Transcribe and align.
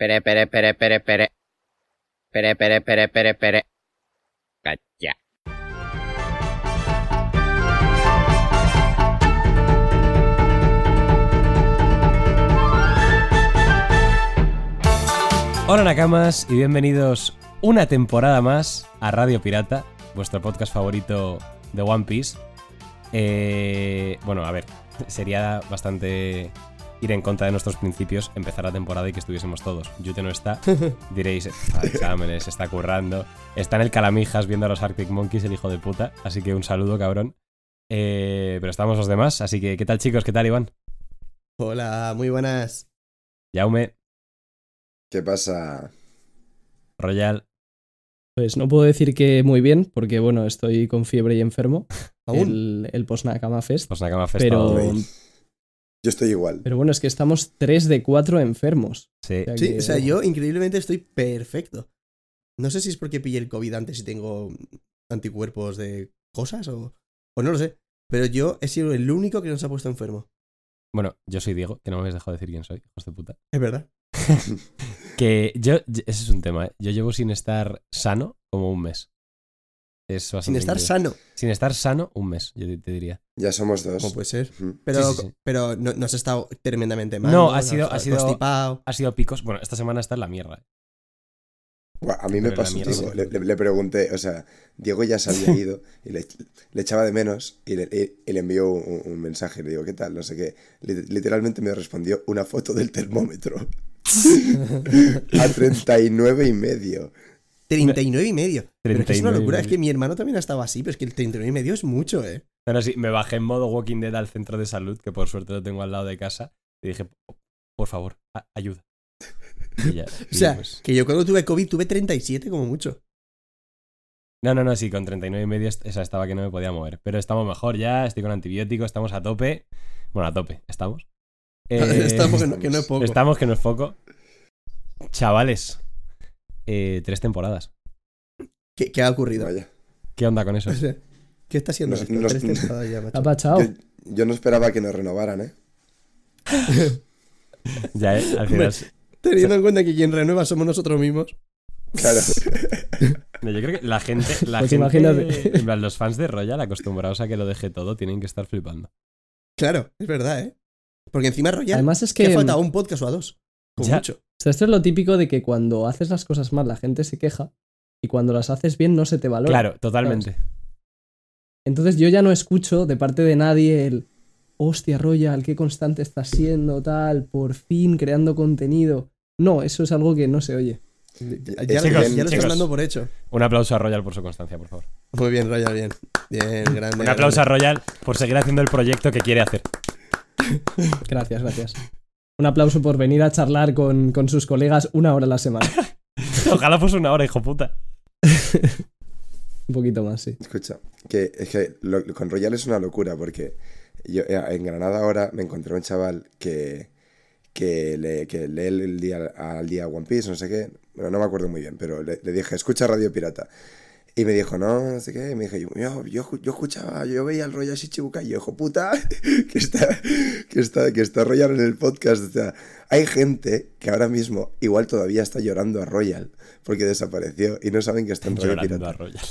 Pere, 0.00 0.22
pere, 0.22 0.46
pere, 0.46 0.72
pere, 0.72 1.00
pere. 1.00 1.28
Pere, 2.32 2.56
pere, 2.56 2.80
pere, 2.80 3.08
pere, 3.08 3.34
pere. 3.34 3.66
Cacha. 4.62 5.12
Hola 15.66 15.84
Nakamas 15.84 16.46
y 16.48 16.54
bienvenidos 16.54 17.36
una 17.60 17.84
temporada 17.84 18.40
más 18.40 18.88
a 19.00 19.10
Radio 19.10 19.42
Pirata, 19.42 19.84
vuestro 20.14 20.40
podcast 20.40 20.72
favorito 20.72 21.40
de 21.74 21.82
One 21.82 22.06
Piece. 22.06 22.38
Eh, 23.12 24.18
bueno, 24.24 24.46
a 24.46 24.50
ver, 24.50 24.64
sería 25.08 25.60
bastante 25.68 26.50
ir 27.00 27.12
en 27.12 27.22
contra 27.22 27.46
de 27.46 27.52
nuestros 27.52 27.76
principios 27.76 28.30
empezar 28.34 28.64
la 28.64 28.72
temporada 28.72 29.08
y 29.08 29.12
que 29.12 29.20
estuviésemos 29.20 29.62
todos. 29.62 29.90
Yute 30.00 30.22
no 30.22 30.30
está, 30.30 30.60
diréis, 31.14 31.46
está 31.46 31.80
de 31.80 31.88
exámenes, 31.88 32.48
está 32.48 32.68
currando, 32.68 33.26
está 33.56 33.76
en 33.76 33.82
el 33.82 33.90
Calamijas 33.90 34.46
viendo 34.46 34.66
a 34.66 34.68
los 34.68 34.82
Arctic 34.82 35.08
Monkeys, 35.08 35.44
el 35.44 35.52
hijo 35.52 35.68
de 35.68 35.78
puta, 35.78 36.12
así 36.24 36.42
que 36.42 36.54
un 36.54 36.62
saludo, 36.62 36.98
cabrón. 36.98 37.36
Eh, 37.90 38.58
pero 38.60 38.70
estamos 38.70 38.96
los 38.96 39.08
demás, 39.08 39.40
así 39.40 39.60
que 39.60 39.76
¿qué 39.76 39.84
tal 39.84 39.98
chicos? 39.98 40.24
¿Qué 40.24 40.32
tal 40.32 40.46
Iván? 40.46 40.70
Hola, 41.58 42.14
muy 42.16 42.30
buenas. 42.30 42.88
Yaume, 43.54 43.96
¿Qué 45.10 45.22
pasa? 45.22 45.90
Royal, 46.96 47.46
Pues 48.36 48.56
no 48.56 48.68
puedo 48.68 48.84
decir 48.84 49.12
que 49.14 49.42
muy 49.42 49.60
bien, 49.60 49.90
porque 49.92 50.20
bueno, 50.20 50.46
estoy 50.46 50.86
con 50.86 51.04
fiebre 51.04 51.34
y 51.34 51.40
enfermo. 51.40 51.86
¿Aún? 52.26 52.48
El, 52.48 52.90
el 52.92 53.06
post-Nakama 53.06 53.60
Fest. 53.60 53.90
Nakama 54.00 54.28
Fest. 54.28 54.44
Pero-. 54.44 54.92
Yo 56.04 56.08
estoy 56.08 56.30
igual. 56.30 56.60
Pero 56.62 56.76
bueno, 56.76 56.92
es 56.92 57.00
que 57.00 57.06
estamos 57.06 57.54
3 57.58 57.86
de 57.88 58.02
4 58.02 58.40
enfermos. 58.40 59.10
Sí. 59.24 59.42
O 59.42 59.44
sea 59.44 59.56
Sí, 59.58 59.68
que- 59.68 59.78
o 59.78 59.82
sea, 59.82 59.98
yo 59.98 60.22
increíblemente 60.22 60.78
estoy 60.78 60.98
perfecto. 60.98 61.90
No 62.58 62.70
sé 62.70 62.80
si 62.80 62.88
es 62.90 62.96
porque 62.96 63.20
pillé 63.20 63.38
el 63.38 63.48
COVID 63.48 63.74
antes 63.74 63.98
y 64.00 64.04
tengo 64.04 64.50
anticuerpos 65.10 65.76
de 65.76 66.10
cosas 66.34 66.68
o, 66.68 66.94
o 67.36 67.42
no 67.42 67.52
lo 67.52 67.58
sé. 67.58 67.76
Pero 68.10 68.26
yo 68.26 68.58
he 68.60 68.68
sido 68.68 68.92
el 68.92 69.10
único 69.10 69.40
que 69.42 69.48
no 69.50 69.56
se 69.58 69.66
ha 69.66 69.68
puesto 69.68 69.88
enfermo. 69.88 70.28
Bueno, 70.94 71.16
yo 71.28 71.40
soy 71.40 71.54
Diego, 71.54 71.80
que 71.84 71.90
no 71.90 71.98
me 71.98 72.00
habéis 72.00 72.14
dejado 72.14 72.32
decir 72.32 72.48
quién 72.48 72.64
soy, 72.64 72.78
hijos 72.78 73.04
de 73.04 73.12
puta. 73.12 73.36
Es 73.52 73.60
verdad. 73.60 73.88
Que 75.16 75.52
yo, 75.54 75.80
yo- 75.86 76.02
ese 76.06 76.22
es 76.24 76.28
un 76.30 76.40
tema, 76.40 76.66
¿eh? 76.66 76.72
Yo 76.80 76.90
llevo 76.92 77.12
sin 77.12 77.30
estar 77.30 77.82
sano 77.92 78.38
como 78.50 78.72
un 78.72 78.82
mes. 78.82 79.10
Es 80.16 80.24
Sin 80.42 80.56
estar 80.56 80.76
increíble. 80.76 80.80
sano. 80.80 81.14
Sin 81.34 81.50
estar 81.50 81.74
sano, 81.74 82.10
un 82.14 82.28
mes, 82.28 82.52
yo 82.54 82.66
te, 82.66 82.78
te 82.78 82.90
diría. 82.90 83.20
Ya 83.36 83.52
somos 83.52 83.84
dos. 83.84 84.02
¿Cómo 84.02 84.14
puede 84.14 84.24
ser? 84.26 84.50
Pero, 84.84 85.12
Sí, 85.12 85.16
sí, 85.20 85.26
sí. 85.28 85.34
pero 85.44 85.76
no, 85.76 85.92
no 85.94 86.06
has 86.06 86.14
estado 86.14 86.48
tremendamente 86.62 87.18
mal. 87.20 87.32
No, 87.32 87.52
ha 87.52 87.58
has 87.58 87.68
sido- 87.68 87.84
estado 87.84 87.96
ha 87.96 88.00
sido- 88.00 88.16
constipado. 88.18 88.82
Ha 88.86 88.92
sido 88.92 89.14
picos. 89.14 89.42
Bueno, 89.42 89.60
esta 89.62 89.76
semana 89.76 90.00
está 90.00 90.14
en 90.14 90.20
la 90.20 90.28
mierda. 90.28 90.56
¿eh? 90.56 90.64
A 92.20 92.28
mí 92.28 92.40
me 92.40 92.48
Pero 92.50 92.62
pasó, 92.62 92.74
mierda, 92.76 93.14
le, 93.14 93.26
le- 93.26 93.40
le 93.40 93.56
pregunté, 93.56 94.10
o 94.12 94.16
sea, 94.18 94.46
Diego 94.78 95.04
ya 95.04 95.18
se 95.18 95.30
había 95.30 95.50
ido 95.64 95.82
y 96.02 96.10
le, 96.12 96.26
le 96.72 96.80
echaba 96.82 97.04
de 97.04 97.12
menos 97.12 97.60
y 97.66 97.76
le, 97.76 97.82
y- 97.92 98.30
y 98.30 98.32
le 98.32 98.40
envió 98.40 98.70
un, 98.70 99.02
un 99.04 99.20
mensaje. 99.20 99.62
Le 99.62 99.70
digo, 99.70 99.84
¿qué 99.84 99.92
tal? 99.92 100.14
No 100.14 100.22
sé 100.22 100.34
qué. 100.36 100.54
Li- 100.80 101.02
Literalmente 101.08 101.60
me 101.60 101.74
respondió 101.74 102.22
una 102.26 102.44
foto 102.46 102.72
del 102.72 102.90
termómetro. 102.90 103.56
a 105.40 105.48
39 105.48 106.48
y 106.48 106.52
medio. 106.52 107.12
39 107.70 108.26
y 108.28 108.32
medio. 108.32 108.64
Pero 108.82 108.98
es 108.98 109.06
que 109.06 109.12
es 109.12 109.20
una 109.20 109.30
39 109.30 109.36
y 109.36 109.40
locura. 109.40 109.60
Es 109.60 109.66
que 109.66 109.78
mi 109.78 109.88
hermano 109.88 110.16
también 110.16 110.36
estaba 110.36 110.64
así, 110.64 110.82
pero 110.82 110.90
es 110.90 110.96
que 110.96 111.04
el 111.04 111.14
39 111.14 111.48
y 111.48 111.52
medio 111.52 111.74
es 111.74 111.84
mucho, 111.84 112.24
¿eh? 112.26 112.42
Pero 112.66 112.82
sí, 112.82 112.94
me 112.96 113.10
bajé 113.10 113.36
en 113.36 113.44
modo 113.44 113.68
Walking 113.68 114.00
Dead 114.00 114.14
al 114.14 114.28
centro 114.28 114.58
de 114.58 114.66
salud, 114.66 114.98
que 114.98 115.12
por 115.12 115.28
suerte 115.28 115.52
lo 115.52 115.62
tengo 115.62 115.82
al 115.82 115.92
lado 115.92 116.04
de 116.04 116.18
casa. 116.18 116.52
Y 116.84 116.88
dije, 116.88 117.08
por 117.78 117.88
favor, 117.88 118.18
ayuda. 118.56 118.84
Y 119.86 119.92
ya, 119.94 120.04
O 120.32 120.34
sea, 120.34 120.56
pues- 120.56 120.80
que 120.82 120.94
yo 120.94 121.04
cuando 121.06 121.24
tuve 121.24 121.44
COVID 121.44 121.68
tuve 121.68 121.86
37 121.86 122.50
como 122.50 122.66
mucho. 122.66 123.00
No, 124.42 124.54
no, 124.54 124.64
no, 124.64 124.74
sí, 124.74 124.90
con 124.90 125.04
39 125.04 125.42
y 125.42 125.46
medio 125.46 125.68
esa 125.68 126.02
estaba 126.02 126.26
que 126.26 126.34
no 126.34 126.42
me 126.42 126.50
podía 126.50 126.72
mover. 126.72 126.98
Pero 127.02 127.18
estamos 127.18 127.46
mejor 127.46 127.76
ya, 127.76 128.06
estoy 128.06 128.22
con 128.22 128.32
antibióticos, 128.32 128.86
estamos 128.86 129.12
a 129.12 129.22
tope. 129.22 129.66
Bueno, 130.12 130.28
a 130.28 130.32
tope, 130.32 130.62
estamos. 130.66 131.06
Eh, 131.68 131.78
Estamos 132.06 132.40
que 132.42 132.48
no, 132.48 132.58
que 132.58 132.68
no 132.68 132.78
es 132.78 132.86
poco. 132.86 133.04
Estamos, 133.04 133.38
que 133.38 133.46
no 133.46 133.52
es 133.52 133.60
poco. 133.60 133.94
Chavales, 135.10 135.80
eh, 136.72 137.02
tres 137.04 137.20
temporadas. 137.20 137.72
¿Qué, 138.76 138.92
qué 138.92 139.02
ha 139.02 139.10
ocurrido? 139.10 139.44
Vaya. 139.46 139.68
¿Qué 140.14 140.26
onda 140.26 140.44
con 140.44 140.54
eso? 140.56 140.70
O 140.70 140.74
sea, 140.74 140.96
¿Qué 141.48 141.58
está 141.58 141.72
haciendo 141.72 141.96
Nos- 141.96 142.06
Tres 142.06 142.42
temporadas 142.42 142.88
ya, 142.90 143.00
macho. 143.00 143.18
¿Ha 143.18 143.22
pachado? 143.22 143.60
Yo, 143.60 143.68
yo 144.04 144.26
no 144.26 144.32
esperaba 144.34 144.70
que 144.72 144.80
nos 144.80 144.94
renovaran, 144.94 145.40
¿eh? 145.40 145.52
Ya, 147.94 148.18
eh, 148.18 148.24
al 148.38 148.48
final. 148.48 148.74
Teniendo 149.20 149.54
en 149.54 149.62
cuenta 149.62 149.84
que 149.84 149.94
quien 149.94 150.12
renueva 150.12 150.44
somos 150.44 150.66
nosotros 150.66 150.98
mismos. 151.00 151.36
Claro. 151.94 152.20
No, 153.42 153.50
yo 153.52 153.62
creo 153.62 153.80
que 153.80 153.86
la 153.86 154.00
gente, 154.00 154.26
la 154.46 154.58
Pues 154.58 154.68
gente, 154.70 154.74
imagínate. 154.98 155.56
en 155.58 155.64
plan, 155.64 155.80
los 155.80 155.96
fans 155.96 156.18
de 156.18 156.26
Royal 156.26 156.60
acostumbrados 156.60 157.22
a 157.22 157.26
que 157.28 157.38
lo 157.38 157.46
deje 157.46 157.70
todo, 157.70 157.96
tienen 157.96 158.20
que 158.20 158.26
estar 158.26 158.44
flipando. 158.44 158.92
Claro, 159.56 159.90
es 159.98 160.06
verdad, 160.06 160.40
¿eh? 160.40 160.56
Porque 161.10 161.28
encima 161.28 161.50
Royal, 161.50 161.78
Además 161.78 162.02
es 162.02 162.12
que 162.12 162.26
que... 162.26 162.34
falta 162.34 162.54
o 162.56 162.60
un 162.60 162.70
podcast 162.70 163.00
o 163.02 163.06
a 163.06 163.10
dos. 163.10 163.40
Ya. 163.78 163.94
mucho. 163.94 164.20
Sea, 164.42 164.50
esto 164.50 164.64
es 164.64 164.70
lo 164.70 164.80
típico 164.82 165.16
de 165.16 165.28
que 165.28 165.42
cuando 165.42 165.86
haces 165.86 166.10
las 166.10 166.24
cosas 166.24 166.52
mal 166.52 166.66
la 166.68 166.76
gente 166.76 167.04
se 167.04 167.18
queja 167.18 167.52
y 168.02 168.08
cuando 168.08 168.32
las 168.32 168.48
haces 168.50 168.78
bien 168.78 168.94
no 168.94 169.04
se 169.04 169.18
te 169.18 169.28
valora. 169.28 169.50
Claro, 169.60 169.76
totalmente. 169.80 170.36
Entonces 171.66 171.96
yo 171.98 172.08
ya 172.08 172.22
no 172.22 172.32
escucho 172.32 172.86
de 172.86 172.96
parte 172.96 173.22
de 173.22 173.36
nadie 173.36 173.86
el 173.86 174.08
hostia 174.56 174.98
Royal, 174.98 175.42
qué 175.42 175.54
constante 175.56 176.02
estás 176.02 176.28
siendo, 176.30 176.82
tal, 176.82 177.24
por 177.24 177.54
fin 177.54 177.96
creando 177.98 178.34
contenido. 178.34 179.10
No, 179.38 179.62
eso 179.62 179.82
es 179.82 179.92
algo 179.92 180.14
que 180.14 180.28
no 180.28 180.40
se 180.40 180.56
oye. 180.56 180.80
Ya, 181.18 181.26
Eh, 181.26 181.66
ya- 181.68 181.82
chicos, 181.82 182.14
ya 182.14 182.24
lo 182.24 182.30
estás 182.30 182.48
dando 182.48 182.68
por 182.68 182.80
hecho. 182.80 183.08
Un 183.30 183.42
aplauso 183.42 183.74
a 183.74 183.78
Royal 183.78 184.02
por 184.04 184.14
su 184.14 184.22
constancia, 184.22 184.56
por 184.58 184.68
favor. 184.68 184.84
Muy 185.12 185.30
bien, 185.30 185.48
Royal, 185.48 185.72
bien. 185.74 185.90
Bien, 186.30 186.64
grande. 186.74 186.96
Un 187.02 187.08
aplauso 187.08 187.40
a. 187.40 187.44
Royal 187.44 187.82
por 188.04 188.16
seguir 188.16 188.36
haciendo 188.36 188.62
el 188.62 188.68
proyecto 188.68 189.10
que 189.10 189.20
quiere 189.20 189.40
hacer. 189.42 189.60
Gracias, 191.08 191.42
gracias. 191.42 191.74
Un 192.40 192.46
aplauso 192.46 192.80
por 192.82 192.96
venir 192.96 193.22
a 193.22 193.30
charlar 193.30 193.74
con, 193.74 194.12
con 194.12 194.28
sus 194.28 194.46
colegas 194.46 194.88
una 194.92 195.14
hora 195.14 195.26
a 195.26 195.28
la 195.28 195.38
semana. 195.38 195.68
Ojalá 196.52 196.78
fuese 196.80 196.96
una 196.96 197.12
hora, 197.12 197.24
hijo 197.24 197.40
puta. 197.42 197.76
Un 199.68 199.74
poquito 199.74 200.02
más, 200.02 200.22
sí. 200.22 200.36
Escucha, 200.40 200.78
que 201.08 201.30
es 201.38 201.48
que 201.50 201.76
lo- 201.82 202.02
con 202.14 202.28
Royal 202.30 202.52
es 202.54 202.66
una 202.66 202.78
locura 202.78 203.16
porque 203.16 203.56
yo 204.04 204.22
eh, 204.22 204.42
en 204.48 204.64
Granada 204.64 204.98
ahora 205.00 205.30
me 205.32 205.42
encontré 205.42 205.74
un 205.74 205.82
chaval 205.82 206.26
que, 206.38 206.88
que, 207.52 207.96
le, 207.96 208.26
que 208.26 208.48
lee 208.48 208.66
el 208.66 208.98
día 208.98 209.18
al 209.36 209.68
día 209.68 209.86
One 209.86 210.06
Piece, 210.06 210.28
no 210.28 210.34
sé 210.34 210.48
qué, 210.48 210.70
bueno, 210.94 211.10
no 211.10 211.18
me 211.20 211.24
acuerdo 211.24 211.48
muy 211.48 211.60
bien, 211.60 211.76
pero 211.78 212.02
le, 212.02 212.18
le 212.22 212.32
dije, 212.32 212.56
escucha 212.56 212.86
Radio 212.88 213.12
Pirata. 213.12 213.48
Y 214.16 214.24
me 214.24 214.32
dijo, 214.32 214.58
no, 214.58 214.92
no 214.92 215.00
sé 215.00 215.12
qué, 215.12 215.30
y 215.30 215.34
me 215.34 215.44
dije, 215.44 215.60
yo, 215.60 215.68
yo, 216.04 216.04
yo, 216.40 216.50
escuchaba, 216.50 217.04
yo 217.06 217.24
veía 217.24 217.44
el 217.44 217.52
Royal 217.52 217.76
Shichibukai, 217.76 218.26
y 218.26 218.30
yo, 218.30 218.38
hijo 218.38 218.56
puta, 218.56 218.92
que 219.52 219.58
está, 219.58 220.00
que, 220.48 220.60
está, 220.60 220.92
que 220.92 221.00
está 221.00 221.24
Royal 221.24 221.52
en 221.52 221.60
el 221.60 221.76
podcast. 221.76 222.24
O 222.24 222.30
sea, 222.30 222.54
hay 222.88 223.06
gente 223.06 223.70
que 223.78 223.90
ahora 223.90 224.08
mismo 224.08 224.52
igual 224.60 224.86
todavía 224.86 225.22
está 225.22 225.40
llorando 225.40 225.80
a 225.80 225.84
Royal 225.84 226.32
porque 226.64 226.84
desapareció 226.84 227.58
y 227.62 227.70
no 227.70 227.80
saben 227.82 228.06
que 228.06 228.12
está 228.12 228.28
en 228.28 228.36
Radio 228.36 228.54
Llorando 228.54 228.86
a. 228.86 228.92
Royal. 228.92 229.24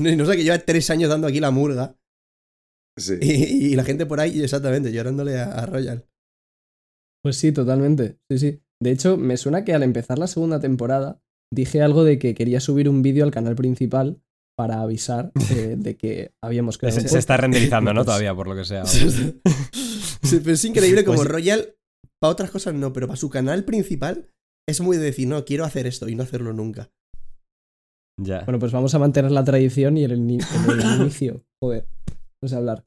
No, 0.00 0.10
y 0.10 0.16
no 0.16 0.26
sé 0.26 0.36
que 0.36 0.44
lleva 0.44 0.58
tres 0.58 0.90
años 0.90 1.08
dando 1.08 1.26
aquí 1.26 1.40
la 1.40 1.50
murga. 1.50 1.96
Sí. 2.96 3.14
Y, 3.20 3.72
y 3.72 3.76
la 3.76 3.84
gente 3.84 4.06
por 4.06 4.20
ahí, 4.20 4.42
exactamente, 4.42 4.92
llorándole 4.92 5.38
a, 5.38 5.46
a 5.46 5.66
Royal. 5.66 6.06
Pues 7.22 7.36
sí, 7.36 7.52
totalmente. 7.52 8.18
Sí, 8.28 8.38
sí. 8.38 8.62
De 8.80 8.90
hecho, 8.90 9.16
me 9.16 9.36
suena 9.36 9.64
que 9.64 9.74
al 9.74 9.82
empezar 9.82 10.18
la 10.18 10.26
segunda 10.26 10.60
temporada 10.60 11.20
dije 11.52 11.82
algo 11.82 12.04
de 12.04 12.18
que 12.18 12.34
quería 12.34 12.60
subir 12.60 12.88
un 12.88 13.02
vídeo 13.02 13.24
al 13.24 13.30
canal 13.30 13.54
principal 13.54 14.20
para 14.56 14.80
avisar 14.82 15.30
eh, 15.50 15.76
de 15.78 15.96
que 15.96 16.32
habíamos 16.42 16.78
creado 16.78 16.98
Se, 16.98 17.02
un 17.06 17.08
se 17.08 17.18
está 17.18 17.36
renderizando, 17.36 17.92
¿no? 17.92 18.00
Pues- 18.00 18.06
Todavía, 18.14 18.34
por 18.34 18.48
lo 18.48 18.56
que 18.56 18.64
sea. 18.64 18.84
Sí, 18.86 20.40
pero 20.42 20.52
es 20.52 20.64
increíble 20.64 21.04
como 21.04 21.18
Pues- 21.18 21.28
Royal, 21.28 21.74
para 22.20 22.32
otras 22.32 22.50
cosas 22.50 22.74
no, 22.74 22.92
pero 22.92 23.06
para 23.06 23.16
su 23.16 23.30
canal 23.30 23.64
principal 23.64 24.30
es 24.68 24.80
muy 24.80 24.96
de 24.96 25.04
decir, 25.04 25.28
no, 25.28 25.44
quiero 25.44 25.64
hacer 25.64 25.86
esto 25.86 26.08
y 26.08 26.14
no 26.14 26.22
hacerlo 26.24 26.52
nunca. 26.52 26.90
Ya. 28.20 28.42
Bueno, 28.44 28.58
pues 28.58 28.72
vamos 28.72 28.94
a 28.94 28.98
mantener 28.98 29.30
la 29.30 29.44
tradición 29.44 29.96
y 29.96 30.04
en 30.04 30.10
el, 30.10 30.18
en 30.18 30.40
el 30.70 31.00
inicio, 31.00 31.44
joder, 31.62 31.86
no 32.42 32.48
sé 32.48 32.56
hablar. 32.56 32.84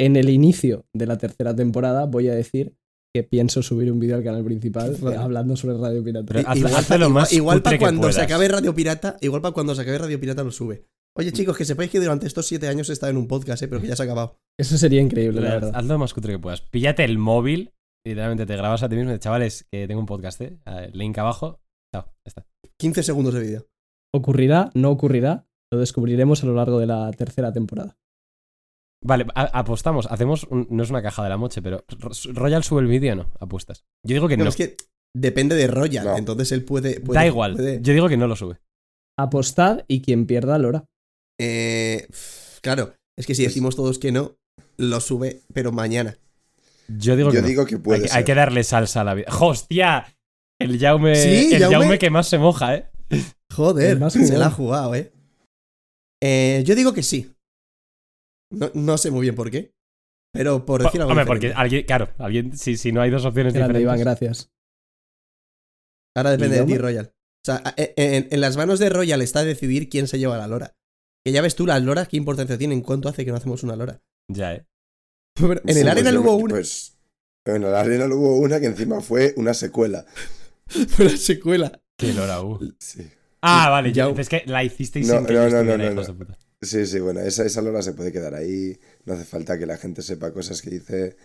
En 0.00 0.16
el 0.16 0.28
inicio 0.28 0.84
de 0.92 1.06
la 1.06 1.16
tercera 1.16 1.54
temporada 1.54 2.06
voy 2.06 2.28
a 2.28 2.34
decir 2.34 2.74
que 3.14 3.22
pienso 3.22 3.62
subir 3.62 3.92
un 3.92 4.00
vídeo 4.00 4.16
al 4.16 4.24
canal 4.24 4.44
principal 4.44 4.94
eh, 4.94 4.98
Bueno. 5.00 5.20
hablando 5.22 5.56
sobre 5.56 5.78
Radio 5.78 6.02
Pirata. 6.02 6.26
Pero 6.26 6.48
haz- 6.48 6.56
igual 6.56 6.72
igual- 6.84 7.10
más 7.10 7.32
igual 7.32 7.58
cutre 7.58 7.70
para 7.70 7.78
cuando 7.78 8.12
se 8.12 8.20
acabe 8.22 8.48
Radio 8.48 8.74
Pirata, 8.74 9.16
igual 9.20 9.40
para 9.40 9.52
cuando 9.54 9.74
se 9.74 9.82
acabe 9.82 9.98
Radio 9.98 10.18
Pirata 10.20 10.42
lo 10.42 10.50
sube. 10.50 10.84
Oye 11.16 11.30
chicos, 11.32 11.56
que 11.56 11.64
sepáis 11.64 11.90
que 11.92 12.00
durante 12.00 12.26
estos 12.26 12.44
siete 12.46 12.66
años 12.66 12.90
he 12.90 12.92
estado 12.92 13.10
en 13.12 13.16
un 13.18 13.28
podcast, 13.28 13.62
eh, 13.62 13.68
pero 13.68 13.80
que 13.80 13.86
ya 13.86 13.94
se 13.94 14.02
ha 14.02 14.06
acabado. 14.06 14.36
Eso 14.58 14.76
sería 14.76 15.00
increíble, 15.00 15.40
la 15.40 15.50
verdad. 15.50 15.70
Haz 15.74 15.84
lo 15.84 15.96
más 15.98 16.12
cutre 16.12 16.32
que 16.32 16.38
puedas. 16.40 16.60
Píllate 16.62 17.04
el 17.04 17.18
móvil, 17.18 17.72
literalmente 18.04 18.46
te 18.46 18.56
grabas 18.56 18.82
a 18.82 18.88
ti 18.88 18.96
mismo 18.96 19.10
y 19.10 19.12
dices, 19.12 19.22
chavales, 19.22 19.64
que 19.72 19.86
tengo 19.86 20.00
un 20.00 20.06
podcast, 20.06 20.40
¿eh? 20.40 20.58
Ver, 20.66 20.94
Link 20.96 21.16
abajo. 21.18 21.60
Chao, 21.94 22.06
ya 22.06 22.12
está. 22.26 22.46
15 22.80 23.04
segundos 23.04 23.32
de 23.34 23.40
vídeo. 23.40 23.66
¿Ocurrirá? 24.12 24.70
¿No 24.74 24.90
ocurrirá? 24.90 25.46
Lo 25.72 25.78
descubriremos 25.78 26.42
a 26.42 26.46
lo 26.46 26.54
largo 26.54 26.80
de 26.80 26.86
la 26.86 27.10
tercera 27.12 27.52
temporada. 27.52 27.96
Vale, 29.06 29.26
apostamos. 29.34 30.06
Hacemos. 30.10 30.44
un- 30.44 30.66
no 30.70 30.82
es 30.82 30.90
una 30.90 31.02
caja 31.02 31.22
de 31.22 31.28
la 31.28 31.36
moche, 31.36 31.60
pero. 31.62 31.84
Royal 32.32 32.64
sube 32.64 32.80
el 32.80 32.86
vídeo 32.86 33.12
o 33.12 33.16
no? 33.16 33.32
Apuestas. 33.38 33.84
Yo 34.06 34.14
digo 34.14 34.28
que 34.28 34.36
No, 34.36 34.44
no. 34.44 34.50
es 34.50 34.56
que 34.56 34.76
depende 35.14 35.54
de 35.54 35.66
Royal. 35.66 36.04
No. 36.06 36.16
Entonces 36.16 36.50
él 36.52 36.64
puede. 36.64 37.00
puede- 37.00 37.18
da 37.20 37.26
igual. 37.26 37.54
puede- 37.54 37.80
Yo 37.82 37.92
digo 37.92 38.08
que 38.08 38.16
no 38.16 38.26
lo 38.26 38.34
sube. 38.36 38.56
Apostad 39.18 39.84
y 39.88 40.00
quien 40.00 40.26
pierda 40.26 40.58
Lora. 40.58 40.86
Eh, 41.38 42.08
claro, 42.62 42.94
es 43.18 43.26
que 43.26 43.34
si 43.34 43.42
decimos 43.44 43.76
todos 43.76 43.98
que 43.98 44.10
no, 44.10 44.36
lo 44.78 45.00
sube, 45.00 45.42
pero 45.52 45.70
mañana. 45.70 46.16
Yo 46.88 47.16
digo 47.16 47.28
Yo 47.30 47.36
que 47.36 47.42
no. 47.42 47.48
digo 47.48 47.66
que 47.66 47.78
puede 47.78 47.96
hay, 47.98 48.02
que- 48.02 48.08
ser. 48.08 48.18
hay 48.18 48.24
que 48.24 48.34
darle 48.34 48.64
salsa 48.64 49.02
a 49.02 49.04
la 49.04 49.14
vida. 49.14 49.26
¡Hostia! 49.40 50.06
El 50.60 50.78
Jaume, 50.78 51.14
Sí, 51.16 51.52
el 51.54 51.60
Jaume. 51.62 51.76
Jaume 51.78 51.98
que 51.98 52.10
más 52.10 52.28
se 52.28 52.38
moja, 52.38 52.74
¿eh? 52.76 52.90
Joder, 53.52 54.10
se 54.10 54.36
la 54.38 54.46
ha 54.46 54.50
jugado, 54.50 54.94
¿eh? 54.94 55.12
Eh, 56.22 56.62
Yo 56.66 56.74
digo 56.74 56.92
que 56.92 57.02
sí. 57.02 57.33
No, 58.58 58.70
no 58.74 58.98
sé 58.98 59.10
muy 59.10 59.22
bien 59.22 59.34
por 59.34 59.50
qué. 59.50 59.72
Pero 60.32 60.64
por 60.66 60.82
decir 60.82 61.00
algo. 61.00 61.10
Hombre, 61.12 61.26
porque 61.26 61.52
alguien, 61.54 61.84
claro, 61.84 62.08
alguien, 62.18 62.56
si, 62.56 62.76
si 62.76 62.90
no 62.92 63.00
hay 63.00 63.10
dos 63.10 63.24
opciones 63.24 63.54
Grande, 63.54 63.80
Iván, 63.80 63.96
diferentes. 63.98 64.20
gracias. 64.26 64.50
Ahora 66.16 66.30
depende 66.32 66.56
¿Y 66.56 66.60
de 66.60 66.66
ti? 66.66 66.78
Royal. 66.78 67.06
O 67.14 67.44
sea, 67.44 67.62
en, 67.76 68.28
en 68.30 68.40
las 68.40 68.56
manos 68.56 68.78
de 68.78 68.88
Royal 68.88 69.20
está 69.22 69.44
decidir 69.44 69.88
quién 69.88 70.08
se 70.08 70.18
lleva 70.18 70.38
la 70.38 70.46
lora. 70.48 70.76
Que 71.24 71.32
ya 71.32 71.42
ves 71.42 71.54
tú, 71.54 71.66
las 71.66 71.82
loras, 71.82 72.08
qué 72.08 72.16
importancia 72.16 72.58
tienen, 72.58 72.80
cuánto 72.82 73.08
hace 73.08 73.24
que 73.24 73.30
no 73.30 73.36
hacemos 73.36 73.62
una 73.62 73.76
lora. 73.76 74.02
Ya, 74.30 74.54
¿eh? 74.54 74.66
Pero 75.34 75.52
en 75.64 75.74
Sí, 75.74 75.80
el 75.80 75.84
pues 75.84 75.86
Arenal 75.88 76.14
yo- 76.14 76.20
hubo 76.22 76.36
una. 76.36 76.54
Pues, 76.54 76.96
en 77.46 77.62
el 77.64 77.74
Arenal 77.74 78.12
hubo 78.12 78.38
una 78.38 78.60
que 78.60 78.66
encima 78.66 79.00
fue 79.00 79.34
una 79.36 79.54
secuela. 79.54 80.04
Una 80.98 81.10
secuela. 81.16 81.80
Qué 81.98 82.12
lora, 82.14 82.42
uh. 82.42 82.58
Sí. 82.78 83.06
Ah, 83.42 83.68
vale. 83.68 83.92
Ya, 83.92 84.08
es 84.08 84.28
que 84.30 84.42
la 84.46 84.64
hicisteis 84.64 85.06
No, 85.06 85.18
sin 85.18 85.26
que 85.26 85.34
no, 85.34 85.48
yo 85.48 85.62
no, 85.62 85.76
no, 85.76 85.76
no, 85.76 86.02
no. 86.02 86.36
Sí, 86.64 86.86
sí, 86.86 86.98
bueno, 87.00 87.20
esa, 87.20 87.44
esa 87.44 87.62
lora 87.62 87.82
se 87.82 87.92
puede 87.92 88.12
quedar 88.12 88.34
ahí. 88.34 88.78
No 89.04 89.14
hace 89.14 89.24
falta 89.24 89.58
que 89.58 89.66
la 89.66 89.76
gente 89.76 90.02
sepa 90.02 90.32
cosas 90.32 90.62
que 90.62 90.70
dice. 90.70 91.16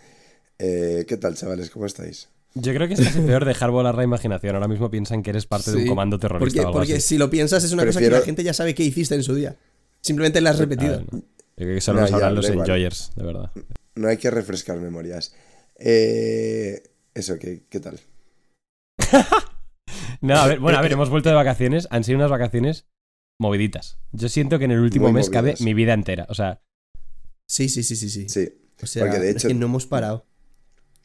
Eh, 0.58 1.04
¿Qué 1.08 1.16
tal, 1.16 1.34
chavales? 1.34 1.70
¿Cómo 1.70 1.86
estáis? 1.86 2.28
Yo 2.54 2.74
creo 2.74 2.88
que 2.88 2.94
es 2.94 3.00
casi 3.00 3.20
peor 3.20 3.44
dejar 3.44 3.70
volar 3.70 3.94
la 3.94 4.02
imaginación. 4.04 4.54
Ahora 4.56 4.66
mismo 4.68 4.90
piensan 4.90 5.22
que 5.22 5.30
eres 5.30 5.46
parte 5.46 5.70
de 5.70 5.78
un 5.78 5.86
comando 5.86 6.18
terrorista 6.18 6.44
Porque, 6.44 6.60
o 6.60 6.68
algo 6.68 6.78
porque 6.80 6.94
así. 6.94 7.02
si 7.14 7.18
lo 7.18 7.30
piensas, 7.30 7.62
es 7.64 7.72
una 7.72 7.86
cosa 7.86 8.00
que 8.00 8.10
la 8.10 8.20
gente 8.22 8.42
ya 8.42 8.52
sabe 8.52 8.74
qué 8.74 8.82
hiciste 8.82 9.14
en 9.14 9.22
su 9.22 9.34
día. 9.34 9.56
Simplemente 10.00 10.40
la 10.40 10.50
has 10.50 10.56
A 10.56 10.60
repetido. 10.60 10.98
ver, 10.98 11.06
no. 11.12 11.18
Yo 11.20 11.66
creo 11.66 11.74
que 11.74 11.80
solo 11.80 12.00
No, 12.08 12.30
los 12.30 12.48
igual. 12.48 12.68
enjoyers, 12.68 13.12
de 13.14 13.24
verdad. 13.24 13.50
No 13.94 14.08
hay 14.08 14.16
que 14.16 14.30
refrescar 14.30 14.78
memorias. 14.78 15.34
Eh, 15.78 16.82
eso, 17.14 17.38
¿qué, 17.38 17.62
qué 17.68 17.80
tal? 17.80 18.00
No, 20.22 20.36
a 20.36 20.46
ver, 20.46 20.58
bueno, 20.60 20.76
a 20.76 20.82
ver, 20.82 20.92
hemos 20.92 21.08
vuelto 21.08 21.30
de 21.30 21.34
vacaciones. 21.34 21.88
Han 21.90 22.04
sido 22.04 22.18
unas 22.18 22.30
vacaciones 22.30 22.84
moviditas. 23.40 23.98
Yo 24.12 24.28
siento 24.28 24.58
que 24.58 24.66
en 24.66 24.70
el 24.72 24.78
último 24.80 25.06
Muy 25.06 25.14
mes 25.14 25.30
cabe 25.30 25.50
movidas. 25.50 25.60
mi 25.62 25.74
vida 25.74 25.92
entera. 25.94 26.26
O 26.28 26.34
sea, 26.34 26.60
Sí, 27.48 27.68
sí, 27.68 27.82
sí, 27.82 27.96
sí, 27.96 28.08
sí. 28.08 28.28
Sí. 28.28 28.48
O 28.82 28.86
sea, 28.86 29.04
porque 29.06 29.18
de 29.18 29.30
es 29.30 29.36
hecho- 29.36 29.48
que 29.48 29.54
no 29.54 29.66
hemos 29.66 29.86
parado. 29.86 30.26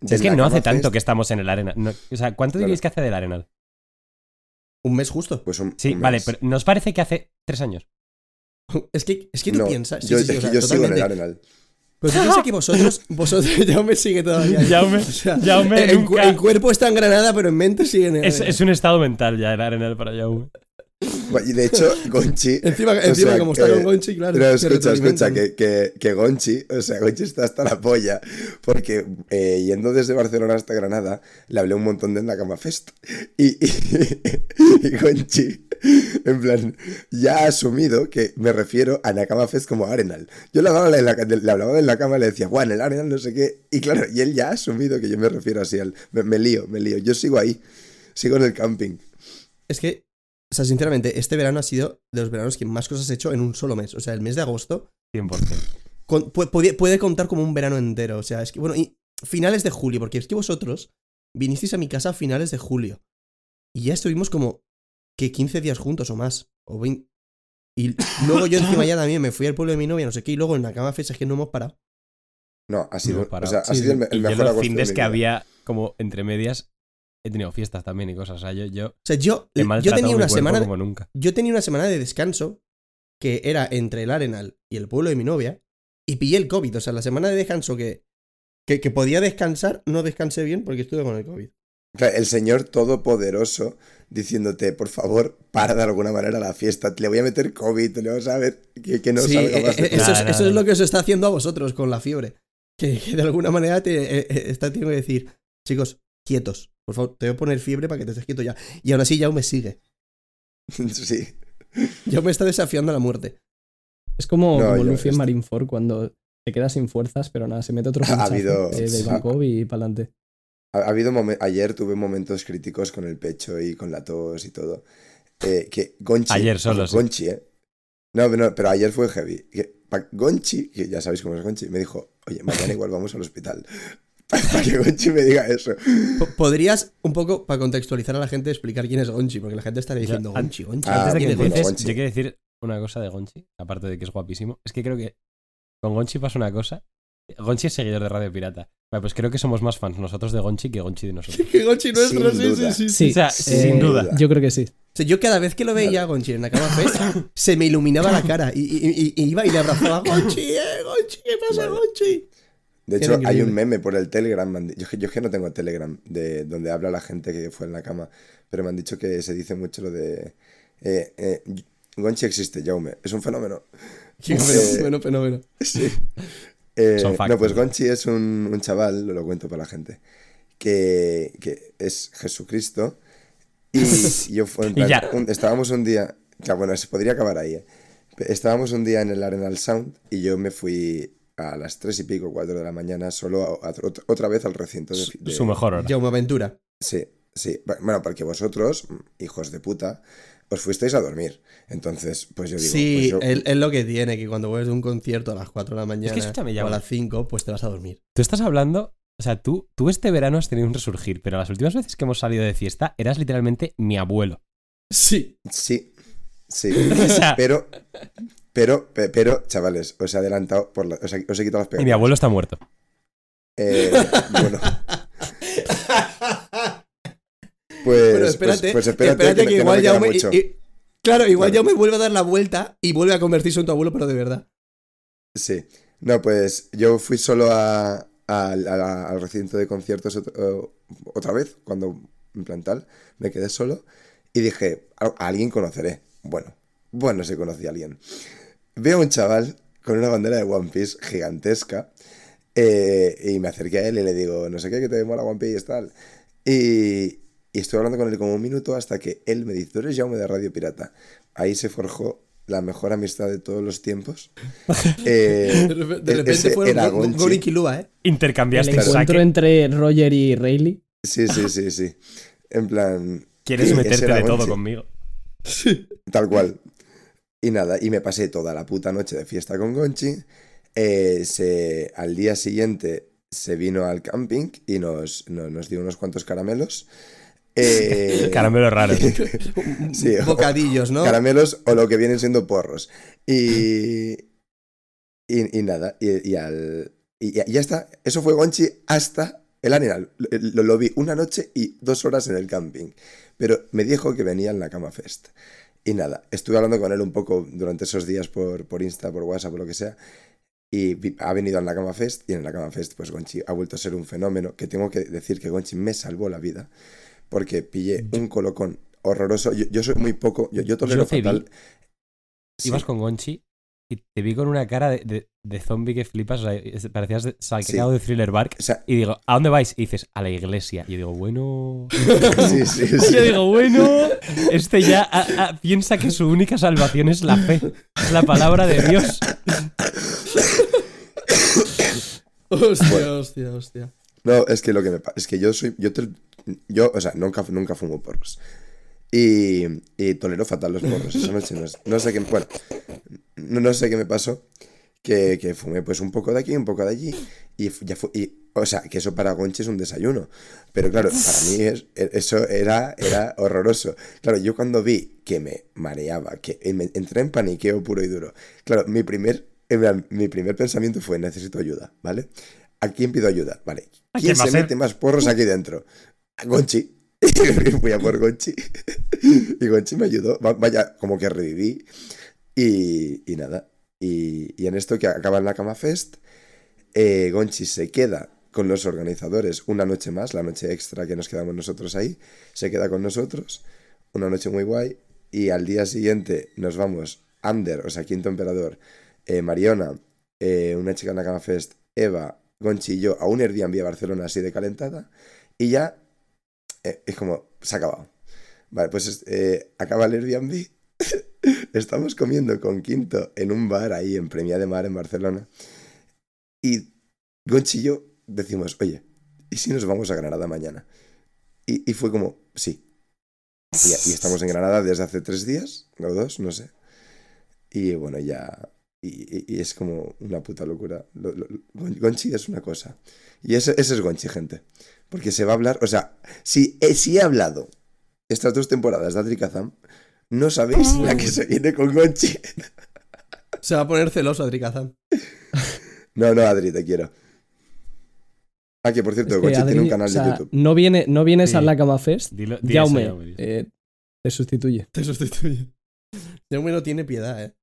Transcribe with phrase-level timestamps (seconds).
[0.01, 1.73] es que no hace tanto Fest, que estamos en el Arenal.
[1.77, 2.67] No, o sea, ¿cuánto Claro.
[2.67, 3.47] diríais que hace del Arenal?
[4.83, 5.43] Un mes justo.
[5.43, 6.25] Pues un, Sí, un vale, mes.
[6.25, 7.87] pero ¿nos parece que hace tres años?
[8.93, 10.03] Es que, es que tú No, piensas.
[10.03, 11.01] Sí, yo, sí, sí, es o que sea, yo sigo en el.
[11.01, 11.41] Arenal.
[11.99, 14.63] Pero tú piensas que vosotros, vosotros, ya me sigue todavía.
[14.63, 17.85] Jaume, O sea, Jaume en, nunca- cu- en cuerpo está en Granada, pero en mente
[17.85, 20.49] sigue en el Es, es un estado mental ya el Arenal para Jaume.
[21.45, 22.59] Y de hecho, Gonchi.
[22.63, 24.37] Encima, encima sea, como está que- con Gonchi, claro.
[24.37, 28.21] No, escucha, escucha, que, que, que Gonchi, o sea, Gonchi está hasta la polla,
[28.61, 32.91] porque eh, yendo desde Barcelona hasta Granada, le hablé un montón de Nakama Fest.
[33.37, 33.69] Y, y,
[34.87, 35.67] y Gonchi,
[36.25, 36.77] en plan,
[37.11, 40.29] ya ha asumido que me refiero a Nakama Fest como Arenal.
[40.53, 43.17] Yo le hablaba, la, le hablaba de la cama, le decía, Juan, el Arenal no
[43.17, 43.65] sé qué.
[43.71, 45.93] Y claro, y él ya ha asumido que yo me refiero así al.
[46.11, 46.97] Me, me lío, me lío.
[46.99, 47.61] Yo sigo ahí,
[48.13, 48.97] sigo en el camping.
[49.67, 50.04] Es que,
[50.55, 53.33] o sea, sinceramente, este verano ha sido de los veranos que más cosas he hecho
[53.33, 53.93] en un solo mes.
[53.95, 55.29] O sea, el mes de agosto 100%.
[56.05, 58.17] con- pu- puede, puede contar como un verano entero.
[58.17, 60.91] O sea, es que, bueno, y finales de julio, porque es que vosotros
[61.35, 63.01] vinisteis a mi casa a finales de julio.
[63.75, 64.63] Y ya estuvimos como
[65.17, 66.49] que 15 días juntos o más.
[66.67, 67.07] O 20.
[67.77, 70.23] Y luego yo encima ya también me fui al pueblo de mi novia, no sé
[70.23, 71.77] qué, y luego en la cama fecha es que no hemos parado.
[72.69, 73.49] No, ha sido, parado.
[73.49, 76.23] o sea, ha Sí, sido el, el mejor los de fines que había como entre
[76.23, 76.71] medias
[77.25, 78.37] he tenido fiestas también y cosas.
[78.37, 80.59] O sea, yo, yo O sea, yo, he yo tenía una semana.
[80.59, 81.09] como nunca.
[81.13, 82.61] Yo tenía una semana de descanso
[83.19, 85.59] que era entre el Arenal y el pueblo de mi novia
[86.07, 86.77] y pillé el COVID.
[86.77, 88.03] O sea, la semana de descanso que,
[88.67, 91.49] que, que podía descansar, no descansé bien porque estuve con el COVID.
[91.97, 93.77] El Señor Todopoderoso
[94.09, 96.93] diciéndote, por favor, para de alguna manera la fiesta.
[96.95, 99.79] Le voy a meter COVID, le vas a ver que, que no sí, salga más
[99.79, 101.89] eh, de eh, eso, es, eso es lo que os está haciendo a vosotros con
[101.89, 102.35] la fiebre.
[102.77, 105.31] Que, que de alguna manera te eh, eh, está teniendo que decir,
[105.65, 106.74] chicos, quietos.
[106.85, 108.55] Por favor, te voy a poner fiebre para que te estés quieto ya.
[108.83, 109.79] Y aún así, ya me sigue.
[110.69, 111.27] Sí.
[112.05, 113.37] Ya me está desafiando a la muerte.
[114.17, 116.13] Es como, No, como Luffy en Marineford cuando
[116.47, 119.65] se queda sin fuerzas, pero nada, se mete otro Ha habido- de, de Ivankov y
[119.65, 120.13] para adelante.
[120.73, 124.45] Ha, ha habido momen- ayer tuve momentos críticos con el pecho y con la tos
[124.45, 124.83] y todo.
[125.41, 126.33] Eh, que Gonchi.
[126.33, 126.95] Ayer solo, ojo, sí.
[126.95, 127.43] Gonchi, ¿eh?
[128.13, 129.49] No, no, pero ayer fue heavy.
[129.51, 129.81] Que
[130.13, 133.65] Gonchi, que ya sabéis cómo es Gonchi, me dijo, oye, mañana igual vamos al hospital.
[134.51, 135.71] Para que Gonchi me diga eso.
[136.19, 139.39] Po- ¿Podrías, un poco, para contextualizar a la gente, explicar quién es Gonchi?
[139.39, 140.89] Porque la gente estaría diciendo, Gonchi, Gonchi.
[140.89, 141.83] Ah, Antes de que ¿quién es bueno, Gonchi?
[141.83, 144.59] yo quiero decir una cosa de Gonchi, aparte de que es guapísimo.
[144.65, 145.15] Es que creo que
[145.83, 146.83] con Gonchi pasa una cosa.
[147.37, 148.69] Gonchi es seguidor de Radio Pirata.
[148.91, 151.47] Vale, pues creo que somos más fans nosotros de Gonchi que Gonchi de nosotros.
[151.51, 152.71] Que Gonchi nuestro, Sin sí, duda.
[152.73, 152.89] sí, sí.
[152.89, 154.09] Sí, O sea, eh, sin duda.
[154.17, 154.65] Yo creo que sí.
[154.69, 156.95] O sea, yo cada vez que lo veía a Gonchi en la cama Fest,
[157.35, 160.59] se me iluminaba la cara y, y- y- y iba y le abrazaba Gonchi, eh,
[160.83, 161.79] Gonchi, ¿qué pasa, Vale.
[161.79, 162.29] Gonchi?
[162.85, 164.67] De hecho, hay un meme por el Telegram.
[164.75, 167.65] Yo, que- yo es que no tengo Telegram, de donde habla la gente que fue
[167.67, 168.09] en la cama.
[168.49, 170.33] Pero me han dicho que se dice mucho lo de.
[170.81, 171.43] eh, eh,
[171.97, 172.97] Gonchi existe, Jaume.
[173.03, 173.63] Es un fenómeno.
[174.21, 175.41] Qué Eh, fenómeno, fenómeno.
[175.59, 175.89] Sí.
[176.77, 180.01] Eh, no, pues Gonchi es un, un chaval, lo cuento para la gente,
[180.57, 182.99] que, que es Jesucristo.
[183.71, 183.79] Y
[184.33, 185.09] yo fue en Y plan, ya.
[185.13, 187.65] un- estábamos un día, claro, bueno, se podría acabar ahí, ¿eh?
[188.17, 192.03] Estábamos un día en el Arenal Sound y yo me fui a las tres y
[192.03, 195.17] pico, cuatro de la mañana, solo a- a- otra- otra vez al recinto de, Su,
[195.19, 195.87] de- su mejor hora.
[195.87, 196.57] Jaume Aventura.
[196.81, 197.61] Sí, sí.
[197.81, 198.87] Bueno, porque vosotros,
[199.19, 200.01] hijos de puta,
[200.49, 201.41] os fuisteis a dormir.
[201.67, 204.67] Entonces, pues yo digo, Sí, pues yo- es, es lo que tiene, que cuando vuelves
[204.67, 207.43] de un concierto a las 4 de la mañana escúchame, o a las 5, pues
[207.43, 208.01] te vas a dormir.
[208.15, 211.49] Tú estás hablando O sea, tú, tú este verano has tenido un resurgir, pero las
[211.49, 214.41] últimas veces que hemos salido de fiesta eras literalmente mi abuelo.
[214.91, 215.39] Sí.
[215.49, 215.93] Sí,
[216.49, 216.69] sí.
[217.01, 217.65] O sea, Pero,
[218.55, 221.67] pero, pe- pero, chavales, os he adelantado por la, os, he, os he quitado las
[221.67, 221.85] y pegadas.
[221.85, 222.57] mi abuelo está muerto.
[223.57, 223.91] Eh,
[224.31, 224.59] bueno.
[227.83, 230.29] Pues, Pero espérate, pues, pues espérate, espérate, que, igual ya me, mucho.
[230.31, 230.55] y- y-
[231.03, 231.63] Claro, igual Claro.
[231.67, 234.07] ya me vuelve a dar la vuelta y vuelve a convertirse en tu abuelo, pero
[234.07, 234.47] de verdad.
[235.35, 235.65] Sí.
[235.99, 240.19] No, pues yo fui solo a, a- a la- al recinto de conciertos
[241.13, 241.99] otra vez, cuando
[242.33, 242.87] en plan tal,
[243.19, 243.85] me quedé solo
[244.33, 246.01] y dije, a, a alguien conoceré.
[246.23, 246.55] Bueno,
[246.91, 247.99] bueno, se conocía a alguien.
[248.75, 251.91] Veo a un chaval con una bandera de One Piece gigantesca
[252.55, 255.23] eh, y me acerqué a él y le digo, no sé qué, que te mola
[255.23, 255.91] One Piece tal.
[256.43, 257.05] Y,
[257.53, 259.95] y estuve hablando con él como un minuto hasta que él me dice, tú eres
[259.97, 260.93] Jaume de Radio Pirata.
[261.33, 264.31] Ahí se forjó la mejor amistad de todos los tiempos.
[265.05, 265.67] Eh,
[266.03, 267.13] De e- repente fueron.
[267.13, 267.87] Gorin Kilua, ¿eh?
[268.03, 269.21] El Intercambiaste el encuentro saque.
[269.21, 270.81] entre Roger y Rayleigh.
[271.03, 271.95] Sí, sí, sí, sí.
[272.49, 274.85] En plan, Quieres meterte de todo conmigo.
[276.11, 276.59] tal cual.
[277.45, 280.15] Y nada, y me pasé toda la puta noche de fiesta con Gonchi.
[280.73, 285.95] Eh, se, al día siguiente se vino al camping y nos, nos, nos dio unos
[285.95, 286.87] cuantos caramelos.
[287.53, 288.97] Eh, Caramelos raros.
[289.93, 291.03] Sí, Bocadillos, ¿no?
[291.03, 292.89] Caramelos o lo que vienen siendo porros.
[293.27, 294.13] Y.
[295.27, 296.93] Y, y nada, y, y al.
[297.19, 297.89] Y ya, ya está.
[298.03, 300.09] Eso fue Gonchi hasta el Arenal.
[300.17, 302.89] Lo, lo vi una noche y dos horas en el camping.
[303.37, 305.27] Pero me dijo que venía en la Cama Fest.
[305.87, 309.23] Y nada, estuve hablando con él un poco durante esos días por, por Insta, por
[309.23, 309.95] WhatsApp, por lo que sea.
[310.73, 312.27] Y ha venido en la Cama Fest.
[312.27, 314.55] Y en la Cama Fest, pues Gonchi ha vuelto a ser un fenómeno.
[314.55, 316.69] Que tengo que decir que Gonchi me salvó la vida.
[317.29, 319.53] Porque pillé un colocón horroroso.
[319.53, 320.49] Yo, yo soy muy poco.
[320.51, 321.45] Yo, yo tolero Yo fatal.
[322.57, 322.69] Sí.
[322.69, 323.44] Ibas con Gonchi
[323.87, 326.41] y te vi con una cara de, de, de zombie que flipas.
[326.41, 328.55] O sea, parecías de- sacado de Thriller Bark.
[328.59, 329.73] O sea, Y digo, ¿a dónde vais?
[329.77, 330.85] Y dices, a la iglesia.
[330.87, 331.87] Y yo digo, bueno.
[332.49, 333.87] sí, sí, Y yo digo, bueno.
[334.51, 337.61] Este ya a- a- piensa que su única salvación es la fe.
[337.95, 339.19] Es la palabra de Dios.
[342.49, 343.93] Hostia, hostia, hostia.
[344.23, 345.75] No, es que lo que me pasa es que yo soy.
[345.77, 346.09] Yo, te-
[346.67, 348.39] yo o sea, nunca, nunca fumo porros.
[349.11, 349.63] Y,
[349.97, 351.15] y tolero fatal los porros.
[351.15, 352.19] Esa noche no, no sé qué.
[352.19, 352.45] Bueno,
[353.35, 354.45] no, no sé qué me pasó.
[355.01, 357.15] Que, que fumé pues un poco de aquí, un poco de allí.
[357.57, 358.09] Y ya fue.
[358.13, 360.29] Y, o sea, que eso para Gonchi es un desayuno.
[360.73, 363.95] Pero claro, para mí es- eso era, era horroroso.
[364.21, 368.33] Claro, yo cuando vi que me mareaba, que me entré en paniqueo puro y duro.
[368.63, 369.47] Claro, mi primer,
[370.09, 372.29] mi primer pensamiento fue: necesito ayuda, ¿vale?
[372.79, 373.61] ¿A quién pido ayuda?
[373.65, 373.89] Vale.
[374.13, 375.85] ¿A ¿Quién se mete más porros aquí dentro?
[376.37, 376.91] A Gonchi.
[377.81, 378.53] Fui a por Gonchi.
[379.61, 380.39] Y Gonchi me ayudó.
[380.39, 381.85] Va- Vaya, como que reviví.
[382.55, 383.69] Y, nada.
[383.99, 386.17] Y, en esto que acaba la Cama Fest,
[386.93, 391.27] eh, Gonchi se queda con los organizadores una noche más, la noche extra que nos
[391.29, 392.17] quedamos nosotros ahí.
[392.53, 393.63] Se queda con nosotros.
[394.13, 394.97] Una noche muy guay.
[395.31, 398.79] Y al día siguiente nos vamos, Ander, o sea, Quinto Emperador,
[399.25, 399.99] eh, Mariona,
[400.39, 403.83] eh, una chica en la Cama Fest, Eva, Gonchi y yo a un Airbnb a
[403.83, 405.09] Barcelona así de calentada.
[405.57, 405.97] Y ya
[406.83, 408.07] es como, se ha acabado.
[408.71, 410.67] Vale, pues es- acaba el Airbnb.
[411.81, 415.47] Estamos comiendo con Quinto en un bar ahí en Premia de Mar en Barcelona.
[416.61, 416.93] Y
[417.45, 419.03] Gonchi y yo decimos, oye,
[419.49, 420.85] ¿y si nos vamos a Granada mañana?
[421.65, 422.83] Y, y fue como, sí.
[423.85, 426.71] Y, estamos en Granada desde hace tres días, o dos, no sé.
[427.71, 428.69] Y bueno, ya.
[429.01, 431.05] Y, y- es como una puta locura.
[431.13, 432.97] Lo- lo- Gon- Gonchi es una cosa.
[433.43, 434.61] Y ese, ese es Gonchi, gente.
[435.09, 435.79] Porque se va a hablar.
[435.81, 437.69] O sea, si, eh, si he hablado
[438.29, 439.37] estas dos temporadas de Adri
[440.35, 442.37] no sabéis la que se viene con Gonchi.
[443.61, 444.95] Se va a poner celoso Adri Kazan.
[446.15, 447.11] No, no, Adri, te quiero.
[448.83, 450.49] Ah, que por cierto, Es que Gonchi tiene un canal o sea, de YouTube.
[450.51, 451.57] No, viene, no vienes Sí.
[451.57, 452.33] a la Cama Fest.
[452.33, 453.41] Dilo, di eso, Jaume Jaume, di eso.
[453.41, 453.69] eh,
[454.23, 454.87] te sustituye.
[454.91, 455.71] Te sustituye.
[456.51, 457.55] Jaume no tiene piedad, ¿eh?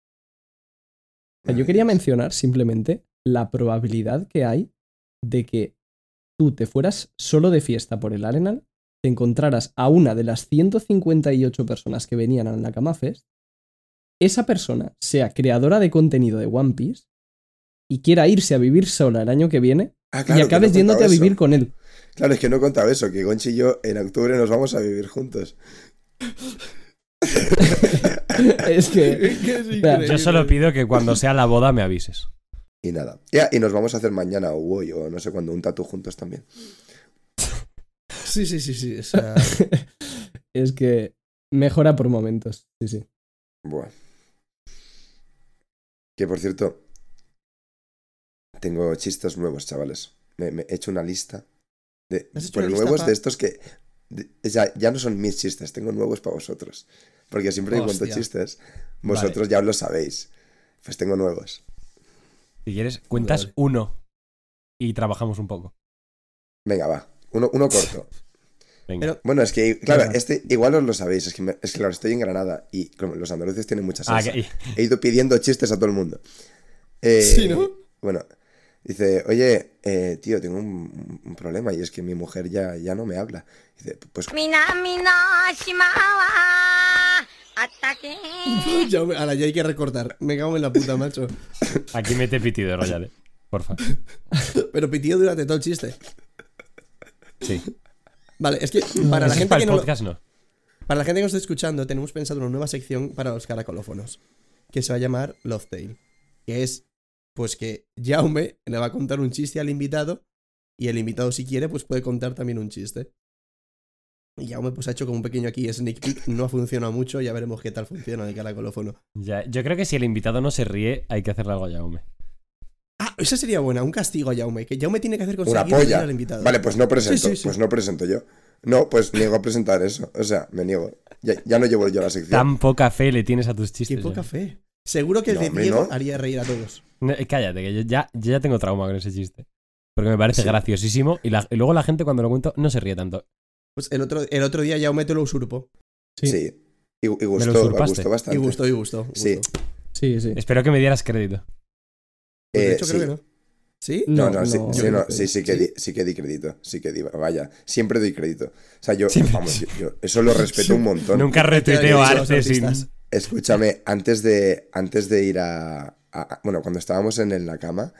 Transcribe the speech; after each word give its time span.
Sea, 1.46 1.54
Yo 1.56 1.64
quería 1.66 1.84
mencionar 1.84 2.32
simplemente 2.32 3.04
la 3.24 3.50
probabilidad 3.50 4.26
que 4.28 4.44
hay 4.44 4.70
de 5.24 5.46
que 5.46 5.76
tú 6.38 6.52
te 6.52 6.66
fueras 6.66 7.12
solo 7.18 7.50
de 7.50 7.60
fiesta 7.60 8.00
por 8.00 8.12
el 8.12 8.24
Arenal, 8.24 8.64
te 9.02 9.08
encontraras 9.08 9.72
a 9.76 9.88
una 9.88 10.14
de 10.14 10.24
las 10.24 10.48
158 10.48 11.66
personas 11.66 12.06
que 12.06 12.16
venían 12.16 12.46
a 12.46 12.52
la 12.52 12.58
Nakama 12.58 12.94
Fest, 12.94 13.26
esa 14.20 14.46
persona 14.46 14.94
sea 15.00 15.30
creadora 15.30 15.80
de 15.80 15.90
contenido 15.90 16.38
de 16.38 16.46
One 16.46 16.74
Piece 16.74 17.04
y 17.90 18.02
quiera 18.02 18.28
irse 18.28 18.54
a 18.54 18.58
vivir 18.58 18.86
sola 18.86 19.22
el 19.22 19.28
año 19.28 19.48
que 19.48 19.60
viene 19.60 19.94
Ah, 20.14 20.20
y 20.20 20.24
claro, 20.24 20.44
acabes 20.44 20.74
yéndote 20.74 21.04
a 21.04 21.08
vivir 21.08 21.32
eso. 21.32 21.38
con 21.38 21.54
él. 21.54 21.72
Claro, 22.14 22.34
es 22.34 22.40
que 22.40 22.50
no 22.50 22.56
he 22.56 22.60
contado 22.60 22.90
eso, 22.90 23.10
que 23.10 23.24
Gonchi 23.24 23.50
y 23.50 23.56
yo 23.56 23.80
en 23.82 23.96
octubre 23.96 24.36
nos 24.36 24.50
vamos 24.50 24.74
a 24.74 24.80
vivir 24.80 25.06
juntos. 25.06 25.56
es 28.68 28.88
que 28.90 29.38
Que 29.42 29.56
es 29.56 29.66
sea, 29.80 30.04
Yo 30.04 30.18
solo 30.18 30.46
pido 30.46 30.72
que 30.72 30.86
cuando 30.86 31.16
sea 31.16 31.32
la 31.32 31.46
boda 31.46 31.72
me 31.72 31.80
avises. 31.80 32.28
Y 32.82 32.92
nada. 32.92 33.20
Ya, 33.32 33.48
y 33.50 33.58
nos 33.58 33.72
vamos 33.72 33.94
a 33.94 33.98
hacer 33.98 34.10
mañana 34.10 34.52
o 34.52 34.76
hoy 34.76 34.92
o 34.92 35.08
no 35.08 35.18
sé 35.18 35.30
cuándo, 35.30 35.52
un 35.52 35.62
tatu 35.62 35.82
juntos 35.82 36.16
también. 36.16 36.44
Sí, 38.32 38.46
sí, 38.46 38.60
sí, 38.60 38.74
sí. 38.74 38.98
O 38.98 39.02
sea, 39.02 39.34
es 40.54 40.72
que 40.72 41.14
mejora 41.52 41.94
por 41.96 42.08
momentos. 42.08 42.66
Sí, 42.80 42.88
sí. 42.88 43.06
Buah. 43.64 43.90
Que 46.18 46.26
por 46.26 46.38
cierto, 46.40 46.80
tengo 48.60 48.94
chistes 48.94 49.36
nuevos, 49.36 49.66
chavales. 49.66 50.14
me, 50.38 50.50
me 50.50 50.62
he 50.68 50.74
hecho 50.74 50.90
una 50.90 51.02
lista 51.02 51.44
de 52.10 52.30
¿Has 52.34 52.44
hecho 52.46 52.52
pero 52.54 52.66
una 52.66 52.70
lista 52.72 52.84
nuevos 52.84 53.00
pa- 53.00 53.06
de 53.06 53.12
estos 53.12 53.36
que 53.36 53.60
de- 54.10 54.30
ya, 54.42 54.72
ya 54.74 54.90
no 54.90 54.98
son 54.98 55.20
mis 55.20 55.38
chistes, 55.38 55.72
tengo 55.72 55.92
nuevos 55.92 56.20
para 56.20 56.34
vosotros. 56.34 56.86
Porque 57.28 57.50
siempre 57.52 57.76
que 57.78 57.84
cuento 57.84 58.06
chistes, 58.06 58.58
vosotros 59.02 59.48
ya 59.48 59.62
lo 59.62 59.72
sabéis. 59.72 60.30
Pues 60.84 60.96
tengo 60.96 61.16
nuevos. 61.16 61.64
Si 62.64 62.72
quieres, 62.74 63.00
cuentas 63.08 63.42
Vale. 63.44 63.52
uno 63.56 63.96
y 64.80 64.92
trabajamos 64.92 65.38
un 65.38 65.48
poco. 65.48 65.74
Venga, 66.66 66.86
va. 66.86 67.08
Uno, 67.30 67.50
uno 67.54 67.68
corto. 67.68 68.08
Venga. 68.92 69.06
Pero, 69.06 69.20
bueno, 69.24 69.42
es 69.42 69.52
que, 69.52 69.78
claro, 69.80 70.02
claro, 70.02 70.16
este 70.16 70.42
igual 70.48 70.74
os 70.74 70.82
lo 70.82 70.92
sabéis, 70.94 71.26
es 71.26 71.34
que, 71.34 71.42
me, 71.42 71.56
es 71.62 71.72
que 71.72 71.78
claro, 71.78 71.92
estoy 71.92 72.12
en 72.12 72.20
Granada 72.20 72.68
y 72.70 72.90
como 72.90 73.14
los 73.14 73.30
andaluces 73.30 73.66
tienen 73.66 73.84
muchas 73.84 74.08
ah. 74.08 74.20
He 74.76 74.82
ido 74.82 75.00
pidiendo 75.00 75.36
chistes 75.38 75.72
a 75.72 75.76
todo 75.76 75.86
el 75.86 75.92
mundo. 75.92 76.20
Eh, 77.00 77.22
sí, 77.36 77.48
¿no? 77.48 77.62
Eh, 77.62 77.70
bueno, 78.00 78.24
dice, 78.84 79.24
oye, 79.26 79.78
eh, 79.82 80.18
tío, 80.22 80.40
tengo 80.40 80.58
un, 80.58 81.20
un, 81.24 81.34
problema 81.34 81.72
y 81.72 81.80
es 81.80 81.90
que 81.90 82.02
mi 82.02 82.14
mujer 82.14 82.48
ya, 82.48 82.76
ya 82.76 82.94
no 82.94 83.06
me 83.06 83.16
habla. 83.16 83.44
Dice, 83.78 83.98
pues... 84.12 84.26
¡Ataque! 87.54 88.16
ya, 88.88 89.00
ahora 89.00 89.34
ya 89.34 89.46
hay 89.46 89.52
que 89.52 89.62
recortar. 89.62 90.16
Me 90.20 90.36
cago 90.36 90.56
en 90.56 90.62
la 90.62 90.72
puta, 90.72 90.96
macho. 90.96 91.26
Aquí 91.92 92.14
mete 92.14 92.40
pitido, 92.40 92.76
Royale. 92.76 93.06
Eh, 93.06 93.10
porfa. 93.50 93.76
Pero 94.72 94.90
pitido 94.90 95.18
durante 95.18 95.44
todo 95.44 95.56
el 95.58 95.62
chiste. 95.62 95.94
Sí. 97.40 97.62
Vale, 98.42 98.58
es 98.60 98.72
que 98.72 98.80
para 99.08 99.28
la 99.28 99.34
gente 99.34 99.48
para 99.48 99.60
que 99.60 99.66
no 99.66 99.76
podcast, 99.76 100.02
no. 100.02 100.20
para 100.88 100.98
la 100.98 101.04
gente 101.04 101.20
que 101.20 101.22
nos 101.22 101.32
está 101.32 101.38
escuchando, 101.38 101.86
tenemos 101.86 102.10
pensado 102.10 102.40
una 102.40 102.50
nueva 102.50 102.66
sección 102.66 103.10
para 103.10 103.30
los 103.30 103.46
caracolófonos. 103.46 104.20
Que 104.72 104.82
se 104.82 104.92
va 104.92 104.96
a 104.96 104.98
llamar 104.98 105.36
Love 105.44 105.66
Tale. 105.66 105.96
Que 106.44 106.64
es, 106.64 106.88
pues 107.34 107.56
que 107.56 107.86
Jaume 108.02 108.58
le 108.66 108.78
va 108.78 108.86
a 108.86 108.92
contar 108.92 109.20
un 109.20 109.30
chiste 109.30 109.60
al 109.60 109.70
invitado. 109.70 110.24
Y 110.76 110.88
el 110.88 110.98
invitado, 110.98 111.30
si 111.30 111.46
quiere, 111.46 111.68
pues 111.68 111.84
puede 111.84 112.02
contar 112.02 112.34
también 112.34 112.58
un 112.58 112.68
chiste. 112.68 113.12
Y 114.36 114.48
Jaume 114.48 114.72
pues 114.72 114.88
ha 114.88 114.90
hecho 114.90 115.06
como 115.06 115.18
un 115.18 115.22
pequeño 115.22 115.48
aquí 115.48 115.72
sneak 115.72 116.00
peek. 116.00 116.26
No 116.26 116.46
ha 116.46 116.48
funcionado 116.48 116.90
mucho, 116.90 117.20
ya 117.20 117.32
veremos 117.32 117.62
qué 117.62 117.70
tal 117.70 117.86
funciona 117.86 118.28
el 118.28 118.34
caracolófono. 118.34 118.96
Ya, 119.14 119.44
yo 119.44 119.62
creo 119.62 119.76
que 119.76 119.84
si 119.84 119.94
el 119.94 120.02
invitado 120.02 120.40
no 120.40 120.50
se 120.50 120.64
ríe, 120.64 121.04
hay 121.08 121.22
que 121.22 121.30
hacerle 121.30 121.52
algo 121.52 121.66
a 121.66 121.70
Jaume. 121.70 122.02
Ah, 123.12 123.22
esa 123.22 123.36
sería 123.36 123.60
buena, 123.60 123.82
un 123.82 123.90
castigo 123.90 124.30
a 124.30 124.34
Jaume. 124.36 124.66
Que 124.66 124.78
Jaume 124.78 125.00
tiene 125.00 125.16
que 125.16 125.24
hacer 125.24 125.36
conseguir 125.36 125.60
una 125.66 125.76
polla. 125.76 126.00
al 126.00 126.10
invitado. 126.10 126.42
Vale, 126.42 126.60
pues 126.60 126.76
no 126.76 126.88
presento. 126.88 127.16
Sí, 127.18 127.28
sí, 127.30 127.36
sí. 127.36 127.42
Pues 127.44 127.58
no 127.58 127.68
presento 127.68 128.04
yo. 128.04 128.22
No, 128.64 128.88
pues 128.88 129.12
niego 129.14 129.34
a 129.36 129.42
presentar 129.42 129.82
eso. 129.82 130.10
O 130.14 130.24
sea, 130.24 130.48
me 130.52 130.64
niego. 130.64 130.90
Ya, 131.22 131.34
ya 131.44 131.58
no 131.58 131.66
llevo 131.66 131.88
yo 131.88 132.00
la 132.00 132.10
sección. 132.10 132.30
Tan 132.38 132.58
poca 132.58 132.90
fe 132.90 133.12
le 133.12 133.22
tienes 133.24 133.48
a 133.48 133.54
tus 133.54 133.70
Qué 133.72 133.78
chistes. 133.78 134.00
poca 134.00 134.16
ya. 134.16 134.22
fe. 134.24 134.58
Seguro 134.86 135.22
que 135.22 135.30
el 135.32 135.36
No, 135.36 135.42
de 135.42 135.50
Diego 135.62 135.86
no. 135.88 135.92
haría 135.92 136.18
reír 136.18 136.40
a 136.40 136.44
todos. 136.44 136.82
No, 137.00 137.12
eh, 137.12 137.26
cállate, 137.26 137.60
que 137.62 137.72
yo 137.74 137.80
ya, 137.82 138.08
yo 138.12 138.32
ya 138.32 138.40
tengo 138.40 138.58
trauma 138.58 138.86
con 138.86 138.96
ese 138.96 139.12
chiste. 139.12 139.46
Porque 139.94 140.10
me 140.10 140.18
parece 140.18 140.42
Sí. 140.42 140.48
graciosísimo 140.48 141.20
y, 141.22 141.30
la- 141.30 141.46
y 141.50 141.56
luego 141.56 141.74
la 141.74 141.82
gente 141.82 142.02
cuando 142.04 142.22
lo 142.22 142.28
cuento 142.30 142.52
no 142.56 142.70
se 142.70 142.80
ríe 142.80 142.96
tanto. 142.96 143.26
Pues 143.76 143.90
el 143.92 144.00
otro, 144.00 144.22
el 144.30 144.42
otro 144.42 144.62
día 144.62 144.78
Jaume 144.80 145.04
te 145.04 145.14
lo 145.14 145.22
usurpó. 145.22 145.68
Sí. 146.18 146.54
Y, 147.02 147.06
y 147.06 147.08
lo 147.08 147.16
gustó, 147.28 147.50
usurpaste. 147.50 147.96
gustó 147.96 148.10
bastante. 148.10 148.36
Y 148.36 148.40
gustó, 148.40 148.66
y 148.66 148.70
gustó. 148.70 149.06
Sí. 149.14 149.36
gustó. 149.36 149.60
Sí, 149.92 150.20
sí. 150.20 150.32
Espero 150.36 150.62
que 150.62 150.70
me 150.70 150.78
dieras 150.78 151.02
crédito. 151.02 151.44
Pues 152.52 152.64
de 152.64 152.70
Eh, 152.70 152.74
hecho, 152.74 152.84
sí. 152.84 152.90
creo 152.92 153.00
que 153.02 153.06
no. 153.06 153.20
¿Sí? 153.80 154.04
No, 154.06 154.30
no, 154.30 154.46
sí, 154.46 154.58
no, 154.58 154.72
sí, 154.72 154.82
no, 154.84 154.88
creo 154.90 155.06
que 155.06 155.12
sí, 155.12 155.26
sí 155.26 155.42
que, 155.42 155.52
sí. 155.54 155.58
Di, 155.58 155.72
sí 155.76 155.92
que 155.92 156.04
di 156.04 156.14
crédito. 156.14 156.56
Sí 156.62 156.80
que 156.80 156.92
di, 156.92 157.02
vaya. 157.02 157.50
Siempre 157.64 157.98
doy 157.98 158.12
crédito. 158.12 158.44
O 158.46 158.50
sea, 158.80 158.94
yo, 158.94 159.08
Siempre. 159.08 159.32
vamos, 159.34 159.58
yo, 159.60 159.66
yo 159.80 159.94
eso 160.00 160.22
lo 160.22 160.32
respeto 160.34 160.76
un 160.76 160.82
montón. 160.82 161.18
Nunca 161.18 161.42
Te 161.42 161.50
retuiteo 161.50 162.00
arte 162.02 162.42
sin. 162.44 162.64
Escúchame, 163.10 163.82
antes 163.84 164.22
de, 164.22 164.68
antes 164.72 165.08
de 165.08 165.24
ir 165.24 165.38
a, 165.40 165.80
a- 165.82 165.94
a- 166.12 166.40
Bueno, 166.44 166.62
cuando 166.62 166.78
estábamos 166.78 167.18
en, 167.18 167.32
en 167.32 167.44
la 167.44 167.58
cama, 167.58 167.92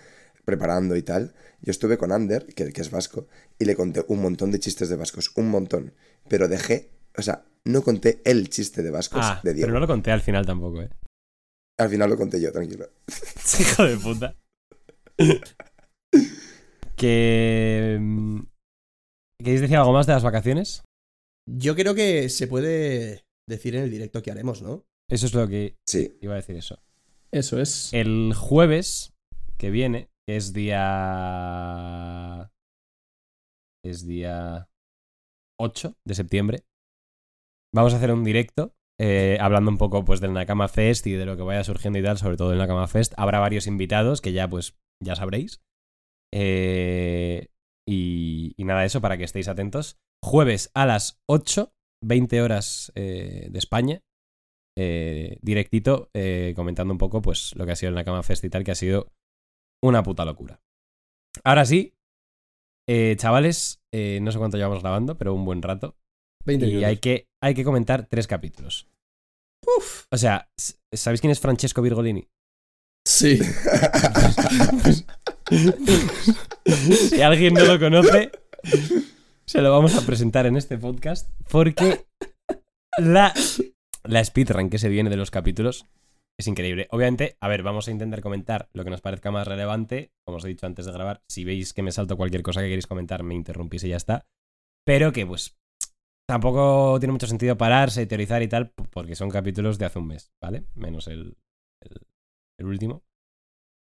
preparando 0.45 0.95
y 0.97 1.03
tal, 1.03 1.35
yo 1.61 1.71
estuve 1.73 1.99
con 1.99 2.13
Ander, 2.13 2.47
que, 2.47 2.73
que 2.73 2.81
es 2.81 2.91
vasco, 2.91 3.27
y 3.59 3.65
le 3.65 3.75
conté 3.75 4.05
un 4.09 4.23
montón 4.23 4.53
de 4.53 4.61
chistes 4.61 4.89
de 4.89 4.97
vascos. 4.97 5.33
Un 5.35 5.49
montón. 5.51 5.95
Pero 6.29 6.47
dejé. 6.47 6.91
O 7.19 7.23
sea, 7.23 7.45
no 7.65 7.83
conté 7.83 8.23
el 8.25 8.49
chiste 8.49 8.83
de 8.83 8.91
vascos 8.91 9.21
Ah, 9.25 9.41
de 9.43 9.53
Diego. 9.53 9.67
pero 9.67 9.75
no 9.75 9.81
lo 9.81 9.87
conté 9.89 10.13
al 10.13 10.23
final 10.23 10.47
tampoco, 10.47 10.81
eh. 10.83 10.91
Al 11.79 11.91
final 11.91 12.09
lo 12.09 12.17
conté 12.17 12.41
yo, 12.41 12.53
tranquilo. 12.53 12.89
Hijo 13.61 13.85
de 13.85 13.97
puta. 13.97 14.37
Que. 16.97 17.99
mm, 18.01 18.41
¿Queréis 19.39 19.61
decir 19.61 19.77
algo 19.77 19.93
más 19.93 20.07
de 20.07 20.13
las 20.13 20.23
vacaciones? 20.23 20.83
Yo 21.51 21.75
creo 21.75 21.95
que 21.95 22.29
se 22.29 22.47
puede 22.47 23.25
decir 23.49 23.75
en 23.75 23.83
el 23.85 23.91
directo 23.91 24.23
que 24.23 24.31
haremos, 24.31 24.63
¿no? 24.63 24.85
Eso 25.11 25.27
es 25.27 25.35
lo 25.35 25.49
que 25.49 25.77
Sí. 25.87 26.17
iba 26.21 26.35
a 26.35 26.37
decir 26.37 26.57
eso. 26.57 26.81
Eso 27.33 27.61
es. 27.61 27.93
El 27.93 28.35
jueves 28.35 29.13
que 29.59 29.71
viene, 29.71 30.11
que 30.29 30.37
es 30.37 30.53
día. 30.53 32.51
Es 33.85 34.07
día 34.07 34.69
8 35.59 35.97
de 36.07 36.15
septiembre. 36.15 36.65
Vamos 37.75 37.95
a 37.95 37.97
hacer 37.97 38.13
un 38.13 38.25
directo. 38.25 38.75
eh, 39.01 39.37
hablando 39.41 39.69
un 39.71 39.79
poco 39.79 40.05
pues 40.05 40.21
del 40.21 40.33
Nakama 40.33 40.69
Fest 40.69 41.07
y 41.09 41.13
de 41.13 41.27
lo 41.27 41.37
que 41.37 41.43
vaya 41.43 41.65
surgiendo 41.65 41.99
y 41.99 42.05
tal, 42.05 42.19
sobre 42.19 42.37
todo 42.37 42.51
del 42.51 42.59
Nakama 42.59 42.87
Fest. 42.87 43.15
Habrá 43.17 43.41
varios 43.41 43.67
invitados 43.67 44.21
que 44.21 44.33
ya 44.33 44.49
pues 44.49 44.77
ya 45.03 45.17
sabréis. 45.17 45.61
Eh, 46.33 47.49
y, 47.87 48.55
y 48.57 48.65
nada, 48.65 48.85
eso 48.85 49.01
para 49.01 49.19
que 49.19 49.25
estéis 49.25 49.49
atentos. 49.49 49.99
Jueves 50.25 50.71
a 50.75 50.87
las 50.87 51.21
8, 51.27 51.75
20 52.05 52.43
horas 52.43 52.93
eh, 52.95 53.49
de 53.51 53.59
España. 53.59 54.03
eh, 54.79 55.39
directito, 55.43 56.09
eh, 56.15 56.55
comentando 56.57 56.93
un 56.95 56.99
poco 56.99 57.21
pues 57.21 57.55
lo 57.57 57.67
que 57.67 57.73
ha 57.73 57.77
sido 57.77 57.91
el 57.91 57.95
Nakama 57.95 58.23
Fest 58.23 58.45
y 58.45 58.51
tal, 58.51 58.65
que 58.65 58.71
ha 58.71 58.77
sido 58.77 59.13
una 59.83 60.03
puta 60.03 60.25
locura. 60.25 60.63
Ahora 61.45 61.67
sí, 61.67 61.95
chavales, 63.17 63.83
no 63.93 64.33
sé 64.33 64.39
cuánto 64.39 64.57
llevamos 64.57 64.81
grabando, 64.81 65.19
pero 65.19 65.35
un 65.35 65.45
buen 65.45 65.61
rato. 65.61 65.97
20 66.45 66.67
Y 66.67 66.85
hay 66.85 66.97
que, 66.99 67.29
hay 67.43 67.55
que 67.55 67.65
comentar 67.65 68.07
tres 68.07 68.27
capítulos. 68.27 68.89
Uf. 69.79 70.07
O 70.11 70.17
sea, 70.17 70.51
¿sabéis 70.93 71.21
quién 71.21 71.31
es 71.31 71.41
Francesco 71.41 71.83
Virgolini? 71.83 72.29
Sí. 73.05 73.39
si 77.09 77.21
alguien 77.21 77.55
no 77.55 77.65
lo 77.65 77.79
conoce, 77.79 78.31
se 79.45 79.61
lo 79.61 79.73
vamos 79.73 79.97
a 79.97 80.07
presentar 80.07 80.47
en 80.47 80.57
este 80.57 80.79
podcast 80.79 81.31
porque 81.51 82.07
la, 82.99 83.35
la 84.05 84.25
speedrun 84.25 84.71
que 84.71 84.79
se 84.79 84.89
viene 84.89 85.11
de 85.11 85.17
los 85.17 85.33
capítulos 85.33 85.89
es 86.39 86.47
increíble. 86.47 86.87
Obviamente, 86.91 87.37
a 87.41 87.49
ver, 87.49 87.63
vamos 87.63 87.89
a 87.89 87.91
intentar 87.91 88.23
comentar 88.23 88.69
lo 88.73 88.85
que 88.85 88.91
nos 88.91 89.01
parezca 89.01 89.31
más 89.31 89.47
relevante. 89.47 90.13
Como 90.25 90.39
os 90.39 90.45
he 90.45 90.49
dicho 90.49 90.67
antes 90.67 90.87
de 90.87 90.93
grabar, 90.93 91.23
si 91.29 91.45
veis 91.45 91.73
que 91.73 91.83
me 91.83 91.93
salto 91.93 92.17
cualquier 92.17 92.43
cosa 92.43 92.61
que 92.61 92.69
queréis 92.69 92.87
comentar, 92.87 93.23
me 93.23 93.35
interrumpís 93.35 93.85
y 93.85 93.89
ya 93.91 93.97
está. 93.97 94.27
Pero 94.85 95.13
que, 95.13 95.27
pues, 95.27 95.59
tampoco 96.27 96.99
tiene 96.99 97.13
mucho 97.13 97.27
sentido 97.27 97.57
pararse, 97.57 98.07
teorizar 98.07 98.43
y 98.43 98.49
tal, 98.49 98.73
porque 98.91 99.15
son 99.15 99.31
capítulos 99.31 99.79
de 99.79 99.87
hace 99.87 99.99
un 99.99 100.09
mes, 100.09 100.33
¿vale? 100.41 100.65
Menos 100.75 101.07
el, 101.09 101.37
último. 102.65 103.03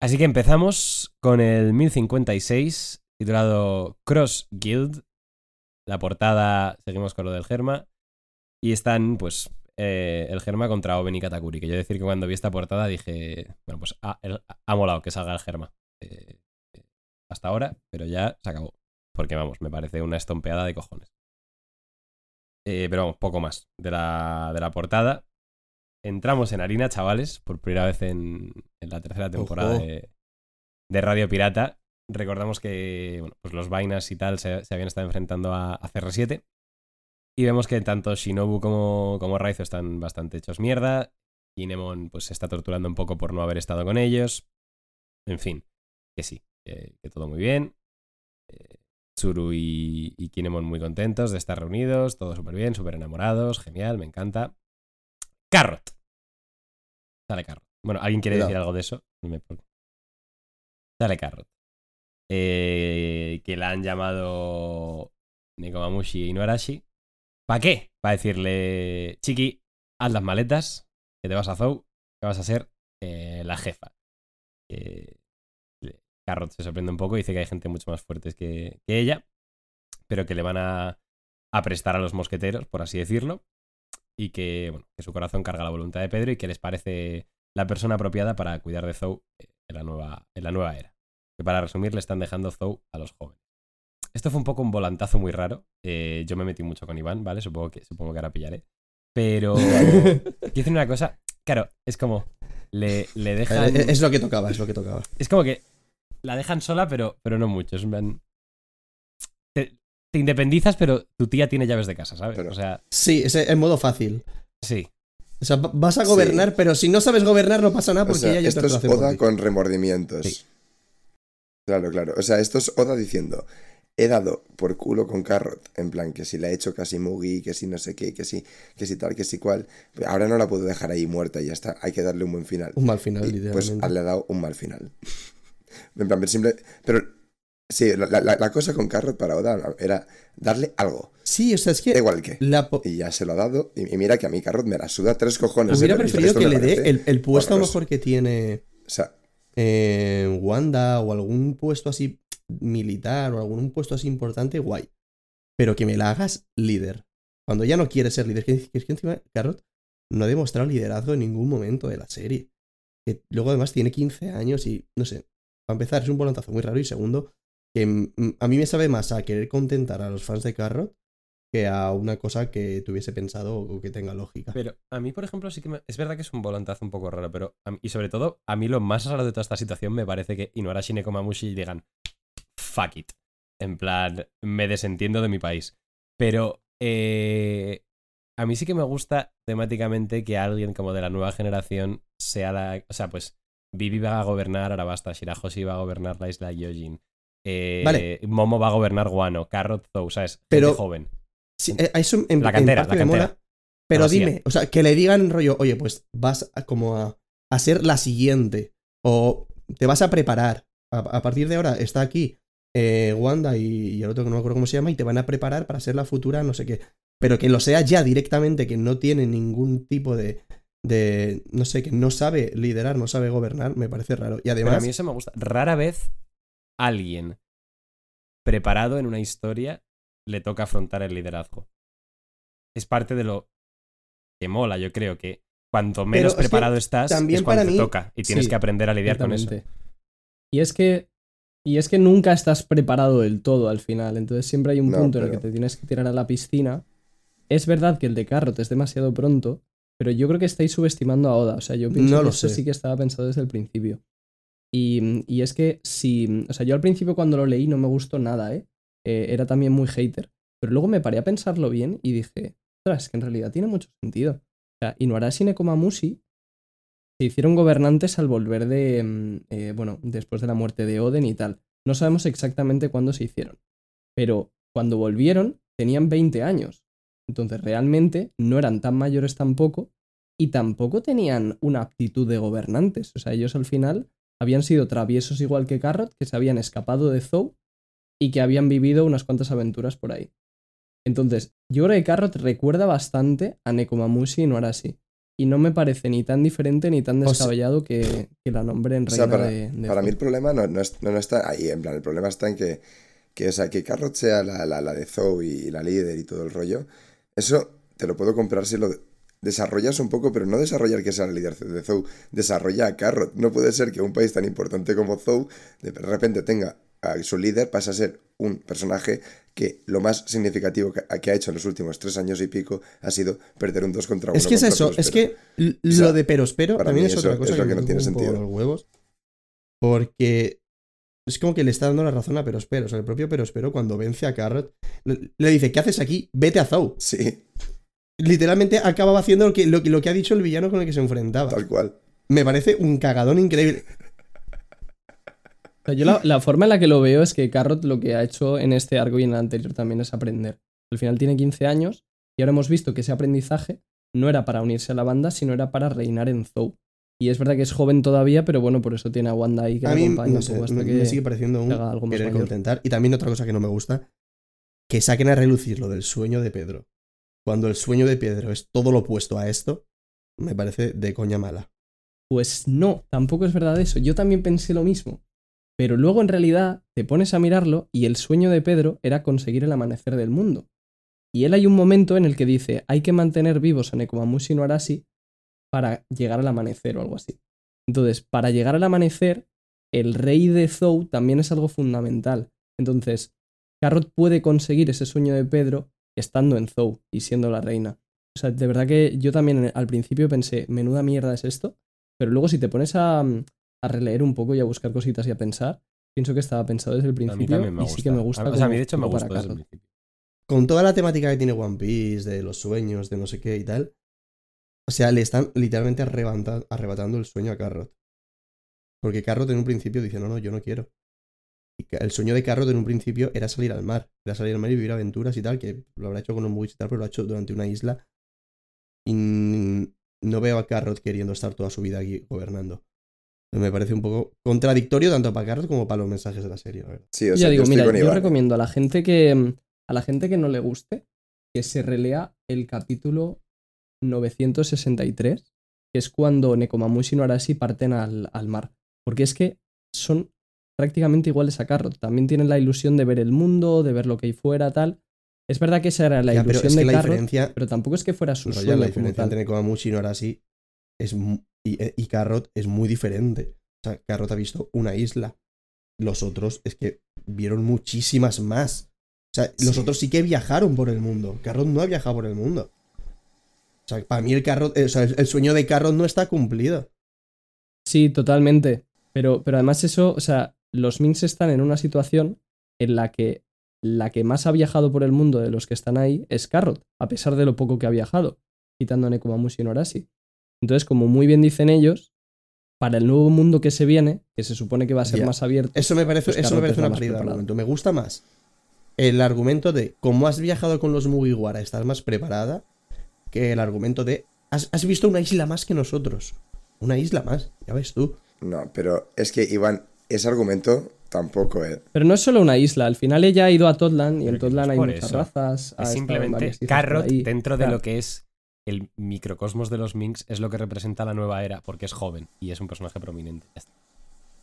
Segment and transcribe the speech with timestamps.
[0.02, 5.04] Así que empezamos con el 1056, titulado Cross Guild.
[5.88, 7.88] La portada, seguimos con lo del Germa.
[8.64, 11.60] Y están, pues, eh, el Germa contra Oben y Katakuri.
[11.60, 15.02] Que yo decir que cuando vi esta portada dije, bueno, pues ha, el- ha molado
[15.02, 15.74] que salga el Germa.
[16.02, 16.40] Eh,
[16.76, 16.84] eh,
[17.32, 18.74] hasta ahora, pero ya se acabó.
[19.16, 21.10] Porque vamos, me parece una estompeada de cojones.
[22.66, 25.24] Pero vamos, poco más de la, de la portada.
[26.04, 30.10] Entramos en harina, chavales, por primera vez en, en la tercera temporada de,
[30.90, 31.80] de Radio Pirata.
[32.10, 35.90] Recordamos que bueno, pues los vainas y tal se, se habían estado enfrentando a, a
[35.90, 36.44] CR7.
[37.38, 41.14] Y vemos que tanto Shinobu como, como Raizo están bastante hechos mierda.
[41.58, 44.50] Kinemon pues se está torturando un poco por no haber estado con ellos.
[45.28, 45.66] En fin,
[46.18, 47.76] que sí, que, que todo muy bien.
[48.50, 48.80] Eh,
[49.18, 53.98] Tsuru y, y Kinemon muy contentos de estar reunidos, todo súper bien, súper enamorados, genial,
[53.98, 54.56] me encanta.
[55.52, 55.84] Carrot.
[57.30, 57.64] Sale Carrot.
[57.86, 59.04] Bueno, ¿alguien quiere decir algo de eso?
[59.24, 59.66] Dime por qué.
[61.00, 61.48] Sale Carrot.
[62.32, 65.12] Eh, que la han llamado
[65.60, 66.84] Nekomamushi y Noarashi.
[67.48, 67.92] ¿Para qué?
[68.02, 69.62] Para decirle, Chiqui,
[70.00, 70.88] haz las maletas,
[71.22, 71.82] que te vas a Zou,
[72.22, 72.70] que vas a ser
[73.04, 73.94] eh, la jefa.
[74.72, 75.18] Eh,
[76.26, 79.00] Carrot se sorprende un poco y dice que hay gente mucho más fuerte que, que
[79.00, 79.28] ella,
[80.08, 81.00] pero que le van a,
[81.54, 83.44] a prestar a los mosqueteros, por así decirlo,
[84.22, 87.26] y que, bueno, que su corazón carga la voluntad de Pedro y que les parece
[87.58, 90.94] la persona apropiada para cuidar de Zou en la nueva, en la nueva era.
[91.40, 93.42] Que para resumir, le están dejando Zou a los jóvenes.
[94.14, 95.66] Esto fue un poco un volantazo muy raro.
[95.84, 97.42] eh, yo me metí mucho con Iván, ¿vale?
[97.42, 98.64] Supongo que, supongo que ahora pillaré.
[99.14, 99.56] Pero.
[99.56, 101.20] quiero decir una cosa.
[101.44, 102.26] Claro, es como.
[102.72, 103.76] Le, le dejan.
[103.76, 105.02] Eh, Es lo que tocaba, es lo que tocaba.
[105.18, 105.64] Es como que
[106.22, 107.76] la dejan sola, pero, pero no mucho.
[107.76, 108.22] Es plan,
[110.12, 112.36] Te, independizas, pero tu tía tiene llaves de casa, ¿sabes?
[112.36, 114.24] Pero- O sea, Sí, es en modo fácil.
[114.62, 114.88] sí.
[115.40, 116.08] O sea, va- vas a Sí.
[116.08, 118.62] gobernar, pero si no sabes gobernar no pasa nada O porque sea, ella ya esto
[118.62, 120.26] te es lo hace por Oda con remordimientos.
[120.28, 120.42] Sí.
[121.66, 122.14] Claro, claro.
[122.18, 123.46] O sea, esto es Oda diciendo,
[123.98, 127.42] he dado por culo con Carrot, en plan, que si la he hecho casi Mugi,
[127.42, 128.44] que si no sé qué, que si,
[128.76, 129.66] que si tal, que si cual.
[130.06, 131.76] Ahora no la puedo dejar ahí muerta y ya está.
[131.82, 132.72] Hay que darle un buen final.
[132.76, 134.92] Un mal final, Y, pues le ha dado un mal final.
[135.96, 136.56] en plan, simple.
[136.86, 137.02] Pero
[137.72, 141.12] sí, la, la- la cosa con Carrot para Oda era darle algo.
[141.24, 142.38] Sí, o sea, es que Da igual que.
[142.40, 143.72] la Y ya se lo ha dado.
[143.76, 145.78] Y, y mira que a mí Carrot me la suda tres cojones.
[145.78, 145.98] hubiera ¿eh?
[145.98, 147.80] Preferido que le dé el, el puesto a lo horroroso.
[147.80, 149.16] mejor que tiene O sea,
[149.56, 154.90] eh, Wanda o algún puesto así militar o algún puesto así importante, guay.
[155.58, 157.06] Pero que me la hagas líder.
[157.48, 158.46] Cuando ya no quiere ser líder.
[158.46, 159.64] Que, que es que encima Carrot
[160.12, 162.50] no ha demostrado liderazgo en ningún momento de la serie.
[163.06, 165.26] Que luego además tiene 15 años y no sé.
[165.68, 166.80] Para empezar, es un volantazo muy raro.
[166.80, 167.32] Y segundo,
[167.74, 167.84] que
[168.40, 170.94] a mí me sabe más a querer contentar a los fans de Carrot
[171.54, 174.54] que a una cosa que tuviese pensado o que tenga lógica.
[174.54, 176.92] Pero a mí, por ejemplo, sí que me- es verdad que es un volantazo un
[176.92, 179.92] poco raro, pero y sobre todo, a mí lo más raro de toda esta situación
[179.94, 181.84] me parece que Inuarashi y Nekomamushi digan
[182.58, 183.12] fuck it.
[183.62, 185.78] En plan, me desentiendo de mi país.
[186.18, 187.84] Pero eh,
[188.40, 192.52] a mí sí que me gusta temáticamente que alguien como de la nueva generación sea
[192.54, 192.84] la.
[192.90, 193.38] O sea, pues
[193.76, 197.02] Vivi va a gobernar Arabasta, Shirahoshi va a gobernar la isla Yojin.
[197.46, 198.20] Eh, Vale.
[198.28, 200.34] Momo va a gobernar Guano, Carrot Zou, ¿sabes?
[200.34, 201.10] Gente Pero- joven.
[201.60, 203.28] Sí, eh, a eso en, La en cantera, parte la me cantera.
[203.28, 203.38] mola.
[203.88, 207.18] Pero dime, o sea, que le digan rollo, oye, pues vas a, como a,
[207.52, 208.74] a ser la siguiente.
[209.06, 210.66] O te vas a preparar.
[210.94, 212.40] A, a partir de ahora está aquí
[212.76, 215.04] eh, Wanda y, y el otro que no me acuerdo cómo se llama, y te
[215.04, 216.80] van a preparar para ser la futura, no sé qué.
[217.20, 220.42] Pero que lo sea ya directamente, que no tiene ningún tipo de.
[220.84, 224.38] de no sé, que no sabe liderar, no sabe gobernar, me parece raro.
[224.38, 224.84] Y Pero a además.
[224.84, 225.32] mí eso me gusta.
[225.36, 226.12] Rara vez
[226.86, 227.38] alguien
[228.46, 229.84] preparado en una historia
[230.28, 231.68] le toca afrontar el liderazgo.
[232.76, 233.50] Es parte de lo
[234.42, 237.66] que mola, yo creo que cuanto menos es que preparado estás, también es cuando para
[237.68, 239.50] te mí- toca y tienes sí, que aprender a lidiar con eso.
[240.54, 241.10] Y es que.
[241.64, 244.18] Y es que nunca estás preparado del todo al final.
[244.18, 246.26] Entonces siempre hay un No, punto en el que te tienes que tirar a la
[246.26, 246.84] piscina.
[247.50, 249.62] Es verdad que el de Carrot es demasiado pronto,
[250.00, 251.56] pero yo creo que estáis subestimando a Oda.
[251.56, 252.56] O sea, yo pienso No que lo eso sé.
[252.56, 254.02] sí que estaba pensado desde el principio.
[254.74, 256.46] Y, y es que si.
[256.50, 258.68] O sea, yo al principio cuando lo leí no me gustó nada, ¿eh?
[259.06, 260.32] Eh, Era también muy hater.
[260.62, 262.56] Pero luego me paré a pensarlo bien y dije,
[262.86, 264.34] ostras, es que en realidad tiene mucho sentido.
[264.34, 266.22] O sea, Inuarashi y Nekomamushi
[267.20, 269.04] se hicieron gobernantes al volver de.
[269.04, 271.60] mm, eh, bueno, después de la muerte de Oden y tal.
[271.86, 273.60] No sabemos exactamente cuándo se hicieron.
[274.16, 276.84] Pero cuando volvieron, tenían 20 años.
[277.28, 279.92] Entonces, realmente no eran tan mayores tampoco.
[280.40, 283.12] Y tampoco tenían una aptitud de gobernantes.
[283.16, 284.10] O sea, ellos al final
[284.42, 287.54] habían sido traviesos igual que Carrot, que se habían escapado de Zou
[288.20, 290.32] y que habían vivido unas cuantas aventuras por ahí.
[291.06, 294.98] Entonces, yo creo que Carrot recuerda bastante a Nekomamushi y Noarashi.
[295.40, 298.96] Y no me parece ni tan diferente ni tan sea- descabellado que, que la nombre
[298.98, 301.50] en O sea, reina para, de, de para mí el problema no, no, no- está
[301.50, 302.82] ahí, en plan, el problema está en que,
[303.34, 306.24] que, o sea, que Carrot sea la, la, la de Zou y la líder y
[306.24, 306.86] todo el rollo.
[307.36, 308.90] Eso te lo puedo comprar si lo
[309.42, 312.96] de- desarrollas un poco, pero no desarrollar que sea la líder de Zou, desarrolla a
[312.96, 313.34] Carrot.
[313.36, 315.48] No puede ser que un país tan importante como Zou
[315.82, 319.22] de repente tenga a su líder, pasa a ser un personaje
[319.56, 322.82] que lo más significativo que, que ha hecho en los últimos tres años y pico
[323.02, 324.38] ha sido perder un 2 contra 1.
[324.38, 327.58] Es que es eso, es que lo sea, de perospero también es otra cosa es
[327.58, 328.34] lo que me no tiene sentido.
[328.34, 328.88] los huevos.
[329.82, 330.60] Porque
[331.28, 332.86] es como que le está dando la razón a Perospero.
[332.86, 334.76] O sea, el propio Perospero cuando vence a Carrot
[335.06, 336.30] le, le dice, ¿qué haces aquí?
[336.34, 336.96] Vete a Zou.
[337.00, 337.44] Sí,
[338.18, 340.86] Literalmente acababa haciendo lo que, lo, que- lo que ha dicho el villano con el
[340.86, 341.50] que se enfrentaba.
[341.50, 341.96] tal cual.
[342.30, 343.84] Me parece un cagadón increíble.
[345.82, 348.00] O sea, yo la, la forma en la que lo veo es que Carrot lo
[348.00, 350.60] que ha hecho en este arco y en el anterior también es aprender.
[350.92, 352.06] Al final tiene 15 años
[352.38, 353.82] y ahora hemos visto que ese aprendizaje
[354.16, 356.76] no era para unirse a la banda, sino era para reinar en Zou.
[357.20, 359.80] Y es verdad que es joven todavía, pero bueno, por eso tiene a Wanda ahí
[359.80, 361.64] que A le mí, acompaña no un sé, poco hasta me, que me sigue pareciendo
[361.64, 362.42] un algo más querer mayor.
[362.42, 362.82] contentar.
[362.84, 364.08] Y también otra cosa que no me gusta,
[364.90, 366.86] que saquen a relucir lo del sueño de Pedro.
[367.46, 369.86] Cuando el sueño de Pedro es todo lo opuesto a esto,
[370.40, 371.72] me parece de coña mala.
[372.30, 374.00] Pues no, tampoco es verdad eso.
[374.00, 375.22] Yo también pensé lo mismo.
[375.78, 379.64] Pero luego en realidad te pones a mirarlo y el sueño de Pedro era conseguir
[379.64, 380.68] el amanecer del mundo.
[381.34, 384.54] Y él hay un momento en el que dice, hay que mantener vivos a Nekomamushi
[384.54, 385.06] no Arashi
[385.72, 387.40] para llegar al amanecer o algo así.
[387.88, 389.48] Entonces, para llegar al amanecer,
[389.94, 392.52] el rey de Zou también es algo fundamental.
[392.78, 393.34] Entonces,
[393.82, 398.00] Carrot puede conseguir ese sueño de Pedro estando en Zou y siendo la reina.
[398.36, 401.78] O sea, de verdad que yo también al principio pensé, menuda mierda es esto,
[402.18, 405.32] pero luego si te pones a, a releer un poco y a buscar cositas y
[405.32, 405.82] a pensar,
[406.16, 407.96] pienso que estaba pensado desde el A mí principio me y gusta.
[407.96, 408.50] sí que me gusta.
[408.50, 409.56] O sea, a mí de hecho me gusta desde el Carrot.
[409.68, 409.88] principio.
[410.48, 413.58] Con toda la temática que tiene One Piece, de los sueños, de no sé qué
[413.58, 413.94] y tal.
[414.88, 417.94] O sea, le están literalmente arrebata- arrebatando el sueño a Carrot.
[419.02, 420.90] Porque Carrot en un principio dice, no, no, yo no quiero.
[421.82, 424.10] Y el sueño de Carrot en un principio era salir al mar.
[424.26, 426.58] Era salir al mar y vivir aventuras y tal, que lo habrá hecho con un
[426.58, 428.06] Witch y tal, pero lo ha hecho durante una isla.
[429.08, 432.84] Y no veo a Carrot queriendo estar toda su vida aquí gobernando.
[433.54, 436.84] Me parece un poco contradictorio tanto para Carrot como para los mensajes de la serie,
[436.84, 437.08] la verdad.
[437.12, 438.16] Sí, o ya sea, digo, yo estoy mira, yo Iván.
[438.16, 439.56] recomiendo a la gente que
[439.90, 441.06] a la gente que no le guste
[441.54, 443.42] que se relea el capítulo
[444.02, 445.54] 963,
[445.94, 448.74] que es cuando Nekomamushi no Arashi parten al, al mar.
[449.06, 449.58] Porque es que
[449.94, 450.32] son
[450.82, 452.00] prácticamente iguales a Carrot.
[452.00, 455.00] También tienen la ilusión de ver el mundo, de ver lo que hay fuera, tal.
[455.48, 457.52] Es verdad que esa era la Ya, pero ilusión es que de la Carrot, diferencia,
[457.54, 460.42] pero tampoco es que fuera su sueño la diferencia entre Nekomamushi y Norashi
[461.00, 461.14] es,
[461.64, 463.54] y, eh, y Carrot es muy diferente.
[463.86, 465.36] O sea, Carrot ha visto una isla.
[466.00, 468.90] Los otros es que vieron muchísimas más.
[469.34, 471.38] O sea, los otros sí que viajaron por el mundo.
[471.44, 472.72] Carrot no ha viajado por el mundo.
[473.86, 476.06] O sea, para mí el Carrot, eh, o sea, el, el sueño de Carrot no
[476.06, 476.90] está cumplido.
[477.86, 478.84] Sí, totalmente.
[479.14, 482.40] Pero, pero además eso, o sea, los Minx están en una situación
[482.80, 483.44] en la que
[483.84, 486.82] la que más ha viajado por el mundo de los que están ahí es Carrot,
[487.00, 488.38] a pesar de lo poco que ha viajado,
[488.80, 490.08] quitando a Nekomamushi y Norashi.
[490.62, 492.14] Entonces, como muy bien dicen ellos,
[492.80, 495.26] para el nuevo mundo que se viene, que se supone que va a ser Ya.
[495.26, 497.56] más abierto, Eso me parece, Pues eso me parece una más paridad de argumento.
[497.56, 498.24] Me gusta más
[498.98, 502.64] el argumento de cómo has viajado con los Mugiwara, estás más preparada,
[503.32, 506.36] que el argumento de has, has visto una isla más que nosotros.
[506.80, 508.16] Una isla más, ya ves tú.
[508.42, 511.80] No, pero es que Iván, ese argumento tampoco es.
[511.92, 514.40] pero no es solo una isla, al final ella ha ido a Totland y en
[514.40, 515.18] Totland hay muchas eso.
[515.18, 515.76] razas.
[515.78, 518.26] Es simplemente Carrot dentro de lo que es
[518.66, 522.28] el microcosmos de los Minx es lo que representa la nueva era, porque es joven
[522.40, 523.48] y es un personaje prominente.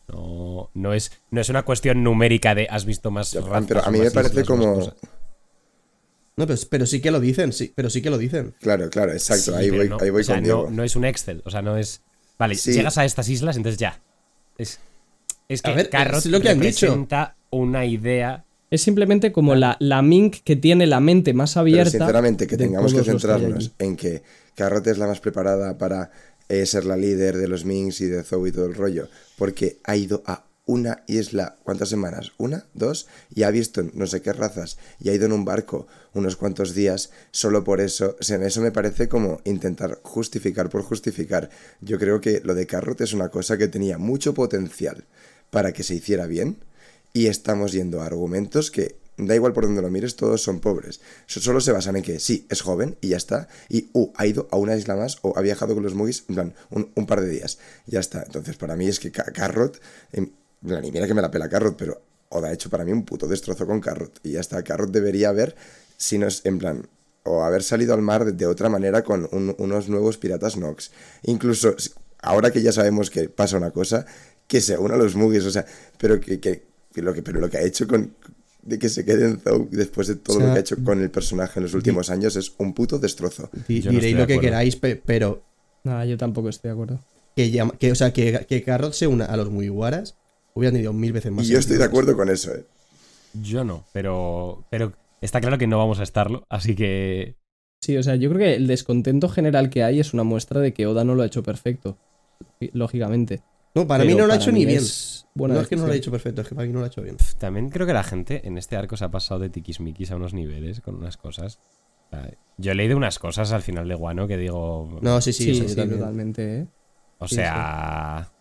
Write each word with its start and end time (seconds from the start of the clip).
No, 0.09 0.69
no, 0.73 0.93
es, 0.93 1.11
no 1.31 1.39
es 1.39 1.49
una 1.49 1.63
cuestión 1.63 2.03
numérica 2.03 2.55
de 2.55 2.67
has 2.69 2.85
visto 2.85 3.11
más 3.11 3.31
Ya, 3.31 3.41
razas 3.41 3.65
pero 3.67 3.83
a 3.85 3.91
mí 3.91 3.99
me 3.99 4.11
parece 4.11 4.41
islas 4.41 4.47
como. 4.47 4.91
No, 6.35 6.47
pero, 6.47 6.59
pero 6.69 6.85
sí 6.85 7.01
que 7.01 7.11
lo 7.11 7.19
dicen, 7.19 7.51
sí, 7.53 7.71
pero 7.75 7.89
sí 7.89 8.01
que 8.01 8.09
lo 8.09 8.17
dicen. 8.17 8.55
Claro, 8.59 8.89
claro, 8.89 9.11
exacto. 9.11 9.51
Sí, 9.51 9.57
ahí 9.57 9.69
voy, 9.69 9.89
no, 9.89 9.97
ahí 9.99 10.09
voy 10.09 10.21
o 10.21 10.23
sea, 10.23 10.35
con 10.35 10.43
no, 10.43 10.45
Diego. 10.47 10.71
no 10.71 10.83
es 10.83 10.95
un 10.95 11.05
Excel, 11.05 11.41
o 11.45 11.49
sea, 11.49 11.61
no 11.61 11.75
es... 11.77 12.01
Vale, 12.37 12.55
Sí. 12.55 12.71
llegas 12.71 12.97
a 12.97 13.03
estas 13.05 13.27
islas, 13.27 13.57
entonces 13.57 13.77
ya. 13.77 13.99
Es, 14.57 14.79
es 15.49 15.61
que 15.61 15.71
A 15.71 15.73
ver, 15.73 15.89
Carrot 15.89 16.19
es 16.19 16.25
lo 16.27 16.39
que 16.39 16.49
han 16.49 16.59
dicho. 16.59 17.07
una 17.49 17.85
idea... 17.85 18.45
Es 18.71 18.83
simplemente 18.83 19.31
como 19.31 19.55
la, 19.55 19.77
la 19.79 20.03
Mink 20.03 20.37
que 20.43 20.55
tiene 20.55 20.85
la 20.85 20.99
mente 20.99 21.33
más 21.33 21.53
Pero 21.53 21.61
abierta. 21.61 21.89
sinceramente, 21.89 22.45
que 22.45 22.55
tengamos 22.55 22.93
que 22.93 23.03
centrarnos 23.03 23.71
en 23.79 23.95
que 23.95 24.21
Carrot 24.53 24.85
es 24.85 24.99
la 24.99 25.07
más 25.07 25.19
preparada 25.19 25.75
para 25.79 26.11
eh, 26.49 26.67
ser 26.67 26.85
la 26.85 26.95
líder 26.95 27.37
de 27.37 27.47
los 27.47 27.65
Minx 27.65 27.99
y 28.01 28.05
de 28.05 28.23
Zou 28.23 28.45
y 28.45 28.51
todo 28.51 28.67
el 28.67 28.75
rollo, 28.75 29.07
porque 29.37 29.79
ha 29.85 29.95
ido 29.95 30.21
a 30.27 30.45
una 30.65 31.03
isla, 31.07 31.55
¿cuántas 31.63 31.89
semanas? 31.89 32.31
¿Una? 32.37 32.67
¿Dos? 32.75 33.07
Y 33.33 33.41
ha 33.41 33.49
visto 33.49 33.81
no 33.95 34.05
sé 34.05 34.21
qué 34.21 34.33
razas, 34.33 34.77
y 34.99 35.09
ha 35.09 35.13
ido 35.15 35.25
en 35.25 35.31
un 35.31 35.45
barco 35.45 35.87
unos 36.13 36.35
cuantos 36.35 36.75
días, 36.75 37.09
solo 37.31 37.63
por 37.63 37.81
eso, 37.81 38.15
o 38.19 38.23
sea, 38.23 38.37
eso 38.45 38.61
me 38.61 38.71
parece 38.71 39.07
como 39.07 39.41
intentar 39.45 39.99
justificar 40.03 40.69
por 40.69 40.83
justificar. 40.83 41.49
Yo 41.81 41.97
creo 41.97 42.21
que 42.21 42.41
lo 42.43 42.53
de 42.53 42.67
Carrot 42.67 43.01
es 43.01 43.13
una 43.13 43.29
cosa 43.29 43.57
que 43.57 43.67
tenía 43.67 43.97
mucho 43.97 44.35
potencial 44.35 45.05
para 45.49 45.71
que 45.73 45.83
se 45.83 45.95
hiciera 45.95 46.27
bien, 46.27 46.57
y 47.13 47.27
estamos 47.27 47.71
yendo 47.71 48.01
a 48.01 48.05
argumentos 48.05 48.71
que 48.71 48.97
da 49.17 49.35
igual 49.35 49.51
por 49.51 49.65
donde 49.65 49.81
lo 49.81 49.89
mires, 49.89 50.15
todos 50.15 50.41
son 50.41 50.59
pobres. 50.61 51.01
So- 51.27 51.41
Solo 51.41 51.59
se 51.59 51.71
basan 51.73 51.97
en 51.97 52.03
que 52.03 52.19
sí, 52.19 52.45
es 52.49 52.61
joven 52.61 52.97
y 53.01 53.09
ya 53.09 53.17
está. 53.17 53.47
Y 53.67 53.89
uh, 53.93 54.11
ha 54.15 54.25
ido 54.25 54.47
a 54.51 54.57
una 54.57 54.75
isla 54.77 54.95
más 54.95 55.17
o 55.23 55.37
ha 55.37 55.41
viajado 55.41 55.73
con 55.73 55.83
los 55.83 55.93
Mugis, 55.93 56.23
en 56.29 56.35
plan, 56.35 56.53
un, 56.69 56.91
un 56.95 57.05
par 57.05 57.19
de 57.21 57.27
días. 57.29 57.57
Ya 57.85 57.99
está. 57.99 58.23
Entonces, 58.23 58.55
para 58.55 58.75
mí 58.77 58.87
es 58.87 58.99
que 58.99 59.11
Ca- 59.11 59.25
Carrot, 59.33 59.81
en 60.13 60.31
plan, 60.65 60.85
y 60.85 60.91
mira 60.91 61.05
que 61.07 61.13
me 61.13 61.21
la 61.21 61.31
pela 61.31 61.49
Carrot, 61.49 61.75
pero 61.77 62.01
Oda 62.29 62.47
ha 62.49 62.53
hecho 62.53 62.69
para 62.69 62.85
mí 62.85 62.91
un 62.93 63.03
puto 63.03 63.27
destrozo 63.27 63.65
con 63.67 63.81
Carrot. 63.81 64.19
Y 64.23 64.31
ya 64.33 64.39
está. 64.39 64.63
Carrot 64.63 64.91
debería 64.91 65.29
haber, 65.29 65.55
si 65.97 66.17
no 66.17 66.27
es 66.27 66.45
en 66.45 66.57
plan, 66.59 66.87
o 67.23 67.43
haber 67.43 67.63
salido 67.63 67.93
al 67.93 68.01
mar 68.01 68.23
de, 68.33 68.45
otra 68.45 68.69
manera 68.69 69.03
con 69.03 69.27
un- 69.33 69.53
unos 69.57 69.89
nuevos 69.89 70.17
piratas 70.17 70.55
Nox. 70.55 70.91
Incluso, 71.23 71.75
ahora 72.21 72.51
que 72.51 72.61
ya 72.61 72.71
sabemos 72.71 73.09
que 73.09 73.27
pasa 73.27 73.57
una 73.57 73.71
cosa, 73.71 74.05
que 74.49 74.59
se 74.59 74.77
una 74.77 74.95
a 74.95 74.97
los 74.97 75.15
Mugis, 75.15 75.45
o 75.45 75.51
sea, 75.51 75.65
pero 75.97 76.19
que, 76.19 76.39
que- 76.41 76.67
que 76.93 77.01
lo 77.01 77.13
que, 77.13 77.21
pero 77.23 77.39
lo 77.39 77.49
que 77.49 77.57
ha 77.57 77.61
hecho 77.61 77.87
con 77.87 78.13
de 78.63 78.77
que 78.77 78.89
se 78.89 79.05
quede 79.05 79.25
en 79.25 79.39
Zou 79.39 79.69
después 79.71 80.07
de 80.07 80.15
todo 80.15 80.35
O 80.37 80.39
sea, 80.39 80.47
lo 80.49 80.53
que 80.53 80.57
ha 80.59 80.61
hecho 80.61 80.83
con 80.83 80.99
el 81.01 81.09
personaje 81.09 81.59
en 81.59 81.63
los 81.63 81.73
últimos 81.73 82.09
años 82.09 82.35
es 82.35 82.51
un 82.57 82.73
puto 82.73 82.99
destrozo. 82.99 83.49
Di- 83.67 83.79
Yo 83.81 83.91
no 83.91 83.99
diréis 83.99 84.17
lo 84.17 84.27
que 84.27 84.39
queráis, 84.39 84.75
pe- 84.75 84.97
pero 84.97 85.41
Nada, 85.85 86.03
yo 86.05 86.17
tampoco 86.17 86.49
estoy 86.49 86.67
de 86.69 86.73
acuerdo. 86.73 86.99
que, 87.35 87.51
llama- 87.51 87.73
que, 87.79 87.91
o 87.91 87.95
sea, 87.95 88.11
que, 88.11 88.45
que 88.49 88.61
Carrot 88.63 88.91
se 88.93 89.07
una 89.07 89.25
a 89.25 89.37
los 89.37 89.49
Mugiwaras 89.49 90.17
hubieran 90.55 90.73
tenido 90.73 90.91
mil 90.91 91.13
veces 91.13 91.31
más. 91.31 91.45
Y 91.47 91.51
yo 91.53 91.59
estoy 91.59 91.77
de 91.77 91.85
acuerdo 91.85 92.17
con 92.17 92.27
eso, 92.29 92.53
¿eh? 92.53 92.65
Yo 93.41 93.63
no, 93.63 93.85
pero, 93.93 94.65
pero 94.71 94.91
está 95.21 95.39
claro 95.39 95.57
que 95.57 95.67
no 95.67 95.77
vamos 95.77 95.99
a 95.99 96.03
estarlo, 96.03 96.43
así 96.49 96.75
que... 96.75 97.35
Sí, 97.81 97.95
o 97.95 98.03
sea, 98.03 98.15
yo 98.15 98.27
creo 98.29 98.39
que 98.41 98.55
el 98.55 98.67
descontento 98.67 99.29
general 99.29 99.69
que 99.69 99.83
hay 99.83 99.99
es 100.01 100.13
una 100.13 100.23
muestra 100.23 100.59
de 100.59 100.73
que 100.73 100.85
Oda 100.85 101.05
no 101.05 101.15
lo 101.15 101.21
ha 101.23 101.27
hecho 101.27 101.43
perfecto. 101.43 101.97
Lógicamente. 102.73 103.41
No, 103.75 103.87
para 103.87 104.03
mí 104.03 104.15
no 104.15 104.25
lo 104.25 104.33
ha 104.33 104.37
hecho 104.37 104.51
ni 104.51 104.65
bien. 104.65 104.79
es 104.79 105.27
buena 105.33 105.55
no 105.55 105.61
es 105.61 105.67
que 105.67 105.75
no 105.75 105.85
lo 105.85 105.93
ha 105.93 105.95
hecho 105.95 106.11
perfecto, 106.11 106.41
es 106.41 106.47
que 106.49 106.55
para 106.55 106.67
mí 106.67 106.73
no 106.73 106.79
lo 106.79 106.85
ha 106.85 106.87
hecho 106.87 107.01
bien. 107.01 107.17
También 107.37 107.69
creo 107.69 107.85
que 107.87 107.93
la 107.93 108.03
gente 108.03 108.47
en 108.47 108.57
este 108.57 108.75
arco 108.75 108.97
se 108.97 109.05
ha 109.05 109.11
pasado 109.11 109.39
de 109.39 109.49
tiquismiquis 109.49 110.11
a 110.11 110.15
unos 110.15 110.33
niveles 110.33 110.81
con 110.81 110.95
unas 110.95 111.17
cosas. 111.17 111.59
O 112.11 112.15
sea, 112.15 112.31
Yo 112.57 112.71
he 112.71 112.75
leído 112.75 112.97
unas 112.97 113.19
cosas 113.19 113.51
al 113.51 113.61
final 113.61 113.87
de 113.87 113.95
Guano 113.95 114.27
que 114.27 114.37
digo... 114.37 114.97
No, 115.01 115.21
sí, 115.21 115.31
sí, 115.31 115.53
Sí, 115.53 115.67
sí, 115.69 115.75
totalmente, 115.75 116.59
¿eh? 116.61 116.67
O 117.19 117.27
Sí, 117.27 117.35
sea, 117.35 118.31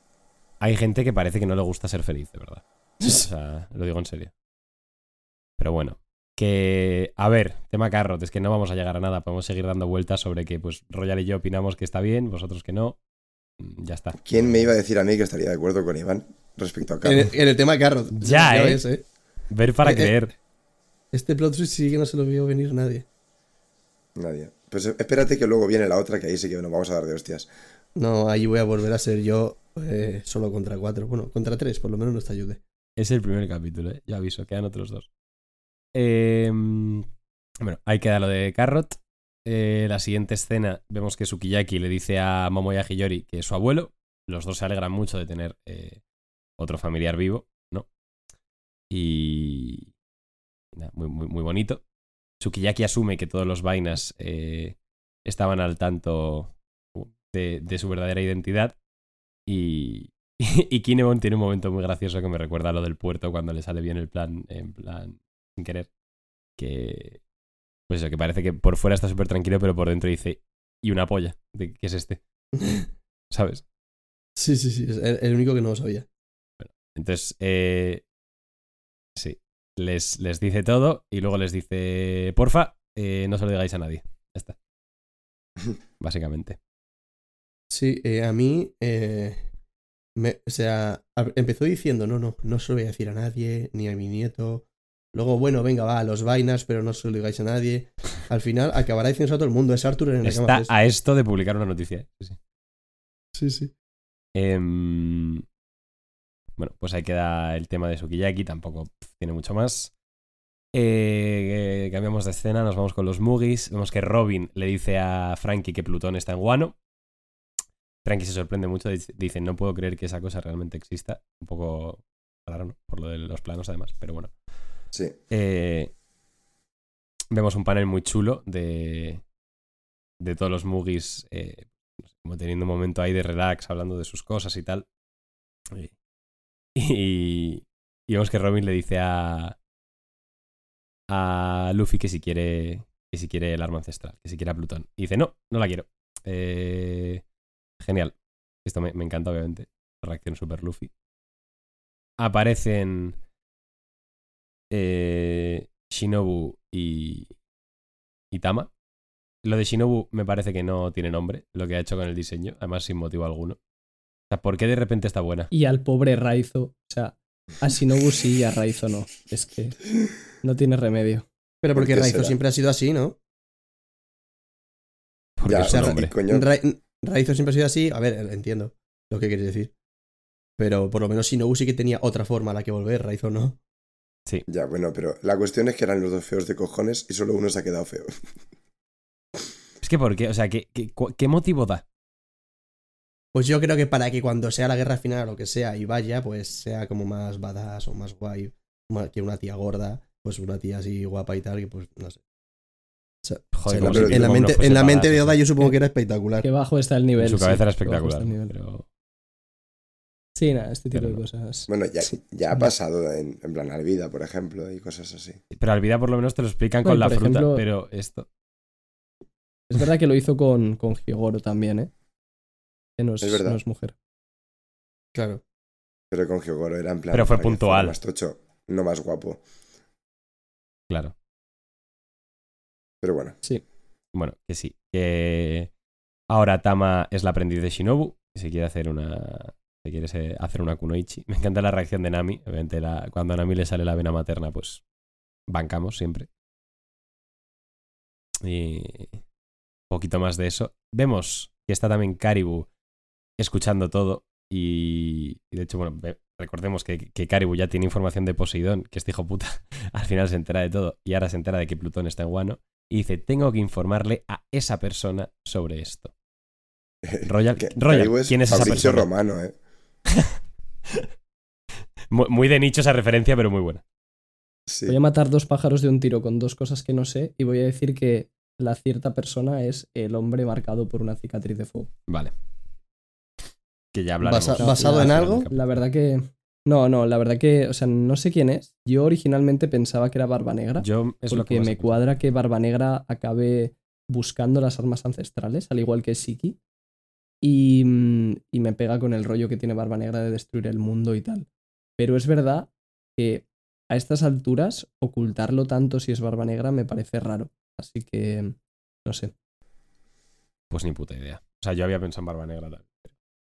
hay 0.58 0.76
gente 0.76 1.04
que 1.04 1.12
parece 1.12 1.38
que 1.40 1.46
no 1.46 1.54
le 1.54 1.62
gusta 1.62 1.88
ser 1.88 2.02
feliz, 2.02 2.32
de 2.32 2.38
verdad. 2.38 2.64
O 3.00 3.04
sea, 3.10 3.68
lo 3.74 3.84
digo 3.84 3.98
en 3.98 4.06
serio. 4.06 4.32
Pero 5.56 5.72
bueno, 5.72 5.98
que... 6.36 7.12
A 7.16 7.28
ver, 7.28 7.56
tema 7.70 7.90
Carrot, 7.90 8.22
es 8.22 8.30
que 8.30 8.40
no 8.40 8.50
vamos 8.50 8.70
a 8.70 8.74
llegar 8.74 8.96
a 8.96 9.00
nada. 9.00 9.20
Podemos 9.20 9.44
seguir 9.44 9.66
dando 9.66 9.86
vueltas 9.86 10.20
sobre 10.20 10.44
que, 10.44 10.58
pues, 10.58 10.84
Royal 10.88 11.20
y 11.20 11.24
yo 11.26 11.36
opinamos 11.36 11.76
que 11.76 11.84
está 11.84 12.00
bien, 12.00 12.30
vosotros 12.30 12.62
que 12.62 12.72
no. 12.72 12.98
Mm, 13.59 13.85
Ya 13.85 13.94
está. 13.94 14.12
¿Quién 14.25 14.51
me 14.51 14.61
iba 14.61 14.73
a 14.73 14.77
decir 14.77 14.99
a 14.99 15.05
mí 15.05 15.16
que 15.16 15.23
estaría 15.25 15.49
de 15.49 15.55
acuerdo 15.55 15.85
con 15.85 15.97
Iván 15.97 16.27
respecto 16.57 16.94
a 16.94 16.97
En 16.97 17.01
Carrot? 17.03 17.35
el, 17.35 17.40
en 17.40 17.49
el 17.49 17.57
tema 17.57 17.73
de 17.73 17.79
Carrot. 17.79 18.09
Ya, 18.21 18.57
¿eh? 18.61 18.64
ves, 18.64 18.85
¿eh? 18.87 19.05
Ver 19.51 19.75
para 19.75 19.90
Eh, 19.90 19.94
eh. 19.94 19.97
creer. 19.97 20.37
Este 21.12 21.35
plot 21.35 21.57
twist 21.57 21.73
sí 21.73 21.90
que 21.90 21.99
no 21.99 22.05
se 22.07 22.16
lo 22.16 22.25
vio 22.25 22.47
venir 22.47 22.73
nadie. 22.75 23.07
Nadie. 24.14 24.51
Pues 24.68 24.85
eh, 24.87 24.94
espérate 24.99 25.38
que 25.38 25.47
luego 25.47 25.66
viene 25.66 25.88
la 25.88 25.97
otra 25.97 26.21
que 26.21 26.27
ahí 26.27 26.37
sí 26.37 26.49
que 26.49 26.57
nos 26.61 26.71
vamos 26.71 26.90
a 26.90 26.94
dar 26.94 27.07
de 27.07 27.14
hostias. 27.14 27.49
No, 27.94 28.29
ahí 28.29 28.44
voy 28.47 28.59
a 28.59 28.64
volver 28.64 28.92
a 28.92 28.99
ser 28.99 29.23
yo 29.23 29.57
eh, 29.83 30.21
solo 30.25 30.53
contra 30.53 30.77
cuatro. 30.77 31.07
Bueno, 31.07 31.31
contra 31.33 31.57
tres, 31.57 31.81
por 31.81 31.90
lo 31.90 31.97
menos 31.97 32.12
no 32.14 32.21
te 32.21 32.33
ayude. 32.33 32.61
Es 32.97 33.11
el 33.11 33.23
primer 33.23 33.49
capítulo, 33.49 33.90
¿eh? 33.92 34.03
Ya 34.07 34.16
aviso, 34.16 34.44
quedan 34.44 34.64
otros 34.64 34.90
dos. 34.90 35.11
Eh, 35.94 36.51
bueno, 36.53 37.81
ahí 37.87 37.99
queda 38.01 38.21
lo 38.21 38.29
de 38.29 38.53
Carrot. 38.53 38.97
Eh, 39.50 39.87
la 39.88 39.98
siguiente 39.98 40.34
escena 40.34 40.82
vemos 40.90 41.16
que 41.16 41.24
Sukiyaki 41.24 41.78
le 41.78 41.88
dice 41.88 42.18
a 42.18 42.50
Momoya 42.50 42.84
Hiyori 42.87 43.22
que 43.22 43.38
es 43.38 43.46
su 43.46 43.54
abuelo. 43.54 43.94
Los 44.28 44.44
dos 44.44 44.58
se 44.58 44.66
alegran 44.66 44.92
mucho 44.92 45.16
de 45.16 45.24
tener 45.24 45.56
eh, 45.64 46.02
otro 46.61 46.76
familiar 46.76 47.16
vivo, 47.16 47.48
¿no? 47.72 47.88
Y... 48.92 49.94
muy, 50.92 51.08
muy, 51.08 51.28
muy 51.28 51.42
bonito. 51.42 51.82
Sukiyaki 52.42 52.84
asume 52.84 53.16
que 53.16 53.26
todos 53.26 53.46
los 53.46 53.62
vainas 53.62 54.14
eh, 54.18 54.76
estaban 55.26 55.61
al 55.61 55.78
tanto 55.78 56.54
de, 57.34 57.61
de 57.62 57.78
su 57.78 57.88
verdadera 57.88 58.20
identidad. 58.20 58.76
Y, 59.48 60.11
y 60.38 60.82
Kinemon 60.82 61.20
tiene 61.20 61.37
un 61.37 61.42
momento 61.42 61.72
muy 61.72 61.82
gracioso 61.82 62.20
que 62.20 62.28
me 62.28 62.37
recuerda 62.37 62.68
a 62.68 62.74
lo 62.74 62.82
del 62.82 62.96
puerto 62.96 63.30
cuando 63.30 63.54
le 63.54 63.62
sale 63.62 63.80
bien 63.80 63.96
el 63.96 64.11
plan, 64.11 64.44
en 64.48 64.74
plan, 64.74 65.18
sin 65.56 65.64
querer. 65.64 65.90
Que. 66.58 67.22
Pues 67.88 68.03
eso, 68.03 68.11
que 68.11 68.18
parece 68.18 68.42
que 68.42 68.53
por 68.53 68.77
fuera 68.77 68.94
está 68.94 69.09
súper 69.09 69.29
tranquilo, 69.29 69.59
pero 69.59 69.74
por 69.74 69.88
dentro 69.88 70.11
dice. 70.11 70.42
Y 70.85 70.90
una 70.92 71.07
polla. 71.07 71.37
De, 71.57 71.72
¿Qué 71.74 71.87
es 71.87 71.94
este? 71.94 72.22
¿Sabes? 73.33 73.66
Sí, 74.37 74.57
sí, 74.57 74.70
sí. 74.70 74.85
Es 74.88 74.98
el, 74.98 75.18
el 75.22 75.35
único 75.35 75.55
que 75.55 75.61
no 75.61 75.70
lo 75.70 75.77
sabía. 75.77 76.07
Entonces, 76.96 77.37
eh, 77.40 78.03
sí. 79.16 79.40
Les, 79.79 80.18
les 80.20 80.40
dice 80.40 80.62
todo 80.62 81.05
y 81.12 81.20
luego 81.20 81.38
les 81.38 81.53
dice, 81.53 82.33
porfa, 82.37 82.77
eh, 82.96 83.27
no 83.29 83.38
se 83.38 83.44
lo 83.44 83.51
digáis 83.53 83.74
a 83.74 83.79
nadie. 83.79 84.03
Ya 84.05 84.37
está. 84.37 84.59
Básicamente. 86.01 86.61
Sí, 87.70 88.01
eh, 88.05 88.24
a 88.24 88.33
mí. 88.33 88.74
eh, 88.81 89.37
me- 90.16 90.40
o 90.46 90.51
sea, 90.51 91.05
a- 91.16 91.33
empezó 91.37 91.64
diciendo: 91.64 92.07
no, 92.07 92.18
no, 92.18 92.37
no 92.42 92.59
se 92.59 92.72
lo 92.72 92.77
voy 92.77 92.85
a 92.85 92.88
decir 92.88 93.09
a 93.09 93.14
nadie, 93.14 93.70
ni 93.72 93.88
a 93.88 93.96
mi 93.96 94.09
nieto. 94.09 94.67
Luego, 95.18 95.37
bueno, 95.37 95.64
venga, 95.64 95.83
va, 95.83 95.98
a 95.98 96.04
los 96.04 96.22
vainas, 96.22 96.64
pero 96.64 96.81
no 96.85 96.92
se 96.92 97.09
lo 97.09 97.16
digáis 97.16 97.40
a 97.40 97.42
nadie. 97.42 97.88
Al 98.28 98.40
final 98.40 98.70
acabará 98.72 99.09
diciendo 99.09 99.35
a 99.35 99.38
todo 99.38 99.48
el 99.48 99.54
mundo: 99.54 99.74
es 99.74 99.85
Arthur 99.85 100.11
en 100.11 100.20
el 100.20 100.26
Está 100.28 100.62
a 100.68 100.85
esto 100.85 101.16
de 101.16 101.24
publicar 101.24 101.57
una 101.57 101.66
noticia. 101.66 101.98
¿eh? 101.98 102.09
Sí, 102.20 103.50
sí. 103.50 103.50
Sí. 103.50 103.74
Em, 104.37 105.42
bueno, 106.57 106.72
pues 106.78 106.94
ahí 106.94 107.02
queda 107.02 107.57
el 107.57 107.66
tema 107.66 107.88
de 107.88 107.96
Sukiyaki, 107.96 108.44
tampoco 108.44 108.85
tiene 109.18 109.33
mucho 109.33 109.54
más. 109.54 109.92
Eh, 110.72 111.88
cambiamos 111.90 112.24
de 112.24 112.31
escena, 112.31 112.62
nos 112.62 112.76
vamos 112.76 112.94
con 112.94 113.04
los 113.04 113.18
Mugis. 113.18 113.70
Vemos 113.70 113.90
que 113.90 114.00
Robin 114.00 114.52
le 114.54 114.66
dice 114.66 114.98
a 114.98 115.35
Frankie 115.37 115.72
que 115.72 115.83
Plutón 115.83 116.14
está 116.14 116.31
en 116.31 116.38
Guano. 116.38 116.76
Frankie 118.07 118.24
se 118.24 118.35
sorprende 118.35 118.68
mucho, 118.68 118.88
dice, 118.88 119.40
no 119.40 119.57
puedo 119.57 119.74
creer 119.74 119.96
que 119.96 120.07
esa 120.07 120.20
cosa 120.20 120.40
realmente 120.40 120.76
exista. 120.76 121.24
Un 121.42 121.48
poco 121.48 122.04
raro, 122.46 122.66
¿no? 122.66 122.76
Por 122.88 123.00
lo 123.00 123.09
de 123.09 123.18
los 123.18 123.40
planos, 123.40 123.68
además, 123.68 123.96
pero 123.98 124.14
bueno. 124.14 124.31
Eh, 125.31 125.94
vemos 127.31 127.55
un 127.55 127.64
panel 127.64 127.87
muy 127.87 128.03
chulo 128.03 128.42
de, 128.46 129.20
de 130.20 130.35
todos 130.35 130.51
los 130.51 130.64
Mugis 130.64 131.27
eh, 131.31 131.66
como 132.22 132.37
teniendo 132.37 132.64
un 132.64 132.70
momento 132.70 133.03
ahí 133.03 133.12
de 133.12 133.22
relax, 133.22 133.70
hablando 133.70 133.98
de 133.98 134.05
sus 134.05 134.22
cosas 134.22 134.57
y 134.57 134.62
tal. 134.62 134.87
Eh, 135.77 135.90
Y, 136.74 137.64
vemos 138.09 138.31
que 138.31 138.38
Robin 138.38 138.64
le 138.64 138.72
dice 138.72 138.98
a, 138.98 139.59
a 141.11 141.72
Luffy 141.74 141.98
que 141.98 142.09
si 142.09 142.20
quiere 142.20 142.85
que 143.11 143.18
si 143.18 143.27
quiere 143.29 143.55
el 143.55 143.62
arma 143.62 143.79
ancestral, 143.79 144.18
que 144.22 144.29
si 144.29 144.37
quiere 144.37 144.51
a 144.51 144.55
Plutón. 144.55 144.87
Y 144.96 145.03
dice, 145.03 145.16
no, 145.16 145.35
no 145.51 145.59
la 145.59 145.66
quiero. 145.66 145.88
Genial. 147.83 148.14
Esto 148.66 148.81
me, 148.81 148.92
me 148.92 149.05
encanta, 149.05 149.31
obviamente. 149.31 149.68
Reacción 150.05 150.37
super 150.37 150.62
Luffy. 150.62 150.90
Aparecen 152.18 153.14
eh, 154.70 155.68
Shinobu 155.92 156.57
y, 156.72 157.26
y 158.33 158.38
Tama. 158.40 158.72
Lo 159.44 159.57
de 159.57 159.64
Shinobu 159.64 160.09
me 160.11 160.24
parece 160.26 160.52
que 160.52 160.62
no 160.62 160.92
tiene 160.92 161.11
nombre, 161.11 161.46
lo 161.54 161.66
que 161.68 161.76
ha 161.76 161.81
hecho 161.81 161.96
con 161.96 162.07
el 162.09 162.14
diseño, 162.14 162.57
además 162.59 162.85
sin 162.85 162.96
motivo 162.96 163.24
alguno. 163.24 163.54
O 163.54 164.28
sea, 164.31 164.42
¿por 164.42 164.57
qué 164.57 164.66
de 164.66 164.76
repente 164.76 165.07
está 165.07 165.20
buena? 165.20 165.48
Y 165.50 165.64
al 165.64 165.83
pobre 165.83 166.16
Raizo, 166.16 166.62
o 166.64 166.74
sea, 166.92 167.16
a 167.61 167.68
Shinobu 167.68 168.11
sí 168.11 168.38
y 168.40 168.42
a 168.42 168.50
Raizo 168.50 168.88
no. 168.88 169.07
Es 169.31 169.46
que 169.46 169.70
no 170.42 170.54
tiene 170.57 170.76
remedio. 170.76 171.28
Pero 171.62 171.74
¿Por 171.74 171.83
porque 171.83 171.94
Raizo 171.96 172.18
será? 172.18 172.24
siempre 172.24 172.48
ha 172.48 172.52
sido 172.52 172.68
así, 172.68 172.92
¿no? 172.92 173.16
Porque 175.37 175.52
Ya, 175.52 175.61
o 175.62 175.64
sea, 175.64 175.83
coño, 176.11 176.40
Ra- 176.40 176.59
Raizo 177.04 177.35
siempre 177.35 177.50
ha 177.50 177.54
sido 177.54 177.66
así. 177.66 177.90
A 177.92 178.00
ver, 178.00 178.14
entiendo 178.33 178.74
lo 179.11 179.20
que 179.20 179.28
quieres 179.28 179.46
decir. 179.46 179.74
Pero 180.59 180.90
por 180.90 181.00
lo 181.00 181.09
menos 181.09 181.26
Shinobu 181.26 181.54
sí 181.54 181.64
que 181.64 181.72
tenía 181.72 182.00
otra 182.02 182.24
forma 182.24 182.50
a 182.50 182.54
la 182.54 182.62
que 182.64 182.72
volver, 182.72 183.02
Raizo 183.04 183.31
no. 183.31 183.59
Ya, 184.46 184.66
bueno, 184.66 184.92
pero 184.92 185.16
la 185.22 185.36
cuestión 185.36 185.68
es 185.68 185.76
que 185.76 185.84
eran 185.84 186.00
los 186.00 186.10
dos 186.10 186.24
feos 186.24 186.46
de 186.46 186.56
cojones 186.56 187.06
y 187.08 187.14
solo 187.14 187.34
uno 187.34 187.48
se 187.48 187.58
ha 187.58 187.64
quedado 187.64 187.84
feo. 187.84 188.04
Es 189.80 189.88
que 189.88 189.98
¿por 189.98 190.16
qué? 190.16 190.28
O 190.28 190.34
sea, 190.34 190.50
¿qué, 190.50 190.68
qué, 190.74 190.92
qué 191.16 191.28
motivo 191.28 191.64
da? 191.64 191.88
Pues 193.32 193.46
yo 193.46 193.58
creo 193.58 193.74
que 193.74 193.86
para 193.86 194.10
que 194.10 194.20
cuando 194.20 194.50
sea 194.50 194.68
la 194.68 194.76
guerra 194.76 194.98
final 194.98 195.22
o 195.22 195.30
lo 195.32 195.36
que 195.36 195.46
sea 195.46 195.76
y 195.78 195.86
vaya, 195.86 196.22
pues 196.22 196.48
sea 196.48 196.86
como 196.88 197.06
más 197.06 197.40
badass 197.40 197.88
o 197.88 197.94
más 197.94 198.18
guay 198.18 198.52
que 199.12 199.22
una 199.22 199.36
tía 199.38 199.54
gorda, 199.54 200.02
pues 200.22 200.38
una 200.40 200.58
tía 200.58 200.78
así 200.78 201.04
guapa 201.04 201.36
y 201.36 201.40
tal, 201.40 201.58
que 201.58 201.68
pues 201.68 201.88
no 201.96 202.10
sé. 202.10 202.20
O 202.20 203.26
sea, 203.26 203.38
Joder, 203.54 203.82
o 203.82 203.94
sea, 203.94 204.02
como 204.02 204.06
en 204.06 204.06
si 204.06 204.10
la, 204.10 204.16
en 204.16 204.22
la 204.22 204.28
Pokémon 204.28 204.42
no 204.42 204.48
mente, 204.48 204.66
en 204.66 204.74
la 204.74 204.84
mente 204.84 205.08
badass, 205.08 205.14
de 205.14 205.22
Oda 205.22 205.34
yo 205.34 205.46
supongo 205.46 205.70
que 205.70 205.76
era 205.76 205.86
espectacular. 205.86 206.42
Que 206.42 206.50
bajo 206.50 206.78
está 206.78 206.96
el 206.96 207.06
nivel. 207.06 207.24
En 207.24 207.30
su 207.30 207.38
sí, 207.38 207.44
cabeza 207.44 207.64
era 207.64 207.70
espectacular. 207.70 208.20
el 208.20 208.28
nivel. 208.28 208.48
Pero... 208.48 208.88
Sí, 210.38 210.55
nada, 210.55 210.70
este 210.72 210.88
tipo 210.88 211.01
Pero 211.03 211.09
de 211.09 211.14
no. 211.14 211.20
cosas. 211.22 211.66
Bueno, 211.68 211.87
ya, 211.87 212.01
Sí. 212.03 212.22
ya 212.31 212.53
ha 212.53 212.59
pasado 212.59 213.12
en, 213.12 213.38
en 213.42 213.53
plan 213.53 213.70
Alvida, 213.72 214.09
por 214.11 214.22
ejemplo, 214.22 214.70
y 214.70 214.79
cosas 214.81 215.12
así. 215.14 215.33
pero 215.59 215.72
al 215.72 215.81
vida 215.81 215.98
por 215.98 216.11
lo 216.11 216.16
menos 216.16 216.35
te 216.35 216.42
lo 216.42 216.48
explican 216.48 216.83
Bueno, 216.85 216.92
con 216.94 217.01
la 217.01 217.11
fruta, 217.11 217.38
ejemplo- 217.40 217.57
pero 217.57 217.88
esto... 217.90 218.29
Es 219.70 219.79
verdad 219.79 219.98
que 219.98 220.07
lo 220.07 220.14
hizo 220.14 220.37
con, 220.37 220.77
con 220.77 220.94
también, 221.42 221.79
¿eh? 221.81 221.90
Que 222.96 223.05
no 223.05 223.14
es, 223.16 223.22
Es 223.22 223.33
verdad. 223.33 223.51
no 223.51 223.57
es 223.57 223.66
mujer. 223.66 223.96
Claro. 225.14 225.42
Pero 226.11 226.27
con 226.27 226.40
Hyogoro 226.40 226.77
era 226.77 226.92
en 226.92 227.01
plan. 227.01 227.12
Pero 227.12 227.27
fue 227.27 227.38
puntual. 227.38 227.87
Más 227.88 228.01
tocho, 228.01 228.38
no 228.68 228.83
más 228.85 229.01
guapo. 229.01 229.40
Claro. 230.90 231.16
Pero 233.03 233.14
bueno, 233.14 233.37
Bueno, 234.14 234.35
que 234.48 234.55
sí. 234.55 234.74
Que 234.92 235.70
ahora 236.31 236.62
Tama 236.62 237.09
es 237.11 237.24
la 237.24 237.31
aprendiz 237.31 237.61
de 237.61 237.68
Shinobu 237.70 238.16
y 238.35 238.40
se 238.40 238.51
quiere 238.51 238.66
hacer 238.66 238.88
una. 238.88 239.55
Se 239.88 239.92
quiere 239.92 240.07
se- 240.07 240.37
hacer 240.38 240.61
una 240.61 240.77
kunoichi. 240.77 241.24
Me 241.29 241.37
encanta 241.37 241.62
la 241.62 241.70
reacción 241.70 242.03
de 242.03 242.11
Nami. 242.11 242.42
Obviamente, 242.44 242.79
la- 242.79 243.09
cuando 243.11 243.33
a 243.33 243.38
Nami 243.38 243.55
le 243.55 243.64
sale 243.64 243.87
la 243.87 243.94
vena 243.94 244.12
materna, 244.12 244.53
pues 244.53 244.85
bancamos 245.48 245.96
siempre. 245.96 246.29
Y 248.44 248.83
poquito 249.90 250.20
más 250.20 250.37
de 250.37 250.46
eso. 250.46 250.74
Vemos 250.94 251.53
que 251.66 251.72
está 251.72 251.88
también 251.88 252.14
Karibu 252.14 252.68
escuchando 253.40 253.88
todo. 253.88 254.24
Y, 254.53 255.38
y 255.51 255.57
de 255.57 255.62
hecho, 255.62 255.79
bueno, 255.79 255.98
recordemos 256.38 256.85
que, 256.85 256.98
que 256.98 257.27
Karibu 257.27 257.55
ya 257.57 257.68
tiene 257.68 257.87
información 257.87 258.27
de 258.27 258.35
Poseidón, 258.35 258.83
que 258.85 258.98
este 258.98 259.12
hijo 259.12 259.27
puta 259.27 259.46
al 259.94 260.05
final 260.05 260.29
se 260.29 260.37
entera 260.37 260.61
de 260.61 260.68
todo 260.70 260.98
y 261.07 261.14
ahora 261.14 261.31
se 261.31 261.37
entera 261.37 261.59
de 261.59 261.66
que 261.66 261.77
Plutón 261.79 262.07
está 262.07 262.24
en 262.24 262.29
Guano 262.29 262.61
y 262.90 262.98
dice, 262.98 263.16
tengo 263.16 263.51
que 263.53 263.59
informarle 263.59 264.24
a 264.29 264.42
esa 264.53 264.79
persona 264.79 265.31
sobre 265.46 265.81
esto. 265.81 266.14
Royal, 267.29 267.57
es 267.61 268.29
¿quién 268.29 268.42
es 268.42 268.51
esa 268.53 268.59
Fabricio 268.59 268.90
persona? 268.92 269.03
Romano, 269.03 269.42
¿eh? 269.44 269.55
Muy, 272.11 272.49
de 272.49 272.59
nicho 272.61 272.81
esa 272.81 272.92
referencia, 272.92 273.37
pero 273.37 273.51
muy 273.51 273.61
buena. 273.61 273.85
Sí. 274.66 274.87
Voy 274.87 274.97
a 274.97 275.01
matar 275.01 275.29
dos 275.31 275.47
pájaros 275.47 275.83
de 275.83 275.88
un 275.88 276.01
tiro 276.01 276.23
con 276.23 276.38
dos 276.38 276.55
cosas 276.55 276.83
que 276.83 276.92
no 276.94 277.05
sé 277.05 277.35
y 277.38 277.44
voy 277.44 277.59
a 277.61 277.64
decir 277.64 277.94
que 277.94 278.31
la 278.59 278.75
cierta 278.75 279.14
persona 279.14 279.62
es 279.64 279.88
el 279.94 280.14
hombre 280.14 280.44
marcado 280.47 280.88
por 280.88 281.03
una 281.03 281.16
cicatriz 281.16 281.57
de 281.59 281.64
fuego. 281.66 281.88
Vale. 282.09 282.33
Que 283.94 284.05
ya 284.05 284.14
hablaremos. 284.16 284.47
Basa- 284.47 284.64
¿Basado 284.64 284.99
la- 284.99 285.05
en 285.05 285.11
algo? 285.11 285.44
La 285.51 285.64
verdad 285.64 285.90
que... 285.90 286.21
No, 286.66 286.88
no, 286.88 287.07
la 287.07 287.16
verdad 287.16 287.38
que, 287.38 287.66
o 287.68 287.73
sea, 287.73 287.87
no 287.87 288.14
sé 288.16 288.31
quién 288.31 288.51
es. 288.51 288.75
Yo 288.87 289.05
originalmente 289.05 289.69
pensaba 289.69 290.11
que 290.11 290.19
era 290.19 290.27
Barba 290.27 290.52
Negra. 290.52 290.83
Yo 290.83 291.15
es 291.21 291.33
lo 291.33 291.44
que 291.44 291.56
porque 291.56 291.61
me 291.71 291.79
cuadra 291.79 292.19
que 292.19 292.31
Barba 292.31 292.59
Negra 292.59 293.06
acabe 293.09 293.75
buscando 294.11 294.61
las 294.61 294.79
armas 294.79 295.04
ancestrales, 295.06 295.67
al 295.71 295.79
igual 295.79 296.02
que 296.02 296.15
Siki. 296.15 296.59
Y, 297.40 297.84
mm, 297.84 298.36
y 298.52 298.60
me 298.60 298.72
pega 298.72 298.98
con 298.98 299.14
el 299.14 299.24
rollo 299.24 299.48
que 299.48 299.56
tiene 299.56 299.74
Barba 299.74 299.96
Negra 299.96 300.20
de 300.20 300.30
destruir 300.30 300.66
el 300.66 300.78
mundo 300.78 301.14
y 301.14 301.22
tal. 301.22 301.46
Pero 301.96 302.16
es 302.16 302.26
verdad 302.26 302.68
que 303.16 303.46
a 303.90 303.96
estas 303.96 304.22
alturas 304.22 304.88
ocultarlo 305.00 305.66
tanto 305.66 306.00
si 306.00 306.12
es 306.12 306.20
Barba 306.20 306.44
Negra 306.44 306.72
me 306.72 306.84
parece 306.84 307.20
raro. 307.20 307.50
Así 307.78 308.02
que, 308.02 308.54
no 309.06 309.12
sé. 309.12 309.34
Pues 310.70 310.84
ni 310.84 310.92
puta 310.92 311.16
idea. 311.16 311.42
O 311.42 311.64
sea, 311.64 311.72
yo 311.72 311.84
había 311.84 312.00
pensado 312.00 312.22
en 312.22 312.26
Barba 312.26 312.46
Negra. 312.46 312.70
tal. 312.70 312.84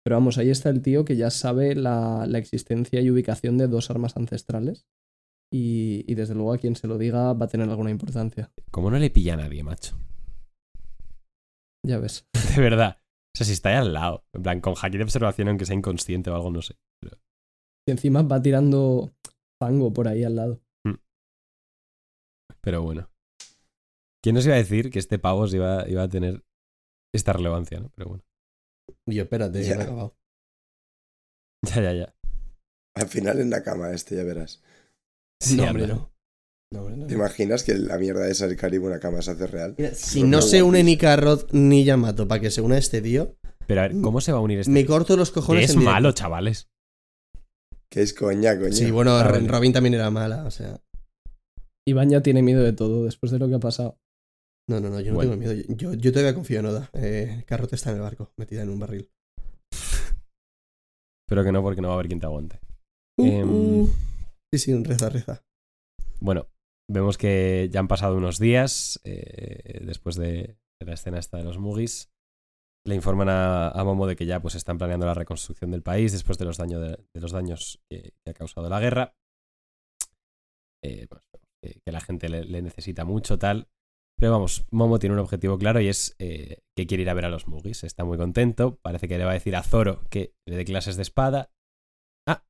Pero 0.03 0.15
vamos, 0.15 0.37
ahí 0.37 0.49
está 0.49 0.69
el 0.69 0.81
tío 0.81 1.03
que 1.03 1.17
ya 1.17 1.29
sabe 1.29 1.75
la, 1.75 2.25
la 2.27 2.37
existencia 2.37 3.01
y 3.01 3.09
ubicación 3.09 3.57
de 3.57 3.67
dos 3.67 3.89
armas 3.89 4.15
ancestrales. 4.15 4.85
Y, 5.51 6.03
y 6.07 6.15
desde 6.15 6.35
luego 6.35 6.53
a 6.53 6.57
quien 6.57 6.75
se 6.75 6.87
lo 6.87 6.97
diga 6.97 7.33
va 7.33 7.45
a 7.45 7.49
tener 7.49 7.69
alguna 7.69 7.89
importancia. 7.89 8.51
Como 8.71 8.91
no 8.91 8.99
le 8.99 9.09
pilla 9.09 9.33
a 9.33 9.37
nadie, 9.37 9.63
macho. 9.63 9.97
Ya 11.85 11.99
ves. 11.99 12.27
De 12.55 12.61
verdad. 12.61 12.99
O 13.37 13.39
sea, 13.39 13.45
si 13.45 13.53
está 13.53 13.69
ahí 13.69 13.75
al 13.75 13.93
lado. 13.93 14.25
En 14.33 14.41
plan, 14.41 14.61
con 14.61 14.73
haki 14.81 14.97
de 14.97 15.03
observación, 15.03 15.47
aunque 15.47 15.67
sea 15.67 15.75
inconsciente 15.75 16.31
o 16.31 16.35
algo, 16.35 16.49
no 16.49 16.63
sé. 16.63 16.75
Y 17.87 17.91
encima 17.91 18.23
va 18.23 18.41
tirando 18.41 19.11
fango 19.61 19.93
por 19.93 20.07
ahí 20.07 20.23
al 20.23 20.35
lado. 20.35 20.59
Pero 22.61 22.81
bueno. 22.81 23.11
¿Quién 24.23 24.33
nos 24.33 24.45
iba 24.47 24.55
a 24.55 24.57
decir 24.57 24.89
que 24.89 24.97
este 24.97 25.19
pavo 25.19 25.47
se 25.47 25.57
iba, 25.57 25.87
iba 25.87 26.01
a 26.01 26.09
tener 26.09 26.43
esta 27.13 27.31
relevancia, 27.31 27.79
no? 27.79 27.91
Pero 27.95 28.09
bueno. 28.09 28.23
Y 29.05 29.15
yo, 29.15 29.23
espérate, 29.23 29.61
Ya. 29.61 29.69
ya 29.69 29.75
me 29.75 29.81
he 29.81 29.85
acabado. 29.85 30.17
Ya, 31.75 31.81
ya, 31.81 31.93
ya. 31.93 32.15
Al 32.95 33.07
final 33.07 33.39
en 33.39 33.51
la 33.51 33.61
cama 33.61 33.91
este, 33.91 34.15
ya 34.15 34.23
verás. 34.23 34.63
Sí, 35.39 35.57
no, 35.57 35.65
hombre, 35.65 35.85
no. 35.85 36.11
No. 36.73 37.07
¿Te 37.07 37.13
imaginas 37.13 37.63
que 37.63 37.75
la 37.75 37.97
mierda 37.97 38.27
esa 38.27 38.45
del 38.47 38.57
Caribe 38.57 38.85
una 38.87 38.99
cama 38.99 39.21
se 39.21 39.31
hace 39.31 39.47
real? 39.47 39.75
Mira, 39.77 39.93
si 39.93 40.23
no 40.23 40.37
no, 40.37 40.41
se 40.41 40.61
une 40.63 40.83
ni 40.83 40.97
Carrot 40.97 41.51
ni 41.53 41.85
Yamato 41.85 42.27
para 42.27 42.41
que 42.41 42.51
se 42.51 42.59
una 42.61 42.77
este 42.77 43.01
tío, 43.01 43.37
Pero 43.67 43.81
a 43.81 43.87
ver, 43.87 44.01
¿cómo 44.01 44.19
se 44.19 44.33
va 44.33 44.39
a 44.39 44.41
unir 44.41 44.59
este? 44.59 44.71
me 44.71 44.85
corto 44.85 45.15
los 45.15 45.29
Que 45.31 45.35
cojones 45.35 45.63
es 45.65 45.69
en 45.71 45.79
directo. 45.79 45.93
malo, 45.93 46.11
chavales. 46.11 46.67
Que 47.89 48.01
es 48.01 48.13
coña, 48.13 48.57
coña. 48.59 48.73
Sí, 48.73 48.91
bueno, 48.91 49.11
Ah, 49.15 49.23
vale. 49.23 49.47
Robin 49.47 49.71
también 49.71 49.93
era 49.93 50.09
mala, 50.11 50.43
o 50.45 50.51
sea. 50.51 50.81
Iván 51.87 52.09
ya 52.09 52.21
tiene 52.21 52.41
miedo 52.41 52.61
de 52.63 52.73
todo 52.73 53.05
después 53.05 53.31
de 53.31 53.39
lo 53.39 53.47
que 53.47 53.55
ha 53.55 53.59
pasado. 53.59 53.97
No, 54.69 54.81
no, 54.81 54.89
no, 54.89 54.99
yo 54.99 55.11
no 55.11 55.15
Bueno. 55.15 55.31
tengo 55.37 55.45
miedo. 55.45 55.63
Yo, 55.69 55.93
yo 55.93 56.11
todavía 56.11 56.33
confío 56.33 56.59
en 56.59 56.65
Oda. 56.65 56.89
Eh, 56.91 57.45
Carrot 57.47 57.71
está 57.71 57.91
en 57.91 57.95
el 57.95 58.01
barco, 58.01 58.33
metida 58.35 58.63
en 58.63 58.69
un 58.71 58.79
barril. 58.79 59.09
Pero 61.29 61.43
que 61.45 61.51
no, 61.53 61.61
porque 61.61 61.81
no 61.81 61.87
va 61.87 61.93
a 61.93 61.95
haber 61.95 62.07
quien 62.07 62.19
te 62.19 62.25
aguante. 62.25 62.59
Uh, 63.17 63.25
Em, 63.25 63.49
uh. 63.83 63.89
Sí, 64.53 64.59
sí, 64.59 64.83
reza, 64.83 65.07
reza. 65.09 65.43
Bueno, 66.19 66.47
vemos 66.89 67.17
que 67.17 67.69
ya 67.71 67.79
han 67.79 67.87
pasado 67.87 68.15
unos 68.15 68.39
días 68.39 68.99
eh, 69.03 69.79
después 69.83 70.15
de, 70.15 70.57
la 70.79 70.93
escena 70.93 71.19
esta 71.19 71.37
de 71.37 71.43
los 71.43 71.57
Mugis. 71.57 72.11
Le 72.85 72.95
informan 72.95 73.27
a, 73.29 73.83
Momo 73.83 74.07
de 74.07 74.15
que 74.15 74.25
ya 74.25 74.39
pues 74.41 74.55
están 74.55 74.77
planeando 74.77 75.05
la 75.05 75.13
reconstrucción 75.13 75.71
del 75.71 75.83
país 75.83 76.13
después 76.13 76.37
de 76.37 76.45
los, 76.45 76.57
daño 76.57 76.79
de, 76.79 76.97
los 77.13 77.31
daños 77.31 77.81
que, 77.89 78.13
ha 78.25 78.33
causado 78.33 78.69
la 78.69 78.79
guerra. 78.79 79.15
Eh, 80.83 81.07
pues, 81.09 81.23
que, 81.61 81.81
que 81.81 81.91
la 81.91 81.99
gente 81.99 82.29
le, 82.29 82.45
le 82.45 82.61
necesita 82.61 83.03
mucho, 83.03 83.37
tal. 83.37 83.67
Pero 84.19 84.31
vamos, 84.31 84.65
Momo 84.71 84.97
tiene 84.97 85.13
un 85.13 85.19
objetivo 85.19 85.59
claro 85.59 85.79
y 85.79 85.89
es 85.89 86.15
eh, 86.17 86.63
que 86.75 86.87
quiere 86.87 87.03
ir 87.03 87.09
a 87.09 87.13
ver 87.13 87.25
a 87.25 87.29
los 87.29 87.47
Mugis. 87.47 87.83
Está 87.83 88.03
muy 88.03 88.17
contento. 88.17 88.79
Parece 88.81 89.07
que 89.07 89.17
le 89.17 89.25
va 89.25 89.31
a 89.31 89.35
decir 89.35 89.55
a 89.55 89.61
Zoro 89.61 90.03
que 90.09 90.33
le 90.47 90.55
dé 90.55 90.65
clases 90.65 90.95
de 90.95 91.03
espada. 91.03 91.51
Ah, 92.27 92.43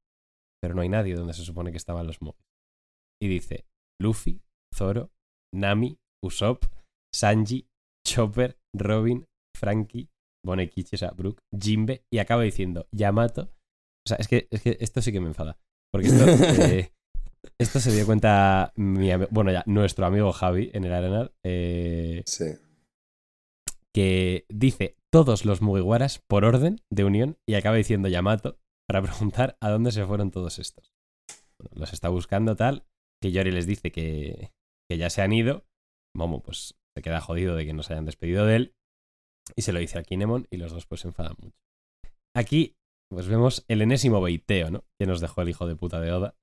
pero 0.62 0.76
no 0.76 0.82
hay 0.82 0.90
nadie 0.90 1.16
donde 1.16 1.34
se 1.34 1.44
supone 1.44 1.72
que 1.72 1.78
estaban 1.78 2.08
los 2.08 2.22
Mugis. 2.22 2.46
Y 3.22 3.28
dice, 3.28 3.66
Luffy, 4.02 4.42
Zoro, 4.76 5.12
Nami, 5.54 5.98
Usopp, 6.24 6.66
Sanji, 7.14 7.68
Chopper, 8.06 8.58
Robin, 8.76 9.26
Frankie, 9.58 10.10
Bonekichi, 10.46 10.96
o 10.96 11.00
sea, 11.00 11.12
Brook, 11.12 11.42
Jimbe, 11.60 12.04
y 12.14 12.20
acaba 12.20 12.44
diciendo 12.44 12.88
Yamato. 12.92 13.44
O 14.06 14.08
sea, 14.08 14.18
es 14.18 14.28
que, 14.28 14.48
es 14.52 14.62
que 14.62 14.78
esto 14.80 15.02
sí 15.02 15.12
que 15.12 15.20
me 15.20 15.28
enfada. 15.28 15.58
Porque 15.92 16.08
esto, 16.08 16.26
eh, 16.64 16.94
esto 17.60 17.80
se 17.80 17.92
dio 17.92 18.06
cuenta, 18.06 18.72
mi 18.76 19.10
bueno, 19.32 19.52
ya, 19.52 19.64
nuestro 19.66 20.06
amigo 20.06 20.32
Javi 20.32 20.70
en 20.74 20.84
el 20.86 20.94
Arenal, 20.94 21.34
eh, 21.46 22.24
Sí. 22.26 22.46
que 23.94 24.46
dice 24.50 24.96
todos 25.12 25.46
los 25.46 25.62
Mugiwaras 25.62 26.20
por 26.20 26.46
orden 26.46 26.82
de 26.92 27.04
unión 27.04 27.38
y 27.48 27.56
acaba 27.56 27.78
diciendo 27.78 28.08
Yamato 28.10 28.60
para 28.88 29.02
preguntar 29.02 29.58
a 29.60 29.70
dónde 29.70 29.92
se 29.92 30.06
fueron 30.06 30.32
todos 30.32 30.60
estos. 30.60 30.94
Bueno, 31.60 31.72
los 31.80 31.94
está 31.94 32.10
buscando 32.10 32.56
tal, 32.56 32.86
que 33.28 33.32
Yori 33.34 33.52
les 33.52 33.66
dice 33.68 33.92
que, 33.92 34.52
que 34.90 34.98
ya 34.98 35.10
se 35.10 35.22
han 35.22 35.34
ido. 35.34 35.66
Momo 36.16 36.42
pues 36.42 36.76
se 36.96 37.02
queda 37.04 37.22
jodido 37.22 37.56
de 37.56 37.66
que 37.66 37.74
no 37.74 37.84
se 37.84 37.94
hayan 37.94 38.06
despedido 38.06 38.46
de 38.46 38.56
él 38.56 38.76
y 39.56 39.62
se 39.62 39.72
lo 39.72 39.80
dice 39.80 40.00
a 40.00 40.04
Kinemon 40.04 40.48
y 40.50 40.58
los 40.58 40.72
dos 40.72 40.86
pues 40.88 41.02
se 41.02 41.08
enfadan 41.10 41.36
mucho. 41.40 41.58
Aquí 42.36 42.76
pues 43.10 43.28
vemos 43.28 43.64
el 43.68 43.82
enésimo 43.82 44.22
beiteo, 44.22 44.70
¿no? 44.72 44.84
Que 45.00 45.06
nos 45.06 45.22
dejó 45.22 45.42
el 45.42 45.50
hijo 45.50 45.68
de 45.68 45.76
puta 45.76 46.00
de 46.02 46.12
Oda. 46.12 46.36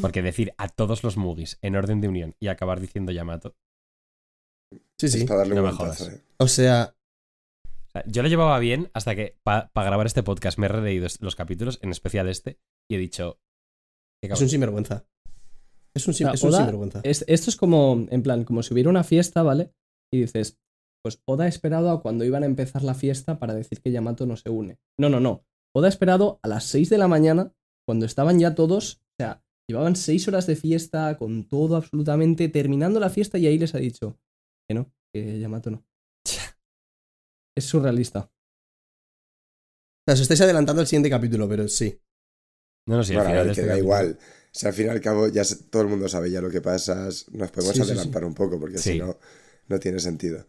Porque 0.00 0.22
decir 0.22 0.54
a 0.56 0.68
todos 0.68 1.02
los 1.04 1.16
Mugis 1.18 1.58
en 1.60 1.76
orden 1.76 2.00
de 2.00 2.08
unión 2.08 2.34
y 2.40 2.48
acabar 2.48 2.80
diciendo 2.80 3.12
Yamato. 3.12 3.54
Sí, 4.98 5.08
sí. 5.08 5.18
Es 5.18 5.24
para 5.24 5.40
darle 5.40 5.54
no 5.56 5.60
un 5.62 5.66
me 5.68 5.72
jodas. 5.74 6.00
eh. 6.08 6.22
O 6.38 6.48
sea, 6.48 6.94
yo 8.06 8.22
lo 8.22 8.28
llevaba 8.28 8.58
bien 8.60 8.90
hasta 8.94 9.14
que 9.14 9.36
para 9.42 9.70
grabar 9.74 10.06
este 10.06 10.22
podcast 10.22 10.58
me 10.58 10.66
he 10.66 10.68
releído 10.70 11.06
los 11.20 11.36
capítulos, 11.36 11.78
en 11.82 11.90
especial 11.90 12.28
este, 12.28 12.58
y 12.90 12.94
he 12.94 12.98
dicho. 12.98 13.38
"Qué 14.22 14.26
es 14.26 14.30
cabrón". 14.30 14.44
un 14.44 14.48
sinvergüenza. 14.50 15.06
Es 15.96 16.06
un, 16.08 16.14
sin- 16.14 16.26
O 16.26 16.30
sea, 16.30 16.34
es 16.34 16.42
un 16.42 16.48
Oda 16.50 16.58
sinvergüenza. 16.58 17.00
Es- 17.04 17.24
esto 17.28 17.50
es 17.50 17.56
como, 17.56 18.06
en 18.10 18.22
plan, 18.22 18.44
como 18.44 18.62
si 18.62 18.72
hubiera 18.74 18.90
una 18.90 19.04
fiesta, 19.04 19.42
¿vale? 19.42 19.72
Y 20.12 20.20
dices, 20.22 20.58
pues 21.04 21.20
Oda 21.26 21.44
ha 21.44 21.48
esperado 21.48 21.90
a 21.90 22.02
cuando 22.02 22.24
iban 22.24 22.42
a 22.42 22.46
empezar 22.46 22.82
la 22.82 22.94
fiesta 22.94 23.38
para 23.38 23.54
decir 23.54 23.80
que 23.82 23.92
Yamato 23.92 24.26
no 24.26 24.36
se 24.36 24.50
une. 24.50 24.78
No, 24.98 25.08
no, 25.08 25.20
no. 25.20 25.44
Oda 25.76 25.86
ha 25.86 25.90
esperado 25.90 26.38
a 26.42 26.48
las 26.48 26.64
6 26.64 26.88
de 26.90 26.98
la 26.98 27.08
mañana, 27.08 27.52
cuando 27.86 28.06
estaban 28.06 28.38
ya 28.38 28.54
todos, 28.54 28.96
o 28.96 29.14
sea, 29.20 29.42
llevaban 29.68 29.96
6 29.96 30.26
horas 30.28 30.46
de 30.46 30.56
fiesta, 30.56 31.16
con 31.18 31.48
todo 31.48 31.76
absolutamente, 31.76 32.48
terminando 32.48 33.00
la 33.00 33.10
fiesta 33.10 33.38
y 33.38 33.46
ahí 33.46 33.58
les 33.58 33.74
ha 33.74 33.78
dicho 33.78 34.18
que 34.68 34.74
no, 34.74 34.92
que 35.12 35.38
Yamato 35.40 35.70
no. 35.70 35.84
Es 37.56 37.64
surrealista. 37.66 38.20
O 38.20 40.04
sea, 40.06 40.14
os 40.14 40.20
estáis 40.20 40.40
adelantando 40.40 40.80
al 40.80 40.86
siguiente 40.86 41.10
capítulo, 41.10 41.48
pero 41.48 41.68
sí. 41.68 41.98
No, 42.88 42.96
no, 42.96 43.04
sí, 43.04 43.12
al 43.14 43.18
Bueno, 43.18 43.30
final 43.30 43.44
que 43.46 43.50
este 43.52 43.62
da 43.62 43.68
capítulo- 43.68 43.84
igual. 43.84 44.18
Si 44.54 44.66
al 44.68 44.72
fin 44.72 44.86
y 44.86 44.90
al 44.90 45.00
cabo 45.00 45.26
ya 45.28 45.42
se- 45.44 45.64
todo 45.64 45.82
el 45.82 45.88
mundo 45.88 46.08
sabe 46.08 46.30
ya 46.30 46.40
lo 46.40 46.48
que 46.50 46.60
pasa, 46.60 47.06
nos 47.06 47.24
podemos 47.50 47.74
Sí, 47.74 47.80
sí, 47.80 47.84
sí. 47.84 47.90
adelantar 47.90 48.24
un 48.24 48.34
poco 48.34 48.60
porque 48.60 48.78
Sí. 48.78 48.92
si 48.92 48.98
no, 49.00 49.16
no 49.68 49.78
tiene 49.80 49.98
sentido. 50.00 50.46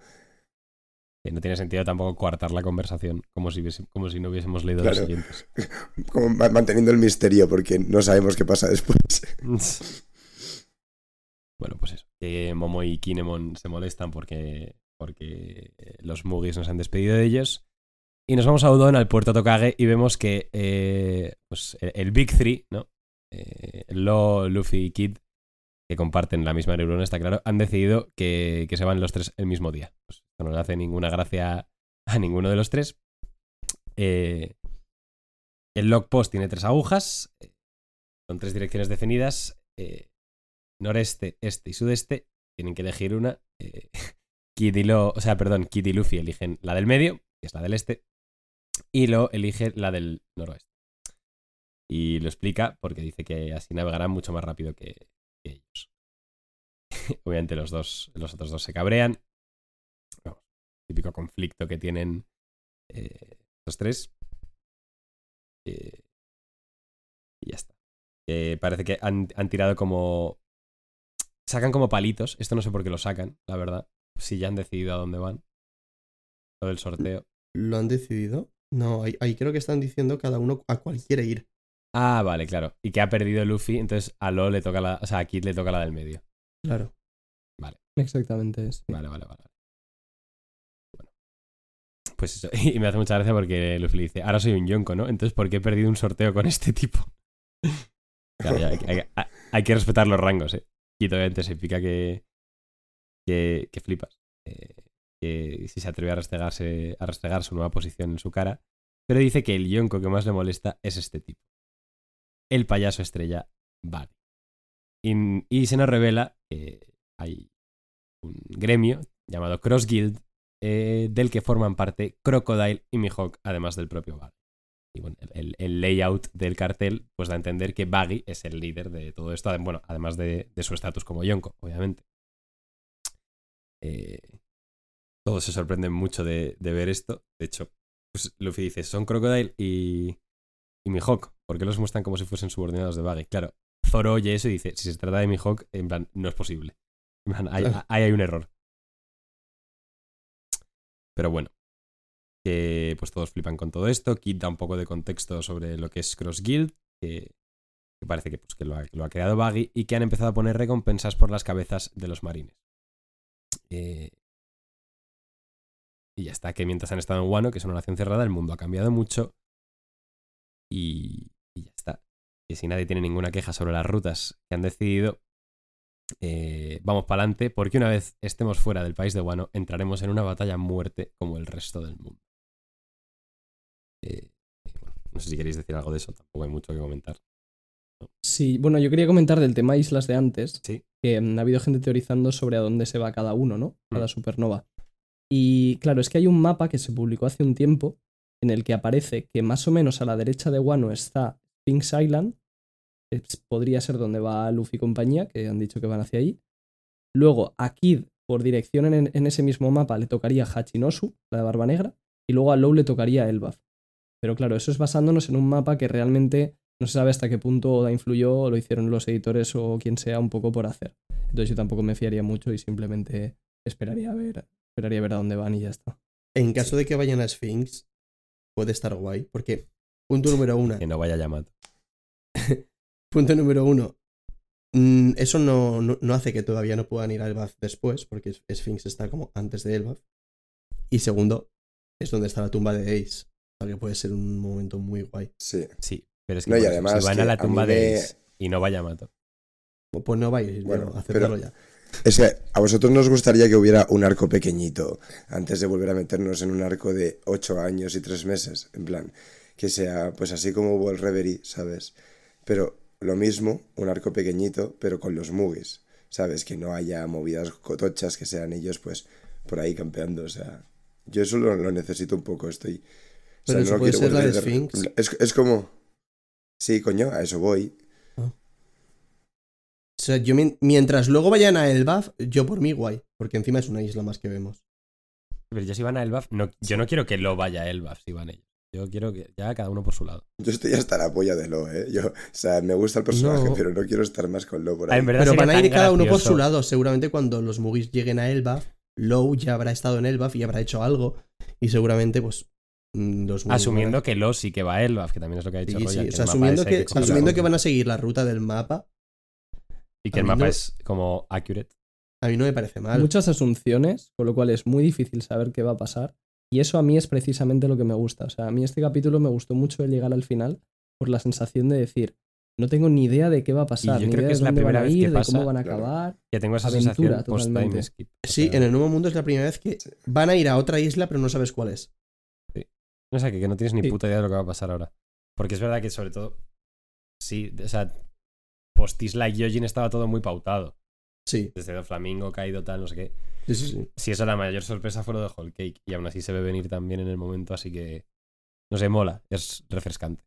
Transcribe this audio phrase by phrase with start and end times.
[1.32, 4.84] no tiene sentido tampoco coartar la conversación como si, hubiese- como si no hubiésemos leído
[4.84, 5.08] los Claro.
[5.08, 5.48] siguientes.
[6.12, 8.96] Como ma- manteniendo el misterio porque no sabemos qué pasa después.
[11.60, 12.06] bueno, pues eso.
[12.56, 17.66] Momo y Kinemon se molestan porque, porque eh, los Mugis nos han despedido de ellos.
[18.30, 22.12] Y nos vamos a Udon, al puerto Tokage, y vemos que eh, pues, el, el
[22.12, 22.88] Big Three, ¿no?
[23.34, 25.18] Eh, Lo, Luffy y Kid,
[25.90, 29.34] que comparten la misma neurona, está claro, han decidido que, que se van los tres
[29.38, 29.94] el mismo día.
[30.08, 31.70] Pues no le hace ninguna gracia
[32.08, 32.98] a ninguno de los tres.
[33.98, 34.56] Eh,
[35.76, 37.52] el log post tiene tres agujas, eh,
[38.30, 39.60] son tres direcciones definidas,
[40.82, 43.42] noreste, este y sudeste, tienen que elegir una.
[44.58, 47.54] Kid y Lo, o sea, perdón, Kid y Luffy eligen la del medio, que es
[47.54, 48.04] la del este,
[48.94, 50.75] y Lo elige la del noroeste.
[51.90, 55.08] Y lo explica porque dice que así navegarán mucho más rápido que,
[55.46, 55.90] ellos.
[57.24, 59.20] Obviamente los dos, los otros dos se cabrean.
[60.24, 60.44] Vamos,
[60.90, 62.26] típico conflicto que tienen
[62.92, 64.12] eh, los tres.
[65.68, 66.02] Eh,
[67.44, 67.76] y ya está.
[68.28, 70.40] Eh, parece que han, han tirado como.
[71.48, 72.38] Sacan como palitos.
[72.40, 73.88] Esto no sé por qué lo sacan, la verdad.
[74.20, 75.44] Si ya han decidido a dónde van.
[76.60, 77.26] Todo el sorteo.
[77.56, 78.50] ¿Lo han decidido?
[78.74, 81.48] No, ahí, creo que están diciendo cada uno a cuál quiere ir.
[81.96, 82.76] Ah, vale, claro.
[82.84, 85.00] Y que ha perdido Luffy, entonces a Lo le toca la.
[85.02, 86.22] O sea, a Kid le toca la del medio.
[86.64, 86.94] Claro.
[87.98, 88.70] Exactamente.
[88.74, 88.84] sí.
[88.92, 89.44] Vale, vale, vale.
[90.94, 91.12] Bueno.
[92.18, 92.50] Pues eso.
[92.76, 95.08] Y me hace mucha gracia porque Luffy le dice, ahora soy un yonko, ¿no?
[95.08, 97.00] Entonces, ¿por qué he perdido un sorteo con este tipo?
[98.38, 100.68] Claro, ya, hay, hay- hay- hay que respetar los rangos, ¿eh?
[101.02, 102.26] Y obviamente se pica que,
[103.26, 104.20] que, que flipas.
[104.46, 104.76] Eh,
[105.24, 108.62] que si se atreve a restregarse, a restregar su nueva posición en su cara.
[109.08, 111.40] Pero dice que el yonko que más le molesta es este tipo.
[112.52, 113.50] El payaso estrella
[113.84, 114.12] Bari.
[115.04, 116.80] Y, se nos revela que
[117.20, 117.50] hay
[118.24, 120.20] un gremio llamado Cross Guild,
[120.64, 124.34] eh, del que forman parte Crocodile y Mihawk, además del propio Bari.
[124.96, 128.90] y bueno, el, layout del cartel pues da a entender que Baggy es el líder
[128.90, 132.04] de todo esto, bueno, además de, de su estatus como Yonko, obviamente.
[133.84, 134.40] Eh,
[135.26, 137.24] todos se sorprenden mucho de, de ver esto.
[137.40, 137.72] De hecho,
[138.14, 140.18] pues Luffy dice, son Crocodile y,
[140.86, 141.34] y Mihawk.
[141.46, 143.26] ¿Por qué los muestran como si fuesen subordinados de Baggy?
[143.26, 143.54] Claro,
[143.86, 146.76] Zoro oye eso y dice, si se trata de Mihawk, en plan, no es posible.
[147.28, 148.50] En plan, ahí, ahí hay un error.
[151.16, 151.50] Pero bueno,
[152.44, 154.16] que pues todos flipan con todo esto.
[154.16, 157.32] Kid da un poco de contexto sobre lo que es Cross Guild, que,
[158.00, 160.04] que parece que, pues, que lo, ha, que lo ha creado Baggy y que han
[160.04, 162.56] empezado a poner recompensas por las cabezas de los marines.
[163.70, 164.12] Eh,
[166.18, 168.30] y ya está, que mientras han estado en Wano, que es una nación cerrada, el
[168.30, 169.36] mundo ha cambiado mucho.
[170.72, 172.02] Y, y ya está.
[172.50, 175.20] Que si nadie tiene ninguna queja sobre las rutas que han decidido,
[176.22, 180.10] eh, vamos para adelante, porque una vez estemos fuera del país de Wano, entraremos en
[180.12, 182.20] una batalla a muerte como el resto del mundo.
[184.04, 184.30] Eh,
[184.68, 187.18] y bueno, no sé si queréis decir algo de eso, tampoco hay mucho que comentar.
[188.24, 190.84] Sí, bueno, yo quería comentar del tema islas de antes, Sí.
[191.04, 193.78] que mm, ha habido gente teorizando sobre a dónde se va cada uno, ¿no?
[193.92, 194.10] Cada Mm.
[194.10, 194.68] supernova.
[195.32, 197.98] Y claro, es que hay un mapa que se publicó hace un tiempo
[198.42, 201.94] en el que aparece que más o menos a la derecha de Wano está Sphinx
[201.94, 202.36] Island,
[203.48, 206.40] podría ser donde va Luffy y compañía, que han dicho que van hacia ahí.
[207.14, 211.44] Luego a Kid, por dirección en, en ese mismo mapa, le tocaría Hachinosu, la de
[211.44, 211.96] Barba Negra,
[212.28, 213.58] y luego a Low le tocaría Elbaf.
[214.22, 217.38] Pero claro, eso es basándonos en un mapa que realmente no se sabe hasta qué
[217.38, 220.96] punto Oda influyó o lo hicieron los editores o quien sea un poco por hacer.
[221.30, 225.18] Entonces yo tampoco me fiaría mucho y simplemente esperaría a ver, esperaría a ver a
[225.18, 226.00] dónde van y ya está.
[226.36, 227.88] En caso de que vayan a Sphinx,
[228.56, 229.24] puede estar guay.
[229.32, 229.68] Porque,
[230.10, 230.80] punto número uno.
[230.80, 231.52] Que no vaya Yamato.
[233.12, 233.96] Punto número uno.
[234.74, 238.34] mm, eso no, no, no hace que todavía no puedan ir a Elbaf después, porque
[238.52, 240.00] Sphinx está como antes de Elbaf.
[240.90, 241.50] Y segundo,
[242.02, 243.26] es donde está la tumba de Ace.
[243.62, 245.32] O sea que puede ser un momento muy guay.
[245.40, 245.66] Sí.
[245.80, 248.18] Sí, pero es que No, además si van que a la a tumba de Ace
[248.38, 249.10] y no vaya Yamato.
[249.94, 251.54] O Pues no vayáis, bueno, Bueno, aceptarlo pero- ya.
[252.04, 255.94] Es que a vosotros nos gustaría que hubiera un arco pequeñito antes de volver a
[255.94, 258.70] meternos en un arco de 8 años y 3 meses.
[258.74, 259.12] En plan,
[259.56, 261.94] que sea pues así como hubo el Reverie, ¿sabes?
[262.44, 266.46] Pero lo mismo, un arco pequeñito, pero con los Mugis, ¿sabes?
[266.46, 269.06] Que no haya movidas cotochas, que sean ellos pues
[269.48, 270.64] por ahí campeando, o sea...
[271.08, 272.78] Yo eso lo, lo necesito un poco, estoy...
[272.78, 272.82] o
[273.46, 274.90] Pero sea, eso no puede ser la de Sphinx.
[274.96, 275.70] Es, es como...
[276.58, 277.78] Sí, coño, a eso voy.
[280.00, 283.02] O sea, yo mien- mientras luego vayan a Elbaf, yo por mí guay.
[283.18, 284.64] Porque encima es una isla más que vemos.
[285.50, 288.00] Pero ya si van a Elbaf, no, yo no quiero que lo vaya a Elbaf
[288.04, 288.44] si van ellos.
[288.74, 290.26] Yo quiero que ya cada uno por su lado.
[290.38, 291.88] Yo estoy hasta la polla de Lo, ¿eh?
[291.94, 293.54] Yo, o sea, me gusta el personaje, No.
[293.54, 295.00] pero no quiero estar más con Lo por Ah, ahí.
[295.00, 296.62] en verdad Pero van a ir cada uno por su lado.
[296.62, 298.66] Seguramente cuando los Mugis lleguen a Elbaf,
[298.98, 301.16] Low ya habrá estado en Elbaf y habrá hecho algo.
[301.62, 302.48] Y seguramente, pues,
[302.94, 305.52] mm, los Asumiendo van que lo sí que va a Elbaf, que también es lo
[305.52, 307.42] que ha dicho Sí, Roya, sí, que o sea, el mapa asumiendo, que, asumiendo que
[307.42, 308.88] van a seguir la ruta del mapa,
[310.06, 311.76] Y que el a mapa no- es como accurate.
[312.24, 313.02] a mí no me parece mal.
[313.02, 316.16] Muchas asunciones, con lo cual es muy difícil saber qué va a pasar.
[316.52, 318.26] Y eso a mí es precisamente lo que me gusta.
[318.26, 320.62] O sea, a mí este capítulo me gustó mucho el llegar al final
[321.00, 322.16] por la sensación de decir,
[322.58, 324.34] no tengo ni idea de qué va a pasar, yo ni creo idea que de
[324.34, 325.84] es la dónde van primera a vez que ir, de pasa, cómo van a claro.
[325.86, 326.18] acabar.
[326.34, 327.84] Ya tengo esa Aventura, totalmente.
[327.84, 328.08] skip.
[328.26, 329.90] O Sí, en el nuevo mundo es la primera vez que Sí.
[330.06, 331.92] van a ir a otra isla, pero no sabes cuál es.
[333.14, 333.90] No sé, que, que no tienes ni Sí.
[333.90, 334.92] puta idea de lo que va a pasar ahora.
[335.36, 336.38] Porque es verdad que sobre todo,
[337.22, 337.94] sí, o sea,
[338.76, 340.76] post Isla y Yojin estaba todo muy pautado.
[341.28, 343.12] Sí, Desde Doflamingo, Kaido, tal, no sé qué.
[343.48, 343.68] sí, sí.
[343.72, 343.92] sí.
[343.96, 345.82] Si eso la mayor sorpresa fue lo de Whole Cake.
[345.88, 348.06] Y aún así se ve venir también en el momento, así que.
[348.72, 349.24] No sé, mola.
[349.30, 350.24] Es refrescante,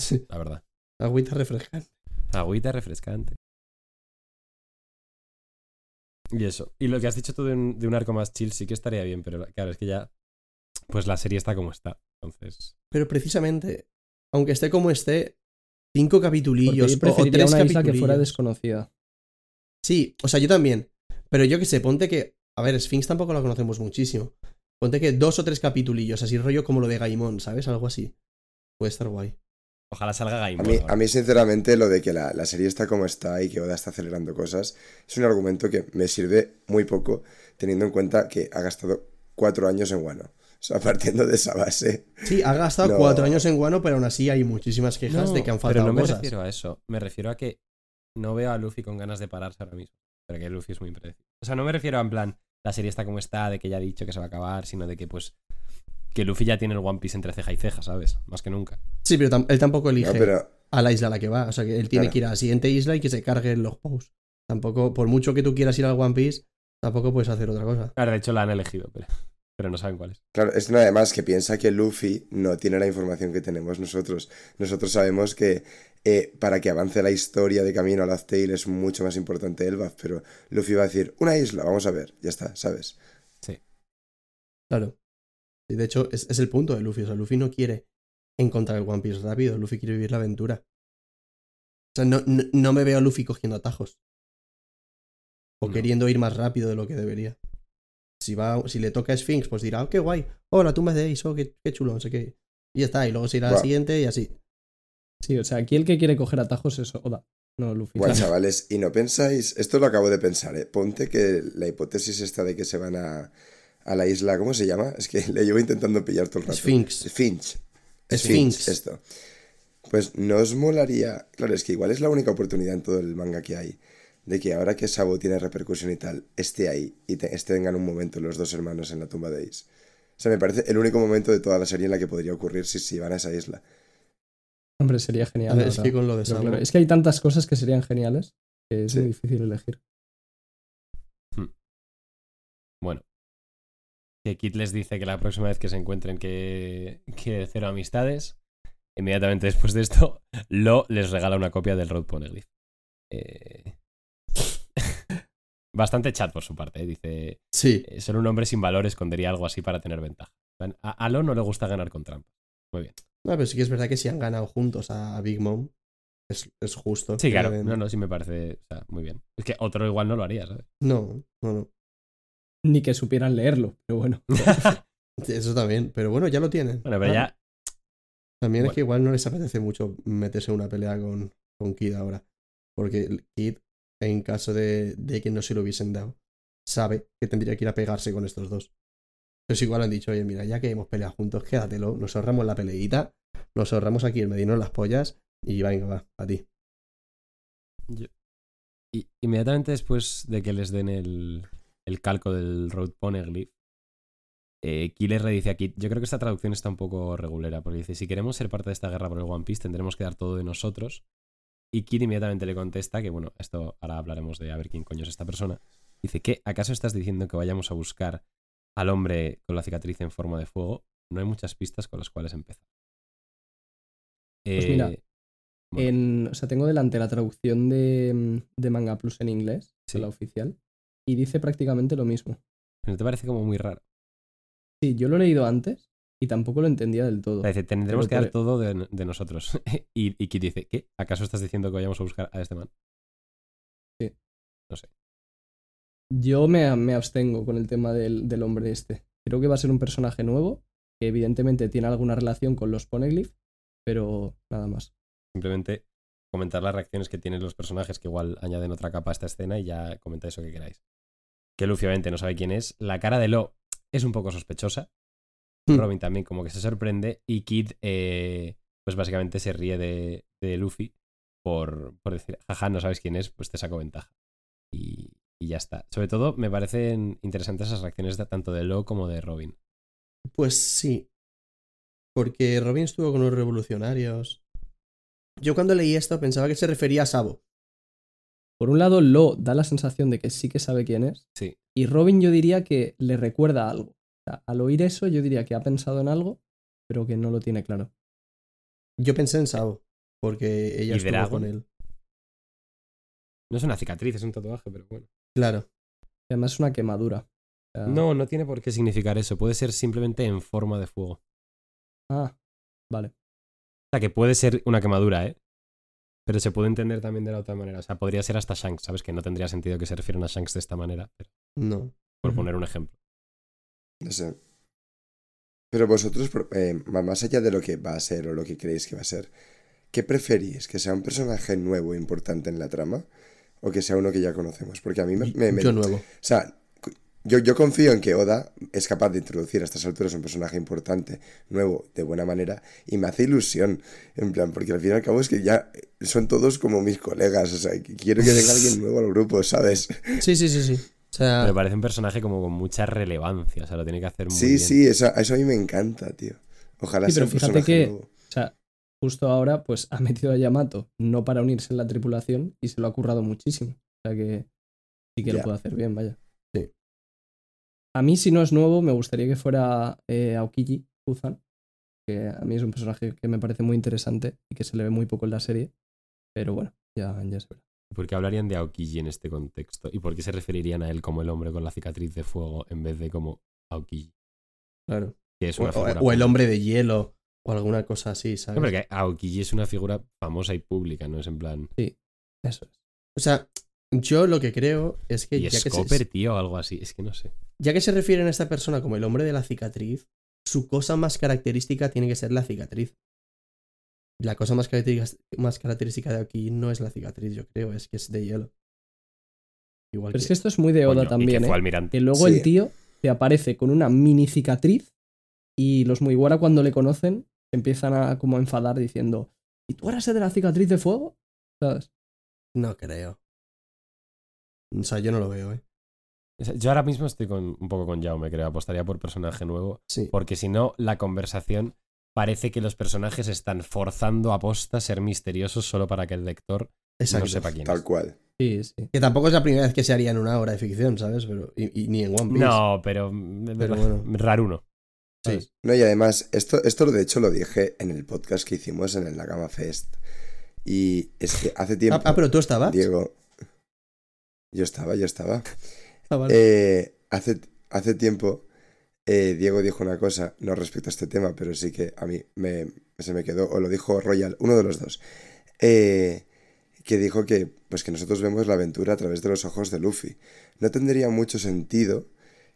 [0.00, 0.24] Sí.
[0.28, 0.64] la verdad.
[1.00, 1.88] Agüita refrescante.
[2.32, 3.34] Agüita refrescante.
[6.30, 6.72] Y eso.
[6.78, 8.74] Y lo que has dicho tú de un, de un arco más chill sí que
[8.74, 10.10] estaría bien, pero claro, es que ya.
[10.88, 12.00] Pues la serie está como está.
[12.22, 12.76] Entonces.
[12.90, 13.88] Pero precisamente,
[14.32, 15.37] aunque esté como esté,
[15.96, 18.90] cinco capitulillos yo o, tres una isla que fuera desconocida.
[19.84, 20.90] Sí, o sea, yo también.
[21.30, 22.34] Pero yo que sé, ponte que.
[22.56, 24.32] A ver, Sphinx tampoco la conocemos muchísimo.
[24.80, 27.68] Ponte que dos o tres capitulillos, así rollo como lo de Gaimon, ¿sabes?
[27.68, 28.14] Algo así.
[28.78, 29.34] Puede estar guay.
[29.92, 30.66] Ojalá salga A Gaimon.
[30.66, 33.60] mí, a mí, sinceramente, lo de que la, la serie está como está y que
[33.60, 34.76] Oda está acelerando cosas,
[35.08, 37.22] es un argumento que me sirve muy poco,
[37.56, 40.30] teniendo en cuenta que ha gastado cuatro años en Wano.
[40.60, 42.06] O sea, partiendo de esa base.
[42.24, 42.98] Sí, ha gastado No.
[42.98, 45.60] cuatro años en Guano, pero aún así hay muchísimas quejas No, de que han pero
[45.60, 46.16] faltado no me cosas.
[46.18, 46.82] refiero a eso.
[46.88, 47.60] Me refiero a que
[48.16, 49.94] no veo a Luffy con ganas de pararse ahora mismo.
[50.26, 51.24] Pero que Luffy es muy impredecible.
[51.42, 53.68] O sea, no me refiero a en plan, la serie está como está, de que
[53.68, 55.36] ya ha dicho que se va a acabar, sino de que pues.
[56.12, 58.18] Que Luffy ya tiene el One Piece entre ceja y ceja, ¿sabes?
[58.26, 58.80] Más que nunca.
[59.04, 61.44] Sí, pero tam- él tampoco elige No, pero a la isla a la que va.
[61.46, 62.12] O sea, que él tiene Claro.
[62.12, 64.10] que ir a la siguiente isla y que se carguen los posts.
[64.48, 66.42] Tampoco, por mucho que tú quieras ir al One Piece,
[66.82, 67.92] tampoco puedes hacer otra cosa.
[67.94, 69.06] Claro, de hecho la han elegido, pero.
[69.58, 70.22] Pero no saben cuál es.
[70.32, 74.30] Claro, es nada más que piensa que Luffy no tiene la información que tenemos nosotros.
[74.56, 75.64] Nosotros sabemos que
[76.04, 79.66] eh, para que avance la historia de Camino a Laugh Tale es mucho más importante
[79.66, 82.98] Elbaf, pero Luffy va a decir, una isla, vamos a ver, ya está, ¿sabes?
[84.70, 84.98] Claro.
[85.68, 87.02] Y de hecho, es, es el punto de Luffy.
[87.02, 87.86] O sea, Luffy no quiere
[88.38, 89.58] encontrar el One Piece rápido.
[89.58, 90.62] Luffy quiere vivir la aventura.
[90.62, 93.98] O sea, no, no, no me veo a Luffy cogiendo atajos.
[95.60, 95.72] O No.
[95.72, 97.38] queriendo ir más rápido de lo que debería.
[98.20, 100.26] Si, va, si le toca a Sphinx, pues dirá, oh, qué guay.
[100.50, 102.36] Oh, la tumba es de Ace, oh, qué, qué chulo, no sé qué.
[102.74, 103.08] Y ya está.
[103.08, 103.62] Y luego se irá a la Buah.
[103.62, 104.30] siguiente y así.
[105.20, 107.24] Sí, o sea, aquí el que quiere coger atajos es Oda,
[107.58, 107.98] no Luffy.
[107.98, 110.66] Bueno, chavales, y no pensáis, esto lo acabo de pensar, ¿eh?
[110.66, 113.32] Ponte que la hipótesis esta de que se van a,
[113.84, 114.94] a la isla, ¿cómo se llama?
[114.96, 116.58] Es que le llevo intentando pillar todo el rato.
[116.58, 117.10] Sphinx.
[117.12, 117.58] Finch.
[118.10, 118.68] Sphinx.
[118.68, 119.00] Esto.
[119.90, 121.26] Pues no os molaría.
[121.32, 123.78] Claro, es que igual es la única oportunidad en todo el manga que hay.
[124.28, 127.74] De que ahora que Sabo tiene repercusión y tal, esté ahí y te, esté tengan
[127.76, 129.64] un momento los dos hermanos en la tumba de Ace.
[129.64, 132.34] O sea, me parece el único momento de toda la serie en la que podría
[132.34, 133.62] ocurrir si se van a esa isla.
[134.80, 135.56] Hombre, sería genial.
[135.56, 136.40] Ver, es que con lo de Pero Sabo.
[136.42, 138.34] claro, es que hay tantas cosas que serían geniales
[138.70, 138.98] que es Sí.
[138.98, 139.80] muy difícil elegir.
[142.82, 143.00] Bueno.
[144.26, 148.38] Que Kit les dice que la próxima vez que se encuentren que, que cero amistades.
[148.96, 150.20] Inmediatamente después de esto,
[150.50, 152.44] Lo les regala una copia del Road Poneglyph.
[153.10, 153.77] Eh...
[155.78, 156.86] Bastante chat por su parte, ¿eh?
[156.86, 157.40] dice.
[157.54, 157.84] Sí.
[157.86, 160.32] eh, Ser un hombre sin valor escondería algo así para tener ventaja.
[160.82, 162.34] A, a Lo no le gusta ganar con trampas.
[162.72, 162.94] Muy bien.
[163.24, 165.68] No, pero sí que es verdad que si han ganado juntos a, Big Mom,
[166.28, 167.18] es, es justo.
[167.18, 167.50] Sí, claro.
[167.62, 168.58] No, no, sí me parece.
[168.62, 169.22] O sea, muy bien.
[169.38, 170.66] Es que otro igual no lo haría, ¿sabes?
[170.82, 171.70] no, no, no.
[172.66, 174.22] Ni que supieran leerlo, pero bueno.
[175.28, 175.92] Eso también.
[175.94, 176.82] Pero bueno, ya lo tienen.
[176.82, 177.38] Bueno, pero ya.
[178.42, 178.70] También Bueno.
[178.72, 182.24] es que igual no les apetece mucho meterse en una pelea con, con Kid ahora.
[182.76, 183.58] Porque el Kid,
[184.00, 186.16] en caso de, que no se lo hubiesen dado,
[186.66, 188.72] sabe que tendría que ir a pegarse con estos dos.
[189.44, 192.54] Entonces igual han dicho, oye, mira, ya que hemos peleado juntos, quédatelo, nos ahorramos la
[192.54, 193.14] peleita,
[193.56, 196.46] nos ahorramos aquí el medino en las pollas y venga, va, a ti.
[198.94, 201.46] Y inmediatamente después de que les den el,
[202.02, 203.50] calco del Road Poneglyph,
[204.62, 207.62] eh, Killer le dice a Kit, yo creo que esta traducción está un poco regulera,
[207.62, 210.04] porque dice, si queremos ser parte de esta guerra por el One Piece, tendremos que
[210.04, 211.04] dar todo de nosotros.
[211.72, 215.02] Y Kid inmediatamente le contesta, que bueno, esto ahora hablaremos de a ver quién coño
[215.02, 215.60] es esta persona.
[216.02, 216.40] Dice, ¿qué?
[216.44, 218.24] ¿Acaso estás diciendo que vayamos a buscar
[218.76, 220.84] al hombre con la cicatriz en forma de fuego?
[221.12, 222.64] No hay muchas pistas con las cuales empezar.
[224.44, 224.86] Pues Eh, mira,
[225.72, 229.98] bueno, En, o sea, tengo delante la traducción de, de Manga Plus en inglés, Sí.
[229.98, 230.58] la oficial,
[231.06, 232.38] y dice prácticamente lo mismo.
[232.86, 233.82] ¿No te parece como muy raro?
[234.82, 235.87] Sí, yo lo he leído antes
[236.20, 237.42] y tampoco lo entendía del todo.
[237.42, 239.60] Dice, tendremos que dar todo de, de nosotros.
[239.94, 240.88] y, y Kit dice, ¿qué?
[240.98, 242.70] ¿Acaso estás diciendo que vayamos a buscar a este man?
[244.00, 244.12] Sí.
[244.70, 244.88] No sé.
[246.12, 249.04] Yo me, me abstengo con el tema del, del hombre este.
[249.26, 250.64] Creo que va a ser un personaje nuevo,
[251.00, 253.34] que evidentemente tiene alguna relación con los Poneglyph,
[253.84, 254.94] pero nada más.
[255.34, 255.84] Simplemente
[256.32, 259.58] comentar las reacciones que tienen los personajes que igual añaden otra capa a esta escena
[259.58, 260.82] y ya comentáis lo que queráis.
[261.58, 262.76] Que Luffy obviamente no sabe quién es.
[262.78, 263.54] La cara de Lo
[263.92, 264.90] es un poco sospechosa.
[265.72, 265.78] Hmm.
[265.78, 267.22] Robin también como que se sorprende.
[267.28, 268.56] Y Kid, eh,
[268.86, 270.94] pues básicamente se ríe de, de Luffy
[271.44, 274.12] por, por decir, jaja, no sabes quién es, pues te saco ventaja.
[274.74, 275.86] Y, y ya está.
[275.90, 279.56] Sobre todo me parecen interesantes esas reacciones de, tanto de Lo como de Robin.
[280.34, 281.08] Pues sí.
[282.14, 284.42] Porque Robin estuvo con los revolucionarios.
[285.40, 287.42] Yo cuando leí esto pensaba que se refería a Sabo.
[288.58, 291.56] Por un lado, Lo da la sensación de que sí que sabe quién es, Sí.
[291.76, 293.94] y Robin yo diría que le recuerda algo.
[294.46, 296.40] Al oír eso, yo diría que ha pensado en algo,
[296.88, 297.90] pero que no lo tiene claro.
[299.00, 299.82] Yo pensé en Sabo.
[300.20, 301.30] Porque ella ¿Y estuvo Dragon?
[301.30, 301.66] con él.
[303.50, 305.06] No es una cicatriz, es un tatuaje, pero bueno.
[305.36, 305.68] Claro.
[306.30, 307.28] Y además es una quemadura.
[307.74, 309.36] O sea, No, no tiene por qué significar eso.
[309.38, 311.20] Puede ser simplemente en forma de fuego.
[312.10, 312.36] Ah,
[312.92, 313.08] vale.
[313.08, 315.36] O sea, que puede ser una quemadura, ¿eh?
[316.26, 317.78] Pero se puede entender también de la otra manera.
[317.78, 319.02] O sea, podría ser hasta Shanks, ¿sabes?
[319.02, 321.10] Que no tendría sentido que se refieran a Shanks de esta manera.
[321.16, 321.94] pero No.
[322.22, 322.98] por poner un ejemplo.
[324.00, 324.34] No sé.
[325.70, 328.86] Pero vosotros, eh, más allá de lo que va a ser o lo que creéis
[328.86, 329.28] que va a ser,
[329.92, 330.68] ¿qué preferís?
[330.68, 333.04] ¿Que sea un personaje nuevo e importante en la trama?
[333.60, 334.80] ¿O que sea uno que ya conocemos?
[334.80, 335.32] Porque a mí me...
[335.34, 335.96] me- me- Yo nuevo.
[335.96, 336.56] O sea,
[337.24, 340.56] yo, yo confío en que Oda es capaz de introducir a estas alturas un personaje
[340.56, 341.20] importante,
[341.50, 343.82] nuevo, de buena manera, y me hace ilusión,
[344.16, 345.70] en plan, porque al fin y al cabo es que ya
[346.00, 349.88] son todos como mis colegas, o sea, quiero que venga alguien nuevo al grupo, ¿sabes?
[350.18, 350.80] Sí, sí, sí, sí.
[351.10, 353.64] O sea, Me parece un personaje como con mucha relevancia.
[353.64, 354.58] O sea, lo tiene que hacer muy Sí, bien.
[354.58, 356.34] sí, eso, eso a mí me encanta, tío.
[356.80, 358.04] Ojalá Sí, sea pero un fíjate personaje que- nuevo.
[358.04, 358.56] O sea,
[359.02, 362.80] justo ahora, pues ha metido a Yamato, no para unirse en la tripulación, y se
[362.80, 363.70] lo ha currado muchísimo.
[363.72, 364.46] O sea que
[365.16, 365.38] sí que Ya.
[365.38, 366.16] lo puede hacer bien, vaya.
[367.96, 371.42] A mí, si no es nuevo, me gustaría que fuera eh, Aokiji Uzan,
[372.06, 374.84] que a mí es un personaje que me parece muy interesante y que se le
[374.84, 375.72] ve muy poco en la serie.
[376.34, 377.62] Pero bueno, ya, ya se verá.
[377.94, 379.88] ¿Por qué hablarían de Aokiji en este contexto?
[379.92, 382.66] ¿Y por qué se referirían a él como el hombre con la cicatriz de fuego
[382.68, 383.40] en vez de como
[383.72, 384.12] Aokiji?
[384.88, 385.14] Claro.
[385.40, 387.14] Que es una o- figura o el hombre de hielo
[387.46, 388.56] o alguna cosa así, ¿sabes?
[388.60, 391.68] No, porque Aokiji es una figura famosa y pública, no es en plan.
[391.76, 392.80] Eso es.
[393.16, 393.48] O sea,
[393.90, 396.78] yo lo que creo es que, Y ya que, se, tío, o algo así.
[396.82, 397.32] Es que no sé.
[397.60, 400.06] ya que se refieren a esta persona como el hombre de la cicatriz,
[400.46, 402.94] su cosa más característica tiene que ser la cicatriz.
[404.20, 407.88] La cosa más característica, más característica de aquí no es la cicatriz, yo creo, es
[407.88, 408.52] que es de hielo.
[409.94, 411.88] Igual Pero que, es que esto es muy de Oda Coño, también, que ¿eh?
[411.90, 412.34] Que luego Sí.
[412.34, 414.92] el tío te aparece con una mini cicatriz
[415.56, 419.30] y los Mugiwara cuando le conocen se empiezan a como a enfadar diciendo
[419.70, 421.16] ¿Y tú eras el de la cicatriz de fuego?
[421.62, 421.92] ¿Sabes?
[422.56, 423.20] No creo.
[424.74, 425.62] O sea, yo no lo veo, ¿eh?
[426.56, 428.46] Yo ahora mismo estoy con, un poco con Jaume, creo.
[428.46, 429.82] Apostaría por personaje nuevo.
[429.88, 430.08] Sí.
[430.10, 431.74] Porque si no, la conversación
[432.18, 436.68] parece que los personajes están forzando a posta ser misteriosos solo para que el lector
[437.00, 437.26] Exacto.
[437.26, 437.82] no sepa quién Tal es.
[437.84, 438.18] cual.
[438.40, 438.74] Sí, sí.
[438.92, 441.26] Que tampoco es la primera vez que se haría en una obra de ficción, ¿sabes?
[441.26, 442.44] Pero, y, y ni en One Piece.
[442.44, 443.12] No, pero,
[443.56, 444.02] Pero bueno.
[444.18, 444.64] raruno.
[445.24, 445.30] Sí.
[445.30, 445.52] ¿sabes?
[445.64, 449.06] No, y además, esto, esto de hecho lo dije en el podcast que hicimos en
[449.06, 449.94] el Nakama Fest.
[450.64, 452.00] Y es que hace tiempo.
[452.04, 452.72] Ah, ah, pero tú estabas.
[452.72, 453.14] Diego.
[454.52, 455.44] Yo estaba, yo estaba.
[456.10, 456.34] Ah, vale.
[456.34, 457.40] Eh, hace,
[457.70, 458.44] hace tiempo,
[459.10, 462.22] eh, Diego dijo una cosa, no respecto a este tema, pero sí que a mí
[462.34, 462.66] me,
[462.98, 465.00] se me quedó, o lo dijo Royal, uno de los dos,
[465.60, 466.26] eh,
[466.84, 469.78] que dijo que, pues que nosotros vemos la aventura a través de los ojos de
[469.80, 470.18] Luffy.
[470.58, 472.06] No tendría mucho sentido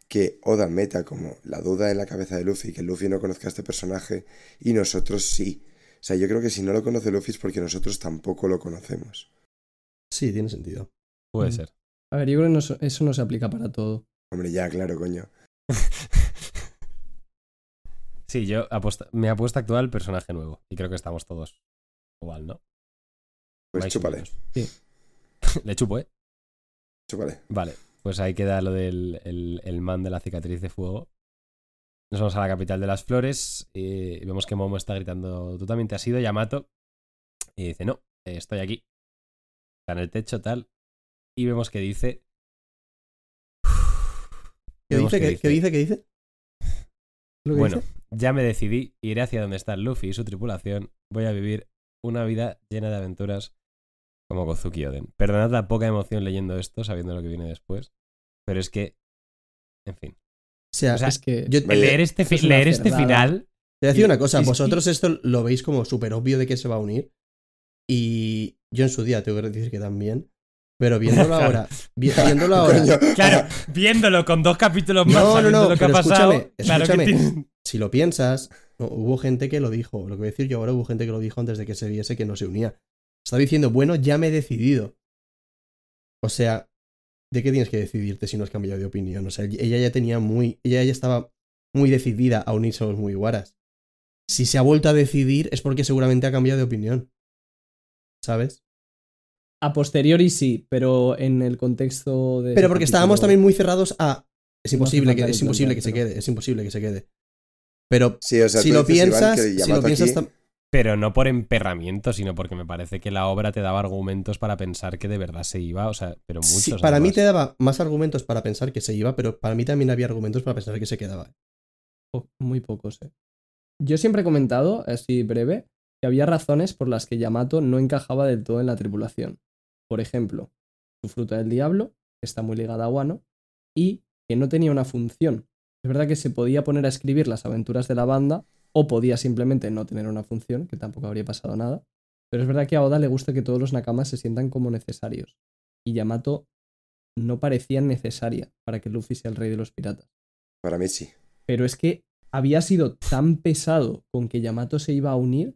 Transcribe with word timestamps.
que 0.07 0.39
Oda 0.43 0.67
meta 0.67 1.03
como 1.03 1.37
la 1.43 1.59
duda 1.59 1.89
en 1.89 1.97
la 1.97 2.05
cabeza 2.05 2.37
de 2.37 2.43
Luffy, 2.43 2.71
que 2.71 2.83
Luffy 2.83 3.09
no 3.09 3.19
conozca 3.19 3.47
a 3.47 3.49
este 3.49 3.63
personaje 3.63 4.25
y 4.59 4.73
nosotros 4.73 5.25
sí. 5.25 5.65
O 5.95 6.03
sea, 6.05 6.15
yo 6.17 6.27
creo 6.27 6.41
que 6.41 6.49
si 6.51 6.61
no 6.61 6.71
lo 6.73 6.83
conoce 6.83 7.09
Luffy 7.09 7.31
es 7.31 7.37
porque 7.39 7.61
nosotros 7.61 7.97
tampoco 7.97 8.47
lo 8.47 8.59
conocemos. 8.59 9.31
Sí, 10.11 10.31
tiene 10.31 10.49
sentido. 10.49 10.89
Puede 11.31 11.49
Mm. 11.49 11.53
ser. 11.53 11.69
A 12.11 12.17
ver, 12.17 12.29
yo 12.29 12.37
creo 12.37 12.49
que 12.49 12.53
no 12.53 12.59
eso 12.59 13.03
no 13.03 13.13
se 13.13 13.21
aplica 13.21 13.49
para 13.49 13.71
todo. 13.71 14.03
Hombre, 14.31 14.51
ya, 14.51 14.69
claro, 14.69 14.99
coño. 14.99 15.29
sí, 18.33 18.45
yo 18.47 18.67
apuesta- 18.71 19.07
me 19.11 19.29
apuesta 19.29 19.59
actual 19.59 19.89
personaje 19.89 20.33
nuevo. 20.33 20.61
Y 20.69 20.75
creo 20.75 20.89
que 20.89 20.95
estamos 20.95 21.25
todos 21.25 21.55
igual, 22.21 22.45
¿no? 22.47 22.61
Pues 23.71 23.91
chúpale. 23.93 24.23
Sí. 24.53 24.67
Le 25.63 25.75
chupo, 25.75 25.99
¿eh? 25.99 26.07
chúpale. 27.09 27.41
Vale, 27.49 27.73
pues 28.01 28.19
ahí 28.19 28.33
queda 28.33 28.61
lo 28.61 28.71
del 28.71 29.19
el, 29.23 29.61
el 29.63 29.81
man 29.81 30.03
de 30.03 30.09
la 30.09 30.19
cicatriz 30.19 30.61
de 30.61 30.69
fuego. 30.69 31.09
Nos 32.11 32.21
vamos 32.21 32.35
a 32.35 32.41
la 32.41 32.47
capital 32.47 32.79
de 32.79 32.87
las 32.87 33.03
flores 33.03 33.69
y 33.73 34.23
vemos 34.25 34.45
que 34.45 34.55
Momo 34.55 34.77
está 34.77 34.93
gritando, 34.95 35.57
tú 35.57 35.65
también 35.65 35.87
te 35.87 35.95
has 35.95 36.05
ido, 36.07 36.19
Yamato. 36.19 36.69
Y 37.55 37.67
dice, 37.67 37.85
no, 37.85 38.01
estoy 38.25 38.59
aquí. 38.59 38.83
Está 39.81 39.93
en 39.93 39.99
el 39.99 40.11
techo, 40.11 40.39
tal. 40.41 40.67
Y 41.37 41.45
vemos 41.45 41.69
que 41.71 41.79
dice... 41.79 42.23
¿Qué 44.89 44.97
dice? 44.97 45.19
que 45.19 45.29
¿Qué, 45.29 45.39
qué 45.39 45.47
dice? 45.49 45.71
¿Qué 45.71 45.77
dice? 45.77 46.05
¿Lo 47.45 47.55
que 47.55 47.59
Bueno, 47.59 47.75
dice? 47.77 47.93
ya 48.11 48.33
me 48.33 48.43
decidí, 48.43 48.95
iré 49.01 49.21
hacia 49.21 49.41
donde 49.41 49.57
está 49.57 49.75
Luffy 49.75 50.09
y 50.09 50.13
su 50.13 50.23
tripulación. 50.23 50.91
Voy 51.11 51.25
a 51.25 51.31
vivir 51.31 51.67
una 52.03 52.25
vida 52.25 52.59
llena 52.69 52.89
de 52.89 52.95
aventuras 52.95 53.55
como 54.29 54.45
Gozuki 54.45 54.85
Oden. 54.85 55.07
Perdonad 55.17 55.51
la 55.51 55.67
poca 55.67 55.87
emoción 55.87 56.23
leyendo 56.23 56.57
esto, 56.57 56.83
sabiendo 56.83 57.15
lo 57.15 57.21
que 57.21 57.27
viene 57.27 57.47
después. 57.47 57.93
Pero 58.45 58.59
es 58.59 58.69
que, 58.69 58.95
en 59.85 59.95
fin. 59.95 60.17
O 60.17 60.75
sea, 60.75 60.95
O 60.95 60.97
sea, 60.97 61.07
es 61.07 61.19
que 61.19 61.45
yo 61.49 61.63
te 61.63 61.75
leer 61.75 62.01
este, 62.01 62.23
es 62.23 62.43
leer 62.43 62.67
este 62.67 62.91
final 62.91 63.47
voy 63.81 63.89
a 63.89 63.93
decir 63.93 64.05
una 64.05 64.17
cosa. 64.17 64.41
Vosotros 64.41 64.87
esto 64.87 65.19
lo 65.23 65.43
veis 65.43 65.61
como 65.61 65.85
súper 65.85 66.13
obvio 66.13 66.37
de 66.37 66.47
que 66.47 66.57
se 66.57 66.67
va 66.67 66.75
a 66.75 66.79
unir. 66.79 67.11
Y 67.89 68.57
yo 68.73 68.85
en 68.85 68.89
su 68.89 69.03
día 69.03 69.23
tengo 69.23 69.41
que 69.41 69.49
decir 69.49 69.71
que 69.71 69.79
también. 69.79 70.31
Pero 70.79 70.99
viéndolo 70.99 71.35
ahora. 71.35 71.67
vi- 71.95 72.11
viéndolo 72.11 72.55
ahora. 72.55 72.99
Claro, 73.15 73.47
viéndolo 73.73 74.25
con 74.25 74.43
dos 74.43 74.57
capítulos 74.57 75.05
más, 75.05 75.15
No, 75.23 75.41
no, 75.41 75.49
no, 75.51 75.69
lo 75.69 75.77
que 75.77 75.85
ha 75.85 75.89
pasado. 75.89 76.31
escúchame, 76.33 76.53
claro 76.57 76.83
escúchame. 76.83 77.45
Si 77.65 77.77
lo 77.77 77.89
piensas, 77.91 78.49
no, 78.79 78.87
hubo 78.87 79.17
gente 79.17 79.49
que 79.49 79.59
lo 79.59 79.69
dijo. 79.69 80.01
Lo 80.07 80.15
que 80.15 80.19
voy 80.19 80.27
a 80.27 80.31
decir 80.31 80.47
yo 80.47 80.57
ahora, 80.57 80.73
hubo 80.73 80.83
gente 80.85 81.05
que 81.05 81.11
lo 81.11 81.19
dijo 81.19 81.39
antes 81.39 81.57
de 81.57 81.65
que 81.65 81.75
se 81.75 81.87
viese 81.87 82.17
que 82.17 82.25
no 82.25 82.35
se 82.35 82.45
unía. 82.47 82.75
Estaba 83.25 83.39
diciendo, 83.39 83.69
bueno, 83.69 83.95
ya 83.95 84.17
me 84.17 84.27
he 84.27 84.31
decidido. 84.31 84.95
O 86.21 86.29
sea, 86.29 86.67
¿de 87.31 87.43
qué 87.43 87.51
tienes 87.51 87.69
que 87.69 87.77
decidirte 87.77 88.27
si 88.27 88.35
no 88.37 88.43
has 88.43 88.49
cambiado 88.49 88.79
de 88.79 88.85
opinión? 88.85 89.25
O 89.27 89.31
sea, 89.31 89.45
ella 89.45 89.77
ya 89.77 89.91
tenía 89.91 90.19
muy. 90.19 90.59
Ella 90.63 90.83
ya 90.83 90.91
estaba 90.91 91.29
muy 91.73 91.89
decidida 91.89 92.39
a 92.41 92.53
unirse 92.53 92.83
a 92.83 92.87
los 92.87 92.97
muy 92.97 93.13
guaras. 93.13 93.55
Si 94.29 94.45
se 94.45 94.57
ha 94.57 94.61
vuelto 94.61 94.89
a 94.89 94.93
decidir 94.93 95.49
es 95.51 95.61
porque 95.61 95.83
seguramente 95.83 96.27
ha 96.27 96.31
cambiado 96.31 96.57
de 96.57 96.63
opinión. 96.65 97.11
¿Sabes? 98.23 98.62
A 99.63 99.71
posteriori 99.71 100.29
sí, 100.29 100.67
pero 100.67 101.17
en 101.17 101.41
el 101.41 101.57
contexto 101.57 102.41
de. 102.41 102.53
Pero 102.53 102.67
porque 102.67 102.83
estábamos 102.83 103.21
también 103.21 103.39
muy 103.39 103.53
cerrados 103.53 103.95
a. 103.97 104.25
Es 104.61 104.73
imposible, 104.73 105.15
que, 105.15 105.23
es 105.23 105.41
imposible 105.41 105.73
que 105.73 105.81
se 105.81 105.93
quede. 105.93 106.19
Es 106.19 106.27
imposible 106.27 106.63
que 106.63 106.71
se 106.71 106.81
quede. 106.81 107.07
Pero 107.89 108.17
Sí, 108.19 108.41
o 108.41 108.49
sea, 108.49 108.61
si 108.61 108.71
lo 108.71 108.85
piensas, 108.85 109.39
si 109.39 109.71
lo 109.71 109.81
piensas, 109.81 110.25
Pero 110.69 110.97
no 110.97 111.13
por 111.13 111.27
emperramiento, 111.27 112.11
sino 112.11 112.35
porque 112.35 112.55
me 112.55 112.65
parece 112.65 112.99
que 112.99 113.09
la 113.09 113.27
obra 113.27 113.53
te 113.53 113.61
daba 113.61 113.79
argumentos 113.79 114.37
para 114.37 114.57
pensar 114.57 114.99
que 114.99 115.07
de 115.07 115.17
verdad 115.17 115.43
se 115.43 115.61
iba, 115.61 115.87
o 115.87 115.93
sea, 115.93 116.17
pero 116.25 116.41
muchos. 116.41 116.63
Sí, 116.63 116.73
para 116.81 116.99
mí 116.99 117.13
te 117.13 117.21
daba 117.21 117.55
más 117.57 117.79
argumentos 117.79 118.23
para 118.23 118.43
pensar 118.43 118.73
que 118.73 118.81
se 118.81 118.93
iba, 118.93 119.15
pero 119.15 119.39
para 119.39 119.55
mí 119.55 119.63
también 119.63 119.91
había 119.91 120.07
argumentos 120.07 120.43
para 120.43 120.55
pensar 120.55 120.77
que 120.77 120.85
se 120.85 120.97
quedaba. 120.97 121.31
Muy 122.37 122.59
pocos, 122.59 122.99
eh. 123.01 123.11
Yo 123.81 123.97
siempre 123.97 124.21
he 124.21 124.25
comentado, 124.25 124.83
así 124.87 125.23
breve, 125.23 125.67
que 126.01 126.07
había 126.07 126.25
razones 126.25 126.73
por 126.73 126.89
las 126.89 127.05
que 127.05 127.17
Yamato 127.17 127.61
no 127.61 127.79
encajaba 127.79 128.27
del 128.27 128.43
todo 128.43 128.59
en 128.59 128.67
la 128.67 128.75
tripulación. 128.75 129.39
Por 129.89 130.01
ejemplo, 130.01 130.51
su 131.03 131.09
fruta 131.09 131.37
del 131.37 131.49
diablo, 131.49 131.93
que 132.21 132.25
está 132.25 132.41
muy 132.41 132.55
ligada 132.55 132.85
a 132.85 132.89
Wano, 132.89 133.23
y 133.75 134.03
que 134.27 134.35
no 134.35 134.49
tenía 134.49 134.71
una 134.71 134.85
función. 134.85 135.47
Es 135.83 135.89
verdad 135.89 136.07
que 136.07 136.15
se 136.15 136.29
podía 136.29 136.63
poner 136.63 136.85
a 136.85 136.89
escribir 136.89 137.27
las 137.27 137.45
aventuras 137.45 137.87
de 137.87 137.95
la 137.95 138.05
banda, 138.05 138.45
o 138.73 138.87
podía 138.87 139.17
simplemente 139.17 139.69
no 139.69 139.85
tener 139.85 140.07
una 140.07 140.23
función, 140.23 140.67
que 140.67 140.77
tampoco 140.77 141.07
habría 141.07 141.25
pasado 141.25 141.55
nada. 141.55 141.83
Pero 142.31 142.43
es 142.43 142.47
verdad 142.47 142.67
que 142.67 142.75
a 142.75 142.83
Oda 142.83 142.97
le 142.97 143.07
gusta 143.07 143.33
que 143.33 143.43
todos 143.43 143.59
los 143.59 143.73
nakamas 143.73 144.07
se 144.07 144.17
sientan 144.17 144.49
como 144.49 144.71
necesarios. 144.71 145.37
Y 145.85 145.93
Yamato 145.93 146.47
no 147.15 147.39
parecía 147.39 147.81
necesaria 147.81 148.51
para 148.65 148.81
que 148.81 148.89
Luffy 148.89 149.15
sea 149.15 149.29
el 149.29 149.37
rey 149.37 149.49
de 149.49 149.57
los 149.57 149.71
piratas. 149.71 150.09
Para 150.63 150.77
mí 150.77 150.87
sí. 150.87 151.09
Pero 151.45 151.65
es 151.65 151.75
que 151.75 152.03
había 152.31 152.61
sido 152.61 152.95
tan 152.95 153.37
pesado 153.37 154.03
con 154.11 154.29
que 154.29 154.41
Yamato 154.41 154.79
se 154.79 154.93
iba 154.93 155.11
a 155.11 155.15
unir 155.15 155.55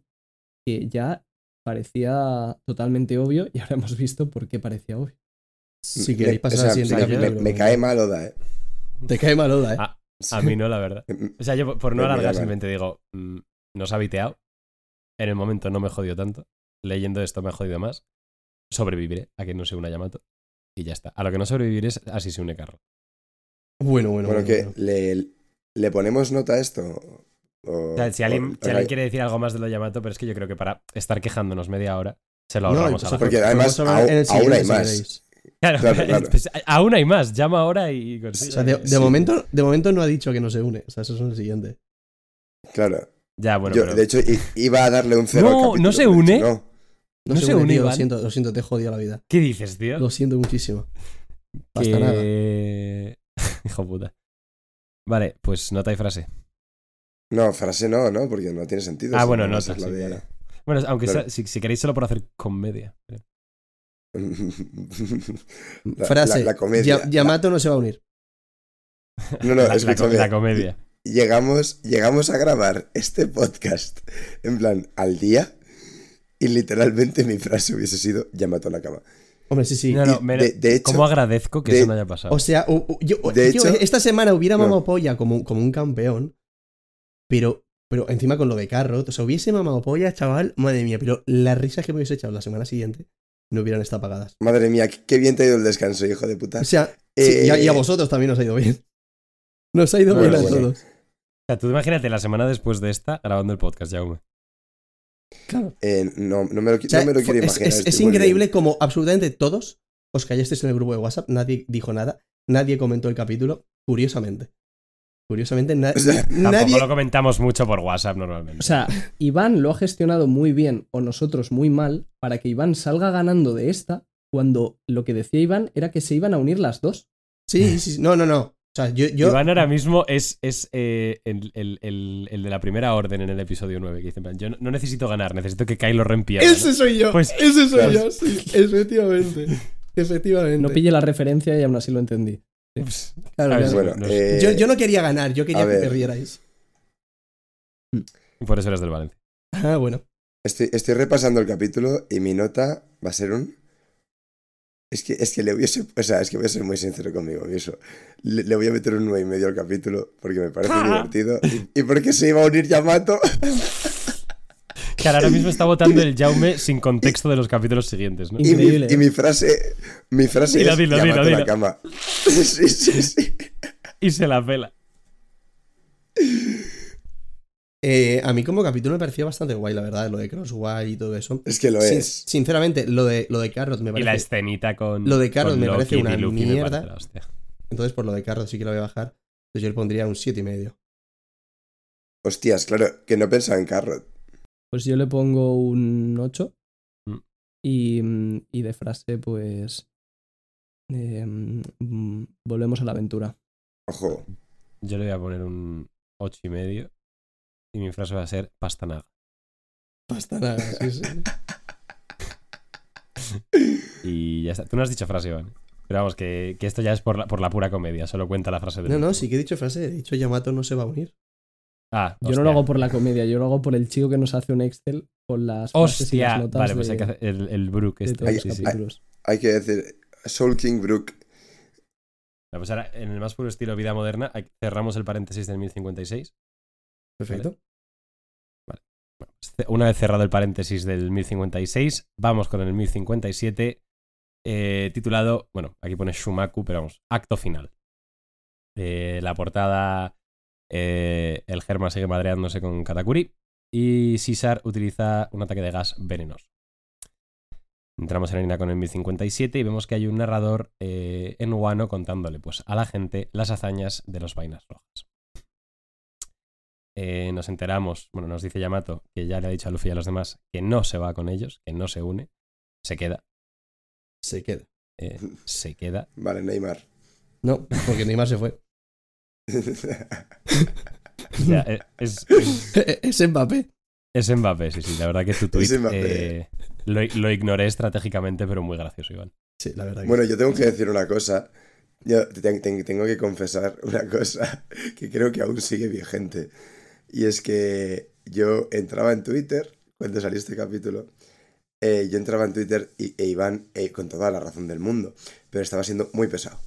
que 0.65 0.87
ya 0.87 1.25
parecía 1.67 2.57
totalmente 2.65 3.17
obvio 3.17 3.47
y 3.51 3.59
ahora 3.59 3.75
hemos 3.75 3.97
visto 3.97 4.29
por 4.29 4.47
qué 4.47 4.57
parecía 4.57 4.97
obvio. 4.97 5.17
Si 5.85 6.13
Me- 6.13 6.17
queréis 6.17 6.39
pasar 6.39 6.59
o 6.59 6.61
sea, 6.61 6.69
al 6.69 6.87
siguiente 6.87 6.95
me- 6.95 7.13
capítulo. 7.17 7.41
me, 7.43 7.51
me 7.51 7.57
cae 7.57 7.75
mal 7.75 7.99
Oda, 7.99 8.25
eh. 8.27 8.33
Te 9.05 9.17
cae 9.17 9.35
mal 9.35 9.51
Oda, 9.51 9.73
¿eh? 9.73 9.77
A 10.31 10.41
mí 10.41 10.55
no, 10.55 10.69
la 10.69 10.79
verdad. 10.79 11.03
O 11.39 11.43
sea, 11.43 11.55
yo 11.55 11.77
por 11.77 11.93
no 11.93 12.05
alargar 12.05 12.33
simplemente 12.35 12.67
digo, 12.67 13.01
mm, 13.13 13.39
nos 13.75 13.91
ha 13.91 13.97
viteado. 13.97 14.39
En 15.19 15.27
el 15.29 15.35
momento 15.35 15.69
no 15.69 15.81
me 15.81 15.89
jodió 15.89 16.15
tanto. 16.15 16.47
Leyendo 16.85 17.21
esto 17.21 17.41
me 17.41 17.49
ha 17.49 17.51
jodido 17.51 17.79
más. 17.79 18.05
Sobreviviré 18.71 19.29
a 19.37 19.45
que 19.45 19.53
no 19.53 19.65
se 19.65 19.75
una 19.75 19.89
Yamato. 19.89 20.21
Y 20.77 20.83
ya 20.85 20.93
está. 20.93 21.09
A 21.09 21.23
lo 21.23 21.31
que 21.31 21.37
no 21.37 21.45
sobreviviré 21.45 21.89
es 21.89 21.99
así 22.07 22.31
se 22.31 22.41
une 22.41 22.55
Carro. 22.55 22.79
Bueno, 23.83 24.11
bueno, 24.11 24.29
Bueno, 24.29 24.43
bueno. 24.43 24.47
que 24.47 24.63
bueno. 24.63 24.73
le, 24.77 25.27
le 25.75 25.91
ponemos 25.91 26.31
nota 26.31 26.53
a 26.53 26.59
esto. 26.59 27.25
O- 27.67 27.93
O 27.93 27.95
sea, 27.95 28.11
si 28.13 28.23
alguien, 28.23 28.43
o- 28.45 28.47
si 28.49 28.53
o 28.55 28.57
sea, 28.61 28.71
alguien 28.71 28.87
quiere 28.87 29.03
decir 29.03 29.21
algo 29.21 29.39
más 29.39 29.53
de 29.53 29.59
lo 29.59 29.67
Yamato, 29.67 30.01
pero 30.01 30.11
es 30.11 30.17
que 30.17 30.25
yo 30.25 30.33
creo 30.33 30.47
que 30.47 30.55
para 30.55 30.81
estar 30.93 31.19
quejándonos 31.21 31.69
media 31.69 31.97
hora, 31.97 32.17
se 32.49 32.59
lo 32.61 32.71
No, 32.71 32.79
ahorramos 32.79 33.03
o 33.03 33.07
a 33.07 33.11
la 33.11 33.17
porque 33.19 33.35
gente. 33.35 33.45
además 33.47 33.79
hablar 33.79 34.09
aún- 34.29 34.53
hay 34.53 34.63
más. 34.63 35.23
Claro, 35.59 35.79
Claro, 35.79 36.05
claro. 36.05 36.27
pues, 36.29 36.49
aún 36.65 36.93
hay 36.95 37.05
más. 37.05 37.33
Llama 37.33 37.59
ahora 37.59 37.91
y 37.91 38.17
O 38.19 38.21
consigue. 38.21 38.51
sea, 38.51 38.63
de, 38.63 38.77
de 38.77 38.99
momento, 38.99 39.45
de 39.51 39.63
momento 39.63 39.91
no 39.91 40.01
ha 40.01 40.07
dicho 40.07 40.31
que 40.31 40.39
no 40.39 40.49
se 40.49 40.61
une. 40.61 40.83
O 40.87 40.91
sea, 40.91 41.01
eso 41.01 41.15
es 41.15 41.21
el 41.21 41.35
siguiente. 41.35 41.77
Claro. 42.73 43.09
Ya, 43.39 43.57
bueno, 43.57 43.75
Yo, 43.75 43.83
pero- 43.83 43.95
de 43.95 44.03
hecho, 44.03 44.19
i- 44.19 44.39
iba 44.55 44.83
a 44.85 44.89
darle 44.89 45.15
un 45.15 45.27
cero 45.27 45.43
No, 45.49 45.49
al 45.49 45.61
capítulo, 45.63 45.83
¿no 45.83 45.91
se 45.91 46.07
une? 46.07 46.39
No. 46.39 46.47
No, 47.27 47.33
No 47.33 47.39
se, 47.41 47.45
se 47.47 47.53
une, 47.55 47.63
une, 47.63 47.73
tío, 47.73 47.83
lo 47.83 47.91
siento, 47.91 48.21
lo 48.21 48.31
siento, 48.31 48.53
te 48.53 48.59
he 48.61 48.63
jodido 48.63 48.89
la 48.91 48.97
vida. 48.97 49.21
¿Qué 49.29 49.39
dices, 49.39 49.77
tío? 49.77 49.99
Lo 49.99 50.09
siento 50.09 50.37
muchísimo. 50.37 50.87
Basta 51.75 51.99
nada. 51.99 52.13
que... 52.13 53.17
Hijo 53.65 53.85
puta. 53.85 54.13
Vale, 55.07 55.35
pues 55.41 55.71
nota 55.71 55.91
y 55.91 55.95
frase. 55.95 56.27
No, 57.31 57.51
frase 57.53 57.89
no, 57.89 58.09
¿no? 58.11 58.29
Porque 58.29 58.51
no 58.53 58.65
tiene 58.67 58.81
sentido. 58.81 59.17
Ah, 59.17 59.21
si 59.21 59.27
bueno, 59.27 59.47
no 59.47 59.55
nota, 59.55 59.75
la 59.77 59.87
sí, 59.87 59.91
de- 59.93 60.07
claro. 60.07 60.21
Bueno, 60.65 60.81
aunque 60.87 61.05
Claro. 61.05 61.21
sea- 61.21 61.29
si, 61.29 61.45
si 61.47 61.59
queréis 61.61 61.79
solo 61.79 61.93
por 61.93 62.03
hacer 62.03 62.23
comedia. 62.35 62.95
La- 65.83 66.05
Frase. 66.05 66.39
La, 66.39 66.45
la 66.45 66.55
comedia. 66.55 66.99
Ya- 67.03 67.09
Yamato 67.09 67.49
no 67.49 67.59
se 67.59 67.69
va 67.69 67.75
a 67.75 67.77
unir. 67.77 68.01
No, 69.43 69.55
no, 69.55 69.55
la, 69.67 69.75
la 69.75 70.07
la 70.13 70.29
comedia. 70.29 70.77
llegamos, 71.03 71.81
llegamos 71.81 72.29
a 72.29 72.37
grabar 72.37 72.89
este 72.93 73.27
podcast 73.27 73.99
en 74.43 74.57
plan 74.59 74.87
al 74.95 75.17
día 75.19 75.55
y 76.39 76.47
literalmente 76.49 77.23
mi 77.23 77.37
frase 77.39 77.73
hubiese 77.75 77.97
sido 77.97 78.27
Yamato 78.33 78.69
Nakama. 78.69 79.01
Hombre, 79.49 79.65
sí, 79.65 79.75
sí. 79.75 79.93
No, 79.93 80.05
no, 80.05 80.21
me- 80.21 80.37
de, 80.37 80.51
de 80.51 80.75
hecho, 80.75 80.83
¿Cómo 80.91 81.05
agradezco 81.05 81.63
que 81.63 81.71
de- 81.71 81.77
eso 81.79 81.87
no 81.87 81.93
haya 81.93 82.05
pasado? 82.05 82.33
O 82.35 82.39
sea, 82.39 82.65
yo, 83.01 83.17
De 83.33 83.49
hecho- 83.49 83.67
esta 83.67 83.99
semana 83.99 84.33
hubiera 84.33 84.55
no. 84.57 84.63
mamado 84.63 84.83
polla 84.83 85.17
como, 85.17 85.43
como 85.43 85.61
un 85.61 85.71
campeón, 85.71 86.35
pero, 87.29 87.63
pero 87.89 88.09
encima 88.09 88.37
con 88.37 88.49
lo 88.49 88.55
de 88.55 88.67
Carrot, 88.67 89.07
o 89.07 89.11
sea, 89.11 89.25
hubiese 89.25 89.51
mamado 89.51 89.81
polla, 89.81 90.13
chaval, 90.13 90.53
madre 90.57 90.83
mía, 90.83 90.99
pero 90.99 91.23
las 91.25 91.57
risas 91.57 91.85
que 91.85 91.93
me 91.93 91.97
hubiese 91.97 92.15
echado 92.15 92.33
la 92.33 92.41
semana 92.41 92.65
siguiente 92.65 93.07
no 93.51 93.61
hubieran 93.61 93.81
estado 93.81 94.01
pagadas. 94.01 94.35
Madre 94.41 94.69
mía, 94.69 94.87
qué- 94.89 95.17
bien 95.17 95.35
te 95.35 95.43
ha 95.43 95.45
ido 95.47 95.55
el 95.57 95.63
descanso, 95.63 96.05
hijo 96.05 96.27
de 96.27 96.35
puta. 96.37 96.61
O 96.61 96.63
sea, 96.65 96.87
sí, 97.17 97.45
y, 97.45 97.49
a, 97.49 97.57
y 97.59 97.67
a 97.67 97.71
Eh, 97.71 97.75
vosotros 97.75 98.09
también 98.09 98.31
os 98.31 98.39
ha 98.39 98.43
ido 98.43 98.55
bien. 98.55 98.83
Nos 99.75 99.93
ha 99.93 100.01
ido 100.01 100.15
Bueno, 100.15 100.29
bien 100.29 100.39
a 100.39 100.49
bueno. 100.49 100.57
todos. 100.67 100.79
O 100.83 101.45
sea, 101.49 101.57
tú 101.57 101.69
imagínate 101.69 102.09
la 102.09 102.19
semana 102.19 102.47
después 102.47 102.79
de 102.81 102.89
esta 102.89 103.21
grabando 103.23 103.53
el 103.53 103.59
podcast, 103.59 103.91
Jaume. 103.93 104.19
Claro. 105.47 105.75
eh, 105.81 106.09
no, 106.15 106.45
no 106.45 106.61
me 106.61 106.71
lo, 106.71 106.79
qui- 106.79 106.87
O 106.87 106.89
sea, 106.89 107.01
no 107.01 107.07
me 107.07 107.13
lo 107.13 107.21
quiero 107.21 107.39
es, 107.39 107.57
imaginar. 107.57 107.67
es- 107.67 107.85
es 107.85 107.99
increíble 108.01 108.49
como 108.49 108.77
absolutamente 108.79 109.29
todos 109.29 109.79
os 110.15 110.25
callasteis 110.25 110.63
en 110.63 110.69
el 110.69 110.75
grupo 110.75 110.93
de 110.93 110.97
WhatsApp, 110.99 111.29
nadie 111.29 111.65
dijo 111.67 111.91
nada, 111.93 112.19
nadie 112.49 112.77
comentó 112.77 113.09
el 113.09 113.15
capítulo, 113.15 113.65
curiosamente. 113.87 114.49
Curiosamente, 115.29 115.75
na- 115.75 115.91
O 115.95 115.99
sea, 115.99 116.23
Tampoco 116.23 116.41
nadie... 116.51 116.79
lo 116.79 116.87
comentamos 116.87 117.39
mucho 117.39 117.67
por 117.67 117.79
WhatsApp 117.81 118.15
normalmente. 118.17 118.59
O 118.59 118.63
sea, 118.63 118.87
Iván 119.19 119.61
lo 119.61 119.71
ha 119.71 119.75
gestionado 119.75 120.25
muy 120.27 120.53
bien 120.53 120.87
o 120.91 121.01
nosotros 121.01 121.51
muy 121.51 121.69
mal 121.69 122.05
para 122.19 122.37
que 122.37 122.47
Iván 122.49 122.75
salga 122.75 123.11
ganando 123.11 123.53
de 123.53 123.69
esta 123.69 124.05
cuando 124.31 124.79
lo 124.87 125.03
que 125.03 125.13
decía 125.13 125.41
Iván 125.41 125.71
era 125.75 125.91
que 125.91 125.99
se 126.01 126.15
iban 126.15 126.33
a 126.33 126.37
unir 126.37 126.59
las 126.59 126.79
dos. 126.81 127.09
Sí, 127.49 127.77
sí, 127.79 127.91
sí, 127.93 128.01
no, 128.01 128.15
no, 128.15 128.25
no. 128.25 128.39
O 128.39 128.53
sea, 128.77 128.89
yo... 128.89 129.07
yo 129.07 129.27
Iván 129.29 129.49
ahora 129.49 129.67
mismo 129.67 130.05
es, 130.07 130.37
es 130.41 130.69
eh, 130.71 131.19
el, 131.25 131.51
el- 131.55 131.79
el- 131.81 132.27
el 132.31 132.43
de 132.43 132.49
la 132.49 132.59
primera 132.61 132.93
orden 132.93 133.21
en 133.21 133.29
el 133.29 133.39
episodio 133.39 133.79
9, 133.81 133.99
que 133.99 134.05
dice, 134.05 134.19
en 134.19 134.23
plan, 134.23 134.37
yo 134.37 134.49
no, 134.59 134.71
necesito 134.71 135.07
ganar, 135.09 135.33
necesito 135.35 135.65
que 135.65 135.77
Kylo 135.77 136.03
Ren 136.05 136.23
pierda. 136.23 136.47
¿no? 136.47 136.53
Ese 136.53 136.73
soy 136.73 136.99
yo. 136.99 137.11
Pues- 137.11 137.33
ese 137.39 137.67
soy 137.67 137.93
yo, 137.93 138.11
sí, 138.11 138.37
efectivamente. 138.53 139.47
Efectivamente. 139.95 140.59
No 140.59 140.69
pille 140.69 140.91
la 140.91 141.01
referencia 141.01 141.59
y 141.59 141.63
aún 141.63 141.75
así 141.75 141.91
lo 141.91 141.99
entendí. 141.99 142.39
Claro, 143.35 143.57
claro. 143.57 143.71
Bueno, 143.71 144.05
eh, 144.07 144.39
yo, 144.41 144.51
yo 144.51 144.67
no 144.67 144.77
quería 144.77 145.01
ganar, 145.01 145.33
yo 145.33 145.45
quería 145.45 145.63
que 145.63 145.67
ver. 145.67 145.81
perdierais. 145.81 146.41
por 148.45 148.59
eso 148.59 148.67
eres 148.69 148.81
del 148.81 148.89
Valencia. 148.89 149.17
Ah, 149.53 149.77
bueno. 149.77 150.01
Estoy, 150.45 150.69
estoy 150.71 150.93
repasando 150.93 151.39
el 151.41 151.47
capítulo 151.47 152.07
y 152.09 152.19
mi 152.19 152.33
nota 152.33 152.83
va 153.05 153.09
a 153.09 153.13
ser 153.13 153.31
un. 153.31 153.55
Es 154.91 155.03
que, 155.03 155.13
es 155.19 155.33
que 155.33 155.43
le 155.43 155.53
hubiese. 155.53 155.85
O 155.95 156.03
sea, 156.03 156.21
es 156.21 156.29
que 156.29 156.37
voy 156.37 156.45
a 156.45 156.49
ser 156.49 156.63
muy 156.63 156.77
sincero 156.77 157.11
conmigo 157.11 157.45
mismo. 157.45 157.73
Le, 158.23 158.43
le 158.43 158.55
voy 158.55 158.67
a 158.67 158.71
meter 158.71 158.93
un 158.93 159.05
9 159.05 159.21
y 159.21 159.25
medio 159.25 159.47
al 159.47 159.55
capítulo 159.55 160.11
porque 160.21 160.39
me 160.39 160.49
parece 160.49 160.73
divertido. 160.73 161.39
Y, 161.43 161.79
y 161.79 161.83
porque 161.83 162.13
se 162.13 162.29
iba 162.29 162.41
a 162.41 162.45
unir 162.45 162.67
Yamato. 162.67 163.19
Claro, 164.97 165.17
ahora 165.19 165.29
mismo 165.29 165.49
está 165.49 165.63
votando 165.65 166.01
el 166.01 166.15
Jaume 166.17 166.57
sin 166.57 166.79
contexto 166.79 167.29
de 167.29 167.35
los 167.35 167.47
capítulos 167.47 167.85
siguientes, 167.85 168.31
¿no? 168.31 168.39
Y 168.39 168.55
mi, 168.55 168.65
y 168.65 168.97
mi 168.97 169.09
frase. 169.09 169.75
Mi 170.09 170.27
frase 170.27 170.57
Dilo, 170.59 170.71
es 170.71 170.77
dilo, 170.77 170.97
la 171.23 171.45
cama. 171.45 171.77
Sí, 172.25 172.67
sí, 172.67 173.01
sí. 173.01 173.37
Y 173.99 174.11
se 174.11 174.27
la 174.27 174.45
pela. 174.45 174.73
Eh, 177.83 178.21
a 178.23 178.33
mí 178.33 178.43
como 178.43 178.63
capítulo 178.63 178.95
me 178.95 178.99
pareció 178.99 179.25
bastante 179.25 179.53
guay, 179.53 179.73
la 179.73 179.81
verdad, 179.81 180.09
lo 180.09 180.17
de 180.17 180.27
Crossway 180.29 180.93
y 180.93 180.97
todo 180.97 181.15
eso. 181.15 181.41
Es 181.45 181.59
que 181.59 181.69
lo 181.69 181.79
Sin- 181.79 181.99
es. 181.99 182.23
sinceramente, 182.25 182.87
lo 182.87 183.05
de, 183.05 183.27
lo 183.29 183.39
de 183.39 183.51
Carrot 183.51 183.79
me 183.81 183.91
Y 183.91 184.03
la 184.03 184.11
parece... 184.11 184.23
escenita 184.25 184.75
con. 184.75 185.07
Lo 185.07 185.19
de 185.19 185.29
Carrot 185.29 185.57
me 185.57 185.67
Loki 185.67 185.77
parece 185.77 185.97
una 185.97 186.17
mierda. 186.17 186.85
parece. 186.87 187.09
Entonces, 187.69 187.93
por 187.93 188.05
lo 188.05 188.13
de 188.13 188.23
Carrot 188.23 188.47
sí 188.47 188.57
que 188.57 188.65
lo 188.65 188.71
voy 188.71 188.79
a 188.79 188.81
bajar. 188.81 189.15
Entonces 189.49 189.61
yo 189.61 189.67
le 189.69 189.73
pondría 189.75 190.07
un 190.07 190.15
siete 190.15 190.39
y 190.39 190.43
medio. 190.43 190.77
Hostias, 192.25 192.65
claro, 192.65 193.05
que 193.05 193.15
no 193.15 193.29
pensaba 193.29 193.59
en 193.59 193.65
Carrot. 193.65 194.07
Pues 194.71 194.85
yo 194.85 194.95
le 194.95 195.07
pongo 195.07 195.55
un 195.55 196.17
8. 196.19 196.53
Mm. 197.07 197.17
Y, 197.63 198.01
mm, 198.01 198.41
y 198.51 198.61
de 198.61 198.73
frase, 198.73 199.17
pues. 199.17 199.87
eh, 200.91 201.25
mm, 201.25 202.23
volvemos 202.47 202.81
a 202.81 202.85
la 202.85 202.91
aventura. 202.91 203.37
Ojo. 203.89 204.25
Yo 204.81 204.97
le 204.97 205.05
voy 205.05 205.13
a 205.13 205.19
poner 205.19 205.43
un 205.43 205.89
8 206.21 206.39
y 206.43 206.49
medio. 206.49 206.91
Y 207.73 207.79
mi 207.79 207.91
frase 207.91 208.15
va 208.15 208.23
a 208.23 208.27
ser 208.27 208.51
pastanaga. 208.59 209.05
Basta 210.09 210.39
nada, 210.39 210.59
sí, 210.59 210.91
sí. 210.91 211.01
Y 214.03 214.43
ya 214.43 214.51
está. 214.53 214.65
Tú 214.65 214.77
no 214.77 214.83
has 214.83 214.89
dicho 214.89 215.05
frase, 215.05 215.29
Iván. 215.29 215.53
Pero 215.87 215.99
vamos, 215.99 216.15
que, 216.15 216.57
que 216.59 216.67
esto 216.67 216.81
ya 216.81 216.93
es 216.93 217.01
por 217.01 217.17
la, 217.17 217.27
por 217.27 217.41
la 217.41 217.49
pura 217.49 217.69
comedia. 217.69 218.07
Solo 218.07 218.27
cuenta 218.27 218.51
la 218.51 218.59
frase 218.59 218.83
de. 218.83 218.89
No, 218.89 218.99
no, 218.99 219.13
sí 219.13 219.29
que 219.29 219.35
he 219.35 219.37
dicho 219.37 219.57
frase. 219.57 219.85
He 219.85 219.91
dicho 219.91 220.15
Yamato 220.15 220.51
no 220.51 220.63
se 220.63 220.75
va 220.75 220.83
a 220.83 220.85
unir. 220.85 221.13
Ah, 221.93 222.17
Yo 222.21 222.35
no 222.35 222.43
lo 222.43 222.49
hago 222.49 222.65
por 222.65 222.79
la 222.79 222.89
comedia, 222.89 223.25
yo 223.25 223.39
lo 223.39 223.45
hago 223.45 223.61
por 223.61 223.73
el 223.75 223.87
chico 223.87 224.09
que 224.09 224.17
nos 224.17 224.33
hace 224.33 224.51
un 224.51 224.61
Excel 224.61 225.07
con 225.29 225.47
las 225.47 225.71
frases 225.71 226.13
y 226.13 226.17
las 226.17 226.33
Hostia. 226.33 226.37
notas 226.43 226.59
Vale, 226.59 226.75
pues 226.75 226.87
de- 226.87 226.91
hay 226.93 226.97
que 226.97 227.03
hacer 227.03 227.17
el, 227.21 227.47
el 227.49 227.69
Brook 227.69 228.01
este. 228.01 228.39
sí, 228.39 228.51
sí. 228.51 228.63
Hay 229.23 229.39
que 229.39 229.47
decir. 229.47 229.99
Soul 230.25 230.57
King 230.57 230.81
Brook. 230.81 231.11
Vale, 232.51 232.59
Pues 232.59 232.69
ahora, 232.71 232.91
en 232.93 233.11
el 233.11 233.19
más 233.19 233.35
puro 233.35 233.47
estilo 233.47 233.75
vida 233.75 233.93
moderna, 233.93 234.31
cerramos 234.61 234.95
el 234.97 235.05
paréntesis 235.05 235.47
del 235.47 235.57
1056. 235.59 236.33
Perfecto. 237.19 237.55
Bueno, 238.67 238.81
pues 239.17 239.67
una 239.69 239.85
vez 239.85 239.97
cerrado 239.97 240.23
el 240.23 240.29
paréntesis 240.29 240.83
del 240.85 241.09
1056, 241.11 242.07
vamos 242.19 242.49
con 242.49 242.61
el 242.61 242.73
1057, 242.73 243.81
eh, 244.45 244.91
titulado, 244.93 245.47
bueno, 245.53 245.73
aquí 245.83 245.95
pone 245.95 246.11
Shumaku, 246.11 246.63
pero 246.65 246.79
vamos, 246.79 247.01
acto 247.11 247.37
final. 247.37 247.71
Eh, 248.77 249.19
la 249.23 249.33
portada, 249.33 250.15
eh, 250.71 251.43
el 251.47 251.61
Germa 251.63 251.89
sigue 251.89 252.07
madreándose 252.07 252.61
con 252.61 252.83
Katakuri 252.83 253.33
y 253.73 254.17
César 254.17 254.61
utiliza 254.63 255.29
un 255.31 255.41
ataque 255.43 255.61
de 255.61 255.71
gas 255.71 255.95
venenoso. 255.99 256.47
Entramos 257.99 258.31
en 258.31 258.37
harina 258.37 258.57
con 258.59 258.69
el 258.69 258.75
1057 258.75 259.57
y 259.57 259.63
vemos 259.63 259.87
que 259.87 259.95
hay 259.95 260.05
un 260.05 260.17
narrador 260.17 260.71
eh, 260.79 261.35
en 261.39 261.51
Wano 261.53 261.87
contándole 261.89 262.39
pues, 262.39 262.63
a 262.67 262.75
la 262.75 262.85
gente 262.85 263.29
las 263.33 263.49
hazañas 263.49 264.03
de 264.05 264.19
los 264.19 264.35
vainas 264.35 264.65
rojas. 264.67 265.07
Eh, 266.95 267.31
nos 267.31 267.47
enteramos, 267.49 268.09
bueno, 268.11 268.27
nos 268.27 268.41
dice 268.41 268.59
Yamato 268.59 269.03
que 269.15 269.27
ya 269.27 269.39
le 269.39 269.47
ha 269.47 269.51
dicho 269.51 269.69
a 269.69 269.71
Luffy 269.71 269.89
y 269.89 269.91
a 269.91 269.95
los 269.95 270.05
demás 270.05 270.39
que 270.51 270.61
no 270.61 270.83
se 270.83 270.97
va 270.97 271.13
con 271.13 271.29
ellos, 271.29 271.61
que 271.65 271.73
no 271.73 271.87
se 271.87 272.01
une, 272.01 272.29
se 272.83 272.97
queda, 272.97 273.23
Se 274.21 274.43
queda. 274.43 274.65
eh, 274.99 275.19
se 275.45 275.75
queda. 275.75 276.09
Vale, 276.15 276.41
Neymar. 276.41 276.79
No, 277.43 277.67
porque 277.85 278.05
Neymar 278.05 278.27
se 278.27 278.37
fue. 278.37 278.59
O 281.39 281.45
sea, 281.45 281.61
eh, 281.67 281.79
es, 281.97 282.25
es, 282.29 282.71
es 283.21 283.27
Mbappé. 283.29 283.69
es 284.15 284.29
Mbappé, 284.35 284.71
sí, 284.71 284.81
sí, 284.81 284.95
la 284.99 285.07
verdad 285.07 285.25
que 285.25 285.33
tu 285.33 285.47
tweet 285.49 285.63
Es 285.65 285.79
Mbappé. 285.79 286.37
eh, 286.39 286.49
lo, 286.85 287.01
lo 287.15 287.31
ignoré 287.31 287.65
estratégicamente, 287.67 288.47
pero 288.47 288.61
muy 288.61 288.77
gracioso, 288.77 289.13
Iván. 289.13 289.31
Sí, 289.61 289.73
la 289.75 289.85
verdad. 289.85 290.01
que 290.03 290.07
Bueno, 290.07 290.23
yo 290.23 290.37
tengo 290.37 290.53
que 290.53 290.65
decir 290.65 290.89
una 290.89 291.07
cosa. 291.07 291.49
Yo 292.01 292.27
te- 292.27 292.41
te- 292.41 292.83
tengo 292.83 293.05
que 293.05 293.17
confesar 293.17 293.75
una 293.83 294.07
cosa 294.07 294.65
que 294.95 295.09
creo 295.09 295.31
que 295.31 295.41
aún 295.41 295.59
sigue 295.61 295.87
vigente. 295.87 296.49
Y 297.11 297.25
es 297.25 297.41
que 297.41 298.11
yo 298.25 298.67
entraba 298.71 299.11
en 299.13 299.23
Twitter 299.23 299.71
cuando 299.97 300.21
salió 300.21 300.37
este 300.37 300.55
capítulo. 300.55 301.07
eh, 301.81 302.07
yo 302.11 302.17
entraba 302.17 302.45
en 302.45 302.53
Twitter 302.53 302.89
y, 302.97 303.15
e 303.21 303.25
Iván, 303.27 303.67
eh, 303.73 303.91
con 303.91 304.09
toda 304.09 304.31
la 304.31 304.39
razón 304.39 304.67
del 304.67 304.79
mundo, 304.79 305.15
pero 305.49 305.63
estaba 305.63 305.83
siendo 305.83 306.09
muy 306.13 306.27
pesado. 306.27 306.59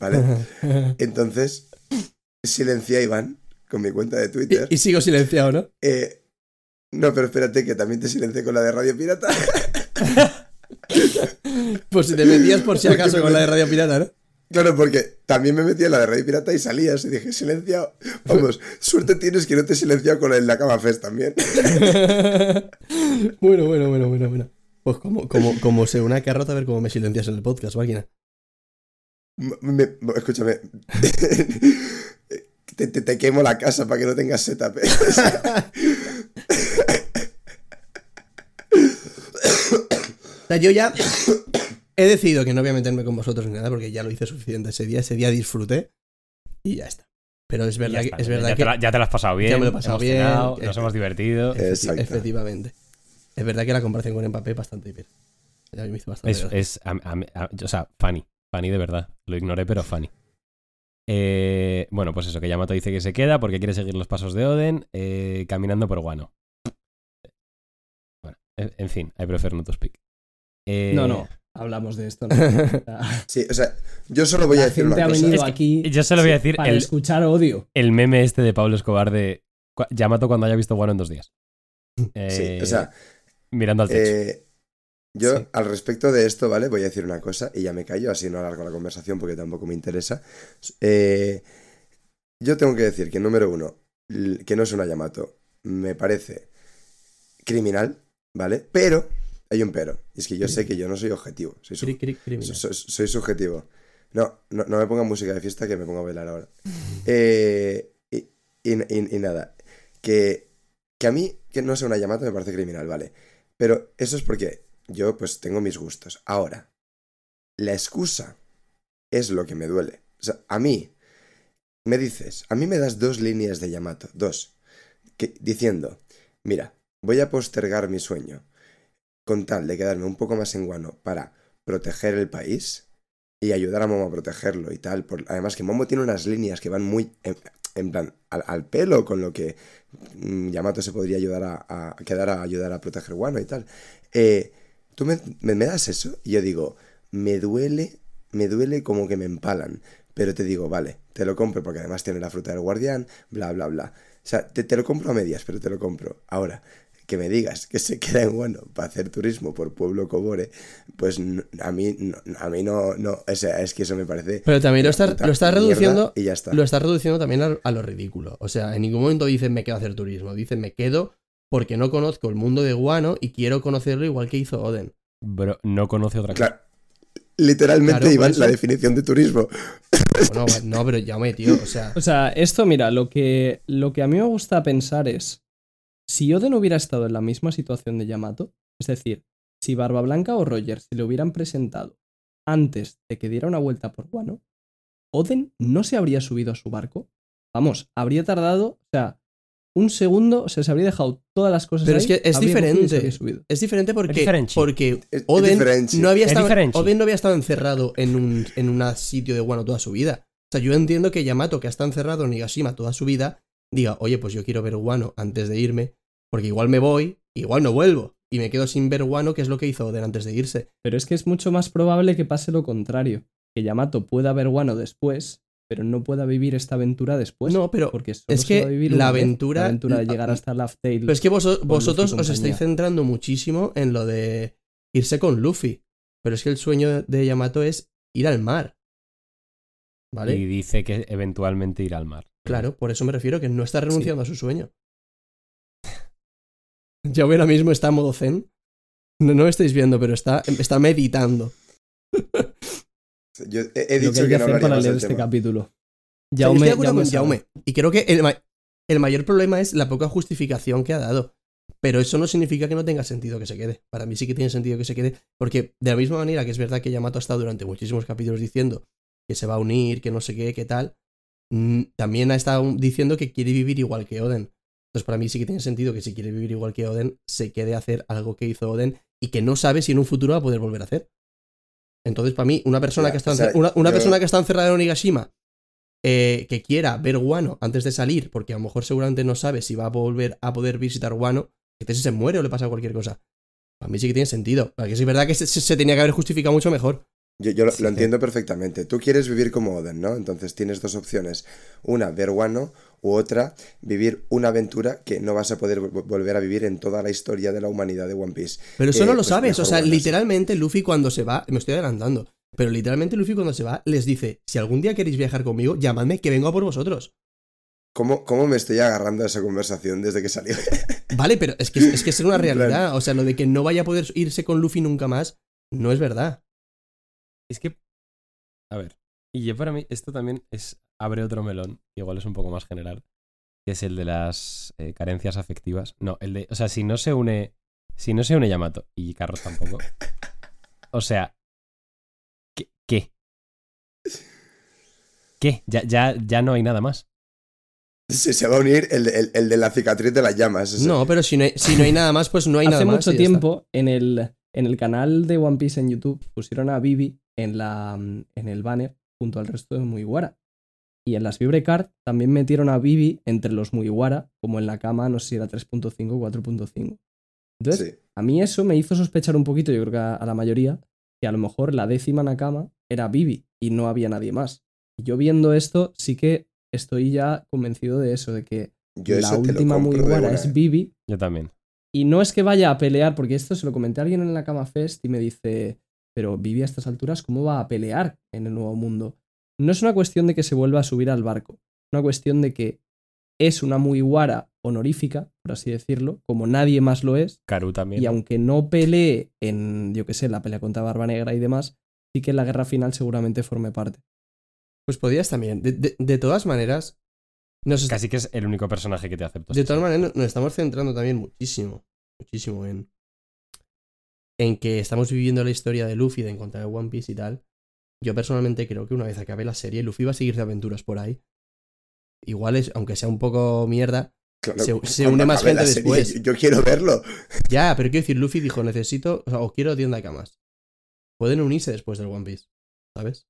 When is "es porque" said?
114.16-114.64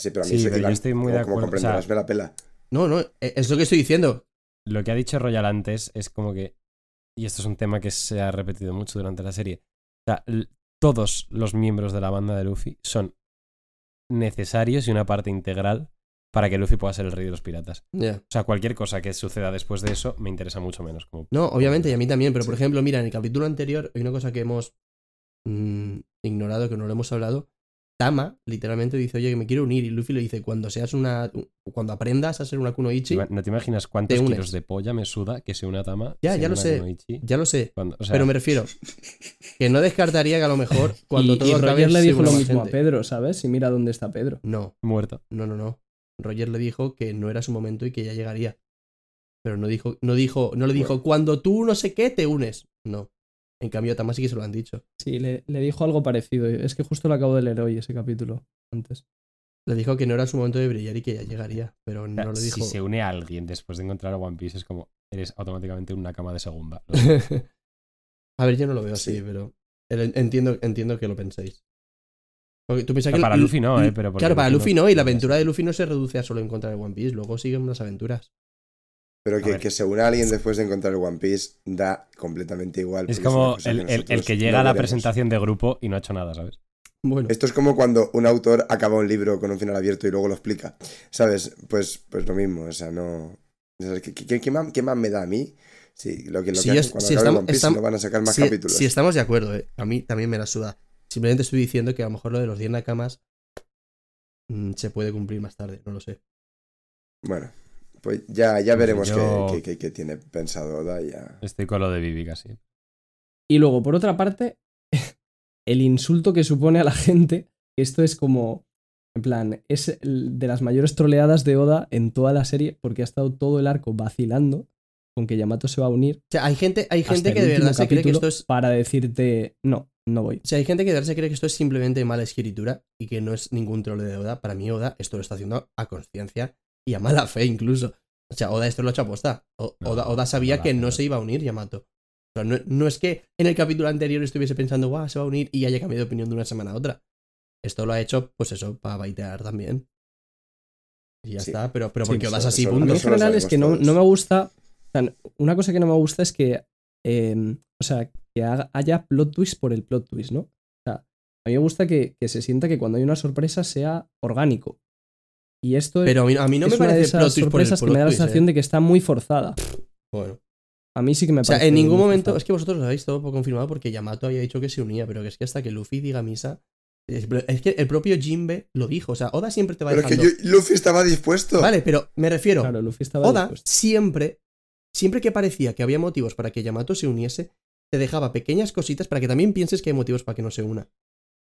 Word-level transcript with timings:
Sí, 0.00 0.10
pero 0.10 0.24
a 0.24 0.28
mí 0.28 0.38
Sí, 0.38 0.44
pero 0.44 0.58
yo 0.58 0.68
estoy 0.68 0.94
muy 0.94 1.12
como, 1.12 1.18
de 1.18 1.22
como 1.24 1.32
acuerdo, 1.34 1.38
o 1.38 1.50
comprenderás, 1.50 1.84
sea- 1.84 1.88
me 1.94 2.00
la 2.00 2.06
pela. 2.06 2.34
No, 2.70 2.88
no, 2.88 3.00
e- 3.00 3.10
es 3.36 3.50
lo 3.50 3.56
que 3.56 3.64
estoy 3.64 3.78
diciendo. 3.78 4.26
Lo 4.66 4.82
que 4.84 4.90
ha 4.90 4.94
dicho 4.94 5.18
Royal 5.18 5.44
antes 5.44 5.90
es 5.94 6.08
como 6.08 6.32
que, 6.32 6.56
y 7.18 7.26
esto 7.26 7.42
es 7.42 7.46
un 7.46 7.56
tema 7.56 7.80
que 7.80 7.90
se 7.90 8.20
ha 8.20 8.30
repetido 8.30 8.72
mucho 8.72 8.98
durante 8.98 9.22
la 9.22 9.32
serie, 9.32 9.62
o 10.06 10.12
sea, 10.12 10.24
todos 10.80 11.26
los 11.30 11.54
miembros 11.54 11.92
de 11.92 12.00
la 12.00 12.10
banda 12.10 12.36
de 12.36 12.44
Luffy 12.44 12.78
son 12.82 13.14
necesarios 14.10 14.88
y 14.88 14.90
una 14.90 15.06
parte 15.06 15.30
integral 15.30 15.90
para 16.32 16.50
que 16.50 16.58
Luffy 16.58 16.76
pueda 16.76 16.92
ser 16.92 17.06
el 17.06 17.12
rey 17.12 17.24
de 17.24 17.30
los 17.30 17.40
piratas. 17.40 17.84
O 17.94 18.20
sea, 18.30 18.44
cualquier 18.44 18.74
cosa 18.74 19.00
que 19.00 19.14
suceda 19.14 19.50
después 19.50 19.80
de 19.80 19.92
eso 19.92 20.14
me 20.18 20.28
interesa 20.30 20.60
mucho 20.60 20.82
menos. 20.82 21.06
Como, 21.06 21.26
No, 21.30 21.46
obviamente, 21.46 21.88
y 21.88 21.92
a 21.92 21.96
mí 21.98 22.06
también, 22.06 22.32
pero 22.32 22.44
por 22.44 22.54
Sí. 22.54 22.62
ejemplo, 22.62 22.82
mira, 22.82 22.98
en 23.00 23.06
el 23.06 23.10
capítulo 23.12 23.46
anterior 23.46 23.90
hay 23.94 24.02
una 24.02 24.10
cosa 24.12 24.32
que 24.32 24.40
hemos 24.40 24.74
mm, 25.46 26.00
ignorado, 26.22 26.68
que 26.68 26.76
no 26.76 26.86
lo 26.86 26.92
hemos 26.92 27.10
hablado. 27.12 27.48
Tama 27.98 28.38
literalmente 28.46 28.96
dice, 28.96 29.18
oye, 29.18 29.30
que 29.30 29.34
me 29.36 29.46
quiero 29.46 29.64
unir. 29.64 29.82
Y 29.84 29.90
Luffy 29.90 30.12
le 30.12 30.20
dice, 30.20 30.40
cuando 30.40 30.70
seas 30.70 30.94
una. 30.94 31.32
Cuando 31.72 31.92
aprendas 31.92 32.40
a 32.40 32.44
ser 32.44 32.60
una 32.60 32.70
Kunoichi, 32.72 33.16
¿No 33.28 33.42
te 33.42 33.50
imaginas 33.50 33.88
cuántos 33.88 34.16
Te 34.18 34.24
kilos 34.24 34.52
de 34.52 34.62
polla 34.62 34.94
me 34.94 35.04
suda 35.04 35.40
que 35.40 35.52
se 35.54 35.66
una 35.66 35.82
Tama? 35.82 36.16
Ya, 36.22 36.36
ya 36.36 36.48
lo 36.48 36.54
una 36.54 36.62
sé. 36.62 36.76
Kunoichi? 36.78 37.20
ya 37.24 37.36
lo 37.36 37.44
sé. 37.44 37.72
Cuando- 37.74 37.96
o 37.98 38.04
sea, 38.04 38.12
pero 38.12 38.24
me 38.24 38.32
refiero 38.32 38.64
que 39.58 39.68
no 39.68 39.80
descartaría 39.80 40.38
que 40.38 40.44
a 40.44 40.48
lo 40.48 40.56
mejor 40.56 40.94
cuando 41.08 41.34
y, 41.34 41.38
todo 41.38 41.48
y 41.48 41.54
Roger 41.60 41.90
le 41.90 42.00
dijo 42.02 42.22
lo 42.22 42.30
mismo 42.32 42.62
a. 42.62 42.66
Pedro, 42.66 43.02
¿sabes? 43.02 43.42
Y 43.44 43.48
mira 43.48 43.68
dónde 43.68 43.90
está 43.90 44.12
Pedro. 44.12 44.38
No, 44.44 44.76
muerto. 44.80 45.22
no, 45.30 45.46
no, 45.48 45.56
no. 45.56 45.80
Roger 46.20 46.48
le 46.48 46.58
dijo 46.58 46.94
que 46.94 47.12
no 47.14 47.30
era 47.30 47.42
su 47.42 47.50
momento 47.52 47.84
y 47.84 47.90
que 47.90 48.04
ya 48.04 48.12
llegaría. 48.14 48.58
Pero 49.44 49.56
no 49.56 49.66
dijo, 49.66 49.98
no 50.02 50.14
dijo, 50.14 50.52
no 50.56 50.66
le 50.66 50.72
dijo, 50.74 50.88
Bueno. 50.94 51.02
cuando 51.02 51.42
tú 51.42 51.64
no 51.64 51.74
sé 51.74 51.94
qué 51.94 52.10
te 52.10 52.26
unes. 52.26 52.66
No. 52.84 53.10
En 53.60 53.70
cambio, 53.70 53.92
a 53.92 53.96
Tama 53.96 54.14
sí 54.14 54.22
que 54.22 54.28
se 54.28 54.36
lo 54.36 54.42
han 54.42 54.52
dicho. 54.52 54.84
Sí, 55.00 55.18
le, 55.18 55.42
le 55.46 55.60
dijo 55.60 55.84
algo 55.84 56.02
parecido. 56.02 56.46
Es 56.46 56.74
que 56.74 56.84
justo 56.84 57.08
lo 57.08 57.14
acabo 57.14 57.34
de 57.34 57.42
leer 57.42 57.60
hoy 57.60 57.76
ese 57.78 57.92
capítulo 57.94 58.46
antes. 58.72 59.04
Le 59.66 59.74
dijo 59.74 59.96
que 59.96 60.06
no 60.06 60.14
era 60.14 60.26
su 60.26 60.36
momento 60.36 60.58
de 60.58 60.68
brillar 60.68 60.96
y 60.96 61.02
que 61.02 61.14
ya 61.14 61.22
llegaría. 61.22 61.74
Pero 61.84 62.04
O 62.04 62.06
sea, 62.06 62.24
no 62.24 62.32
le 62.32 62.40
dijo. 62.40 62.56
Si 62.56 62.62
se 62.62 62.80
une 62.80 63.02
a 63.02 63.08
alguien 63.08 63.46
después 63.46 63.76
de 63.78 63.84
encontrar 63.84 64.14
a 64.14 64.16
One 64.16 64.36
Piece 64.36 64.56
es 64.58 64.64
como, 64.64 64.88
eres 65.12 65.34
automáticamente 65.36 65.92
una 65.92 66.12
cama 66.12 66.32
de 66.32 66.38
segunda. 66.38 66.82
a 68.38 68.46
ver, 68.46 68.56
yo 68.56 68.66
no 68.66 68.74
lo 68.74 68.82
veo 68.82 68.94
así, 68.94 69.16
Sí. 69.16 69.22
pero 69.22 69.52
entiendo, 69.90 70.58
entiendo 70.62 70.98
que 70.98 71.08
lo 71.08 71.16
penséis. 71.16 71.64
Porque 72.68 72.84
tú 72.84 72.92
piensas 72.92 73.10
O 73.12 73.16
sea, 73.16 73.18
que 73.18 73.22
para 73.22 73.36
Lu- 73.36 73.42
Luffy 73.42 73.60
no, 73.60 73.82
¿eh? 73.82 73.92
Pero 73.92 74.12
claro, 74.12 74.36
para 74.36 74.50
Luffy 74.50 74.74
no- 74.74 74.82
no, 74.82 74.90
y 74.90 74.94
la 74.94 75.02
aventura 75.02 75.36
de 75.36 75.44
Luffy 75.44 75.62
no 75.62 75.72
se 75.72 75.86
reduce 75.86 76.18
a 76.18 76.22
solo 76.22 76.40
encontrar 76.40 76.72
el 76.74 76.80
One 76.80 76.94
Piece, 76.94 77.14
luego 77.14 77.38
siguen 77.38 77.66
las 77.66 77.80
aventuras. 77.80 78.30
Pero 79.30 79.44
que, 79.44 79.50
ver. 79.52 79.60
que 79.60 79.70
se 79.70 79.84
una 79.84 80.04
a 80.04 80.08
alguien 80.08 80.28
después 80.30 80.56
de 80.56 80.64
encontrar 80.64 80.92
el 80.92 80.98
One 81.00 81.18
Piece 81.18 81.52
da 81.64 82.08
completamente 82.16 82.80
igual. 82.80 83.06
Es 83.08 83.20
como 83.20 83.56
el, 83.64 83.80
el- 83.88 84.04
el 84.08 84.24
que 84.24 84.34
no 84.34 84.40
llega 84.40 84.60
a 84.60 84.64
la 84.64 84.72
veremos. 84.72 84.76
presentación 84.90 85.28
de 85.28 85.38
grupo 85.38 85.78
y 85.80 85.88
no 85.88 85.96
ha 85.96 85.98
hecho 85.98 86.12
nada, 86.12 86.34
¿sabes? 86.34 86.58
Bueno, 87.04 87.28
Esto 87.30 87.46
es 87.46 87.52
como 87.52 87.76
cuando 87.76 88.10
un 88.12 88.26
autor 88.26 88.66
acaba 88.68 88.96
un 88.96 89.06
libro 89.06 89.38
con 89.38 89.50
un 89.52 89.58
final 89.58 89.76
abierto 89.76 90.08
y 90.08 90.10
luego 90.10 90.26
lo 90.28 90.34
explica. 90.34 90.76
¿Sabes? 91.10 91.54
Pues, 91.68 91.98
pues 92.08 92.26
lo 92.26 92.34
mismo, 92.34 92.62
o 92.64 92.72
sea, 92.72 92.90
no. 92.90 93.36
¿Qué, 93.78 94.12
qué- 94.14 94.40
qué 94.40 94.50
más, 94.50 94.72
qué 94.72 94.82
más 94.82 94.96
me 94.96 95.08
da 95.10 95.22
a 95.22 95.26
mí? 95.26 95.54
Sí, 95.94 96.24
lo 96.24 96.42
que, 96.42 96.50
lo 96.52 96.58
Si 96.60 96.68
que 96.68 96.74
yo- 96.74 96.80
hacen 96.80 96.92
cuando 96.92 97.06
si 97.08 97.14
estamos- 97.14 97.38
One 97.38 97.46
Piece 97.46 97.56
estamos- 97.56 97.76
no 97.76 97.82
van 97.82 97.94
a 97.94 97.98
sacar 97.98 98.22
más 98.22 98.34
si, 98.34 98.42
capítulos. 98.42 98.76
si 98.76 98.84
estamos 98.84 99.14
de 99.14 99.20
acuerdo, 99.20 99.54
eh, 99.54 99.68
a 99.76 99.84
mí 99.84 100.02
también 100.02 100.28
me 100.30 100.38
la 100.38 100.46
suda. 100.46 100.78
Simplemente 101.08 101.42
estoy 101.42 101.60
diciendo 101.60 101.94
que 101.94 102.02
a 102.02 102.06
lo 102.06 102.10
mejor 102.12 102.32
lo 102.32 102.40
de 102.40 102.46
los 102.46 102.58
10 102.58 102.70
nakamas 102.70 103.20
mm, 104.50 104.72
se 104.74 104.90
puede 104.90 105.12
cumplir 105.12 105.40
más 105.40 105.56
tarde, 105.56 105.80
no 105.84 105.92
lo 105.92 106.00
sé. 106.00 106.20
Bueno, 107.22 107.50
pues 108.00 108.22
ya, 108.28 108.60
ya 108.60 108.74
Pues 108.74 108.78
veremos 108.78 109.08
yo- 109.08 109.46
qué, 109.50 109.56
qué- 109.56 109.62
qué- 109.72 109.78
qué 109.78 109.90
tiene 109.90 110.16
pensado 110.16 110.78
Oda 110.78 111.00
ya. 111.00 111.38
Estoy 111.42 111.66
con 111.66 111.80
lo 111.80 111.90
de 111.90 112.00
Vivi 112.00 112.24
casi. 112.24 112.50
Y 113.50 113.58
luego, 113.58 113.82
por 113.82 113.94
otra 113.94 114.16
parte, 114.16 114.58
el 115.66 115.82
insulto 115.82 116.32
que 116.32 116.44
supone 116.44 116.80
a 116.80 116.84
la 116.84 116.92
gente, 116.92 117.48
esto 117.78 118.02
es 118.02 118.16
como, 118.16 118.64
en 119.16 119.22
plan, 119.22 119.62
es 119.68 119.98
de 120.02 120.46
las 120.46 120.62
mayores 120.62 120.94
troleadas 120.94 121.44
de 121.44 121.56
Oda 121.56 121.88
en 121.90 122.12
toda 122.12 122.32
la 122.32 122.44
serie, 122.44 122.78
porque 122.80 123.02
ha 123.02 123.04
estado 123.04 123.32
todo 123.32 123.58
el 123.60 123.66
arco 123.66 123.92
vacilando 123.94 124.66
con 125.16 125.26
que 125.26 125.36
Yamato 125.36 125.66
se 125.66 125.80
va 125.80 125.88
a 125.88 125.90
unir. 125.90 126.18
O 126.18 126.28
sea, 126.30 126.44
hay 126.44 126.54
gente, 126.54 126.86
hay 126.90 127.02
gente 127.02 127.34
que 127.34 127.42
de 127.42 127.48
verdad 127.48 127.72
se 127.72 127.88
cree 127.88 128.02
que 128.02 128.10
esto 128.10 128.28
es. 128.28 128.44
Para 128.44 128.70
decirte, 128.70 129.56
no, 129.64 129.90
no 130.08 130.22
voy. 130.22 130.36
O 130.36 130.46
sea, 130.46 130.58
hay 130.58 130.64
gente 130.64 130.84
que 130.84 130.90
de 130.90 130.94
verdad 130.94 131.08
se 131.08 131.16
cree 131.16 131.28
que 131.28 131.34
esto 131.34 131.46
es 131.46 131.54
simplemente 131.54 132.04
mala 132.04 132.22
escritura 132.22 132.84
y 133.00 133.08
que 133.08 133.20
no 133.20 133.34
es 133.34 133.52
ningún 133.52 133.82
trole 133.82 134.04
de 134.04 134.16
Oda. 134.16 134.40
Para 134.40 134.54
mí, 134.54 134.70
Oda 134.70 134.94
esto 134.98 135.16
lo 135.16 135.22
está 135.22 135.34
haciendo 135.34 135.68
a 135.76 135.86
conciencia 135.86 136.54
y 136.88 136.94
a 136.94 136.98
mala 136.98 137.26
fe 137.26 137.44
incluso. 137.44 137.94
O 138.30 138.34
sea, 138.34 138.50
Oda 138.50 138.66
esto 138.66 138.82
lo 138.82 138.88
ha 138.88 138.92
hecho 138.92 139.02
aposta. 139.02 139.46
O- 139.58 139.76
No, 139.80 139.90
Oda, 139.90 140.08
Oda 140.08 140.26
sabía 140.26 140.60
que 140.62 140.74
no 140.74 140.90
se 140.90 141.04
iba 141.04 141.16
a 141.16 141.20
unir 141.20 141.42
Yamato. 141.42 141.78
O 141.78 142.32
sea, 142.40 142.44
no, 142.44 142.58
no 142.66 142.86
es 142.86 142.98
que 142.98 143.24
en 143.38 143.46
el 143.46 143.54
capítulo 143.54 143.88
anterior 143.88 144.22
estuviese 144.22 144.54
pensando, 144.54 144.88
guau, 144.88 145.08
se 145.08 145.18
va 145.18 145.24
a 145.24 145.28
unir 145.28 145.48
y 145.52 145.64
haya 145.64 145.80
cambiado 145.80 146.04
de 146.04 146.06
opinión 146.06 146.28
de 146.28 146.34
una 146.34 146.44
semana 146.44 146.72
a 146.72 146.74
otra. 146.76 147.02
Esto 147.64 147.86
lo 147.86 147.92
ha 147.92 148.00
hecho, 148.00 148.32
pues 148.36 148.52
eso, 148.52 148.78
para 148.78 148.96
baitear 148.98 149.42
también. 149.42 149.88
Y 151.24 151.32
ya 151.32 151.40
Sí. 151.40 151.50
está, 151.50 151.72
pero, 151.72 151.92
pero 151.92 152.06
Sí, 152.06 152.12
porque 152.12 152.28
Oda 152.28 152.38
es 152.38 152.42
eso- 152.44 152.48
así, 152.48 152.64
A 152.66 152.70
mí 152.70 152.78
punto. 152.78 152.94
en 152.94 153.00
general 153.00 153.34
es 153.34 153.46
que 153.46 153.58
no, 153.58 153.70
me 153.76 154.00
gusta. 154.00 154.50
o 154.52 154.90
sea, 154.92 155.14
una 155.38 155.56
cosa 155.56 155.72
que 155.72 155.80
no 155.80 155.86
me 155.86 155.94
gusta 155.94 156.22
es 156.22 156.32
que. 156.32 156.64
eh, 157.06 157.56
o 157.80 157.84
sea, 157.84 158.10
que 158.34 158.42
haya 158.72 159.06
plot 159.06 159.32
twist 159.32 159.60
por 159.60 159.72
el 159.72 159.84
plot 159.84 160.08
twist, 160.08 160.32
¿no? 160.32 160.40
O 160.40 160.50
sea, 160.86 160.94
a 160.96 161.48
mí 161.48 161.52
me 161.52 161.58
gusta 161.58 161.86
que, 161.86 162.16
que 162.20 162.28
se 162.28 162.42
sienta 162.42 162.68
que 162.68 162.76
cuando 162.78 162.98
hay 162.98 163.04
una 163.04 163.16
sorpresa 163.16 163.62
sea 163.64 164.08
orgánico. 164.22 164.78
Y 165.62 165.74
esto 165.74 166.04
Pero 166.04 166.22
a 166.22 166.26
mí, 166.26 166.36
a 166.36 166.46
mí 166.46 166.58
no 166.58 166.66
es 166.66 166.72
me 166.72 166.76
una 166.78 166.86
de 166.86 166.92
parece 166.94 167.08
esas 167.08 167.20
plot 167.20 167.34
twist 167.34 167.50
por 167.50 167.60
el 167.60 167.66
sorpresas 167.66 167.80
que 167.80 167.92
me 167.92 167.98
da 167.98 168.04
la 168.04 168.10
sensación 168.12 168.44
eh. 168.44 168.46
de 168.48 168.54
que 168.54 168.60
está 168.60 168.80
muy 168.80 169.00
forzada. 169.00 169.54
Bueno. 170.12 170.38
A 170.96 171.02
mí 171.02 171.14
sí 171.14 171.26
que 171.26 171.32
me 171.32 171.40
O 171.40 171.44
sea, 171.44 171.54
parece. 171.56 171.68
en 171.68 171.74
ningún 171.74 171.98
momento, 171.98 172.26
forzada. 172.26 172.38
es 172.38 172.44
que 172.44 172.52
vosotros 172.52 172.76
lo 172.78 172.84
habéis 172.84 173.04
todo 173.04 173.22
confirmado 173.22 173.66
porque 173.68 173.90
Yamato 173.90 174.26
había 174.26 174.40
dicho 174.40 174.60
que 174.60 174.68
se 174.68 174.82
unía, 174.82 175.06
pero 175.06 175.22
que 175.22 175.28
es 175.28 175.36
que 175.38 175.44
hasta 175.44 175.62
que 175.62 175.70
Luffy 175.70 176.00
diga 176.00 176.22
misa. 176.22 176.60
Es 177.08 177.62
que 177.62 177.70
el 177.70 177.86
propio 177.86 178.16
Jinbe 178.20 178.68
lo 178.74 178.86
dijo. 178.86 179.12
O 179.12 179.14
sea, 179.16 179.30
Oda 179.32 179.50
siempre 179.50 179.74
te 179.76 179.84
va 179.84 179.90
Pero 179.92 180.02
es 180.02 180.06
que 180.08 180.16
dejando. 180.16 180.42
yo- 180.42 180.50
Luffy 180.50 180.74
estaba 180.74 181.02
dispuesto. 181.04 181.60
Vale, 181.60 181.80
pero 181.82 182.10
me 182.16 182.28
refiero. 182.28 182.60
Claro, 182.62 182.82
Luffy 182.82 183.02
estaba 183.02 183.26
Oda 183.26 183.42
dispuesto. 183.42 183.70
siempre, 183.70 184.40
siempre 184.94 185.20
que 185.22 185.32
parecía 185.32 185.74
que 185.74 185.82
había 185.82 185.98
motivos 185.98 186.34
para 186.34 186.50
que 186.50 186.62
Yamato 186.62 186.94
se 186.94 187.06
uniese, 187.06 187.50
te 187.90 187.98
dejaba 187.98 188.32
pequeñas 188.32 188.72
cositas 188.72 189.08
para 189.08 189.20
que 189.20 189.28
también 189.28 189.54
pienses 189.54 189.80
que 189.80 189.90
hay 189.90 189.94
motivos 189.94 190.22
para 190.22 190.36
que 190.36 190.42
no 190.42 190.50
se 190.50 190.62
una. 190.62 190.88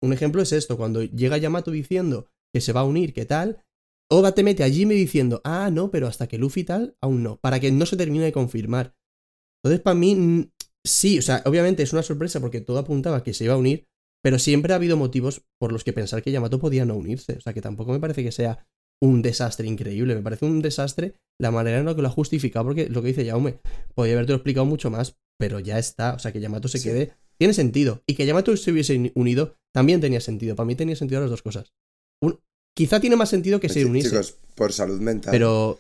Un 0.03 0.13
ejemplo 0.13 0.43
es 0.43 0.53
esto, 0.53 0.77
cuando 0.77 1.03
llega 1.03 1.39
Yamato 1.39 1.71
diciendo 1.71 2.27
que 2.53 2.61
se 2.61 2.73
va 2.73 2.81
a 2.81 2.85
unir, 2.85 3.13
que 3.15 3.25
tal. 3.25 3.65
Oda 4.11 4.33
te 4.33 4.43
mete 4.43 4.65
a 4.65 4.71
Jimmy 4.71 4.95
diciendo, 4.95 5.41
ah, 5.45 5.71
no, 5.71 5.91
pero 5.91 6.07
hasta 6.07 6.27
que 6.29 6.39
Luffy 6.39 6.65
tal, 6.65 6.97
aún 7.03 7.23
no, 7.23 7.37
para 7.41 7.61
que 7.61 7.71
no 7.71 7.85
se 7.87 7.97
termine 7.97 8.25
de 8.25 8.33
confirmar. 8.33 8.95
Entonces, 9.63 9.83
para 9.83 9.95
mí, 9.95 10.51
sí, 10.87 11.19
o 11.19 11.23
sea, 11.23 11.43
obviamente 11.45 11.83
es 11.83 11.93
una 11.93 12.03
sorpresa 12.03 12.41
porque 12.41 12.61
todo 12.61 12.79
apuntaba 12.79 13.19
a 13.19 13.23
que 13.23 13.35
se 13.35 13.45
iba 13.45 13.55
a 13.55 13.59
unir, 13.59 13.87
pero 14.23 14.39
siempre 14.39 14.73
ha 14.73 14.77
habido 14.77 14.97
motivos 14.97 15.43
por 15.61 15.73
los 15.73 15.85
que 15.85 15.93
pensar 15.93 16.23
que 16.23 16.33
Yamato 16.33 16.59
podía 16.59 16.85
no 16.87 16.97
unirse. 16.97 17.35
O 17.35 17.41
sea, 17.41 17.53
que 17.53 17.61
tampoco 17.61 17.93
me 17.93 18.01
parece 18.01 18.23
que 18.25 18.33
sea 18.33 18.67
un 19.03 19.21
desastre 19.23 19.67
increíble. 19.67 20.15
Me 20.15 20.23
parece 20.23 20.47
un 20.47 20.63
desastre 20.63 21.15
la 21.41 21.51
manera 21.51 21.79
en 21.79 21.85
la 21.87 21.95
que 21.95 22.03
lo 22.03 22.09
ha 22.09 22.13
justificado, 22.13 22.65
porque 22.65 22.89
lo 22.89 23.03
que 23.03 23.09
dice 23.09 23.27
Jaume, 23.27 23.61
podría 23.95 24.15
haberte 24.15 24.33
explicado 24.33 24.65
mucho 24.67 24.91
más, 24.91 25.19
pero 25.39 25.61
ya 25.61 25.79
está. 25.79 26.15
O 26.15 26.19
sea, 26.19 26.33
que 26.33 26.41
Yamato 26.41 26.67
se 26.69 26.79
Sí. 26.79 26.89
quede. 26.89 27.13
Tiene 27.39 27.53
sentido. 27.55 28.03
Y 28.09 28.15
que 28.15 28.27
Yamato 28.27 28.57
se 28.57 28.73
hubiese 28.73 29.13
unido 29.15 29.55
también 29.73 30.01
tenía 30.01 30.21
sentido. 30.21 30.57
Para 30.57 30.67
mí 30.67 30.75
tenía 30.75 30.97
sentido 30.97 31.21
las 31.21 31.31
dos 31.31 31.43
cosas. 31.43 31.73
Un- 32.21 32.41
Quizá 32.77 33.01
tiene 33.01 33.17
más 33.17 33.29
sentido 33.29 33.59
que 33.61 33.69
se 33.69 33.81
Chi- 33.81 33.85
uniese, 33.85 34.11
Chicos, 34.11 34.37
por 34.55 34.73
salud 34.73 35.01
mental, 35.01 35.31
pero. 35.33 35.79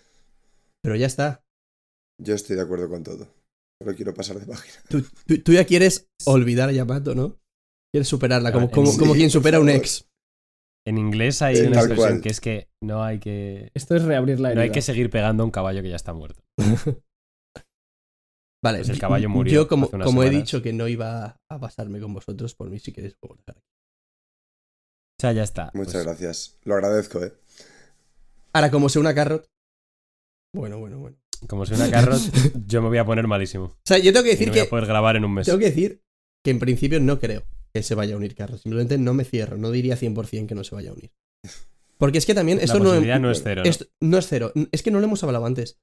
Pero 0.83 0.97
ya 0.97 1.07
está. 1.07 1.43
yo 2.21 2.35
estoy 2.35 2.57
de 2.57 2.63
acuerdo 2.63 2.89
con 2.89 3.03
todo. 3.03 3.29
Solo 3.81 3.95
quiero 3.95 4.13
pasar 4.15 4.39
de 4.41 4.47
página. 4.47 4.75
Tú, 4.89 5.03
tú- 5.27 5.39
tú 5.43 5.53
ya 5.53 5.65
quieres 5.65 6.09
olvidar 6.27 6.69
a 6.69 6.73
Yamato, 6.73 7.15
¿no? 7.15 7.37
Quieres 7.93 8.09
superarla, 8.09 8.53
como, 8.53 8.67
Sí, 8.69 8.75
como, 8.75 8.97
como 8.99 9.15
quien 9.15 9.31
supera 9.31 9.59
a 9.59 9.61
un 9.61 9.69
ex. 9.71 10.05
En 10.87 10.99
inglés 10.99 11.43
hay 11.43 11.61
una 11.61 11.79
expresión 11.81 11.97
cual. 11.97 12.21
que 12.23 12.29
es 12.31 12.41
que 12.41 12.69
no 12.83 13.03
hay 13.05 13.19
que. 13.21 13.71
Esto 13.75 13.95
es 13.95 14.03
reabrir 14.05 14.41
la 14.41 14.49
No 14.49 14.53
herida. 14.53 14.63
hay 14.65 14.71
que 14.73 14.83
seguir 14.83 15.11
pegando 15.11 15.43
a 15.43 15.47
un 15.47 15.51
caballo 15.53 15.83
que 15.83 15.91
ya 15.91 15.97
está 15.97 16.13
muerto. 16.13 16.43
Vale, 18.65 18.79
Pues 18.79 18.89
el 18.89 18.97
yo- 18.97 19.01
caballo 19.01 19.29
murió 19.29 19.53
Yo, 19.63 19.69
como, 19.69 19.87
hace 19.87 19.97
unas 19.97 20.07
como 20.07 20.23
he 20.25 20.31
dicho 20.31 20.63
que 20.63 20.73
no 20.73 20.89
iba 20.89 21.37
a 21.49 21.61
pasarme 21.61 22.01
con 22.01 22.13
vosotros, 22.13 22.55
por 22.55 22.69
mí 22.71 22.79
si 22.81 22.93
queréis 22.93 23.15
aquí. 23.23 23.61
O 25.19 25.21
sea, 25.21 25.33
ya 25.33 25.43
está. 25.43 25.71
Muchas 25.75 25.95
Pues, 25.95 26.05
gracias. 26.05 26.59
Lo 26.65 26.75
agradezco, 26.75 27.23
¿eh? 27.25 27.33
Ahora, 28.53 28.71
como 28.71 28.89
sea 28.89 29.01
una 29.01 29.15
carrot. 29.15 29.49
Bueno, 30.55 30.79
bueno, 30.79 30.99
bueno. 30.99 31.17
Como 31.47 31.67
soy 31.67 31.77
una 31.77 31.91
carrot, 31.91 32.21
yo 32.67 32.83
me 32.83 32.89
voy 32.89 32.99
a 32.99 33.05
poner 33.05 33.27
malísimo. 33.29 33.65
O 33.67 33.77
sea, 33.85 33.99
yo 33.99 34.13
tengo 34.13 34.25
que 34.25 34.31
Y 34.31 34.33
decir 34.33 34.49
no 34.49 34.53
voy 34.53 34.61
que. 34.61 34.67
a 34.67 34.71
poder 34.71 34.87
grabar 34.87 35.17
en 35.17 35.25
un 35.25 35.35
mes. 35.35 35.47
Tengo 35.47 35.59
que 35.59 35.67
decir 35.67 36.03
que 36.45 36.51
en 36.51 36.59
principio 36.59 36.99
no 37.01 37.19
creo 37.21 37.45
que 37.73 37.83
se 37.83 37.95
vaya 37.95 38.15
a 38.15 38.17
unir 38.17 38.35
Carlos. 38.35 38.63
Simplemente 38.63 38.99
no 38.99 39.15
me 39.15 39.25
cierro. 39.25 39.57
No 39.57 39.71
diría 39.71 39.97
100% 39.97 40.47
que 40.47 40.55
no 40.55 40.65
se 40.65 40.75
vaya 40.75 40.91
a 40.91 40.95
unir. 40.95 41.13
Porque 41.97 42.19
es 42.19 42.27
que 42.27 42.35
también 42.35 42.59
esto 42.61 42.75
La 42.79 42.85
no, 42.85 42.91
posibilidad 42.91 43.21
no 43.21 43.31
es 43.31 43.43
cero. 43.43 43.63
¿no? 43.65 43.71
esto 43.71 43.87
no 44.01 44.19
es 44.19 44.27
cero. 44.29 44.53
Es 44.73 44.83
que 44.83 44.91
no 44.91 44.99
lo 45.01 45.05
hemos 45.07 45.23
hablado 45.25 45.47
antes. 45.47 45.81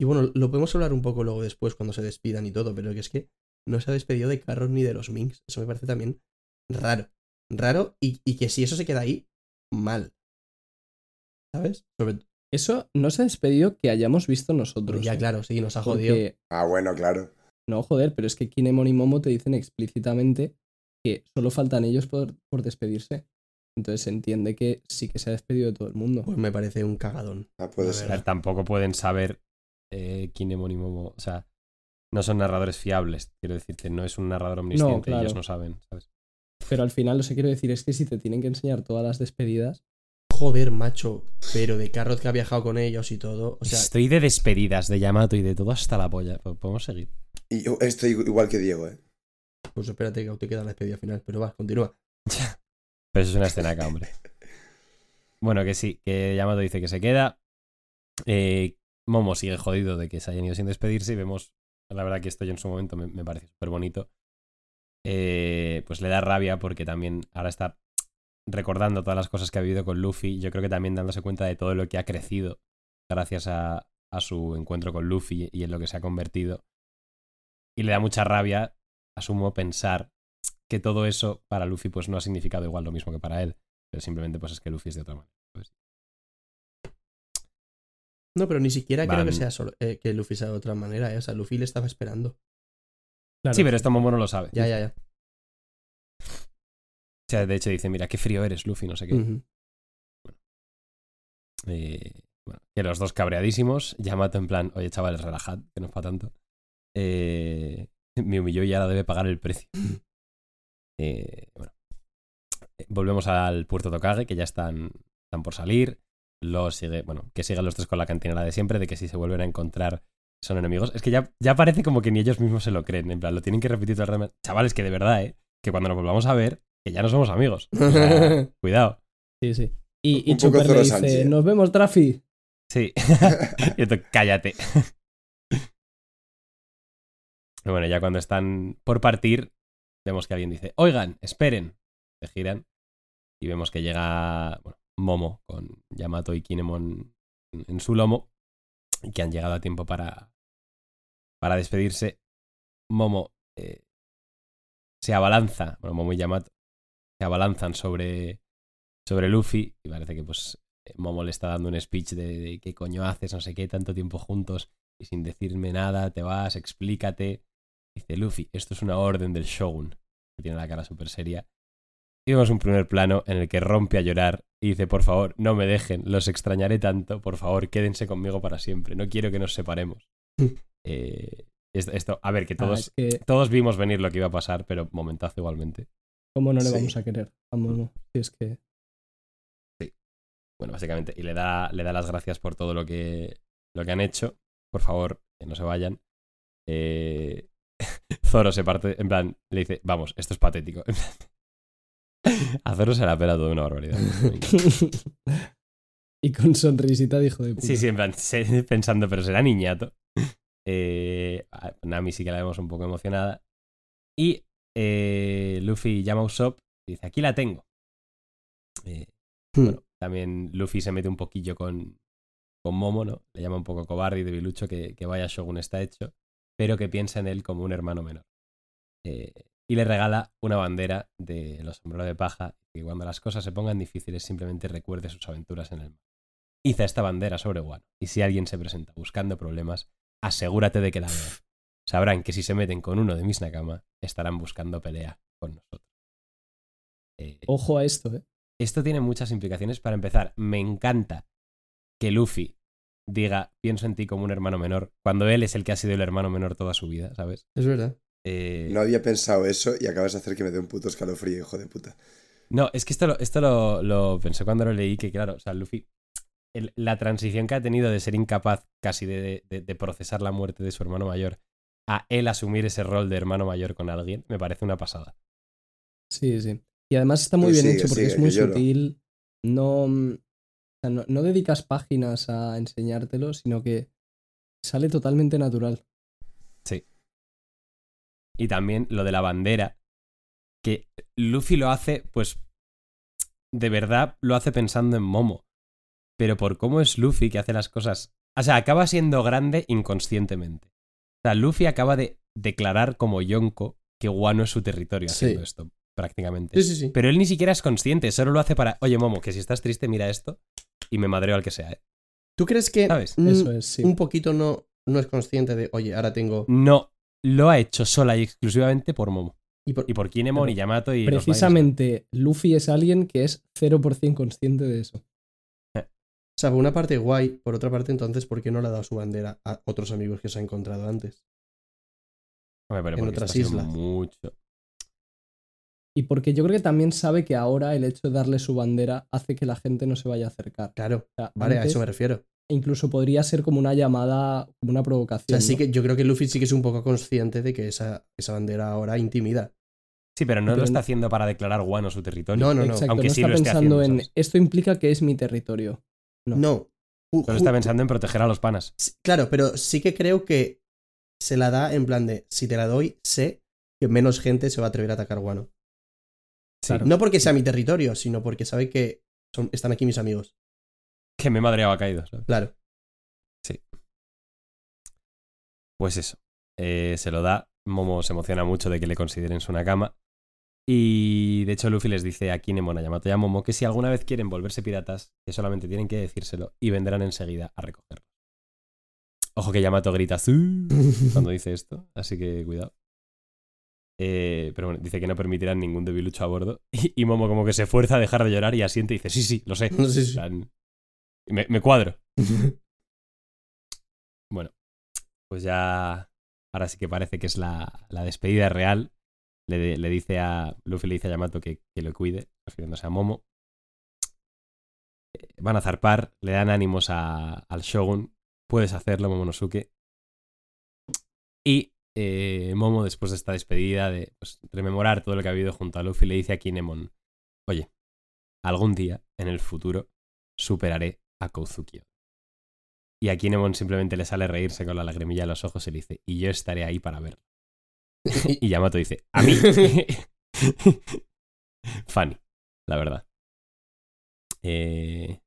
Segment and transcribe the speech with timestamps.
[0.00, 2.92] Y bueno, lo podemos hablar un poco luego después cuando se despidan y todo, pero
[2.94, 3.28] que es que
[3.66, 5.42] no se ha despedido de Carlos ni de los Minks.
[5.48, 6.20] Eso me parece también
[6.70, 7.08] raro.
[7.50, 9.26] Raro y, y que si eso se queda ahí,
[9.72, 10.12] mal.
[11.54, 11.86] ¿Sabes?
[11.98, 12.18] Sobre
[12.52, 15.00] Eso no se ha despedido que hayamos visto nosotros.
[15.02, 15.18] ya, ¿eh?
[15.18, 16.14] claro, sí, nos ha jodido.
[16.14, 17.30] Porque, Ah, bueno, claro.
[17.68, 20.54] no, joder, pero es que Kinemon y Momo te dicen explícitamente
[21.04, 23.26] que solo faltan ellos por, por despedirse.
[23.76, 26.22] Entonces se entiende que sí que se ha despedido de todo el mundo.
[26.24, 27.48] Pues me parece un cagadón.
[27.60, 28.10] Ah, puede ser.
[28.10, 29.40] A ver, tampoco pueden saber
[29.92, 31.14] eh, Kinemon y Momo.
[31.16, 31.46] O sea,
[32.12, 33.32] no son narradores fiables.
[33.40, 35.02] Quiero decirte, no es un narrador omnisciente.
[35.10, 35.20] claro.
[35.22, 36.10] Ellos no saben, ¿sabes?
[36.68, 39.04] Pero al final lo que quiero decir es que si te tienen que enseñar todas
[39.04, 39.84] las despedidas,
[40.38, 41.24] Joder, macho.
[41.52, 43.58] Pero de Carrot que ha viajado con ellos y todo.
[43.60, 46.38] O sea, Estoy de despedidas de Yamato y de todo hasta la polla.
[46.38, 47.08] Podemos seguir.
[47.48, 49.00] Y yo estoy igual que Diego, ¿eh?
[49.74, 51.22] pues espérate que aún te queda la despedida final.
[51.26, 51.96] Pero va, continúa.
[52.24, 54.08] Pero eso es una escena acá, hombre.
[55.40, 57.40] Bueno, que sí, que Yamato dice que se queda.
[58.26, 58.76] Eh,
[59.06, 61.52] Momo sigue jodido de que se hayan ido sin despedirse y vemos,
[61.88, 64.10] la verdad que esto yo en su momento me, me parece súper bonito.
[65.06, 67.78] Eh, pues le da rabia porque también ahora está
[68.46, 70.40] recordando todas las cosas que ha vivido con Luffy.
[70.40, 72.60] Yo creo que también dándose cuenta de todo lo que ha crecido
[73.10, 76.64] gracias a, a su encuentro con Luffy y en lo que se ha convertido.
[77.76, 78.74] Y le da mucha rabia,
[79.16, 80.10] asumo, pensar
[80.68, 83.56] que todo eso para Luffy pues no ha significado igual lo mismo que para él.
[83.90, 85.32] Pero simplemente pues es que Luffy es de otra manera.
[85.54, 85.72] Pues,
[88.36, 91.12] No, pero ni siquiera creo que sea solo, eh, que Luffy sea de otra manera.
[91.12, 91.16] ¿eh?
[91.16, 92.36] O sea, Luffy le estaba esperando.
[93.42, 94.50] Claro, Sí, pero esto Momo no lo sabe.
[94.52, 94.94] Ya, ya, ya.
[96.20, 99.14] O sea, de hecho dice, mira, qué frío eres, Luffy, no sé qué.
[99.14, 99.42] Ujú.
[101.66, 103.94] Eh, bueno, que los dos cabreadísimos.
[103.98, 106.32] Yamato en plan, oye, chavales, relajad, que no es para tanto.
[106.96, 107.88] Eh,
[108.24, 109.68] me humilló y ahora debe pagar el precio.
[110.98, 111.72] Eh, bueno.
[112.88, 114.90] Volvemos al puerto Tokage, que ya están,
[115.26, 116.00] están por salir.
[116.42, 119.08] Los sigue, bueno, que sigan los tres con la cantinera de siempre, de que si
[119.08, 120.02] se vuelven a encontrar
[120.42, 120.92] son enemigos.
[120.94, 123.10] Es que ya, ya parece como que ni ellos mismos se lo creen.
[123.10, 124.34] En plan, lo tienen que repetir todo el rato.
[124.44, 125.36] Chavales, que de verdad, ¿eh?
[125.64, 127.68] Que cuando nos volvamos a ver, que ya no somos amigos.
[127.72, 129.00] O sea, cuidado.
[129.42, 129.72] Sí, sí.
[130.04, 132.22] Y, y Chopper le dice, nos vemos, Trafi.
[132.70, 132.92] Sí.
[133.76, 134.54] y esto, cállate.
[137.64, 139.52] Y bueno, ya cuando están por partir,
[140.06, 141.76] vemos que alguien dice, oigan, esperen.
[142.22, 142.66] Se giran
[143.42, 147.14] y vemos que llega bueno, Momo con Yamato y Kinemon
[147.52, 148.30] en- en su lomo
[149.14, 150.32] que han llegado a tiempo para,
[151.40, 152.20] para despedirse.
[152.90, 153.82] Momo eh,
[155.02, 156.50] se abalanza, bueno, Momo y Yamato
[157.18, 158.40] se abalanzan sobre,
[159.06, 160.58] sobre Luffy y parece que pues
[160.96, 164.18] Momo le está dando un speech de, qué coño haces, no sé qué, tanto tiempo
[164.18, 164.70] juntos
[165.00, 167.42] y sin decirme nada, te vas, explícate.
[167.94, 169.90] Dice Luffy, esto es una orden del Shogun.
[170.36, 171.46] Que tiene la cara súper seria.
[172.28, 175.34] Y vemos un primer plano en el que rompe a llorar y dice, por favor,
[175.38, 179.38] no me dejen, los extrañaré tanto, por favor, quédense conmigo para siempre, no quiero que
[179.38, 180.08] nos separemos.
[180.86, 181.44] Eh,
[181.74, 184.28] esto, esto- a ver, que Ah, todos, es que, todos vimos venir lo que iba
[184.28, 185.86] a pasar, pero momentazo igualmente.
[186.34, 186.72] ¿cómo no le Sí.
[186.72, 187.92] vamos a querer a Momo?
[188.14, 188.56] Si es que.
[190.58, 193.36] Bueno, básicamente, y le da, le da las gracias por todo lo que,
[193.76, 194.36] lo que han hecho.
[194.72, 196.00] Por favor, que no se vayan.
[196.66, 197.48] Eh,
[198.24, 200.84] Zoro se parte, en plan, le dice, vamos, esto es patético.
[202.74, 203.98] Zoro se la pela toda una barbaridad.
[206.24, 207.66] y con sonrisita dijo de puta.
[207.66, 209.92] Sí, sí, en plan, se- pensando, pero será niñato.
[210.66, 213.42] Eh, a Nami sí que la vemos un poco emocionada.
[214.18, 214.44] Y
[214.76, 217.64] eh, Luffy llama a Usopp y dice, aquí la tengo.
[218.84, 219.06] Eh,
[219.56, 219.64] Hmm.
[219.64, 221.96] bueno, también Luffy se mete un poquillo con,
[222.62, 223.22] con Momo, ¿no?
[223.34, 226.12] Le llama un poco cobarde y debilucho que, que vaya Shogun está hecho,
[226.58, 228.26] pero que piensa en él como un hermano menor.
[229.06, 229.32] Eh,
[229.70, 233.52] y le regala una bandera de los sombreros de paja y cuando las cosas se
[233.52, 236.00] pongan difíciles simplemente recuerde sus aventuras en el mar.
[236.64, 239.90] Iza esta bandera sobre Wano y si alguien se presenta buscando problemas,
[240.22, 241.18] asegúrate de que la vean.
[241.88, 245.88] Sabrán que si se meten con uno de mis Nakama, estarán buscando pelea con nosotros.
[247.18, 248.24] Eh, Ojo a esto, ¿eh?
[248.60, 249.80] esto tiene muchas implicaciones.
[249.80, 251.26] Para empezar, me encanta
[251.98, 252.58] que Luffy
[253.08, 255.94] diga, pienso en ti como un hermano menor, cuando él es el que ha sido
[255.94, 257.48] el hermano menor toda su vida, ¿sabes?
[257.56, 257.96] Es verdad.
[258.28, 261.38] Eh, No había pensado eso y acabas de hacer que me dé un puto escalofrío,
[261.38, 261.96] hijo de puta.
[262.50, 265.38] No, es que esto, lo, esto lo, lo pensé cuando lo leí, que claro, o
[265.38, 265.86] sea, Luffy,
[266.54, 270.32] el- la transición que ha tenido de ser incapaz casi de, de- de procesar la
[270.32, 271.40] muerte de su hermano mayor
[271.88, 275.16] a él asumir ese rol de hermano mayor con alguien, me parece una pasada.
[276.10, 276.60] Sí, sí.
[276.90, 279.00] Y además está muy Pues bien sigue, hecho porque sigue, es muy sutil.
[279.44, 280.18] No, mm, o
[280.82, 283.90] sea, no, no dedicas páginas a enseñártelo, sino que
[284.64, 285.84] sale totalmente natural.
[288.38, 289.78] Y también lo de la bandera,
[290.64, 292.38] que Luffy lo hace, pues,
[293.52, 295.44] de verdad lo hace pensando en Momo.
[296.18, 298.12] Pero por cómo es Luffy que hace las cosas...
[298.36, 300.68] O sea, acaba siendo grande inconscientemente.
[300.68, 305.24] O sea, Luffy acaba de declarar como Yonko que Wano es su territorio Sí.
[305.24, 306.60] haciendo esto, prácticamente.
[306.62, 306.90] Sí, sí, sí.
[306.90, 309.60] Pero él ni siquiera es consciente, solo lo hace para, oye Momo, que si estás
[309.60, 310.40] triste mira esto
[310.90, 311.72] y me madreo al que sea.
[311.72, 311.82] ¿eh?".
[312.36, 313.18] ¿Tú crees que ¿Sabes?
[313.18, 313.82] Eso es, sí.
[313.82, 316.44] un poquito no, no es consciente de, oye, ahora tengo...
[316.48, 316.92] No,
[317.24, 319.36] lo ha hecho sola y exclusivamente por Momo.
[319.66, 321.04] Y por- Y por Kinemon y Yamato y...
[321.04, 325.04] Precisamente Luffy es alguien que es 0% consciente de eso.
[325.76, 328.70] O sea, por una parte guay, por otra parte entonces, ¿por qué no le ha
[328.70, 331.24] dado su bandera a otros amigos que se ha encontrado antes?
[332.70, 333.66] Hombre, pero en otras islas.
[333.66, 334.36] Mucho.
[335.96, 339.08] Y porque yo creo que también sabe que ahora el hecho de darle su bandera
[339.10, 340.72] hace que la gente no se vaya a acercar.
[340.74, 342.24] Claro, O sea, vale, a eso me refiero.
[342.50, 345.26] Incluso podría ser como una llamada, como una O provocación.
[345.38, 345.58] sea, sí ¿no?
[345.58, 348.32] que yo creo que Luffy sí que es un poco consciente de que esa, esa
[348.32, 349.52] bandera ahora intimida.
[350.18, 352.44] Sí, pero no Pero lo está no- haciendo para declarar Wano su territorio.
[352.44, 352.72] No, no, no.
[352.72, 354.12] Exacto, Aunque no sí está lo esté pensando haciendo, en ¿sabes?
[354.16, 355.82] esto implica que es mi territorio.
[356.26, 356.36] No.
[356.36, 356.68] No.
[357.14, 358.74] Ju- está pensando en proteger a los panas.
[358.78, 360.60] Sí, Claro, pero sí que creo que
[361.22, 363.42] se la da en plan de, si te la doy, sé
[363.80, 365.48] que menos gente se va a atrever a atacar Guano.
[366.66, 366.84] Claro.
[366.86, 369.02] No porque sea mi territorio, sino porque sabe que
[369.34, 370.34] son, están aquí mis amigos.
[371.18, 372.06] Que me madreaba caído.
[372.06, 372.26] ¿sabes?
[372.26, 372.54] Claro.
[375.80, 376.18] Pues eso.
[376.58, 377.48] Eh, se lo da.
[377.66, 379.94] Momo se emociona mucho de que le consideren su Nakama.
[380.68, 383.64] Y de hecho Luffy les dice a Kinemon, a Yamato y a Momo que si
[383.64, 388.04] alguna vez quieren volverse piratas, que solamente tienen que decírselo y vendrán enseguida a recogerlo.
[389.34, 390.32] Ojo que Yamato grita "Sí",
[391.12, 392.74] cuando dice esto, así que cuidado.
[394.00, 396.60] Eh, pero bueno, dice que no permitirán ningún debilucho a bordo.
[396.72, 399.10] Y, y Momo como que se fuerza a dejar de llorar y asiente y dice,
[399.10, 399.70] sí, sí, lo sé.
[399.88, 400.50] Si- plan,
[401.30, 401.98] Me, me cuadro.
[404.30, 404.50] Bueno,
[405.30, 406.10] pues ya.
[406.54, 408.92] Ahora sí que parece que es la, la despedida real.
[409.48, 410.56] Le, le dice a.
[410.64, 413.24] Luffy le dice a Yamato que, que lo cuide, refiriéndose a Momo.
[415.16, 418.14] Eh, Van a zarpar, le dan ánimos a- al Shogun.
[418.48, 419.70] Puedes hacerlo, Momonosuke.
[421.46, 425.52] Y eh, Momo, después de esta despedida, de pues, rememorar todo lo que ha habido
[425.52, 426.92] junto a Luffy, le dice a Kinemon:
[427.48, 427.70] Oye,
[428.44, 429.88] algún día, en el futuro,
[430.38, 431.82] superaré a Kouzukio.
[433.00, 435.76] Y a Kinemon simplemente le sale reírse con la lagrimilla en los ojos y le
[435.76, 437.22] dice, y yo estaré ahí para verlo.
[438.40, 439.34] Y Yamato dice, a mí.
[441.86, 442.16] Funny,
[442.68, 443.06] la verdad.
[444.42, 445.20] Eh,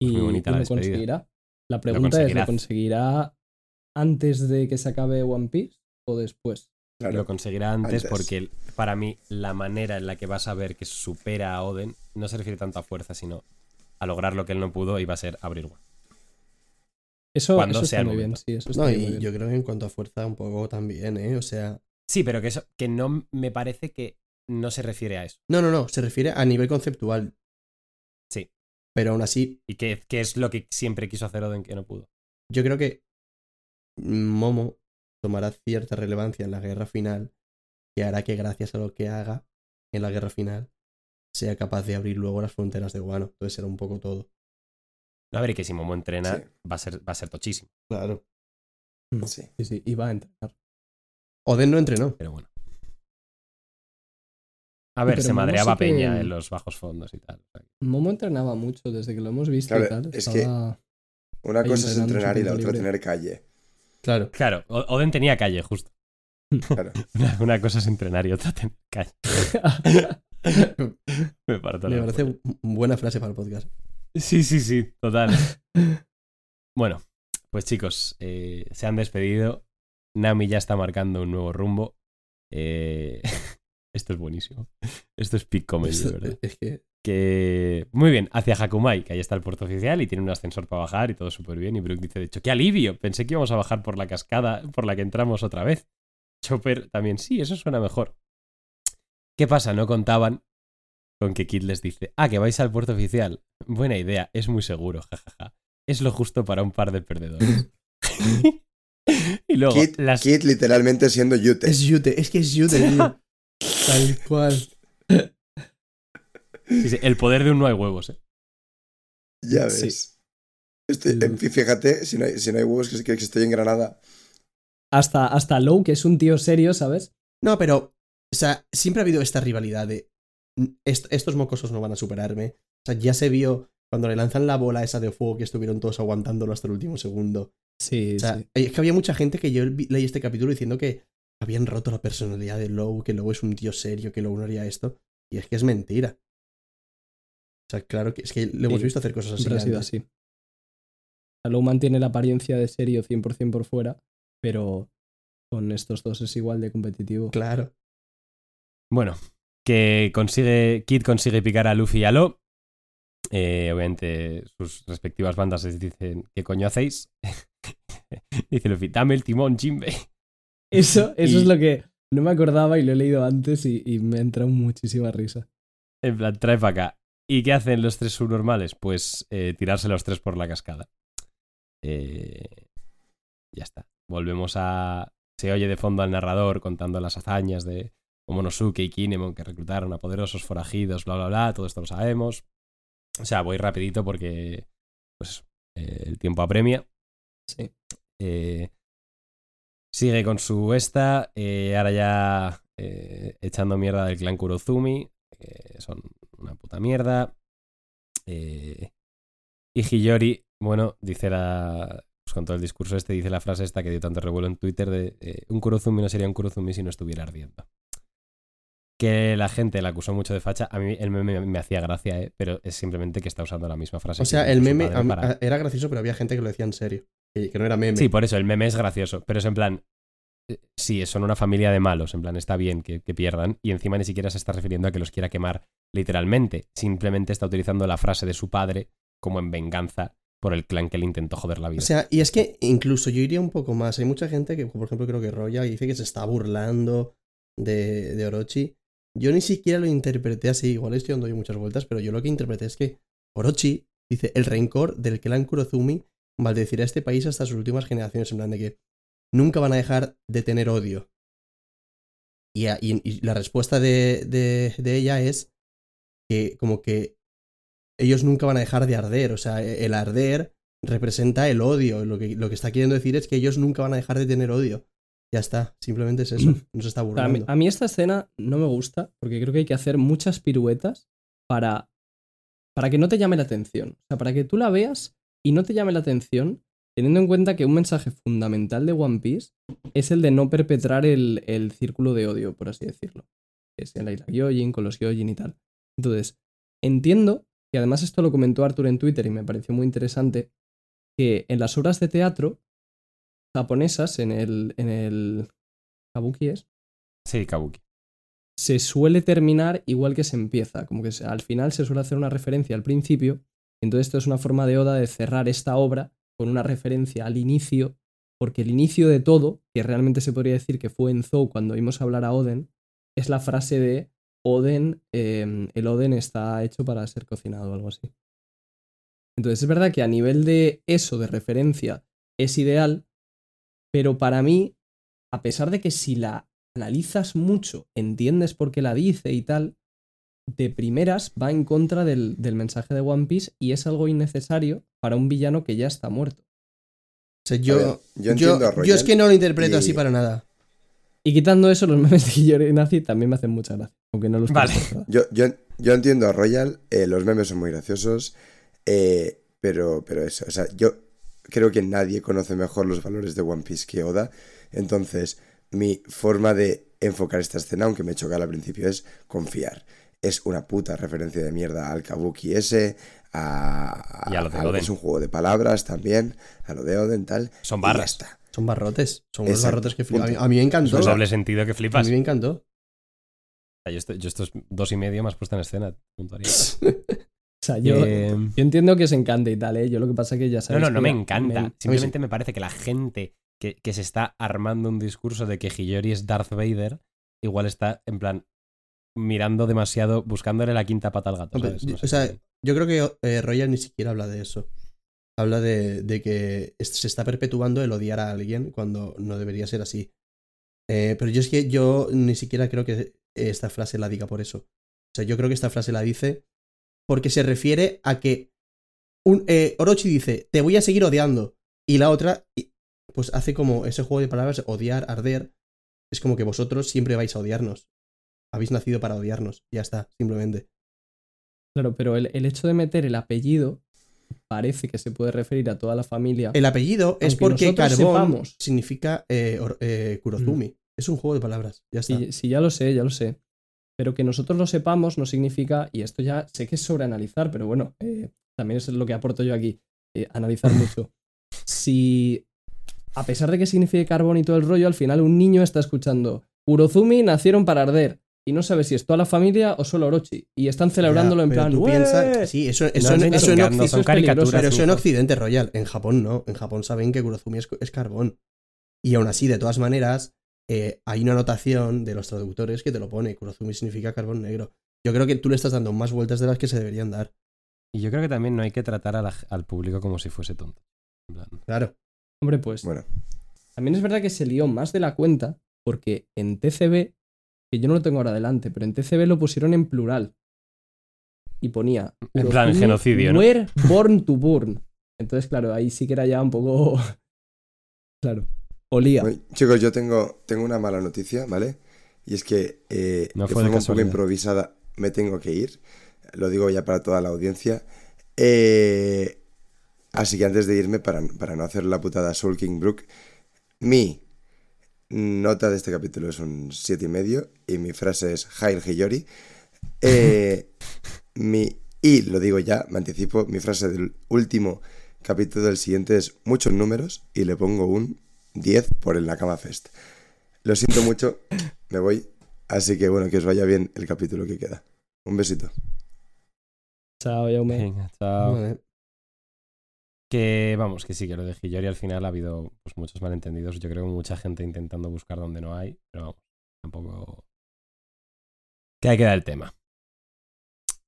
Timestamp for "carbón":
437.74-437.96, 454.06-454.38, 467.90-468.38, 474.12-474.42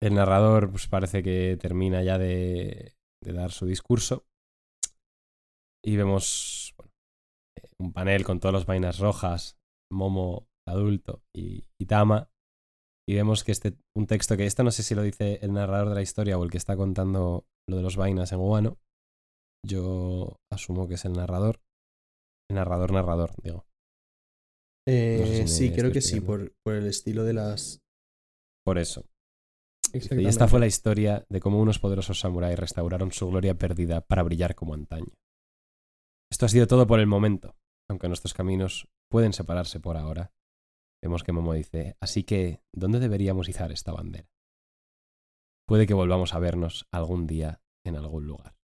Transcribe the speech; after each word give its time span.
El 0.00 0.14
narrador, 0.14 0.70
pues 0.70 0.88
parece 0.88 1.22
que 1.22 1.56
termina 1.60 2.02
ya 2.02 2.18
de, 2.18 2.96
de 3.22 3.32
dar 3.32 3.52
su 3.52 3.66
discurso. 3.66 4.26
Y 5.84 5.96
vemos 5.96 6.74
un 7.78 7.92
panel 7.92 8.24
con 8.24 8.40
todas 8.40 8.54
las 8.54 8.66
vainas 8.66 8.98
rojas, 8.98 9.58
Momo 9.90 10.48
adulto 10.66 11.22
y, 11.34 11.64
y 11.80 11.86
Tama. 11.86 12.30
Y 13.08 13.14
vemos 13.14 13.42
que 13.42 13.52
este, 13.52 13.76
un 13.96 14.06
texto 14.06 14.36
que 14.36 14.46
esto 14.46 14.62
no 14.62 14.70
sé 14.70 14.82
si 14.82 14.94
lo 14.94 15.02
dice 15.02 15.40
el 15.42 15.52
narrador 15.52 15.88
de 15.88 15.96
la 15.96 16.02
historia 16.02 16.38
o 16.38 16.44
el 16.44 16.50
que 16.50 16.58
está 16.58 16.76
contando 16.76 17.46
lo 17.68 17.76
de 17.76 17.82
los 17.82 17.96
vainas 17.96 18.32
en 18.32 18.38
Guano. 18.38 18.78
Yo 19.66 20.36
asumo 20.50 20.88
que 20.88 20.94
es 20.94 21.04
el 21.04 21.12
narrador. 21.12 21.60
El 22.48 22.56
narrador, 22.56 22.92
narrador, 22.92 23.30
digo. 23.42 23.66
Eh, 24.88 25.18
No 25.20 25.26
sé 25.26 25.34
si 25.34 25.42
me 25.42 25.48
sí, 25.48 25.72
creo 25.72 25.92
que 25.92 26.00
sí, 26.00 26.20
por, 26.20 26.52
por 26.64 26.74
el 26.74 26.86
estilo 26.86 27.24
de 27.24 27.34
las. 27.34 27.80
Por 28.64 28.78
eso. 28.78 29.04
Y 29.92 30.26
esta 30.26 30.48
fue 30.48 30.58
la 30.58 30.66
historia 30.66 31.26
de 31.28 31.40
cómo 31.40 31.60
unos 31.60 31.78
poderosos 31.78 32.18
samuráis 32.20 32.58
restauraron 32.58 33.12
su 33.12 33.28
gloria 33.28 33.54
perdida 33.54 34.00
para 34.00 34.22
brillar 34.22 34.54
como 34.54 34.74
antaño. 34.74 35.12
Esto 36.32 36.46
ha 36.46 36.48
sido 36.48 36.66
todo 36.66 36.86
por 36.86 36.98
el 36.98 37.06
momento, 37.06 37.58
aunque 37.90 38.08
nuestros 38.08 38.32
caminos 38.32 38.88
pueden 39.10 39.34
separarse 39.34 39.80
por 39.80 39.98
ahora. 39.98 40.32
Vemos 41.04 41.24
que 41.24 41.32
Momo 41.32 41.52
dice, 41.52 41.98
así 42.00 42.24
que, 42.24 42.62
¿dónde 42.74 43.00
deberíamos 43.00 43.50
izar 43.50 43.70
esta 43.70 43.92
bandera? 43.92 44.30
Puede 45.68 45.86
que 45.86 45.92
volvamos 45.92 46.32
a 46.32 46.38
vernos 46.38 46.88
algún 46.90 47.26
día 47.26 47.60
en 47.84 47.96
algún 47.96 48.26
lugar. 48.26 48.56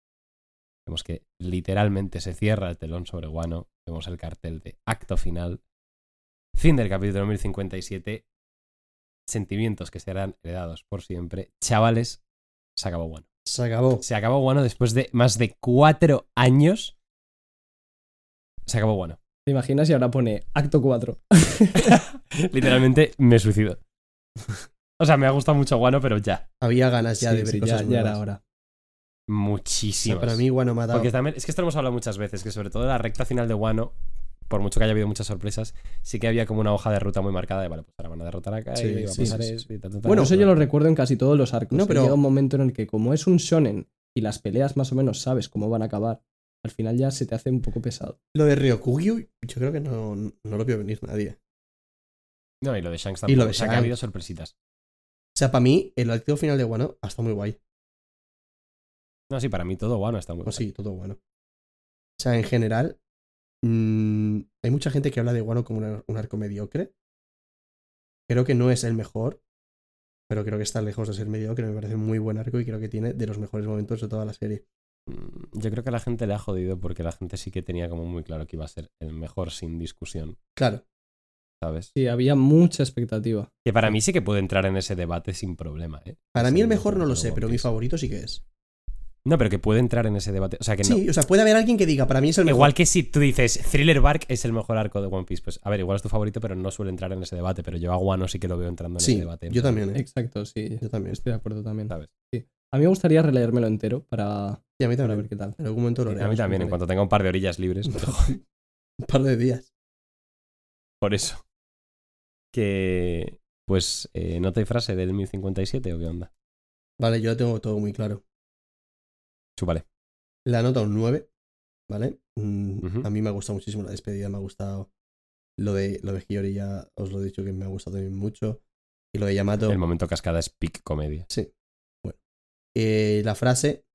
Vemos 0.86 1.02
que 1.02 1.24
literalmente 1.40 2.20
se 2.20 2.34
cierra 2.34 2.70
el 2.70 2.78
telón 2.78 3.04
sobre 3.04 3.26
Guano, 3.26 3.68
vemos 3.84 4.06
el 4.06 4.16
cartel 4.16 4.60
de 4.60 4.78
acto 4.86 5.16
final, 5.16 5.60
fin 6.56 6.76
del 6.76 6.88
capítulo 6.88 7.26
1057, 7.26 8.28
sentimientos 9.28 9.90
que 9.90 9.98
serán 9.98 10.36
heredados 10.44 10.84
por 10.84 11.02
siempre. 11.02 11.50
Chavales, 11.60 12.22
se 12.78 12.86
acabó 12.86 13.06
Guano. 13.06 13.26
Se 13.44 13.64
acabó. 13.64 14.00
Se 14.02 14.14
acabó 14.14 14.38
Guano 14.38 14.62
después 14.62 14.94
de 14.94 15.10
más 15.10 15.36
de 15.36 15.56
cuatro 15.58 16.28
años. 16.36 16.95
Se 18.66 18.78
acabó 18.78 18.94
Guano. 18.94 19.18
¿Te 19.46 19.52
imaginas? 19.52 19.88
Y 19.88 19.92
ahora 19.92 20.10
pone 20.10 20.44
acto 20.54 20.82
4. 20.82 21.18
Literalmente 22.52 23.12
me 23.18 23.38
suicido. 23.38 23.78
O 25.00 25.04
sea, 25.06 25.16
me 25.16 25.26
ha 25.26 25.30
gustado 25.30 25.56
mucho 25.56 25.76
Guano, 25.76 26.00
pero 26.00 26.18
ya. 26.18 26.48
Había 26.60 26.90
ganas 26.90 27.20
ya 27.20 27.30
Sí, 27.30 27.36
de 27.36 27.42
ver 27.44 27.52
sí, 27.52 27.60
cosas 27.60 27.82
ya, 27.82 27.86
ya 27.88 28.00
era 28.00 28.10
nuevas. 28.10 28.18
hora. 28.22 28.32
O 28.34 28.36
sea, 28.36 28.42
Muchísimas. 29.28 30.18
para 30.20 30.36
mí, 30.36 30.48
Guano 30.48 30.74
me 30.74 30.82
ha 30.82 30.86
dado. 30.86 30.98
Porque 31.00 31.10
también, 31.12 31.36
es 31.36 31.44
que 31.44 31.52
esto 31.52 31.62
lo 31.62 31.66
hemos 31.66 31.76
hablado 31.76 31.92
muchas 31.92 32.16
veces, 32.18 32.42
que 32.42 32.50
sobre 32.50 32.70
todo 32.70 32.86
la 32.86 32.98
recta 32.98 33.24
final 33.24 33.48
de 33.48 33.54
Guano, 33.54 33.92
por 34.48 34.60
mucho 34.60 34.78
que 34.78 34.84
haya 34.84 34.92
habido 34.92 35.08
muchas 35.08 35.26
sorpresas, 35.26 35.74
sí 36.02 36.18
que 36.20 36.28
había 36.28 36.46
como 36.46 36.60
una 36.60 36.72
hoja 36.72 36.90
de 36.92 36.98
ruta 37.00 37.20
muy 37.20 37.32
marcada 37.32 37.62
de, 37.62 37.68
vale, 37.68 37.82
pues 37.82 37.94
ahora 37.98 38.10
van 38.10 38.20
a 38.22 38.24
derrotar 38.24 38.54
a 38.54 38.62
Kai, 38.62 38.76
Sí, 38.76 38.86
y 38.86 39.04
va 39.04 39.10
a 39.10 39.14
pasar 39.14 39.42
sí, 39.42 39.48
sí. 39.48 39.54
esto 39.54 39.74
y 39.74 39.78
tal, 39.78 39.90
tal, 39.92 40.00
tal. 40.02 40.08
Bueno, 40.08 40.22
eso 40.22 40.34
yo 40.36 40.46
lo 40.46 40.54
recuerdo 40.54 40.88
en 40.88 40.94
casi 40.94 41.16
todos 41.16 41.36
los 41.36 41.54
arcos. 41.54 41.76
No, 41.76 41.86
pero- 41.86 42.02
Llega 42.02 42.14
un 42.14 42.20
momento 42.20 42.56
en 42.56 42.62
el 42.62 42.72
que, 42.72 42.86
como 42.86 43.12
es 43.12 43.26
un 43.26 43.36
shonen 43.38 43.88
y 44.16 44.20
las 44.22 44.38
peleas 44.38 44.76
más 44.76 44.92
o 44.92 44.94
menos 44.94 45.20
sabes 45.20 45.48
cómo 45.48 45.68
van 45.68 45.82
a 45.82 45.86
acabar, 45.86 46.22
al 46.64 46.70
final 46.70 46.96
ya 46.96 47.10
se 47.10 47.26
te 47.26 47.34
hace 47.34 47.50
un 47.50 47.62
poco 47.62 47.80
pesado. 47.80 48.20
Lo 48.34 48.44
de 48.44 48.56
Ryokugyu, 48.56 49.18
yo 49.20 49.54
creo 49.54 49.72
que 49.72 49.80
no, 49.80 50.14
no 50.16 50.56
lo 50.56 50.64
vio 50.64 50.78
venir 50.78 51.00
nadie. 51.02 51.38
No, 52.62 52.76
y 52.76 52.82
lo 52.82 52.90
de 52.90 52.96
Shanks 52.96 53.20
Y 53.20 53.22
tampoco. 53.22 53.36
lo 53.38 53.44
de 53.44 53.50
o 53.50 53.54
sea, 53.54 53.66
que 53.66 53.70
ha 53.70 53.72
Shanks. 53.74 53.82
habido 53.82 53.96
sorpresitas. 53.96 54.52
O 54.54 55.38
sea, 55.38 55.50
para 55.52 55.60
mí, 55.62 55.92
el 55.96 56.10
activo 56.10 56.36
final 56.36 56.56
de 56.58 56.64
Guano 56.64 56.96
ha 57.02 57.06
estado 57.08 57.24
muy 57.24 57.34
guay. 57.34 57.60
No, 59.30 59.40
sí, 59.40 59.48
para 59.48 59.64
mí 59.64 59.76
todo 59.76 59.98
Guano 59.98 60.18
está 60.18 60.34
muy 60.34 60.44
Pues 60.44 60.56
guay. 60.56 60.68
sí, 60.68 60.72
todo 60.72 60.92
bueno. 60.92 61.14
O 61.14 62.22
sea, 62.22 62.36
en 62.36 62.44
general, 62.44 62.98
mm, 63.62 64.40
hay 64.64 64.70
mucha 64.70 64.90
gente 64.90 65.10
que 65.10 65.20
habla 65.20 65.32
de 65.32 65.40
Guano 65.42 65.64
como 65.64 65.80
una- 65.80 66.02
un 66.06 66.16
arco 66.16 66.36
mediocre. 66.36 66.94
Creo 68.28 68.44
que 68.44 68.54
no 68.54 68.70
es 68.70 68.84
el 68.84 68.94
mejor. 68.94 69.42
pero 70.28 70.44
creo 70.44 70.56
que 70.58 70.64
está 70.64 70.82
lejos 70.82 71.06
de 71.06 71.14
ser 71.14 71.28
mediocre. 71.28 71.64
Me 71.68 71.72
parece 71.74 71.94
muy 71.94 72.18
buen 72.18 72.36
arco 72.36 72.58
y 72.58 72.64
creo 72.64 72.80
que 72.80 72.88
tiene 72.88 73.12
de 73.12 73.26
los 73.28 73.38
mejores 73.38 73.64
momentos 73.68 74.00
de 74.00 74.08
toda 74.08 74.24
la 74.24 74.32
serie. 74.32 74.66
Mm, 75.08 75.58
Yo 75.60 75.70
creo 75.70 75.82
que 75.82 75.88
a 75.90 75.92
la 75.92 76.00
gente 76.00 76.26
le 76.26 76.34
ha 76.34 76.38
jodido 76.38 76.78
porque 76.80 77.02
la 77.02 77.12
gente 77.12 77.36
sí 77.36 77.50
que 77.50 77.62
tenía 77.62 77.88
como 77.88 78.04
muy 78.04 78.22
claro 78.24 78.46
que 78.46 78.56
iba 78.56 78.64
a 78.64 78.68
ser 78.68 78.90
el 79.00 79.12
mejor 79.12 79.50
sin 79.50 79.78
discusión, 79.78 80.36
Claro, 80.56 80.84
¿sabes? 81.62 81.92
Sí, 81.94 82.06
había 82.08 82.34
mucha 82.34 82.82
expectativa. 82.82 83.48
Que 83.64 83.72
para 83.72 83.90
mí 83.90 84.00
sí 84.00 84.12
que 84.12 84.22
puede 84.22 84.40
entrar 84.40 84.66
en 84.66 84.76
ese 84.76 84.96
debate 84.96 85.32
sin 85.34 85.56
problema, 85.56 86.02
¿eh? 86.04 86.16
para 86.34 86.50
mí 86.50 86.60
el 86.60 86.68
mejor 86.68 86.96
no 86.96 87.06
lo 87.06 87.16
sé, 87.16 87.32
pero 87.32 87.48
mi 87.48 87.58
favorito 87.58 87.96
sí 87.98 88.08
que 88.08 88.18
es. 88.20 88.44
No, 89.24 89.38
pero 89.38 89.50
que 89.50 89.58
puede 89.58 89.80
entrar 89.80 90.06
en 90.06 90.14
ese 90.14 90.30
debate. 90.30 90.56
O 90.60 90.62
sea, 90.62 90.76
que 90.76 90.84
no. 90.84 90.94
Sí, 90.94 91.08
o 91.08 91.12
sea, 91.12 91.24
puede 91.24 91.42
haber 91.42 91.56
alguien 91.56 91.76
que 91.76 91.84
diga, 91.84 92.06
para 92.06 92.20
mí 92.20 92.28
es 92.28 92.38
el 92.38 92.44
mejor. 92.44 92.56
Igual 92.58 92.74
que 92.74 92.86
si 92.86 93.02
tú 93.02 93.18
dices 93.18 93.60
Thriller 93.72 94.00
Bark 94.00 94.24
es 94.28 94.44
el 94.44 94.52
mejor 94.52 94.76
arco 94.78 95.00
de 95.00 95.08
One 95.08 95.24
Piece, 95.24 95.42
pues 95.42 95.58
a 95.64 95.70
ver, 95.70 95.80
igual 95.80 95.96
es 95.96 96.02
tu 96.02 96.08
favorito, 96.08 96.40
pero 96.40 96.54
no 96.54 96.70
suele 96.70 96.90
entrar 96.90 97.12
en 97.12 97.24
ese 97.24 97.34
debate. 97.34 97.64
Pero 97.64 97.76
yo 97.76 97.92
a 97.92 97.96
Guano 97.96 98.28
sí 98.28 98.38
que 98.38 98.46
lo 98.46 98.56
veo 98.56 98.68
entrando 98.68 98.98
en 98.98 99.04
Sí, 99.04 99.12
ese 99.14 99.20
debate. 99.22 99.48
yo 99.50 99.62
también, 99.64 99.90
¿eh? 99.96 99.98
Exacto, 99.98 100.44
sí. 100.46 100.78
Yo 100.80 100.88
también. 100.88 101.12
Estoy 101.12 101.32
de 101.32 101.36
acuerdo 101.38 101.64
también. 101.64 101.88
¿Sabes? 101.88 102.08
A 102.72 102.78
mí 102.78 102.82
me 102.82 102.88
gustaría 102.88 103.22
releérmelo 103.22 103.66
entero 103.66 104.04
para, 104.04 104.62
Sí, 104.78 104.84
a 104.84 104.88
mí 104.88 104.96
para 104.96 105.08
también. 105.08 105.18
ver 105.18 105.28
qué 105.28 105.36
tal. 105.36 105.54
En 105.58 105.66
algún 105.66 105.82
momento 105.82 106.04
lo 106.04 106.10
A 106.10 106.28
mí 106.28 106.36
también, 106.36 106.62
en 106.62 106.68
cuanto 106.68 106.86
tenga 106.86 107.02
un 107.02 107.08
par 107.08 107.22
de 107.22 107.28
orillas 107.28 107.58
libres. 107.58 107.88
Un 108.98 109.06
par 109.06 109.22
de 109.22 109.36
días. 109.36 109.74
Por 110.98 111.12
eso. 111.12 111.44
Que. 112.52 113.40
Pues, 113.68 114.08
eh, 114.14 114.40
¿nota 114.40 114.60
y 114.60 114.64
frase 114.64 114.96
del 114.96 115.12
1057 115.12 115.92
o 115.92 115.98
qué 115.98 116.06
onda? 116.06 116.32
Vale, 116.98 117.20
yo 117.20 117.32
lo 117.32 117.36
tengo 117.36 117.60
todo 117.60 117.78
muy 117.78 117.92
claro. 117.92 118.24
Chúpale. 119.58 119.86
La 120.46 120.62
nota 120.62 120.80
un 120.80 120.94
9, 120.94 121.28
¿vale? 121.90 122.20
Mm. 122.38 123.04
A 123.04 123.10
mí 123.10 123.20
me 123.20 123.28
ha 123.28 123.32
gustado 123.32 123.54
muchísimo 123.54 123.82
la 123.82 123.90
despedida, 123.90 124.28
me 124.28 124.36
ha 124.36 124.40
gustado. 124.40 124.90
Lo 125.58 125.74
de, 125.74 126.00
lo 126.02 126.12
de 126.12 126.24
Hiyori 126.26 126.54
ya 126.54 126.88
os 126.94 127.12
lo 127.12 127.20
he 127.20 127.24
dicho 127.24 127.42
que 127.44 127.52
me 127.52 127.64
ha 127.64 127.68
gustado 127.68 127.96
también 127.96 128.16
mucho. 128.16 128.62
Y 129.14 129.18
lo 129.18 129.26
de 129.26 129.34
Yamato. 129.34 129.70
El 129.70 129.78
momento 129.78 130.06
cascada 130.06 130.38
es 130.38 130.48
peak 130.48 130.82
comedia. 130.82 131.26
Sí. 131.28 131.52
Eh, 132.76 133.22
la 133.24 133.34
frase 133.34 133.86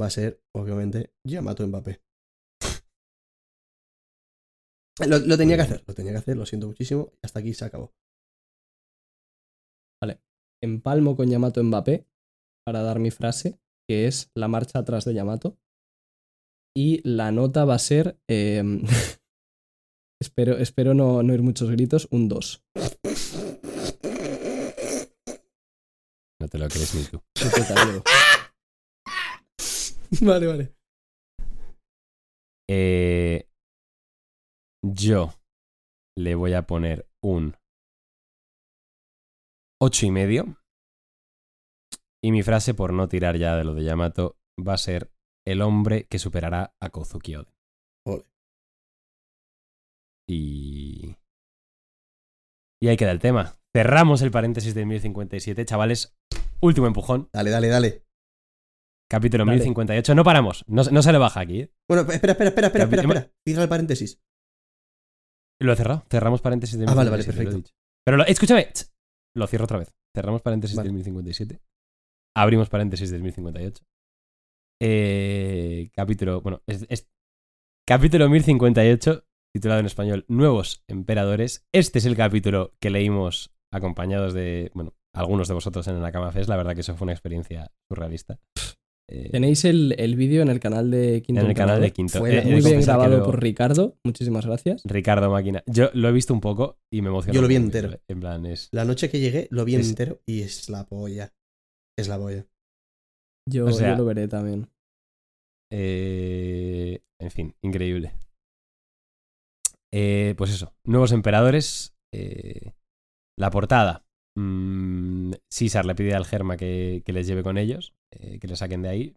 va 0.00 0.06
a 0.06 0.10
ser, 0.10 0.40
obviamente, 0.56 1.12
Yamato 1.26 1.66
Mbappé. 1.66 2.00
Lo, 5.06 5.18
lo 5.18 5.36
tenía 5.36 5.56
que 5.56 5.62
hacer, 5.62 5.84
lo 5.86 5.94
tenía 5.94 6.12
que 6.12 6.18
hacer, 6.18 6.36
lo 6.36 6.46
siento 6.46 6.66
muchísimo. 6.66 7.12
Hasta 7.22 7.40
aquí 7.40 7.54
se 7.54 7.64
acabó. 7.64 7.92
Empalmo 10.62 11.16
con 11.16 11.30
Yamato 11.30 11.64
Mbappé 11.64 12.06
para 12.66 12.82
dar 12.82 12.98
mi 12.98 13.10
frase, 13.10 13.58
que 13.88 14.06
es 14.06 14.30
la 14.34 14.46
marcha 14.46 14.78
atrás 14.78 15.04
de 15.06 15.14
Yamato. 15.14 15.58
Y 16.76 17.00
la 17.08 17.32
nota 17.32 17.64
va 17.64 17.74
a 17.74 17.78
ser. 17.78 18.18
eh, 18.28 18.62
espero 20.22 20.58
espero 20.58 20.92
no, 20.92 21.22
no 21.22 21.32
ir 21.32 21.42
muchos 21.42 21.70
gritos, 21.70 22.08
un 22.10 22.28
2. 22.28 22.62
No 26.40 26.48
te 26.48 26.58
lo 26.58 26.68
crees 26.68 26.94
ni 26.94 27.04
tú. 27.10 27.22
vale, 30.24 30.46
vale. 30.46 30.74
Eh, 32.68 33.48
yo 34.82 35.34
le 36.16 36.34
voy 36.34 36.54
a 36.54 36.66
poner 36.66 37.06
un 37.22 37.56
ocho 39.80 40.06
y 40.06 40.10
medio. 40.10 40.56
Y 42.22 42.32
mi 42.32 42.42
frase, 42.42 42.74
por 42.74 42.92
no 42.92 43.08
tirar 43.08 43.36
ya 43.36 43.56
de 43.56 43.64
lo 43.64 43.74
de 43.74 43.84
Yamato, 43.84 44.38
va 44.58 44.74
a 44.74 44.78
ser 44.78 45.10
el 45.46 45.62
hombre 45.62 46.04
que 46.04 46.18
superará 46.18 46.74
a 46.80 46.90
Kozuki 46.90 47.34
Oden. 47.34 47.54
Ole. 48.06 48.24
Y... 50.28 51.16
Y 52.82 52.88
ahí 52.88 52.96
queda 52.96 53.10
el 53.10 53.20
tema. 53.20 53.58
Cerramos 53.74 54.22
el 54.22 54.30
paréntesis 54.30 54.74
del 54.74 54.86
1057. 54.86 55.64
Chavales, 55.64 56.16
último 56.60 56.86
empujón. 56.86 57.28
Dale, 57.32 57.50
dale, 57.50 57.68
dale. 57.68 58.06
Capítulo 59.10 59.44
Dale. 59.44 59.56
1058. 59.56 60.14
No 60.14 60.22
paramos. 60.24 60.64
No, 60.68 60.82
no 60.84 61.02
se 61.02 61.12
le 61.12 61.18
baja 61.18 61.40
aquí. 61.40 61.62
¿eh? 61.62 61.72
Bueno, 61.88 62.02
espera, 62.12 62.32
espera, 62.32 62.48
espera, 62.50 62.66
espera, 62.68 62.84
espera, 62.84 63.02
espera. 63.02 63.32
Cierra 63.44 63.62
el 63.64 63.68
paréntesis. 63.68 64.22
Lo 65.60 65.72
he 65.72 65.76
cerrado. 65.76 66.04
Cerramos 66.10 66.40
paréntesis 66.40 66.78
del 66.78 66.88
Ah, 66.88 66.94
vale, 66.94 67.10
vale, 67.10 67.22
1057, 67.24 67.44
lo 67.44 67.50
he 67.50 67.62
perfecto. 67.62 67.68
dicho. 67.68 67.74
Pero 68.04 68.16
lo- 68.18 68.24
escúchame. 68.26 68.72
ch, 68.72 68.86
Lo 69.36 69.46
cierro 69.46 69.64
otra 69.64 69.78
vez. 69.78 69.94
Cerramos 70.14 70.42
paréntesis 70.42 70.76
Vale. 70.76 70.88
del 70.88 70.94
1057. 70.94 71.60
Abrimos 72.36 72.68
paréntesis 72.68 73.10
del 73.10 73.22
1058. 73.22 73.82
Eh, 74.82 75.90
capítulo. 75.94 76.40
Bueno, 76.40 76.62
es, 76.66 76.86
es- 76.88 77.10
capítulo 77.86 78.28
1058, 78.28 79.24
titulado 79.54 79.80
en 79.80 79.86
español 79.86 80.24
Nuevos 80.28 80.82
Emperadores. 80.88 81.66
Este 81.72 81.98
es 81.98 82.06
el 82.06 82.16
capítulo 82.16 82.74
que 82.80 82.90
leímos 82.90 83.52
acompañados 83.72 84.32
de. 84.34 84.70
Bueno, 84.74 84.94
algunos 85.14 85.48
de 85.48 85.54
vosotros 85.54 85.86
en 85.88 86.00
la 86.02 86.12
Cama 86.12 86.32
Fest. 86.32 86.48
La 86.48 86.56
verdad 86.56 86.74
que 86.74 86.80
eso 86.82 86.96
fue 86.96 87.04
una 87.06 87.12
experiencia 87.12 87.70
surrealista. 87.90 88.38
Eh, 89.12 89.28
Tenéis 89.32 89.64
el, 89.64 89.96
el 89.98 90.14
vídeo 90.14 90.40
en 90.42 90.48
el 90.50 90.60
canal 90.60 90.88
de 90.90 91.20
Quinto 91.22 91.40
en 91.42 91.48
el 91.48 91.54
canal 91.54 91.80
de. 91.80 91.90
Quinto. 91.92 92.18
Fue 92.20 92.38
Eh, 92.38 92.44
Muy 92.44 92.60
bien 92.60 92.80
grabado 92.80 93.18
lo- 93.18 93.24
por 93.24 93.42
Ricardo. 93.42 93.96
Muchísimas 94.04 94.46
gracias. 94.46 94.82
Ricardo 94.84 95.28
Máquina. 95.30 95.64
Yo 95.66 95.90
lo 95.94 96.08
he 96.08 96.12
visto 96.12 96.32
un 96.32 96.40
poco 96.40 96.78
y 96.92 97.02
me 97.02 97.08
emocionó. 97.08 97.34
Yo 97.34 97.42
lo 97.42 97.48
vi 97.48 97.56
entero. 97.56 97.98
En 98.06 98.20
plan, 98.20 98.46
es. 98.46 98.68
La 98.70 98.84
noche 98.84 99.10
que 99.10 99.18
llegué 99.18 99.48
lo 99.50 99.64
vi 99.64 99.74
Es- 99.74 99.88
entero 99.88 100.20
y 100.26 100.42
es 100.42 100.68
la 100.68 100.86
polla. 100.86 101.32
Es 101.98 102.06
la 102.06 102.18
polla. 102.18 102.46
Yo, 103.48 103.66
O 103.66 103.72
sea- 103.72 103.90
yo 103.92 103.96
lo 103.98 104.04
veré 104.04 104.28
también. 104.28 104.68
Eh, 105.72 107.00
en 107.20 107.30
fin, 107.30 107.54
increíble. 107.62 108.12
Eh, 109.92 110.34
pues 110.38 110.50
eso, 110.52 110.72
nuevos 110.84 111.10
emperadores. 111.12 111.94
eh, 112.12 112.72
la 113.38 113.50
portada. 113.50 114.04
Mm, 114.40 115.32
César 115.52 115.84
le 115.84 115.94
pide 115.94 116.14
al 116.14 116.24
Germa 116.24 116.56
que, 116.56 117.02
que 117.04 117.12
les 117.12 117.26
lleve 117.26 117.42
con 117.42 117.58
ellos, 117.58 117.94
eh, 118.10 118.38
que 118.38 118.48
le 118.48 118.56
saquen 118.56 118.82
de 118.82 118.88
ahí. 118.88 119.16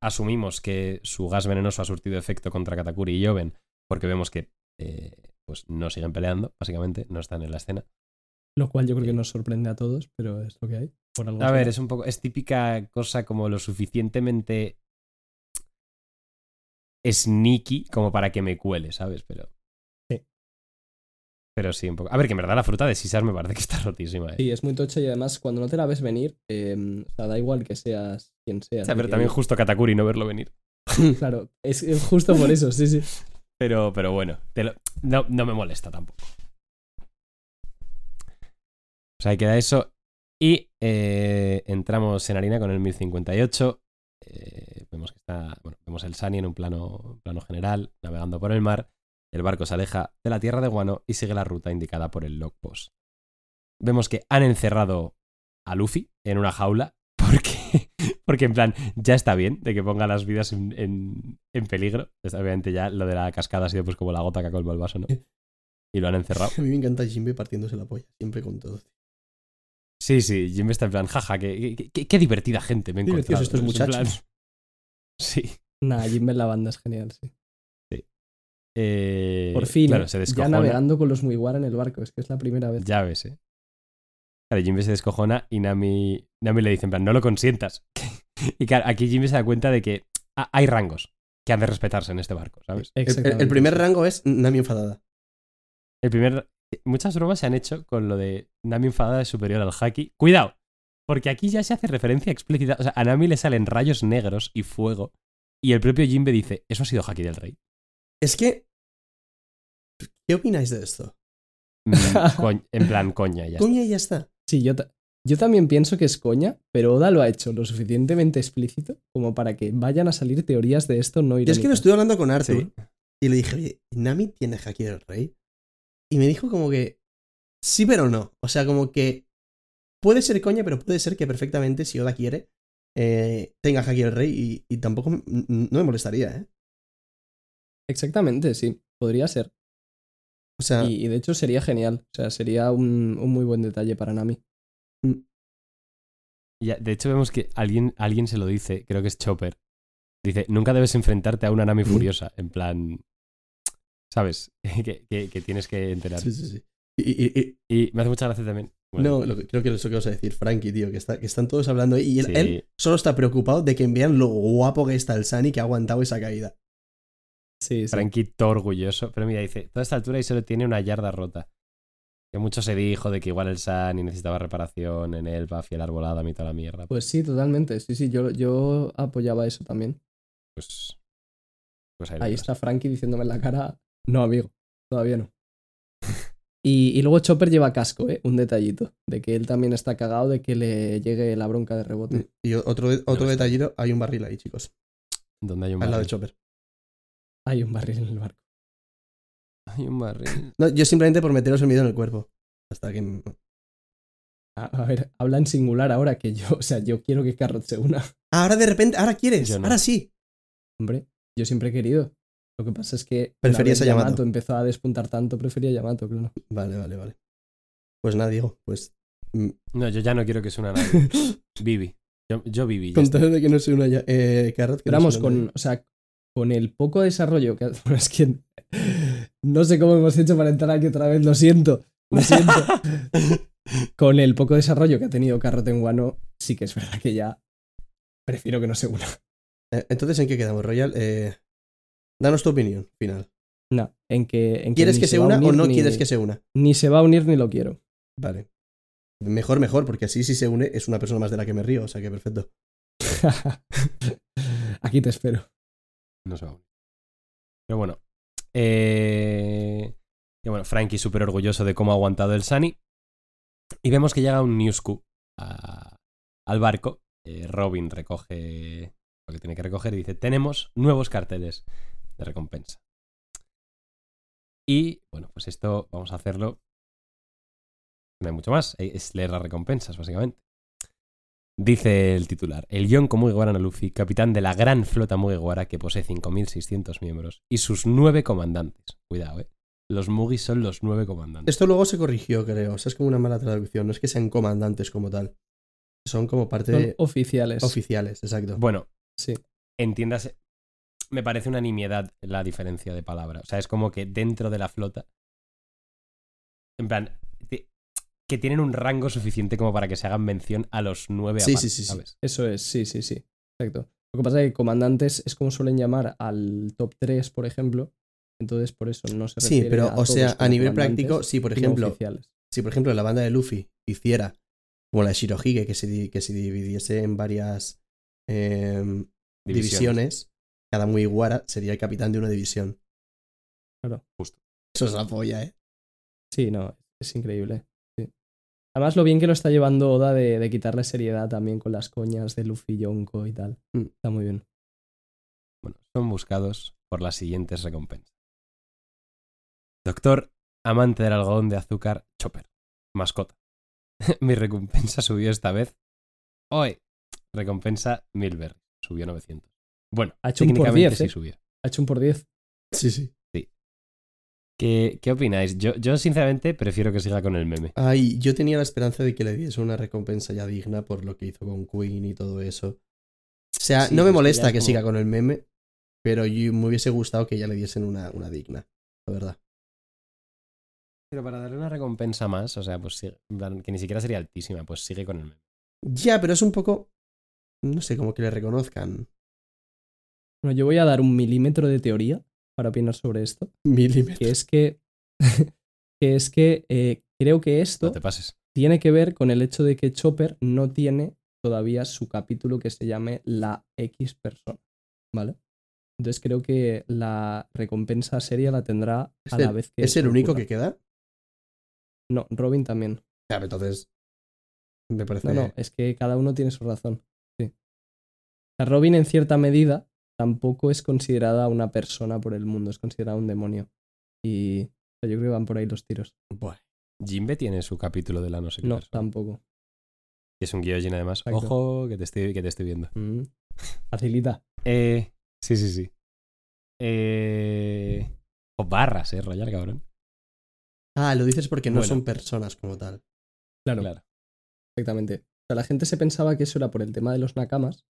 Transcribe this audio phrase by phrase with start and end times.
[0.00, 3.54] Asumimos que su gas venenoso ha surtido efecto contra Katakuri y Joven,
[3.88, 4.50] porque vemos que
[4.80, 5.16] eh,
[5.46, 7.84] pues no siguen peleando, básicamente, no están en la escena.
[8.56, 10.92] Lo cual yo creo que nos sorprende a todos, pero es lo que hay.
[11.14, 12.04] Por algo A ver, es un poco.
[12.04, 14.78] Es típica cosa como lo suficientemente.
[17.04, 19.24] sneaky como para que me cuele, ¿sabes?
[19.24, 19.53] Pero.
[21.56, 22.12] Pero sí, un poco.
[22.12, 24.36] A ver, que en verdad la fruta de Sisar me parece que está rotísima, ¿eh?
[24.38, 26.76] Sí, es muy tocha y además cuando no te la ves venir, eh,
[27.06, 28.86] o sea, da igual que seas quien O seas.
[28.86, 30.52] sea, de pero también justo Katakuri no verlo venir.
[31.18, 33.00] Claro, es, es justo por eso, sí, sí.
[33.58, 36.18] Pero, pero bueno, te lo- no, no me molesta tampoco.
[39.20, 39.92] O sea, ahí queda eso.
[40.42, 43.80] Y eh, entramos en harina con el 1058.
[44.26, 45.56] Eh, vemos que está.
[45.62, 48.90] Bueno, vemos el Sani en un plano, plano general, navegando por el mar.
[49.34, 52.24] El barco se aleja de la tierra de Guano y sigue la ruta indicada por
[52.24, 52.88] el logpost.
[53.82, 55.16] Vemos que han encerrado
[55.66, 57.90] a Luffy en una jaula porque,
[58.24, 62.10] porque en plan, ya está bien de que ponga las vidas en, en- en peligro.
[62.24, 64.52] Está, Obviamente ya lo de la cascada ha sido pues como la gota que ha
[64.52, 65.06] colmado el vaso, ¿no?
[65.94, 66.50] Y lo han encerrado.
[66.58, 68.80] A mí me encanta Jimbe partiéndose la polla, siempre con todo.
[70.02, 73.04] Sí, sí, Jimmy está en plan, jaja, qué, qué- qué- qué divertida gente me he
[73.04, 73.68] Divertidos encontrado.
[73.68, 73.96] estos muchachos.
[73.96, 74.24] plan-
[75.20, 75.50] Sí.
[75.82, 77.32] Nah, Jimbe en la banda es genial, sí.
[78.76, 80.08] Eh, Por fin, claro, ¿eh?
[80.08, 82.84] se ya navegando con los Mugiwara en el barco, es que es la primera vez.
[82.84, 83.38] Ya ves, eh.
[84.50, 87.84] Claro, Jimmy se descojona y Nami, Nami le dice, en plan, no lo consientas.
[88.58, 90.04] y claro, aquí Jimmy se da cuenta de que
[90.36, 91.12] hay rangos
[91.46, 92.90] que han de respetarse en este barco, ¿sabes?
[92.94, 93.42] El, el- Exactamente.
[93.44, 95.02] el primer rango es Nami enfadada.
[96.02, 96.48] El primer.
[96.84, 100.12] Muchas bromas se han hecho con lo de Nami enfadada es superior al Haki.
[100.18, 100.56] Cuidado,
[101.06, 102.76] porque aquí ya se hace referencia explícita.
[102.78, 105.12] O sea, a Nami le salen rayos negros y fuego.
[105.62, 107.56] Y el propio Jinbe dice: Eso ha sido Haki del Rey.
[108.24, 108.66] Es que.
[110.26, 111.14] ¿Qué opináis de esto?
[111.86, 111.92] Mm,
[112.72, 113.56] en plan, coña, ya.
[113.56, 113.58] está.
[113.58, 114.30] Coña y ya está.
[114.48, 114.90] Sí, yo, ta-
[115.26, 119.34] Yo también pienso que es coña, pero Oda lo ha hecho lo suficientemente explícito como
[119.34, 121.78] para que vayan a salir teorías de esto no Yo es que lo irónicas.
[121.78, 122.72] estuve hablando con Arthur Sí.
[123.22, 125.34] y le dije, oye, ¿Nami tiene Haki del Rey?
[126.12, 126.98] Y me dijo como que
[127.62, 128.32] sí, pero no.
[128.42, 129.26] O sea, como que
[130.02, 132.48] puede ser coña, pero puede ser que perfectamente, si Oda quiere,
[132.96, 134.30] eh, tenga Haki del Rey
[134.68, 136.46] y, y tampoco no me molestaría, ¿eh?
[137.88, 139.52] Exactamente, sí, podría ser.
[140.60, 142.04] O sea, Y, y de hecho sería genial.
[142.04, 144.40] O sea, sería un, un muy buen detalle para Nami.
[146.62, 149.54] Ya, de hecho, vemos que alguien, alguien se lo dice, creo que es Chopper.
[150.24, 151.86] Dice, nunca debes enfrentarte a una Nami Mm.
[151.86, 152.32] furiosa.
[152.36, 153.00] En plan.
[154.12, 154.52] ¿Sabes?
[154.84, 156.20] que, que- que tienes que enterar.
[156.20, 156.62] sí, sí, sí.
[156.96, 158.72] Y, y- y- Y me hace mucha gracia también.
[158.94, 160.96] Bueno, no, lo que- creo que es eso que vas a decir, Frankie, tío, que,
[160.96, 164.18] está, que están todos hablando y él, sí, él solo está preocupado de que vean
[164.18, 166.54] lo guapo que está el Sunny que ha aguantado esa caída.
[167.64, 167.88] Sí, sí.
[167.88, 169.10] Frankie todo orgulloso.
[169.12, 171.48] Pero mira, dice, toda esta altura y solo tiene una yarda rota.
[172.32, 175.80] Que mucho se dijo de que igual el Sunny necesitaba reparación en el Buffy, el
[175.80, 176.86] arbolado, a mitad de la mierda.
[176.86, 177.78] Pues sí, totalmente.
[177.80, 180.00] Sí, sí, yo, yo apoyaba eso también.
[180.54, 180.98] Pues.
[181.96, 183.78] Pues ahí, Ahí está Frankie diciéndome en la cara,
[184.08, 184.50] no, amigo,
[184.90, 185.32] todavía no.
[186.66, 188.22] Y, y luego Chopper lleva casco, ¿eh?
[188.24, 188.94] Un detallito.
[189.06, 192.30] De que él también está cagado de que le llegue la bronca de rebote.
[192.42, 194.72] Y otro, otro detallito, hay un barril ahí, chicos,
[195.42, 196.10] Donde hay un al lado de barril.
[196.10, 196.36] Chopper.
[197.46, 198.38] Hay un barril en el barco.
[199.68, 200.52] Hay un barril.
[200.58, 202.28] No, yo simplemente por meteros el miedo en el cuerpo.
[202.72, 203.22] Hasta que...
[204.56, 207.64] A, a ver, habla en singular ahora que yo, o sea, yo quiero que Carrot
[207.64, 207.98] se una.
[208.32, 209.64] Ah, Ahora de repente, ahora quieres, no.
[209.66, 210.12] ahora sí.
[210.80, 211.06] Hombre,
[211.38, 212.12] yo siempre he querido.
[212.58, 213.34] Lo que pasa es que.
[213.42, 214.22] Preferías una vez a Yamato.
[214.22, 216.32] empezó a despuntar tanto, prefería a Yamato, claro.
[216.52, 217.16] Vale, vale, vale.
[218.02, 218.94] Pues nada, Diego, pues...
[219.32, 221.08] mm, No, yo ya no quiero que suene a nadie.
[221.60, 221.96] Vivi.
[222.30, 222.92] Yo, yo viví.
[222.92, 224.04] Con tal de que no se una ya...
[224.06, 225.84] Eh, Carrot, que Pero no vamos, se una con, o sea,
[226.34, 227.66] con el poco desarrollo que.
[227.84, 228.34] Bueno, es que.
[229.42, 231.84] No sé cómo hemos hecho para entrar aquí otra vez, lo siento.
[232.10, 232.52] Lo siento.
[233.96, 237.14] con el poco desarrollo que ha tenido Carrot en Wano, sí que es verdad que
[237.14, 237.40] ya.
[238.26, 239.06] Prefiero que no se una.
[239.72, 240.92] Eh, Entonces, ¿en qué quedamos, Royal?
[240.96, 241.34] Eh,
[242.20, 243.30] danos tu opinión final.
[243.72, 244.62] No, en que.
[244.66, 246.42] En ¿Quieres que se una o no ni- quieres que se una?
[246.56, 247.80] Ni se va a unir ni lo quiero.
[248.20, 248.48] Vale.
[249.22, 251.62] Mejor, mejor, porque así si se une es una persona más de la que me
[251.62, 252.50] río, o sea que perfecto.
[254.82, 255.48] Aquí te espero.
[256.26, 256.66] No se va a unir.
[257.66, 257.98] Pero bueno.
[258.54, 259.94] Eh...
[260.44, 262.78] Y bueno, Frankie súper orgulloso de cómo ha aguantado el Sunny.
[263.82, 265.02] Y vemos que llega un Newsku
[265.38, 265.96] a-
[266.46, 267.00] al barco.
[267.48, 268.94] Robin recoge
[269.26, 271.64] lo que tiene que recoger y dice, tenemos nuevos carteles
[272.18, 272.82] de recompensa.
[274.68, 276.58] Y bueno, pues esto vamos a hacerlo.
[278.22, 280.43] No hay mucho más, es leer las recompensas, básicamente.
[281.56, 285.78] Dice el titular, el Yonko Mugiwara no Luffy, capitán de la gran flota Mugiwara que
[285.78, 288.98] posee 5.600 miembros y sus nueve comandantes.
[289.08, 289.48] Cuidado, eh.
[289.90, 291.52] Los Mugis son los nueve comandantes.
[291.54, 292.74] Esto luego se corrigió, creo.
[292.74, 293.86] O sea, es como una mala traducción.
[293.86, 295.36] No es que sean comandantes como tal.
[296.06, 297.62] Son como parte Son de oficiales.
[297.62, 298.56] oficiales, exacto.
[298.58, 299.34] Bueno, sí.
[299.78, 300.36] entiéndase.
[301.10, 303.40] Me parece una nimiedad la diferencia de palabra.
[303.40, 305.06] O sea, es como que dentro de la flota.
[306.80, 307.10] En plan.
[308.28, 311.52] Que tienen un rango suficiente como para que se hagan mención a los nueve Sí,
[311.52, 311.88] aparte, sí, sí, sí.
[311.88, 312.18] ¿sabes?
[312.22, 313.24] Eso es, sí, sí, sí.
[313.60, 313.90] Exacto.
[314.14, 317.92] Lo que pasa es que comandantes es como suelen llamar al top 3, por ejemplo.
[318.40, 321.52] Entonces, por eso no se Sí, pero, a o sea, a nivel práctico, si por
[321.52, 322.30] ejemplo, oficiales.
[322.52, 324.34] si por ejemplo la banda de Luffy hiciera
[324.92, 327.80] como la de Shirohige, que se, di- que se dividiese en varias
[328.28, 329.06] em,
[329.46, 330.30] divisiones,
[330.72, 332.78] cada Mugiwara sería el capitán de una división.
[333.82, 334.04] Claro.
[334.18, 334.38] Justo.
[334.74, 335.54] Eso es la polla, ¿eh?
[336.32, 337.66] Sí, no, es increíble.
[338.76, 341.88] Además, lo bien que lo está llevando Oda de, de quitarle seriedad también con las
[341.88, 343.56] coñas de Luffy, Yonko y tal.
[343.72, 343.86] Mm.
[343.86, 344.44] Está muy bien.
[345.62, 348.14] Bueno, son buscados por las siguientes recompensas.
[349.86, 350.32] Doctor,
[350.64, 352.46] amante del algodón de azúcar, Chopper.
[352.96, 353.36] Mascota.
[354.20, 355.76] Mi recompensa subió esta vez.
[356.50, 356.78] Hoy.
[357.34, 358.56] Recompensa Milber.
[358.82, 359.50] Subió 900.
[359.92, 361.08] Bueno, Ha hecho un por técnicamente 10, sí ¿eh?
[361.08, 361.34] subió.
[361.64, 362.26] Ha hecho un por 10.
[362.72, 363.14] Sí, sí.
[364.58, 365.58] ¿Qué, qué opináis?
[365.58, 367.72] Yo, yo, sinceramente, prefiero que siga con el meme.
[367.74, 371.16] Ay, yo tenía la esperanza de que le diese una recompensa ya digna por lo
[371.16, 372.68] que hizo con Queen y todo eso.
[372.68, 375.46] O sea, Sí, no me que molesta que, como- siga con el meme,
[376.04, 378.68] pero yo, me hubiese gustado que ya le diesen una, una digna,
[379.08, 379.38] la verdad.
[381.10, 384.00] Pero para darle una recompensa más, o sea, pues sigue- en plan, que ni siquiera
[384.00, 385.40] sería altísima, pues sigue con el meme.
[385.82, 386.90] Ya, pero es un poco,
[387.64, 389.08] no sé, como que le reconozcan.
[390.42, 392.24] Bueno, yo voy a dar un milímetro de teoría
[392.56, 393.50] para opinar sobre esto.
[393.64, 394.18] Milímetros.
[394.18, 394.80] Que es que.
[396.00, 398.36] que es que eh, creo que esto No te pases.
[398.54, 402.70] tiene que ver con el hecho de que Chopper no tiene todavía su capítulo que
[402.70, 404.58] se llame La X persona.
[405.14, 405.36] ¿Vale?
[406.00, 409.84] Entonces creo que la recompensa seria la tendrá ¿Es a la el- vez que.
[409.84, 410.76] ¿Es el único que queda?
[412.10, 413.00] No, Robin también.
[413.30, 413.88] Ya, entonces.
[414.90, 415.28] Me parece.
[415.28, 417.02] No, no, es que cada uno tiene su razón.
[417.40, 417.46] Sí.
[417.46, 419.88] O sea, Robin, en cierta medida,
[420.24, 423.68] tampoco es considerada una persona por el mundo, es considerada un demonio.
[424.24, 424.68] Y o
[425.02, 426.14] sea, yo creo que van por ahí los tiros.
[426.34, 426.56] Buah.
[427.04, 429.42] Jimbe tiene su capítulo de la no sé qué No, persona, tampoco.
[430.40, 431.20] que es un Gyojin además.
[431.20, 431.38] Exacto.
[431.38, 432.88] Ojo, que te estoy, que te estoy viendo.
[432.94, 433.22] Mm.
[433.90, 434.42] Facilita.
[434.64, 435.90] Eh, sí, sí, sí.
[436.80, 438.08] Eh,
[438.58, 439.82] o barras, eh, Royal, cabrón.
[440.96, 441.88] Ah, lo dices porque no Bueno.
[441.88, 443.02] son personas como tal.
[443.66, 444.02] Claro, Claro.
[444.76, 445.24] exactamente.
[445.24, 447.84] O sea, la gente se pensaba que eso era por el tema de los nakamas.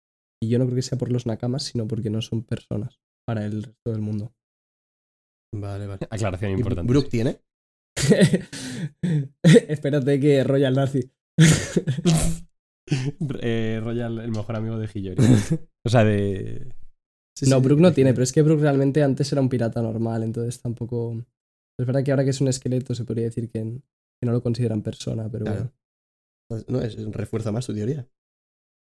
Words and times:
Y 0.43 0.49
yo 0.49 0.59
no 0.59 0.65
creo 0.65 0.77
que 0.77 0.83
sea 0.83 0.99
por 0.99 1.11
los 1.13 1.27
nakamas, 1.27 1.65
sino 1.65 1.87
porque 1.87 2.11
no 2.11 2.23
son 2.23 2.43
personas 2.45 2.99
para 3.27 3.45
el 3.45 3.63
resto 3.63 3.91
del 3.93 4.01
mundo. 4.01 4.33
Vale, 5.55 5.87
vale. 5.87 6.07
Aclaración 6.11 6.53
¿Y 6.53 6.55
importante. 6.55 6.91
Brooke 6.91 7.07
sí. 7.07 7.11
tiene? 7.11 7.41
Espérate 9.69 10.21
que 10.21 10.45
Royal 10.45 10.75
Nazi. 10.75 11.11
Eh, 13.41 13.81
Royal, 13.81 14.19
el 14.19 14.33
mejor 14.33 14.57
amigo 14.57 14.77
de 14.77 14.89
Hiyori. 14.93 15.23
O 15.87 15.89
sea, 15.89 16.03
de. 16.03 16.75
Sí, 17.39 17.49
no, 17.49 17.59
sí, 17.59 17.63
Brooke 17.63 17.81
no 17.81 17.93
tiene, 17.93 18.13
pero 18.13 18.25
es 18.25 18.33
que 18.33 18.43
Brooke 18.43 18.63
realmente 18.63 19.03
antes 19.05 19.31
era 19.31 19.41
un 19.41 19.49
pirata 19.49 19.81
normal, 19.81 20.25
entonces 20.25 20.61
tampoco. 20.61 21.25
Es 21.79 21.87
verdad 21.87 22.03
que 22.03 22.11
ahora 22.11 22.25
que 22.25 22.31
es 22.31 22.41
un 22.41 22.49
esqueleto 22.49 22.95
se 22.95 23.05
podría 23.05 23.27
decir 23.27 23.49
que, 23.49 23.61
que 23.61 24.27
no 24.27 24.33
lo 24.33 24.43
consideran 24.43 24.83
persona, 24.83 25.31
pero 25.31 25.45
Claro. 25.45 25.73
bueno. 26.51 26.65
No, 26.69 26.81
es, 26.83 26.97
refuerza 27.13 27.53
más 27.53 27.65
tu 27.67 27.73
teoría. 27.73 28.09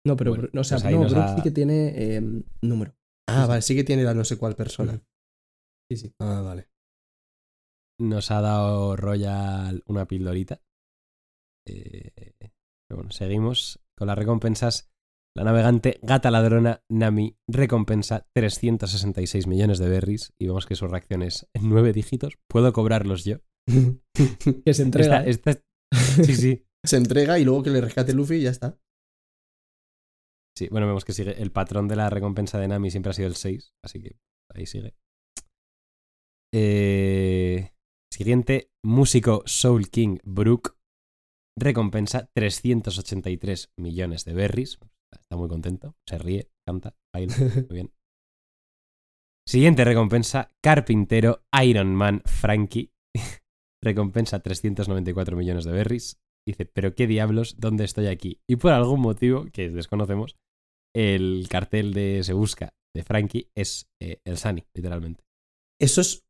No, 0.07 0.17
pero 0.17 0.31
Bueno, 0.35 0.49
o 0.59 0.65
sea, 0.65 0.79
pues 0.79 1.13
no, 1.13 1.21
ha- 1.21 1.37
sí 1.37 1.43
que 1.43 1.51
tiene 1.51 1.93
eh, 1.95 2.23
número. 2.63 2.95
Ah, 3.29 3.47
vale, 3.47 3.63
sí 3.63 3.75
que 3.77 3.85
tiene 3.85 4.03
la 4.05 4.15
no 4.15 4.25
sé 4.25 4.39
cuál 4.39 4.57
persona. 4.57 5.03
Sí, 5.91 5.97
sí. 5.97 6.15
Ah, 6.21 6.41
vale. 6.43 6.69
Nos 8.01 8.31
ha 8.31 8.41
dado 8.41 8.97
Royal 8.97 9.83
una 9.87 10.07
pildorita. 10.07 10.63
Eh, 11.69 12.13
pero 12.89 12.97
bueno, 12.97 13.11
seguimos 13.11 13.81
con 13.97 14.09
las 14.09 14.17
recompensas. 14.19 14.91
La 15.37 15.45
navegante 15.45 16.01
Gata 16.03 16.31
Ladrona 16.31 16.83
Nami 16.91 17.37
recompensa 17.49 18.27
366 18.35 19.47
millones 19.47 19.79
de 19.79 19.89
berries 19.89 20.33
y 20.41 20.47
vemos 20.47 20.67
que 20.67 20.75
su 20.75 20.89
reacción 20.89 21.23
es 21.23 21.47
en 21.55 21.69
nueve 21.69 21.93
dígitos. 21.93 22.35
¿Puedo 22.49 22.73
cobrarlos 22.73 23.25
yo? 23.25 23.37
Que 24.65 24.75
se 24.75 24.83
entrega. 24.83 25.25
Esta- 25.25 25.51
¿eh? 25.51 25.55
esta- 25.55 26.25
sí, 26.25 26.35
sí. 26.35 26.67
Se 26.85 26.97
entrega 26.97 27.39
y 27.39 27.45
luego 27.45 27.63
que 27.63 27.69
le 27.69 27.83
rescate 27.83 28.15
Luffy 28.15 28.37
y 28.37 28.43
ya 28.43 28.51
está. 28.51 28.79
Sí, 30.57 30.69
bueno, 30.71 30.87
vemos 30.87 31.05
que 31.05 31.13
sigue. 31.13 31.41
El 31.41 31.53
patrón 31.53 31.89
de 31.89 31.97
la 31.97 32.11
recompensa 32.11 32.59
de 32.59 32.69
Nami 32.69 32.91
siempre 32.91 33.11
ha 33.11 33.15
sido 33.15 33.29
el 33.29 33.37
6, 33.37 33.73
así 33.85 34.01
que 34.01 34.17
ahí 34.55 34.67
sigue. 34.67 34.95
Eh, 36.53 37.71
siguiente, 38.13 38.71
músico 38.85 39.43
Soul 39.47 39.89
King 39.89 40.19
Brook 40.25 40.77
recompensa 41.59 42.29
383 42.35 43.73
millones 43.79 44.25
de 44.25 44.35
berries. 44.35 44.79
Está 45.13 45.37
muy 45.37 45.49
contento, 45.49 45.97
se 46.09 46.19
ríe, 46.19 46.51
canta, 46.67 46.97
baila, 47.15 47.35
muy 47.69 47.75
bien. 47.75 47.93
Siguiente 49.47 49.85
recompensa, 49.85 50.53
carpintero 50.63 51.43
Iron 51.63 51.95
Man 51.95 52.23
Frankie 52.25 52.93
recompensa 53.83 54.41
394 54.41 55.37
millones 55.37 55.65
de 55.65 55.73
berries. 55.73 56.21
Dice, 56.47 56.65
pero 56.67 56.95
qué 56.95 57.07
diablos, 57.07 57.57
¿dónde 57.59 57.85
estoy 57.85 58.07
aquí? 58.07 58.41
Y 58.49 58.57
por 58.57 58.73
algún 58.73 59.01
motivo 59.01 59.47
que 59.53 59.71
desconocemos, 59.71 60.37
el 60.97 61.47
cartel 61.49 61.93
de 61.93 62.23
Se 62.25 62.33
Busca 62.33 62.75
de 62.95 63.05
Frankie 63.05 63.49
es 63.55 63.89
eh, 64.03 64.19
el 64.25 64.37
Sunny, 64.39 64.65
literalmente. 64.75 65.23
Eso 65.81 66.01
es. 66.01 66.25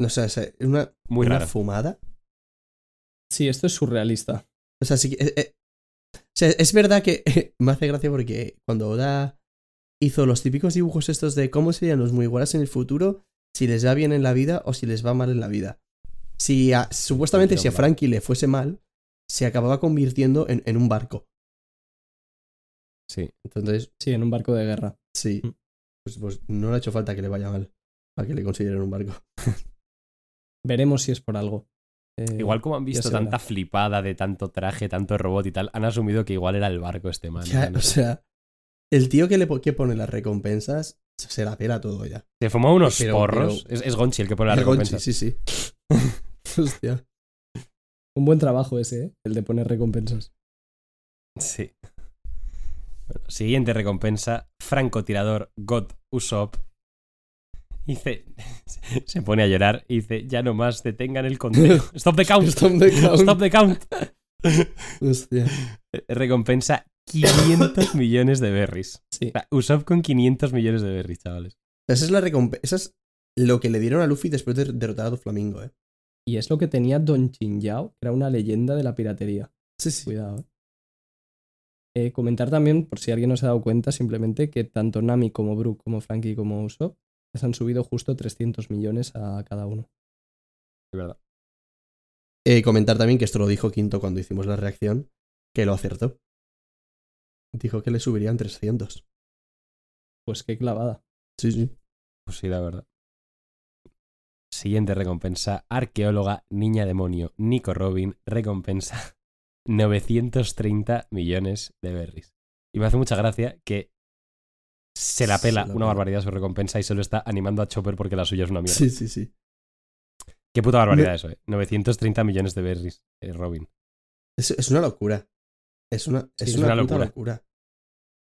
No 0.00 0.08
sé, 0.08 0.24
es 0.24 0.52
una, 0.60 0.92
Muy 1.08 1.26
una 1.26 1.36
raro. 1.38 1.46
fumada. 1.48 1.98
Sí, 3.32 3.48
esto 3.48 3.66
es 3.66 3.74
surrealista. 3.74 4.46
O 4.82 4.84
sea, 4.84 4.96
sí 4.96 5.10
que. 5.10 5.24
eh, 5.24 5.32
eh, 5.36 5.52
o 6.14 6.18
sea, 6.36 6.48
es 6.50 6.72
verdad 6.72 7.02
que 7.02 7.54
me 7.58 7.72
hace 7.72 7.86
gracia 7.86 8.10
porque 8.10 8.56
cuando 8.66 8.88
Oda 8.90 9.38
hizo 10.02 10.26
los 10.26 10.42
típicos 10.42 10.74
dibujos 10.74 11.08
estos 11.08 11.34
de 11.34 11.50
cómo 11.50 11.72
serían 11.72 11.98
los 11.98 12.12
muy 12.12 12.24
iguales 12.24 12.54
en 12.54 12.60
el 12.60 12.68
futuro, 12.68 13.24
si 13.56 13.66
les 13.66 13.86
va 13.86 13.94
bien 13.94 14.12
en 14.12 14.22
la 14.22 14.32
vida 14.34 14.62
o 14.66 14.74
si 14.74 14.86
les 14.86 15.04
va 15.04 15.14
mal 15.14 15.30
en 15.30 15.40
la 15.40 15.48
vida. 15.48 15.80
Si 16.38 16.72
a- 16.72 16.88
supuestamente 16.92 17.56
si 17.56 17.68
a. 17.68 17.72
Frankie 17.72 18.08
le 18.08 18.20
fuese 18.20 18.46
mal, 18.46 18.80
se 19.28 19.46
acababa 19.46 19.80
convirtiendo 19.80 20.48
en, 20.48 20.62
en 20.66 20.76
un 20.76 20.88
barco. 20.88 21.26
Sí. 23.10 23.30
Entonces, 23.44 23.92
Sí, 24.00 24.12
en 24.12 24.22
un 24.22 24.30
barco 24.30 24.54
de 24.54 24.64
guerra. 24.64 24.96
sí. 25.16 25.40
Mm. 25.44 25.50
Pues, 26.04 26.18
pues 26.18 26.40
no 26.48 26.68
le 26.68 26.76
ha 26.76 26.78
hecho 26.78 26.92
falta 26.92 27.16
que 27.16 27.22
le 27.22 27.26
vaya 27.28 27.50
mal 27.50 27.72
para 28.16 28.28
que 28.28 28.34
le 28.34 28.44
consideren 28.44 28.80
un 28.80 28.90
barco. 28.90 29.12
Veremos 30.64 31.02
si 31.02 31.10
es 31.12 31.20
por 31.20 31.36
algo. 31.36 31.68
Eh, 32.18 32.36
Igual 32.38 32.60
como 32.62 32.76
han 32.76 32.84
visto 32.84 33.08
verá. 33.08 33.18
tanta 33.20 33.38
flipada 33.40 34.02
de 34.02 34.14
tanto 34.14 34.50
traje, 34.50 34.88
tanto 34.88 35.18
robot 35.18 35.46
y 35.46 35.52
tal, 35.52 35.70
han 35.72 35.84
asumido 35.84 36.24
que 36.24 36.32
igual 36.34 36.54
era 36.54 36.68
el 36.68 36.78
barco 36.78 37.08
este 37.10 37.30
man. 37.30 37.44
Ya, 37.44 37.70
No 37.70 37.78
o 37.78 37.82
sea, 37.82 38.24
el 38.92 39.08
tío 39.08 39.26
que 39.28 39.36
le 39.36 39.48
que 39.60 39.72
pone 39.72 39.96
las 39.96 40.08
recompensas 40.08 41.00
se 41.18 41.44
la 41.44 41.56
pela 41.58 41.80
todo 41.80 42.06
ya. 42.06 42.24
Se 42.40 42.50
fumó 42.50 42.72
unos 42.74 42.96
pero- 42.98 43.14
porros. 43.14 43.64
pero- 43.64 43.74
Es, 43.80 43.82
es 43.86 43.96
Gonchi 43.96 44.22
el 44.22 44.28
que 44.28 44.36
pone 44.36 44.50
las 44.50 44.58
El 44.58 44.64
Gonchi, 44.64 44.84
recompensas. 44.94 45.02
sí, 45.02 45.12
sí. 45.12 45.36
Hostia. 46.62 47.04
Un 48.16 48.24
buen 48.24 48.38
trabajo 48.38 48.78
ese, 48.78 49.04
¿eh? 49.04 49.14
el 49.26 49.34
de 49.34 49.42
poner 49.42 49.68
recompensas. 49.68 50.32
Sí. 51.38 51.72
Bueno, 53.06 53.28
siguiente 53.28 53.74
recompensa, 53.74 54.48
francotirador 54.58 55.52
God 55.56 55.92
Usopp. 56.10 56.56
Dice, 57.84 58.24
se 59.04 59.20
pone 59.20 59.42
a 59.42 59.46
llorar 59.46 59.84
y 59.86 59.96
dice, 59.96 60.26
ya 60.26 60.42
no 60.42 60.54
más, 60.54 60.82
detengan 60.82 61.26
el 61.26 61.38
conteo. 61.38 61.76
Stop 61.94 62.16
the 62.16 62.24
count. 62.24 62.48
Stop 62.48 62.78
the 62.78 62.90
count. 62.90 63.20
Stop 63.20 63.38
the 63.38 63.50
count. 63.50 63.84
Hostia. 65.02 65.46
Recompensa 66.08 66.86
500 67.10 67.94
millones 67.96 68.40
de 68.40 68.50
berries. 68.50 69.04
Sí. 69.10 69.28
O 69.28 69.32
sea, 69.32 69.48
Usopp 69.50 69.84
con 69.84 70.00
500 70.00 70.54
millones 70.54 70.80
de 70.80 70.90
berries, 70.90 71.18
chavales. 71.18 71.58
Esa 71.86 72.06
es 72.06 72.10
la 72.10 72.22
recompensa. 72.22 72.60
Esa 72.64 72.76
es 72.76 72.94
lo 73.36 73.60
que 73.60 73.68
le 73.68 73.78
dieron 73.78 74.00
a 74.00 74.06
Luffy 74.06 74.30
después 74.30 74.56
de 74.56 74.64
derrotar 74.72 75.06
a 75.06 75.10
Doflamingo, 75.10 75.62
eh. 75.62 75.70
Y 76.26 76.38
es 76.38 76.50
lo 76.50 76.58
que 76.58 76.66
tenía 76.66 76.98
Don 76.98 77.30
Chingyao, 77.30 77.90
que 77.90 77.98
era 78.02 78.12
una 78.12 78.30
leyenda 78.30 78.74
de 78.74 78.82
la 78.82 78.94
piratería. 78.94 79.52
Sí, 79.80 79.90
sí. 79.90 80.04
Cuidado. 80.04 80.40
¿eh? 80.40 80.44
Eh, 81.98 82.12
comentar 82.12 82.50
también, 82.50 82.86
por 82.86 82.98
si 82.98 83.10
alguien 83.10 83.30
no 83.30 83.36
se 83.36 83.46
ha 83.46 83.48
dado 83.48 83.62
cuenta, 83.62 83.92
simplemente 83.92 84.50
que 84.50 84.64
tanto 84.64 85.00
Nami 85.00 85.30
como 85.30 85.56
Brook, 85.56 85.82
como 85.82 86.00
Frankie, 86.00 86.34
como 86.34 86.62
Usopp 86.62 86.98
les 87.32 87.44
han 87.44 87.54
subido 87.54 87.84
justo 87.84 88.16
300 88.16 88.70
millones 88.70 89.14
a 89.14 89.44
cada 89.44 89.66
uno. 89.66 89.88
De 90.92 90.98
verdad. 90.98 91.18
Eh, 92.46 92.62
comentar 92.62 92.98
también 92.98 93.18
que 93.18 93.24
esto 93.24 93.38
lo 93.38 93.46
dijo 93.46 93.70
Quinto 93.70 94.00
cuando 94.00 94.20
hicimos 94.20 94.46
la 94.46 94.56
reacción, 94.56 95.10
que 95.54 95.66
lo 95.66 95.72
acertó. 95.72 96.18
Dijo 97.52 97.82
que 97.82 97.90
le 97.90 98.00
subirían 98.00 98.36
300. 98.36 99.06
Pues 100.26 100.42
qué 100.44 100.58
clavada. 100.58 101.02
Sí, 101.40 101.52
sí. 101.52 101.70
Pues 102.24 102.38
sí, 102.38 102.48
la 102.48 102.60
verdad. 102.60 102.86
Siguiente 104.52 104.94
recompensa, 104.94 105.66
arqueóloga, 105.68 106.44
niña 106.50 106.86
demonio, 106.86 107.34
Nico 107.36 107.74
Robin, 107.74 108.16
recompensa 108.24 109.16
930 109.66 111.08
millones 111.10 111.74
de 111.82 111.92
berries. 111.92 112.34
Y 112.74 112.78
me 112.80 112.86
hace 112.86 112.96
mucha 112.96 113.16
gracia 113.16 113.58
que 113.64 113.92
se 114.96 115.26
la 115.26 115.38
Se 115.38 115.48
pela 115.48 115.62
la 115.66 115.74
una 115.74 115.74
pela. 115.74 115.86
barbaridad 115.86 116.22
su 116.22 116.30
recompensa 116.30 116.78
y 116.78 116.82
solo 116.82 117.00
está 117.02 117.22
animando 117.26 117.62
a 117.62 117.68
Chopper 117.68 117.96
porque 117.96 118.16
la 118.16 118.24
suya 118.24 118.44
es 118.44 118.50
una 118.50 118.62
mierda. 118.62 118.76
Sí, 118.76 118.90
sí, 118.90 119.08
sí. 119.08 119.34
Qué 120.54 120.62
puta 120.62 120.78
barbaridad 120.78 121.14
eso, 121.14 121.28
eh. 121.28 121.38
930 121.46 122.24
millones 122.24 122.54
de 122.54 122.62
berries, 122.62 123.02
eh, 123.22 123.32
Robin. 123.32 123.64
O 123.64 123.68
Es, 124.38 124.52
es 124.52 124.70
una 124.70 124.80
locura. 124.80 125.28
Es 125.92 126.06
una, 126.06 126.30
es 126.38 126.56
una, 126.56 126.74
locura. 126.74 127.04
locura. 127.04 127.44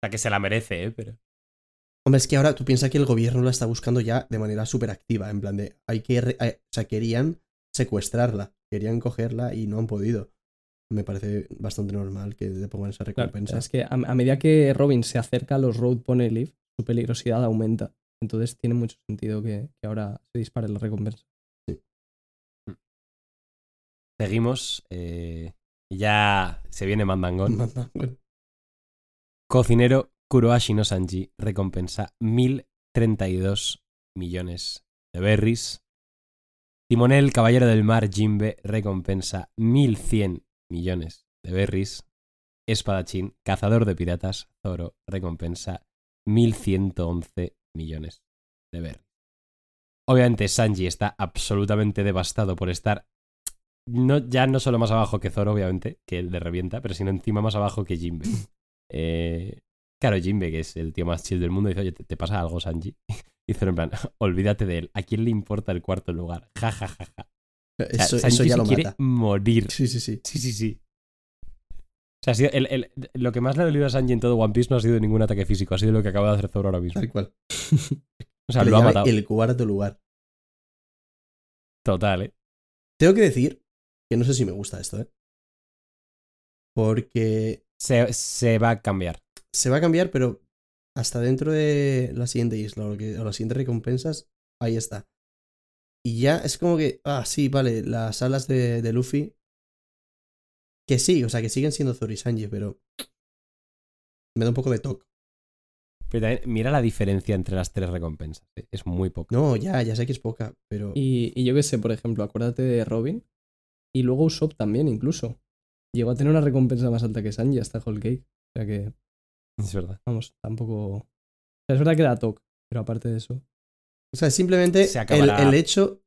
sea, 0.00 0.10
que 0.10 0.18
se 0.18 0.30
la 0.30 0.38
merece, 0.38 0.84
eh, 0.84 0.90
pero... 0.92 1.18
Hombre, 2.06 2.16
es 2.18 2.26
que 2.26 2.36
ahora 2.36 2.54
tú 2.54 2.64
piensas 2.64 2.90
que 2.90 2.98
el 2.98 3.04
gobierno 3.06 3.42
la 3.42 3.50
está 3.50 3.66
buscando 3.66 4.00
ya 4.00 4.26
de 4.30 4.38
manera 4.38 4.64
súper 4.66 4.90
activa. 4.90 5.30
En 5.30 5.40
plan 5.40 5.56
de, 5.56 5.76
hay 5.86 6.00
que. 6.00 6.20
re- 6.20 6.36
o 6.40 6.72
sea, 6.72 6.84
querían 6.84 7.40
secuestrarla. 7.74 8.54
Querían 8.72 9.00
cogerla 9.00 9.54
y 9.54 9.66
no 9.66 9.78
han 9.78 9.86
podido. 9.86 10.30
Me 10.92 11.04
parece 11.04 11.46
bastante 11.58 11.92
normal 11.92 12.34
que 12.36 12.48
le 12.50 12.68
pongan 12.68 12.90
esa 12.90 13.04
Claro, 13.04 13.28
recompensa. 13.28 13.58
es 13.58 13.68
que 13.68 13.82
a, 13.84 13.88
a 13.90 14.14
medida 14.14 14.38
que 14.38 14.72
Robin 14.74 15.04
se 15.04 15.18
acerca 15.18 15.56
a 15.56 15.58
los 15.58 15.76
Road 15.76 15.98
Poneglyph, 15.98 16.52
su 16.78 16.84
peligrosidad 16.84 17.44
aumenta. 17.44 17.94
Entonces 18.22 18.56
tiene 18.56 18.74
mucho 18.74 18.96
sentido 19.08 19.42
que, 19.42 19.68
que 19.80 19.86
ahora 19.86 20.20
se 20.32 20.38
dispare 20.38 20.68
la 20.68 20.78
recompensa. 20.78 21.24
Seguimos. 24.18 24.84
eh, 24.90 25.52
y 25.92 25.98
ya 25.98 26.62
se 26.70 26.86
viene 26.86 27.04
Mandangón. 27.04 27.56
Bueno, 27.94 28.16
Cocinero 29.48 30.10
Kuroashi 30.30 30.74
no 30.74 30.84
Sanji 30.84 31.32
recompensa 31.36 32.14
1032 32.20 33.82
millones 34.16 34.86
de 35.12 35.20
berries. 35.20 35.82
Timonel 36.88 37.32
Caballero 37.32 37.66
del 37.66 37.82
Mar 37.82 38.08
Jimbe 38.08 38.58
recompensa 38.62 39.50
1100 39.56 40.44
millones 40.70 41.26
de 41.44 41.52
berries. 41.52 42.06
espadachín, 42.68 43.34
cazador 43.44 43.84
de 43.84 43.96
piratas, 43.96 44.48
Zoro, 44.64 44.94
recompensa 45.08 45.84
1111 46.28 47.56
millones 47.74 48.22
de 48.72 48.80
ver. 48.80 49.04
Obviamente 50.08 50.46
Sanji 50.46 50.86
está 50.86 51.16
absolutamente 51.18 52.04
devastado 52.04 52.54
por 52.54 52.70
estar 52.70 53.04
no, 53.88 54.18
ya 54.18 54.46
no 54.46 54.60
solo 54.60 54.78
más 54.78 54.92
abajo 54.92 55.18
que 55.18 55.30
Zoro, 55.30 55.52
obviamente, 55.52 55.98
que 56.06 56.20
el 56.20 56.30
de 56.30 56.38
revienta, 56.38 56.80
pero 56.80 56.94
sino 56.94 57.10
encima 57.10 57.42
más 57.42 57.56
abajo 57.56 57.84
que 57.84 57.96
Jinbe. 57.96 58.26
Eh, 58.92 59.60
claro, 60.00 60.16
Jinbe, 60.20 60.50
que 60.50 60.60
es 60.60 60.76
el 60.76 60.92
tío 60.92 61.06
más 61.06 61.22
chill 61.22 61.40
del 61.40 61.50
mundo, 61.50 61.68
dice, 61.68 61.80
oye, 61.80 61.92
¿te, 61.92 62.04
te 62.04 62.16
pasa 62.16 62.40
algo, 62.40 62.60
Sanji? 62.60 62.96
Y 63.48 63.54
Zoro 63.54 63.70
en 63.70 63.74
plan, 63.74 63.90
olvídate 64.18 64.64
de 64.64 64.78
él, 64.78 64.90
¿a 64.94 65.02
quién 65.02 65.24
le 65.24 65.30
importa 65.30 65.72
el 65.72 65.82
cuarto 65.82 66.12
lugar? 66.12 66.50
Ja, 66.56 66.70
ja, 66.70 66.86
ja, 66.86 67.04
ja. 67.16 67.26
O 67.80 67.84
sea, 68.06 68.28
Eso, 68.28 68.44
ya 68.44 68.56
lo 68.56 68.64
quiere 68.64 68.84
mata. 68.84 68.96
morir. 68.98 69.70
Sí, 69.70 69.88
sí, 69.88 69.98
sí. 69.98 70.20
Sí, 70.22 70.38
sí, 70.38 70.52
sí. 70.52 70.80
O 71.42 72.22
sea, 72.22 72.32
ha 72.32 72.34
sido 72.34 72.50
el- 72.52 72.66
el- 72.70 72.90
lo 73.14 73.32
que 73.32 73.40
más 73.40 73.56
le 73.56 73.62
ha 73.62 73.66
dolido 73.66 73.86
a 73.86 73.90
Sanji 73.90 74.12
en 74.12 74.20
todo 74.20 74.36
One 74.36 74.52
Piece 74.52 74.68
no 74.70 74.76
ha 74.76 74.80
sido 74.80 75.00
ningún 75.00 75.22
ataque 75.22 75.46
físico, 75.46 75.74
ha 75.74 75.78
sido 75.78 75.90
lo 75.92 76.02
que 76.02 76.10
acaba 76.10 76.30
de 76.30 76.36
hacer 76.38 76.50
Zoro 76.50 76.68
ahora 76.68 76.80
mismo. 76.80 77.00
Tal 77.00 77.10
cual. 77.10 77.34
O 78.48 78.52
sea, 78.52 78.62
le 78.64 78.70
lo 78.70 78.76
ha 78.78 78.82
matado. 78.82 79.06
El 79.06 79.24
cuarto 79.24 79.64
lugar. 79.64 80.00
Total, 81.84 82.22
¿eh? 82.22 82.34
Tengo 82.98 83.14
que 83.14 83.20
decir 83.22 83.62
que 84.10 84.16
no 84.16 84.24
sé 84.24 84.34
si 84.34 84.44
me 84.44 84.52
gusta 84.52 84.80
esto, 84.80 85.00
¿eh? 85.00 85.08
Porque 86.74 87.64
Se, 87.78 88.12
se 88.12 88.58
va 88.58 88.70
a 88.70 88.82
cambiar. 88.82 89.20
Se 89.54 89.70
va 89.70 89.76
a 89.76 89.80
cambiar, 89.80 90.10
pero 90.10 90.40
hasta 90.96 91.20
dentro 91.20 91.52
de 91.52 92.12
la 92.14 92.26
siguiente 92.26 92.56
isla 92.58 92.86
o, 92.86 92.96
que- 92.96 93.18
o 93.18 93.24
las 93.24 93.36
siguientes 93.36 93.56
recompensas, 93.58 94.30
ahí 94.60 94.76
está. 94.76 95.08
Y 96.04 96.20
ya 96.20 96.38
es 96.38 96.56
como 96.58 96.76
que, 96.76 97.00
ah, 97.04 97.24
sí, 97.26 97.48
vale, 97.48 97.82
las 97.82 98.22
alas 98.22 98.48
de, 98.48 98.82
de 98.82 98.92
Luffy. 98.92 99.34
Que 100.88 100.98
sí, 100.98 101.22
o 101.24 101.28
sea, 101.28 101.42
que 101.42 101.48
siguen 101.50 101.72
siendo 101.72 101.94
Zoro 101.94 102.12
y 102.12 102.16
Sanji, 102.16 102.48
pero. 102.48 102.80
Me 104.36 104.44
da 104.44 104.50
un 104.50 104.54
poco 104.54 104.70
de 104.70 104.78
toque. 104.78 105.04
Pero 106.10 106.22
también, 106.22 106.42
mira 106.46 106.70
la 106.70 106.82
diferencia 106.82 107.34
entre 107.34 107.54
las 107.54 107.72
tres 107.72 107.90
recompensas. 107.90 108.44
¿eh? 108.56 108.66
Es 108.72 108.86
muy 108.86 109.10
poco. 109.10 109.34
No, 109.34 109.56
ya, 109.56 109.82
ya 109.82 109.94
sé 109.94 110.06
que 110.06 110.12
es 110.12 110.18
poca, 110.18 110.54
pero. 110.68 110.92
Y, 110.94 111.32
y 111.38 111.44
yo 111.44 111.54
qué 111.54 111.62
sé, 111.62 111.78
por 111.78 111.92
ejemplo, 111.92 112.24
acuérdate 112.24 112.62
de 112.62 112.84
Robin. 112.84 113.24
Y 113.94 114.02
luego 114.02 114.24
Usopp 114.24 114.54
también, 114.54 114.88
incluso. 114.88 115.40
Llegó 115.94 116.10
a 116.12 116.14
tener 116.16 116.30
una 116.30 116.40
recompensa 116.40 116.90
más 116.90 117.02
alta 117.02 117.22
que 117.22 117.32
Sanji 117.32 117.58
hasta 117.58 117.80
Whole 117.84 118.00
Cake. 118.00 118.24
O 118.24 118.58
sea 118.58 118.66
que, 118.66 118.92
Es 119.64 119.74
verdad. 119.74 120.00
vamos, 120.06 120.34
tampoco. 120.42 120.96
O 120.96 121.06
sea, 121.68 121.74
es 121.74 121.78
verdad 121.78 121.96
que 121.96 122.02
da 122.02 122.18
toque, 122.18 122.42
pero 122.70 122.80
aparte 122.82 123.08
de 123.08 123.16
eso. 123.18 123.34
O 124.14 124.16
sea, 124.16 124.30
simplemente 124.30 124.86
Se 124.86 124.98
el, 124.98 125.04
acabará- 125.06 125.42
el 125.48 125.54
hecho 125.54 126.02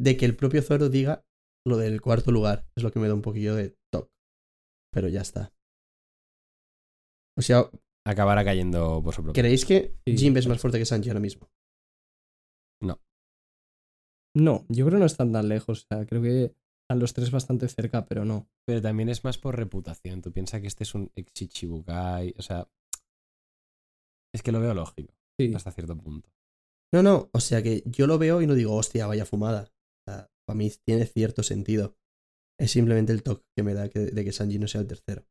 de 0.00 0.16
que 0.16 0.24
el 0.24 0.36
propio 0.36 0.60
Zoro 0.62 0.88
diga 0.88 1.24
lo 1.66 1.76
del 1.76 2.00
cuarto 2.00 2.30
lugar 2.32 2.66
es 2.76 2.82
lo 2.82 2.90
que 2.90 2.98
me 2.98 3.08
da 3.08 3.14
un 3.14 3.22
poquillo 3.22 3.54
de 3.54 3.76
toque. 3.92 4.10
Pero 4.92 5.08
ya 5.08 5.20
está. 5.22 5.52
O 7.38 7.42
sea, 7.42 7.70
Acabará 8.06 8.44
cayendo 8.44 9.00
por 9.02 9.14
su 9.14 9.22
propio. 9.22 9.40
¿creéis 9.40 9.64
que 9.64 9.96
Sí. 10.06 10.16
Jinbe 10.18 10.38
es 10.40 10.46
más 10.46 10.60
fuerte 10.60 10.78
que 10.78 10.84
Sanji 10.84 11.08
ahora 11.08 11.20
mismo? 11.20 11.48
No, 14.36 14.64
yo 14.68 14.84
creo 14.84 14.96
que 14.98 15.00
no 15.00 15.06
están 15.06 15.32
tan 15.32 15.48
lejos. 15.48 15.84
O 15.84 15.86
sea, 15.88 16.04
creo 16.06 16.20
que 16.20 16.44
están 16.82 16.98
los 16.98 17.14
tres 17.14 17.30
bastante 17.30 17.68
cerca, 17.68 18.04
pero 18.04 18.24
no. 18.24 18.48
Pero 18.66 18.82
también 18.82 19.08
es 19.08 19.22
más 19.22 19.38
por 19.38 19.56
reputación. 19.56 20.22
Tú 20.22 20.32
piensas 20.32 20.60
que 20.60 20.66
este 20.66 20.82
es 20.82 20.94
un 20.94 21.10
ex 21.14 21.40
Ichibukai. 21.42 22.34
O 22.36 22.42
sea. 22.42 22.68
Es 24.34 24.42
que 24.42 24.52
lo 24.52 24.60
veo 24.60 24.74
lógico. 24.74 25.14
Sí. 25.40 25.52
Hasta 25.54 25.70
cierto 25.72 25.96
punto. 25.96 26.28
No, 26.92 27.02
no, 27.02 27.28
o 27.32 27.40
sea 27.40 27.62
que 27.62 27.82
yo 27.86 28.06
lo 28.06 28.18
veo 28.18 28.40
y 28.42 28.46
no 28.46 28.54
digo, 28.54 28.74
hostia, 28.74 29.06
vaya 29.06 29.24
fumada. 29.24 29.72
O 30.06 30.10
sea, 30.12 30.28
para 30.46 30.56
mí 30.56 30.70
tiene 30.86 31.06
cierto 31.06 31.42
sentido. 31.42 31.96
Es 32.60 32.70
simplemente 32.70 33.12
el 33.12 33.22
toque 33.22 33.42
que 33.56 33.62
me 33.64 33.74
da 33.74 33.88
que- 33.88 33.98
de 34.00 34.24
que 34.24 34.32
Sanji 34.32 34.58
no 34.58 34.68
sea 34.68 34.80
el 34.82 34.86
tercero. 34.86 35.26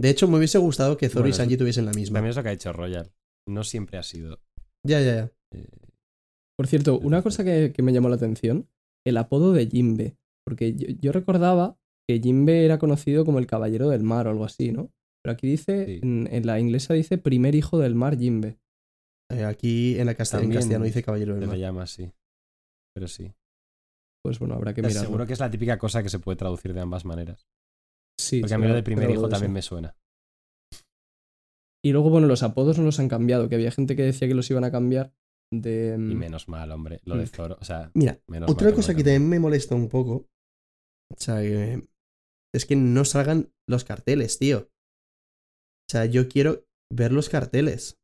De 0.00 0.10
hecho, 0.10 0.28
me 0.28 0.36
hubiese 0.38 0.58
gustado 0.58 0.96
que 0.96 1.08
Zoro 1.08 1.22
Bueno, 1.22 1.34
y 1.34 1.36
Sanji 1.36 1.56
tuviesen 1.56 1.86
la 1.86 1.92
misma. 1.92 2.14
También 2.18 2.30
es 2.30 2.36
lo 2.36 2.42
que 2.44 2.48
ha 2.50 2.52
hecho 2.52 2.72
Royal. 2.72 3.10
No 3.48 3.64
siempre 3.64 3.98
ha 3.98 4.02
sido. 4.04 4.40
Ya, 4.86 5.00
ya, 5.00 5.14
ya. 5.14 5.32
eh, 5.54 5.66
Por 6.56 6.66
cierto, 6.68 6.98
una 6.98 7.22
cosa 7.22 7.42
que, 7.44 7.72
que 7.74 7.82
me 7.82 7.92
llamó 7.92 8.08
la 8.08 8.16
atención, 8.16 8.68
el 9.06 9.16
apodo 9.16 9.52
de 9.52 9.66
Jimbe. 9.66 10.16
Porque 10.46 10.74
yo, 10.74 10.86
yo 11.00 11.12
recordaba 11.12 11.78
que 12.08 12.20
Jimbe 12.20 12.64
era 12.64 12.78
conocido 12.78 13.24
como 13.24 13.38
el 13.38 13.46
Caballero 13.46 13.88
del 13.88 14.02
Mar 14.02 14.26
o 14.26 14.30
algo 14.30 14.44
así, 14.44 14.70
¿no? 14.72 14.92
Pero 15.28 15.36
aquí 15.36 15.46
dice, 15.46 15.84
Sí. 15.86 16.00
en, 16.02 16.26
en 16.32 16.46
la 16.46 16.58
inglesa 16.58 16.94
dice 16.94 17.18
primer 17.18 17.54
hijo 17.54 17.78
del 17.78 17.94
mar 17.94 18.16
Jimbe. 18.18 18.58
Eh, 19.30 19.44
aquí 19.44 19.98
en, 19.98 20.06
la 20.06 20.14
casta- 20.14 20.38
en 20.38 20.44
También 20.44 20.58
castellano 20.60 20.84
dice 20.86 21.02
Caballero 21.02 21.34
se 21.34 21.40
del 21.40 21.48
Mar. 21.50 21.58
llama 21.58 21.82
así. 21.82 22.10
Pero 22.94 23.08
sí. 23.08 23.32
Pues 24.24 24.38
bueno, 24.38 24.54
habrá 24.54 24.72
que 24.74 24.80
mirarlo. 24.82 25.00
seguro 25.02 25.26
que 25.26 25.34
es 25.34 25.40
la 25.40 25.50
típica 25.50 25.78
cosa 25.78 26.02
que 26.02 26.08
se 26.08 26.18
puede 26.18 26.36
traducir 26.36 26.72
de 26.72 26.80
ambas 26.80 27.04
maneras. 27.04 27.46
Sí, 28.18 28.40
Porque 28.40 28.48
sí, 28.48 28.54
a 28.54 28.58
mí 28.58 28.66
lo 28.66 28.74
de 28.74 28.82
primer 28.82 29.10
hijo 29.10 29.28
también 29.28 29.52
me 29.52 29.60
suena. 29.62 29.94
Y 31.84 31.92
luego, 31.92 32.10
bueno, 32.10 32.26
los 32.26 32.42
apodos 32.42 32.78
no 32.78 32.84
los 32.84 32.98
han 32.98 33.08
cambiado, 33.08 33.48
que 33.48 33.54
había 33.54 33.70
gente 33.70 33.94
que 33.96 34.02
decía 34.02 34.26
que 34.28 34.34
los 34.34 34.50
iban 34.50 34.64
a 34.64 34.70
cambiar 34.72 35.12
de... 35.52 35.94
Y 35.96 36.00
mm, 36.14 36.18
menos 36.18 36.48
mal, 36.48 36.70
hombre. 36.72 37.00
Lo 37.04 37.16
de 37.16 37.24
Mm. 37.24 37.28
Zoro. 37.28 37.56
O 37.60 37.64
sea, 37.64 37.90
Mira, 37.94 38.18
menos 38.26 38.50
otra 38.50 38.68
mal 38.68 38.74
cosa 38.74 38.92
que 38.92 38.98
cambió. 39.02 39.12
también 39.14 39.30
me 39.30 39.38
molesta 39.40 39.74
un 39.74 39.88
poco. 39.88 40.26
O 41.12 41.16
sea, 41.20 41.40
que- 41.40 41.86
es 42.54 42.66
que 42.66 42.76
no 42.76 43.04
salgan 43.04 43.52
los 43.68 43.84
carteles, 43.84 44.38
tío. 44.38 44.68
O 45.88 45.90
sea, 45.90 46.04
yo 46.06 46.28
quiero 46.28 46.66
ver 46.92 47.12
los 47.12 47.28
carteles. 47.28 47.98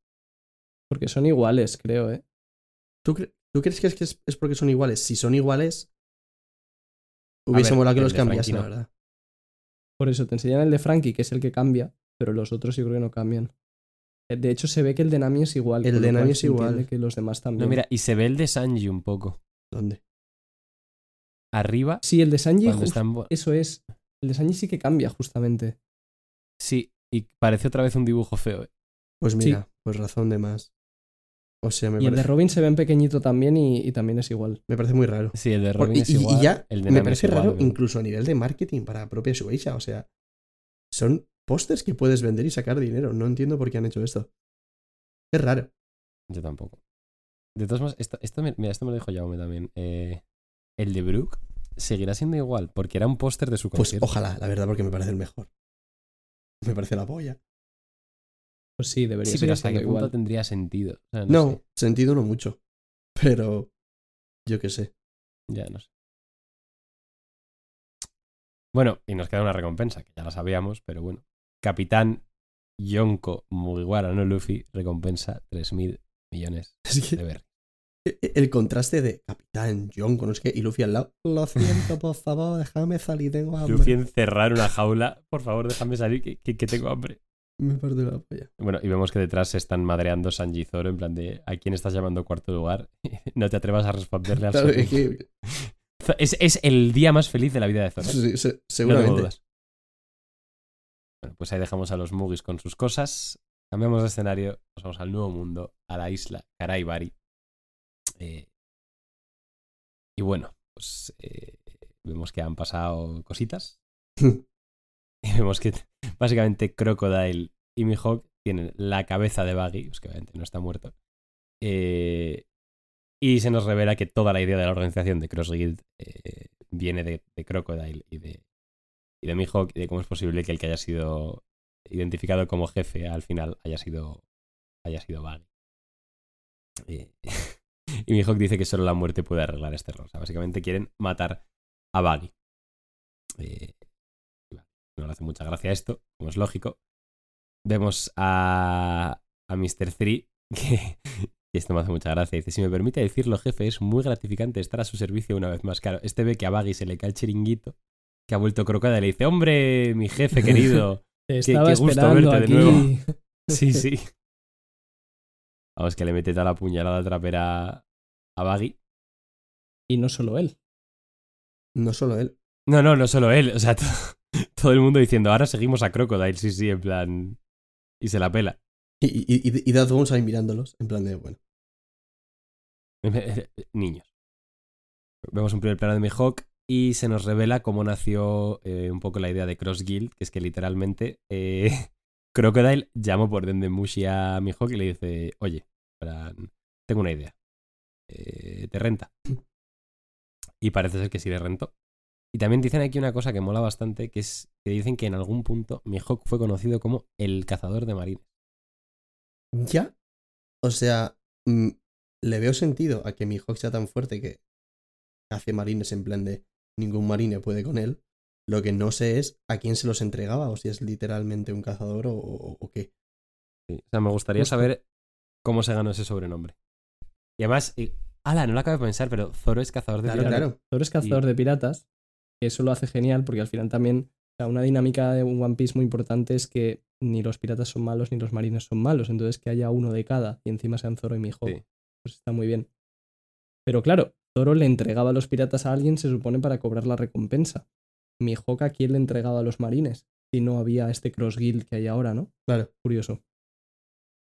Porque 0.91 1.09
son 1.09 1.27
iguales, 1.27 1.77
creo, 1.77 2.11
¿eh? 2.11 2.25
¿Tú, 3.05 3.15
cre- 3.15 3.35
¿tú 3.55 3.61
crees 3.63 3.81
que 3.81 3.87
es, 3.89 3.95
que 3.95 4.05
es, 4.05 4.23
es 4.27 4.37
porque 4.37 4.55
son 4.55 4.71
iguales? 4.71 5.03
Si 5.03 5.17
son 5.17 5.35
iguales, 5.35 5.93
hubiese 7.49 7.71
ver, 7.71 7.79
molado 7.79 7.95
que 7.95 8.01
los 8.03 8.15
cambiasen, 8.15 8.55
la 8.57 8.63
no. 8.63 8.69
verdad. 8.69 8.91
Por 9.99 10.09
eso 10.09 10.27
te 10.27 10.35
enseñan 10.35 10.61
el 10.63 10.71
de 10.71 10.79
Frankie, 10.79 11.13
que 11.13 11.23
es 11.23 11.33
el 11.33 11.41
que 11.41 11.53
cambia, 11.53 11.95
pero 12.19 12.33
los 12.33 12.53
otros 12.53 12.77
yo 12.77 12.85
creo 12.85 12.97
que 12.97 13.01
no 13.01 13.11
cambian. 13.11 13.53
Eh, 14.31 14.37
De 14.37 14.51
hecho, 14.51 14.67
se 14.67 14.83
ve 14.83 14.95
que 14.95 15.03
el 15.03 15.11
de 15.11 15.19
Nami 15.19 15.43
es 15.43 15.57
igual. 15.57 15.85
El 15.87 16.01
de 16.01 16.13
Nami 16.13 16.31
es 16.33 16.45
igual. 16.45 16.87
Que 16.87 16.99
los 16.99 17.15
demás 17.15 17.43
también. 17.43 17.67
No, 17.67 17.69
mira, 17.71 17.87
y 17.91 17.99
se 17.99 18.15
ve 18.15 18.27
el 18.27 18.37
de 18.37 18.47
Sanji 18.47 18.89
un 18.89 19.03
poco. 19.03 19.41
¿Dónde? 19.73 20.03
Arriba, 21.53 22.01
Sí, 22.03 22.21
el 22.21 22.31
de 22.31 22.39
Sanji, 22.39 22.73
just- 22.73 22.97
eso 23.31 23.53
es. 23.53 23.85
El 24.23 24.29
de 24.31 24.35
Sanji 24.35 24.55
sí 24.55 24.69
que 24.69 24.79
cambia, 24.79 25.09
justamente. 25.11 25.79
Sí, 26.61 26.93
y 27.17 27.29
parece 27.39 27.69
otra 27.69 27.83
vez 27.83 27.95
un 27.97 28.05
dibujo 28.05 28.37
feo. 28.37 28.65
¿eh? 28.65 28.71
Pues 29.21 29.33
Sí. 29.35 29.39
mira, 29.39 29.69
pues 29.85 29.97
razón 29.97 30.29
de 30.31 30.39
más. 30.39 30.73
O 31.63 31.71
sea, 31.71 31.91
me, 31.91 31.97
y 32.03 32.07
el 32.07 32.11
de 32.13 32.17
parece, 32.17 32.29
Robin 32.29 32.49
se 32.51 32.61
ve 32.61 32.67
en 32.67 32.77
pequeñito 32.77 33.21
también 33.23 33.57
y, 33.57 33.79
y 33.87 33.93
también 33.93 34.19
es 34.19 34.31
igual. 34.31 34.63
me 34.69 34.77
parece 34.77 34.93
muy 34.95 35.07
raro. 35.07 35.31
Sí, 35.35 35.53
el 35.53 35.63
de 35.63 35.73
Robin 35.73 35.97
es 36.03 36.11
y- 36.11 36.17
y 36.17 36.21
igual. 36.21 36.41
ya 36.43 36.67
el 36.69 36.83
de 36.83 36.91
me 36.91 37.03
parece 37.03 37.27
igual, 37.27 37.45
raro 37.47 37.57
incluso 37.59 37.99
a 37.99 38.03
nivel 38.03 38.25
de 38.27 38.35
marketing 38.35 38.85
para 38.85 39.09
propia 39.09 39.33
Shueisha. 39.33 39.75
O 39.75 39.81
sea, 39.81 40.07
son 40.93 41.27
pósters 41.47 41.83
que 41.83 41.95
puedes 41.95 42.21
vender 42.23 42.45
y 42.45 42.51
sacar 42.51 42.79
dinero. 42.79 43.13
No 43.15 43.27
entiendo 43.27 43.57
por 43.57 43.71
qué 43.71 43.79
han 43.79 43.87
hecho 43.87 44.03
esto. 44.03 44.31
Es 45.33 45.41
raro. 45.41 45.71
Yo 46.31 46.43
tampoco. 46.43 46.81
De 47.57 47.67
todos 47.67 47.81
modos, 47.81 47.97
esto, 47.99 48.19
esto 48.21 48.43
me, 48.43 48.55
mira, 48.59 48.73
esto 48.73 48.85
me 48.85 48.91
lo 48.91 48.97
dijo 48.97 49.13
Jaume 49.13 49.37
también. 49.39 49.71
Eh, 49.75 50.23
el 50.79 50.93
de 50.93 51.03
Brook 51.03 51.39
seguirá 51.77 52.15
siendo 52.15 52.37
igual, 52.37 52.71
porque 52.75 52.99
era 52.99 53.07
un 53.07 53.17
póster 53.17 53.51
de 53.51 53.57
su 53.57 53.71
Pues 53.71 53.79
concierto. 53.81 54.05
ojalá, 54.05 54.37
la 54.39 54.49
verdad, 54.49 54.67
porque 54.67 54.83
me 54.83 54.91
parece 54.91 55.11
el 55.11 55.17
mejor. 55.17 55.49
Me 56.67 56.75
parece 56.75 56.97
la 56.97 57.07
polla. 57.07 57.39
Pues 58.77 58.89
sí, 58.91 59.07
debería 59.07 59.31
sí, 59.31 59.39
ser 59.39 59.47
pero 59.47 59.53
hasta 59.53 59.73
qué 59.73 59.81
punto 59.81 60.11
tendría 60.11 60.43
sentido. 60.43 60.95
O 60.95 61.11
sea, 61.13 61.27
no, 61.27 61.33
No, 61.33 61.51
sé. 61.53 61.63
sentido 61.77 62.15
no 62.15 62.23
mucho. 62.23 62.61
Pero 63.21 63.71
yo 64.49 64.59
qué 64.59 64.69
sé. 64.69 64.95
Ya 65.49 65.67
no 65.67 65.79
sé. 65.79 65.87
Bueno, 68.75 68.99
y 69.07 69.15
nos 69.15 69.29
queda 69.29 69.43
una 69.43 69.53
recompensa, 69.53 70.03
que 70.03 70.13
ya 70.17 70.25
la 70.25 70.33
sabíamos, 70.33 70.81
pero 70.81 71.01
bueno. 71.03 71.25
Capitán 71.63 72.25
Yonko 72.81 73.47
Mugiwara 73.51 74.13
no 74.13 74.25
Luffy 74.25 74.67
recompensa 74.73 75.43
3.000 75.49 76.01
millones 76.33 76.77
Es 76.85 77.11
de 77.17 77.23
e- 77.23 77.45
el 78.05 78.51
contraste 78.51 79.01
de 79.03 79.23
Capitán 79.27 79.91
John 79.97 80.17
con 80.17 80.29
no 80.29 80.35
sé 80.35 80.43
qué 80.43 80.53
y 80.55 80.61
Luffy 80.63 80.83
al 80.83 80.93
lado. 80.93 81.15
Lo 81.25 81.47
siento, 81.47 81.99
por 81.99 82.15
favor, 82.15 82.59
déjame 82.59 82.99
salir, 82.99 83.33
tengo 83.33 83.57
hambre. 83.57 83.77
Luffy 83.79 83.93
encerrar 83.93 84.53
una 84.53 84.69
jaula. 84.69 85.23
Por 85.31 85.41
favor, 85.43 85.69
déjame 85.69 85.97
salir, 85.97 86.23
que, 86.23 86.37
que- 86.37 86.57
que 86.57 86.67
tengo 86.67 86.89
hambre. 86.89 87.21
Me 87.61 87.75
parte 87.77 88.03
la 88.03 88.19
polla. 88.19 88.51
Bueno, 88.59 88.81
y 88.83 88.89
vemos 88.89 89.13
que 89.13 89.21
detrás 89.21 89.49
se 89.51 89.59
están 89.59 89.85
madreando 89.85 90.33
Sanji 90.33 90.63
y 90.63 90.65
Zoro 90.65 90.91
en 90.91 90.97
plan 90.97 91.15
de 91.15 91.41
¿a 91.47 91.57
quién 91.57 91.73
estás 91.73 91.93
llamando 91.95 92.25
cuarto 92.25 92.53
lugar? 92.53 92.91
no 93.37 93.49
te 93.49 93.57
atrevas 93.57 93.87
a 93.87 93.93
responderle 93.93 94.47
al 94.49 94.53
Claro, 94.53 94.69
es 94.71 94.89
que 94.91 95.29
es, 96.19 96.37
es 96.41 96.59
el 96.63 96.93
día 96.93 97.13
más 97.13 97.29
feliz 97.29 97.53
de 97.53 97.61
la 97.61 97.69
vida 97.69 97.85
de 97.85 97.91
Zoro. 97.93 98.09
sí, 98.09 98.37
se- 98.37 98.61
seguramente. 98.69 99.29
Bueno, 101.23 101.37
pues 101.39 101.53
ahí 101.53 101.59
dejamos 101.61 101.91
a 101.93 101.97
los 101.97 102.13
Mugis 102.13 102.43
con 102.43 102.59
sus 102.59 102.77
cosas. 102.77 103.39
Cambiamos 103.73 104.03
de 104.03 104.09
escenario, 104.09 104.61
nos 104.77 104.83
vamos 104.85 105.01
al 105.01 105.11
nuevo 105.13 105.31
mundo, 105.31 105.75
a 105.89 105.97
la 105.97 106.11
isla 106.11 106.45
Karaibari. 106.61 107.15
Eh, 108.19 108.49
y 110.19 110.23
bueno, 110.23 110.55
pues 110.75 111.15
eh, 111.19 111.55
vemos 112.07 112.33
que 112.33 112.43
han 112.43 112.57
pasado 112.57 113.23
cositas. 113.25 113.81
Y 115.27 115.33
vemos 115.39 115.59
que 115.59 115.73
básicamente 116.19 116.75
Crocodile 116.75 117.51
y 117.79 117.87
Mihawk 117.87 118.27
tienen 118.45 118.75
la 118.77 119.07
cabeza 119.07 119.45
de 119.45 119.55
Baggy, 119.55 119.85
pues 119.85 120.01
que 120.01 120.09
obviamente 120.09 120.37
no 120.37 120.45
está 120.45 120.61
muerto. 120.61 120.93
Eh, 121.63 122.45
y 123.23 123.41
se 123.41 123.51
nos 123.51 123.65
revela 123.65 123.97
que 123.97 124.05
toda 124.05 124.35
la 124.35 124.43
idea 124.43 124.59
de 124.59 124.65
la 124.65 124.71
organización 124.71 125.21
de 125.21 125.31
Cross 125.31 125.51
Guild 125.51 125.81
eh, 125.99 126.49
viene 126.71 127.05
de, 127.05 127.23
de 127.35 127.45
Crocodile 127.47 128.05
y 128.11 128.19
de, 128.19 128.43
y 129.23 129.27
de 129.27 129.35
Mihawk 129.35 129.71
y 129.75 129.81
de 129.81 129.89
cómo 129.89 130.03
es 130.03 130.07
posible 130.07 130.45
que 130.45 130.53
el 130.53 130.59
que 130.59 130.67
haya 130.67 130.77
sido 130.77 131.43
identificado 131.89 132.47
como 132.47 132.67
jefe 132.67 133.09
al 133.09 133.23
final 133.23 133.59
haya 133.65 133.79
sido 133.79 134.23
haya 134.85 135.01
sido 135.01 135.23
Baggy. 135.23 135.47
y 138.07 138.13
Mihawk 138.13 138.37
dice 138.37 138.59
que 138.59 138.65
solo 138.65 138.85
la 138.85 138.95
muerte 138.95 139.23
puede 139.23 139.43
arreglar 139.43 139.75
este 139.75 139.93
error. 139.93 140.07
O 140.07 140.09
sea, 140.09 140.21
básicamente 140.21 140.63
quieren 140.63 140.91
matar 141.01 141.45
a 141.95 142.01
Baggy. 142.01 142.33
Eh, 143.39 143.73
no 144.99 145.07
le 145.07 145.13
hace 145.13 145.25
mucha 145.25 145.45
gracia 145.45 145.73
esto, 145.73 146.01
como 146.19 146.31
es 146.31 146.37
lógico. 146.37 146.79
Vemos 147.67 148.13
a, 148.17 149.21
a 149.51 149.57
Mr. 149.57 149.93
3 149.97 149.97
que, 150.55 150.99
y 151.55 151.59
esto 151.59 151.75
me 151.75 151.81
hace 151.81 151.91
mucha 151.91 152.11
gracia. 152.11 152.37
Dice, 152.37 152.51
si 152.51 152.63
me 152.63 152.71
permite 152.71 153.01
decirlo, 153.01 153.39
jefe, 153.39 153.67
es 153.67 153.81
muy 153.81 154.03
gratificante 154.05 154.61
estar 154.61 154.81
a 154.81 154.85
su 154.85 154.97
servicio 154.97 155.37
una 155.37 155.49
vez 155.51 155.65
más. 155.65 155.81
Claro, 155.81 155.99
este 156.03 156.25
ve 156.25 156.37
que 156.37 156.47
a 156.47 156.51
Baggy 156.51 156.75
se 156.75 156.87
le 156.87 156.97
cae 156.97 157.09
el 157.09 157.15
chiringuito, 157.15 157.75
que 158.29 158.35
ha 158.35 158.39
vuelto 158.39 158.65
crocada 158.65 158.99
y 158.99 159.01
le 159.01 159.07
dice, 159.09 159.27
hombre, 159.27 159.95
mi 159.95 160.09
jefe 160.09 160.43
querido. 160.43 161.03
Te 161.29 161.41
Qué- 161.41 161.55
gusto 161.59 161.89
esperando 161.89 162.31
verte 162.31 162.45
aquí. 162.45 162.53
de 162.53 162.59
nuevo. 162.63 162.99
Sí, 163.51 163.73
sí. 163.75 163.99
Vamos, 165.77 165.97
que 165.97 166.05
le 166.05 166.13
mete 166.13 166.33
toda 166.33 166.45
la 166.45 166.55
puñalada 166.55 167.03
trapera 167.03 167.85
a 168.37 168.43
Baggy. 168.43 168.77
Y 169.89 169.97
no 169.99 170.09
solo 170.09 170.39
él. 170.39 170.59
No 171.77 171.93
solo 171.93 172.19
él. 172.19 172.39
No, 172.67 172.83
no, 172.83 172.97
no 172.97 173.07
solo 173.07 173.31
él. 173.33 173.53
O 173.55 173.59
sea, 173.59 173.75
to- 173.77 173.85
todo 174.55 174.73
el 174.73 174.81
mundo 174.81 174.99
diciendo, 174.99 175.31
ahora 175.31 175.47
seguimos 175.47 175.83
a 175.83 175.93
Crocodile, 175.93 176.35
sí, 176.35 176.51
sí, 176.51 176.71
en 176.71 176.81
plan... 176.81 177.39
Y 178.01 178.09
se 178.09 178.19
la 178.19 178.31
pela. 178.31 178.59
Y, 179.01 179.07
y, 179.07 179.41
y, 179.49 179.71
y 179.71 179.73
Bones 179.87 180.13
ahí 180.13 180.23
mirándolos, 180.23 180.77
en 180.79 180.89
plan 180.89 181.05
de, 181.05 181.15
bueno. 181.15 181.39
Niños. 183.73 184.05
Vemos 185.33 185.53
un 185.53 185.61
primer 185.61 185.77
plano 185.79 185.95
de 185.95 186.01
Mihawk 186.01 186.43
y 186.69 186.95
se 186.95 187.09
nos 187.09 187.25
revela 187.25 187.61
cómo 187.63 187.85
nació 187.85 188.61
eh, 188.65 188.91
un 188.91 189.01
poco 189.01 189.19
la 189.21 189.31
idea 189.31 189.47
de 189.47 189.57
Cross 189.57 189.85
Guild, 189.85 190.13
que 190.15 190.25
es 190.25 190.31
que 190.31 190.41
literalmente 190.41 191.19
eh, 191.31 191.71
Crocodile 192.35 192.91
llamó 192.95 193.29
por 193.31 193.47
Dendemushi 193.47 194.05
a 194.07 194.41
Mihawk 194.41 194.71
y 194.73 194.77
le 194.77 194.85
dice, 194.85 195.33
oye, 195.39 195.67
plan, 196.01 196.53
tengo 196.87 197.01
una 197.01 197.13
idea. 197.13 197.35
Eh, 198.09 198.69
¿Te 198.71 198.79
renta? 198.79 199.13
Y 200.61 200.71
parece 200.71 200.99
ser 200.99 201.11
que 201.11 201.19
sí 201.19 201.29
le 201.31 201.39
rentó. 201.39 201.75
Y 202.35 202.39
también 202.39 202.61
dicen 202.61 202.81
aquí 202.83 202.99
una 202.99 203.13
cosa 203.13 203.33
que 203.33 203.41
mola 203.41 203.61
bastante, 203.61 204.11
que 204.11 204.21
es 204.21 204.51
que 204.65 204.73
dicen 204.73 204.97
que 204.97 205.07
en 205.07 205.15
algún 205.15 205.45
punto 205.45 205.83
Mihawk 205.85 206.23
fue 206.27 206.39
conocido 206.39 206.81
como 206.81 207.07
el 207.19 207.47
cazador 207.47 207.87
de 207.87 207.95
marines. 207.95 208.25
¿Ya? 209.53 209.95
O 210.63 210.71
sea, 210.71 211.17
mm, 211.47 211.69
le 212.25 212.41
veo 212.41 212.55
sentido 212.55 213.07
a 213.07 213.13
que 213.15 213.27
mi 213.27 213.39
Hawk 213.39 213.57
sea 213.57 213.71
tan 213.71 213.89
fuerte 213.89 214.21
que 214.21 214.41
hace 215.31 215.53
marines 215.53 215.93
en 215.93 216.05
plan 216.05 216.25
de 216.25 216.45
ningún 216.79 217.07
marine 217.07 217.41
puede 217.41 217.63
con 217.63 217.79
él. 217.79 218.03
Lo 218.49 218.63
que 218.63 218.73
no 218.73 218.91
sé 218.91 219.19
es 219.19 219.39
a 219.49 219.59
quién 219.59 219.77
se 219.77 219.87
los 219.87 220.01
entregaba 220.03 220.49
o 220.51 220.57
si 220.57 220.69
es 220.69 220.83
literalmente 220.83 221.53
un 221.53 221.63
cazador 221.63 222.07
o, 222.07 222.15
o- 222.15 222.57
o 222.61 222.71
qué. 222.71 222.93
Sí, 223.69 223.77
O 223.87 223.91
sea, 223.91 224.01
me 224.01 224.11
gustaría 224.11 224.43
Justo. 224.43 224.57
saber 224.57 224.85
cómo 225.45 225.63
se 225.63 225.75
ganó 225.75 225.91
ese 225.93 226.05
sobrenombre. 226.05 226.57
Y 227.39 227.45
además, 227.45 227.75
y, 227.77 227.93
ala, 228.25 228.47
no 228.47 228.53
lo 228.53 228.61
acabo 228.61 228.79
de 228.79 228.85
pensar, 228.87 229.09
pero 229.09 229.33
Zoro 229.35 229.61
es 229.61 229.73
cazador 229.73 230.03
de 230.03 230.09
Claro, 230.09 230.21
piratas. 230.23 230.39
claro. 230.39 230.61
Thor 230.71 230.83
es 230.83 230.91
cazador 230.91 231.25
Y- 231.25 231.27
de 231.27 231.35
piratas, 231.35 231.89
que 232.41 232.47
eso 232.47 232.63
lo 232.63 232.71
hace 232.73 232.87
genial 232.87 233.25
porque 233.25 233.41
al 233.41 233.49
final 233.49 233.69
también, 233.69 234.11
o 234.11 234.35
sea, 234.39 234.47
una 234.49 234.63
dinámica 234.63 235.13
de 235.13 235.23
un 235.23 235.43
One 235.43 235.57
Piece 235.57 235.73
muy 235.77 235.85
importante 235.85 236.35
es 236.35 236.47
que 236.47 236.83
ni 237.03 237.23
los 237.23 237.39
piratas 237.39 237.69
son 237.69 237.83
malos 237.83 238.13
ni 238.13 238.19
los 238.19 238.33
marines 238.33 238.65
son 238.65 238.79
malos, 238.79 239.11
entonces 239.11 239.39
que 239.39 239.51
haya 239.51 239.71
uno 239.71 239.93
de 239.93 240.05
cada 240.05 240.41
y 240.45 240.51
encima 240.51 240.79
sean 240.79 240.97
Zoro 240.97 241.17
y 241.17 241.19
Mihawk, 241.19 241.49
Sí. 241.49 241.63
pues 242.03 242.15
está 242.17 242.33
muy 242.33 242.47
bien. 242.47 242.69
Pero 243.67 243.83
claro, 243.83 244.15
Zoro 244.37 244.55
le 244.55 244.67
entregaba 244.67 245.11
a 245.11 245.13
los 245.13 245.29
piratas 245.29 245.67
a 245.67 245.73
alguien, 245.73 245.99
se 245.99 246.09
supone, 246.09 246.39
para 246.39 246.59
cobrar 246.59 246.87
la 246.87 246.97
recompensa. 246.97 247.67
Mihawk 248.21 248.63
a 248.63 248.71
quién 248.71 248.93
le 248.93 248.99
entregaba 248.99 249.41
a 249.41 249.43
los 249.43 249.59
marines, 249.61 250.07
si 250.33 250.41
no 250.41 250.59
había 250.59 250.89
este 250.91 251.11
cross 251.13 251.37
guild 251.37 251.65
que 251.67 251.77
hay 251.77 251.87
ahora, 251.89 252.15
¿no? 252.15 252.33
Claro. 252.47 252.73
Curioso. 252.83 253.23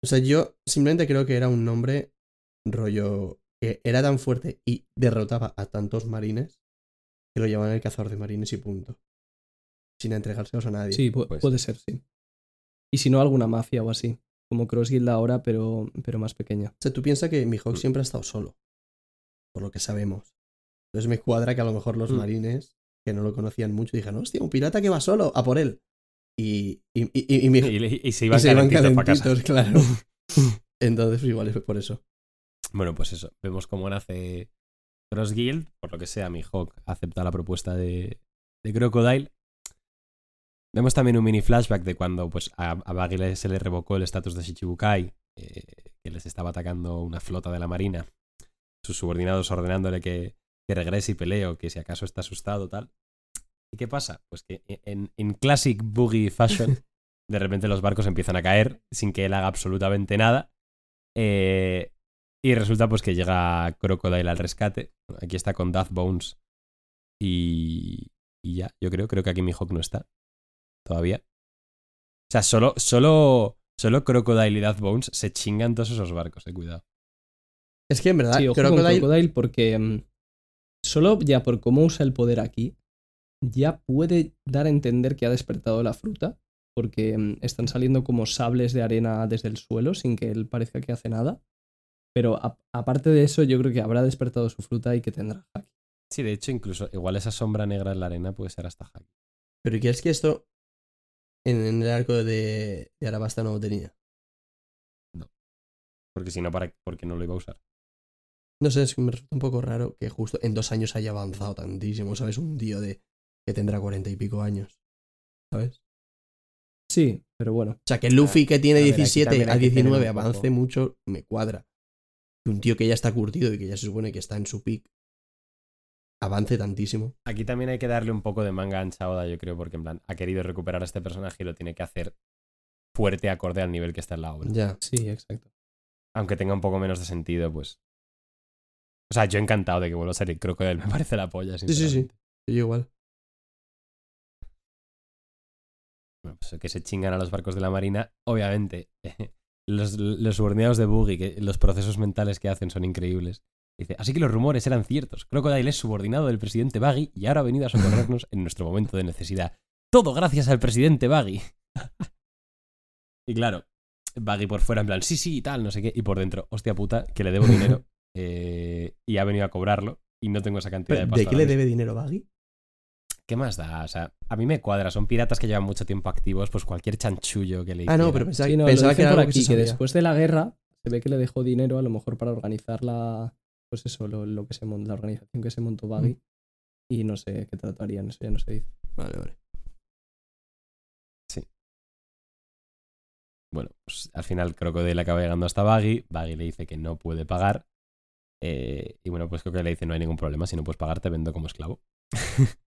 O 0.04 0.06
sea, 0.06 0.18
yo 0.18 0.56
simplemente 0.66 1.06
creo 1.06 1.26
que 1.26 1.36
era 1.36 1.48
un 1.48 1.64
nombre 1.64 2.12
rollo 2.66 3.40
que 3.62 3.80
era 3.84 4.02
tan 4.02 4.18
fuerte 4.18 4.60
y 4.66 4.86
derrotaba 4.98 5.54
a 5.56 5.66
tantos 5.66 6.06
marines 6.06 6.60
que 7.34 7.40
lo 7.40 7.46
llamaban 7.46 7.72
el 7.74 7.80
cazador 7.80 8.10
de 8.10 8.16
marines 8.16 8.52
y 8.52 8.56
punto. 8.58 8.98
Sin 10.00 10.12
entregárselos 10.12 10.66
a 10.66 10.70
nadie. 10.70 10.92
Sí, 10.92 11.10
pu- 11.10 11.28
Pues- 11.28 11.40
puede 11.40 11.58
ser, 11.58 11.76
sí. 11.76 12.02
Y 12.92 12.98
si 12.98 13.08
no, 13.08 13.20
alguna 13.20 13.46
mafia 13.46 13.82
o 13.82 13.90
así, 13.90 14.18
como 14.50 14.66
cross 14.66 14.90
guild 14.90 15.08
ahora, 15.08 15.42
pero, 15.42 15.86
pero 16.04 16.18
más 16.18 16.34
pequeña. 16.34 16.70
O 16.70 16.76
sea, 16.80 16.92
tú 16.92 17.00
piensas 17.02 17.30
que 17.30 17.46
mi 17.46 17.56
Mm. 17.56 17.60
Hawk 17.64 17.76
siempre 17.76 18.00
ha 18.00 18.02
estado 18.02 18.22
solo. 18.24 18.56
Por 19.54 19.62
lo 19.62 19.70
que 19.70 19.78
sabemos. 19.78 20.34
Entonces 20.92 21.08
me 21.08 21.18
cuadra 21.18 21.54
que 21.54 21.60
a 21.60 21.64
lo 21.64 21.72
mejor 21.72 21.96
los 21.96 22.10
Mm. 22.10 22.16
marines, 22.16 22.76
que 23.06 23.14
no 23.14 23.22
lo 23.22 23.34
conocían 23.34 23.72
mucho, 23.72 23.96
dijeron, 23.96 24.20
hostia, 24.20 24.42
un 24.42 24.50
pirata 24.50 24.82
que 24.82 24.88
va 24.90 25.00
solo, 25.00 25.32
a 25.34 25.42
por 25.44 25.58
él. 25.58 25.80
Y, 26.38 26.82
y, 26.94 27.04
y, 27.14 27.46
y 28.08 28.12
se 28.12 28.24
y 28.26 28.28
iban 28.28 28.40
se 28.40 28.50
iban 28.50 28.68
calentitos 28.68 28.94
para 28.94 29.06
casa. 29.06 29.42
claro. 29.42 29.80
Entonces, 30.82 31.20
pues 31.20 31.30
igual 31.30 31.48
es 31.48 31.56
por 31.62 31.76
eso. 31.78 32.02
Bueno, 32.72 32.94
pues 32.94 33.12
eso. 33.12 33.32
Vemos 33.42 33.66
cómo 33.66 33.88
nace 33.88 34.50
Cross 35.12 35.32
Guild. 35.32 35.68
Por 35.80 35.92
lo 35.92 35.98
que 35.98 36.06
sea, 36.06 36.30
Mihawk 36.30 36.74
acepta 36.86 37.24
la 37.24 37.30
propuesta 37.30 37.74
de, 37.74 38.20
de 38.64 38.72
Crocodile. 38.72 39.30
Vemos 40.74 40.94
también 40.94 41.18
un 41.18 41.24
mini 41.24 41.42
flashback 41.42 41.82
de 41.82 41.94
cuando 41.94 42.30
pues, 42.30 42.50
a, 42.56 42.70
a 42.70 42.92
Baggy 42.92 43.36
se 43.36 43.48
le 43.48 43.58
revocó 43.58 43.96
el 43.96 44.02
estatus 44.02 44.34
de 44.34 44.42
Shichibukai, 44.42 45.12
eh, 45.38 45.92
que 46.02 46.10
les 46.10 46.24
estaba 46.24 46.50
atacando 46.50 47.00
una 47.02 47.20
flota 47.20 47.52
de 47.52 47.58
la 47.58 47.68
marina. 47.68 48.06
Sus 48.84 48.96
subordinados 48.96 49.50
ordenándole 49.50 50.00
que, 50.00 50.34
que 50.66 50.74
regrese 50.74 51.12
y 51.12 51.14
pelee 51.14 51.46
o 51.46 51.58
que 51.58 51.68
si 51.68 51.78
acaso 51.78 52.06
está 52.06 52.22
asustado 52.22 52.70
tal. 52.70 52.90
¿Y 53.72 53.76
qué 53.76 53.86
pasa? 53.86 54.22
Pues 54.30 54.44
que 54.44 54.62
en, 54.66 55.12
en 55.16 55.34
classic 55.34 55.82
boogie 55.82 56.30
fashion, 56.30 56.78
de 57.30 57.38
repente 57.38 57.68
los 57.68 57.82
barcos 57.82 58.06
empiezan 58.06 58.36
a 58.36 58.42
caer 58.42 58.82
sin 58.90 59.12
que 59.12 59.26
él 59.26 59.34
haga 59.34 59.48
absolutamente 59.48 60.16
nada. 60.16 60.50
Eh, 61.14 61.92
y 62.44 62.54
resulta 62.54 62.88
pues 62.88 63.02
que 63.02 63.14
llega 63.14 63.76
Crocodile 63.78 64.28
al 64.28 64.38
rescate. 64.38 64.92
Aquí 65.20 65.36
está 65.36 65.54
con 65.54 65.70
Death 65.70 65.90
Bones. 65.90 66.38
Y, 67.20 68.10
y 68.44 68.56
ya, 68.56 68.74
yo 68.82 68.90
creo, 68.90 69.06
creo 69.06 69.22
que 69.22 69.30
aquí 69.30 69.42
Mihawk 69.42 69.70
no 69.72 69.80
está. 69.80 70.08
Todavía. 70.84 71.22
O 71.24 72.32
sea, 72.32 72.42
solo, 72.42 72.74
solo, 72.76 73.58
solo 73.78 74.04
Crocodile 74.04 74.58
y 74.58 74.60
Death 74.60 74.80
Bones 74.80 75.10
se 75.12 75.32
chingan 75.32 75.74
todos 75.74 75.92
esos 75.92 76.12
barcos, 76.12 76.46
eh, 76.46 76.52
cuidado. 76.52 76.84
Es 77.88 78.00
que 78.00 78.08
en 78.08 78.16
verdad, 78.16 78.38
Sí, 78.38 78.48
ojo 78.48 78.54
con 78.54 78.64
Crocodile, 78.64 78.98
Crocodile 78.98 79.28
porque 79.28 79.78
mm, 79.78 80.04
solo 80.84 81.18
ya 81.20 81.42
por 81.42 81.60
cómo 81.60 81.84
usa 81.84 82.04
el 82.04 82.12
poder 82.12 82.40
aquí, 82.40 82.76
ya 83.40 83.82
puede 83.84 84.34
dar 84.44 84.66
a 84.66 84.70
entender 84.70 85.14
que 85.14 85.26
ha 85.26 85.30
despertado 85.30 85.82
la 85.82 85.92
fruta, 85.92 86.40
porque 86.74 87.16
mm, 87.16 87.36
están 87.42 87.68
saliendo 87.68 88.02
como 88.02 88.26
sables 88.26 88.72
de 88.72 88.82
arena 88.82 89.26
desde 89.28 89.48
el 89.48 89.58
suelo 89.58 89.94
sin 89.94 90.16
que 90.16 90.30
él 90.30 90.48
parezca 90.48 90.80
que 90.80 90.92
hace 90.92 91.08
nada. 91.08 91.40
Pero 92.14 92.38
aparte 92.72 93.10
de 93.10 93.24
eso, 93.24 93.42
yo 93.42 93.58
creo 93.58 93.72
que 93.72 93.80
habrá 93.80 94.02
despertado 94.02 94.48
su 94.50 94.62
fruta 94.62 94.94
y 94.94 95.00
que 95.00 95.12
tendrá 95.12 95.46
haki. 95.54 95.68
Sí, 96.10 96.22
de 96.22 96.32
hecho, 96.32 96.50
incluso 96.50 96.90
igual 96.92 97.16
esa 97.16 97.30
sombra 97.30 97.64
negra 97.66 97.92
en 97.92 98.00
la 98.00 98.06
arena 98.06 98.34
puede 98.34 98.50
ser 98.50 98.66
hasta 98.66 98.84
Haki. 98.84 99.08
Pero 99.64 99.80
¿quieres 99.80 100.02
que 100.02 100.10
esto 100.10 100.46
en, 101.46 101.64
en 101.64 101.82
el 101.82 101.88
arco 101.88 102.12
de, 102.12 102.92
de 103.00 103.08
Arabasta 103.08 103.42
no 103.42 103.52
lo 103.52 103.60
tenía? 103.60 103.94
Porque 106.14 106.30
si 106.30 106.42
no, 106.42 106.50
¿para 106.50 106.70
por 106.84 106.98
qué 106.98 107.06
no 107.06 107.16
lo 107.16 107.24
iba 107.24 107.32
a 107.32 107.38
usar? 107.38 107.58
No 108.62 108.70
sé, 108.70 108.82
es 108.82 108.94
que 108.94 109.00
me 109.00 109.12
resulta 109.12 109.34
un 109.34 109.40
poco 109.40 109.62
raro 109.62 109.96
que 109.98 110.10
justo 110.10 110.38
en 110.42 110.52
dos 110.52 110.70
años 110.70 110.94
haya 110.94 111.10
avanzado 111.10 111.54
tantísimo, 111.54 112.14
¿sabes? 112.14 112.36
Un 112.36 112.58
tío 112.58 112.80
de 112.80 113.00
que 113.46 113.54
tendrá 113.54 113.80
cuarenta 113.80 114.10
y 114.10 114.16
pico 114.16 114.42
años, 114.42 114.78
¿sabes? 115.50 115.80
Sí, 116.90 117.24
pero 117.38 117.54
bueno. 117.54 117.72
O 117.72 117.88
sea, 117.88 117.98
que 117.98 118.10
Luffy 118.10 118.44
que 118.44 118.58
tiene 118.58 118.80
A 118.80 118.82
ver, 118.82 118.92
aquí 118.92 118.98
17 118.98 119.30
también 119.30 119.48
a 119.48 119.52
hay 119.54 119.60
que 119.60 119.68
tener 119.70 119.84
19 119.84 120.08
un 120.10 120.14
poco- 120.14 120.20
avance 120.28 120.50
mucho, 120.50 120.96
me 121.08 121.24
cuadra. 121.24 121.66
Que 122.44 122.50
un 122.50 122.60
tío 122.60 122.76
que 122.76 122.86
ya 122.86 122.94
está 122.94 123.12
curtido 123.12 123.52
y 123.52 123.58
que 123.58 123.66
ya 123.66 123.76
se 123.76 123.86
supone 123.86 124.12
que 124.12 124.18
está 124.18 124.36
en 124.36 124.46
su 124.46 124.62
pick, 124.62 124.84
avance 126.22 126.56
tantísimo. 126.56 127.14
Aquí 127.26 127.44
también 127.44 127.70
hay 127.70 127.78
que 127.78 127.88
darle 127.88 128.12
un 128.12 128.22
poco 128.22 128.44
de 128.44 128.52
manga 128.52 128.80
ancha 128.80 129.04
a 129.04 129.10
Oda, 129.10 129.26
yo 129.26 129.38
creo, 129.38 129.56
porque 129.56 129.76
en 129.76 129.82
plan, 129.82 130.02
ha 130.06 130.14
querido 130.14 130.42
recuperar 130.42 130.82
a 130.82 130.84
este 130.84 131.00
personaje 131.00 131.42
y 131.42 131.44
lo 131.44 131.54
tiene 131.54 131.74
que 131.74 131.82
hacer 131.82 132.14
fuerte 132.94 133.28
acorde 133.28 133.62
al 133.62 133.72
nivel 133.72 133.92
que 133.92 134.00
está 134.00 134.14
en 134.14 134.22
la 134.22 134.34
obra. 134.34 134.48
Ya. 134.52 134.76
Sí, 134.80 135.08
exacto. 135.08 135.50
Aunque 136.14 136.36
tenga 136.36 136.54
un 136.54 136.60
poco 136.60 136.78
menos 136.78 137.00
de 137.00 137.06
sentido, 137.06 137.52
pues. 137.52 137.80
O 139.10 139.14
sea, 139.14 139.24
yo 139.24 139.38
encantado 139.38 139.80
de 139.80 139.88
que 139.88 139.94
vuelva 139.94 140.12
a 140.12 140.14
salir 140.14 140.38
Crocodile, 140.38 140.76
me 140.84 140.90
parece 140.90 141.16
la 141.16 141.28
polla, 141.28 141.58
Sí, 141.58 141.68
sí, 141.68 141.88
sí. 141.88 142.08
Yo 142.48 142.56
igual. 142.56 142.88
Bueno, 146.24 146.38
pues 146.38 146.60
que 146.60 146.68
se 146.68 146.82
chingan 146.82 147.14
a 147.14 147.18
los 147.18 147.32
barcos 147.32 147.56
de 147.56 147.60
la 147.60 147.70
marina, 147.70 148.12
obviamente. 148.26 148.88
Los, 149.72 149.98
los 149.98 150.36
subordinados 150.36 150.76
de 150.76 150.86
Boogie, 150.86 151.18
que 151.18 151.40
los 151.40 151.58
procesos 151.58 151.98
mentales 151.98 152.40
que 152.40 152.48
hacen 152.48 152.70
son 152.70 152.84
increíbles. 152.84 153.42
Dice, 153.78 153.96
así 153.98 154.12
que 154.12 154.20
los 154.20 154.30
rumores 154.30 154.66
eran 154.66 154.84
ciertos. 154.84 155.24
Crocodile 155.24 155.70
es 155.70 155.76
subordinado 155.76 156.26
del 156.26 156.38
presidente 156.38 156.78
Baggy 156.78 157.10
y 157.14 157.26
ahora 157.26 157.40
ha 157.40 157.44
venido 157.44 157.66
a 157.66 157.70
socorrernos 157.70 158.28
en 158.30 158.42
nuestro 158.42 158.66
momento 158.66 158.96
de 158.96 159.04
necesidad. 159.04 159.56
Todo 159.90 160.12
gracias 160.12 160.48
al 160.48 160.58
presidente 160.58 161.08
Baggy. 161.08 161.40
y 163.28 163.34
claro, 163.34 163.64
Baggy 164.14 164.46
por 164.46 164.60
fuera 164.60 164.82
en 164.82 164.86
plan, 164.86 165.02
sí, 165.02 165.16
sí, 165.16 165.38
y 165.38 165.42
tal, 165.42 165.62
no 165.62 165.70
sé 165.70 165.82
qué. 165.82 165.92
Y 165.94 166.02
por 166.02 166.18
dentro, 166.18 166.46
hostia 166.50 166.74
puta, 166.74 167.06
que 167.06 167.24
le 167.24 167.32
debo 167.32 167.46
dinero. 167.46 167.84
eh, 168.16 168.94
y 169.08 169.16
ha 169.16 169.24
venido 169.24 169.44
a 169.44 169.50
cobrarlo. 169.50 170.00
Y 170.22 170.28
no 170.28 170.40
tengo 170.40 170.58
esa 170.58 170.70
cantidad 170.70 171.00
de 171.00 171.06
pasta. 171.06 171.18
¿De 171.18 171.26
qué 171.26 171.36
le 171.36 171.42
ahora 171.42 171.46
mismo". 171.46 171.58
debe 171.58 171.64
dinero 171.64 171.94
Baggy? 171.94 172.28
¿Qué 173.28 173.36
más 173.36 173.56
da? 173.56 173.84
O 173.84 173.88
sea, 173.88 174.12
a 174.28 174.36
mí 174.36 174.46
me 174.46 174.60
cuadra. 174.60 174.90
Son 174.90 175.06
piratas 175.06 175.38
que 175.38 175.46
llevan 175.46 175.62
mucho 175.64 175.86
tiempo 175.86 176.08
activos, 176.08 176.50
pues 176.50 176.64
cualquier 176.64 176.96
chanchullo 176.96 177.64
que 177.64 177.74
le 177.74 177.84
Ah, 177.84 177.96
no, 177.96 178.04
hicieran. 178.08 178.12
pero 178.12 178.24
pensaba, 178.26 178.48
Sí, 178.48 178.56
no, 178.56 178.66
pensaba 178.66 178.92
lo 178.92 178.96
que 178.96 179.02
era 179.02 179.10
por 179.12 179.18
algo 179.20 179.28
que 179.28 179.30
aquí, 179.30 179.40
se 179.42 179.44
que 179.44 179.52
sabía. 179.54 179.64
después 179.64 179.92
de 179.92 180.02
la 180.02 180.14
guerra 180.14 180.56
se 180.84 180.90
ve 180.90 181.00
que 181.00 181.08
le 181.08 181.16
dejó 181.16 181.42
dinero 181.44 181.78
a 181.78 181.82
lo 181.82 181.90
mejor 181.90 182.18
para 182.18 182.32
organizar 182.32 182.82
la, 182.82 183.34
pues 183.70 183.86
eso, 183.86 184.08
lo, 184.08 184.26
lo 184.26 184.46
que 184.46 184.54
se 184.54 184.66
montó, 184.66 184.88
la 184.88 184.94
organización 184.94 185.42
que 185.42 185.50
se 185.50 185.60
montó 185.60 185.86
Baggy. 185.88 186.18
Y 186.90 187.04
no 187.04 187.16
sé 187.16 187.46
qué 187.46 187.56
tratarían, 187.56 188.08
eso 188.08 188.18
ya 188.20 188.30
no 188.30 188.38
se 188.38 188.52
dice. 188.52 188.66
Vale, 188.96 189.16
vale. 189.16 189.36
Bueno, 193.54 193.68
pues 193.84 194.10
al 194.14 194.24
final 194.24 194.54
Crocodile 194.54 194.98
acaba 195.00 195.20
llegando 195.20 195.44
hasta 195.46 195.62
Baggy. 195.62 196.06
Baggy 196.08 196.36
le 196.36 196.44
dice 196.44 196.66
que 196.66 196.76
no 196.78 196.96
puede 196.96 197.26
pagar. 197.26 197.66
eh, 198.42 198.96
y 199.04 199.10
bueno, 199.10 199.28
pues 199.28 199.42
Crocodile 199.42 199.64
le 199.64 199.70
dice: 199.70 199.84
No 199.86 199.92
hay 199.94 200.00
ningún 200.00 200.16
problema. 200.16 200.46
Si 200.46 200.56
no 200.56 200.64
puedes 200.64 200.78
pagar, 200.78 201.00
te 201.00 201.10
vendo 201.10 201.32
como 201.32 201.46
esclavo. 201.46 201.80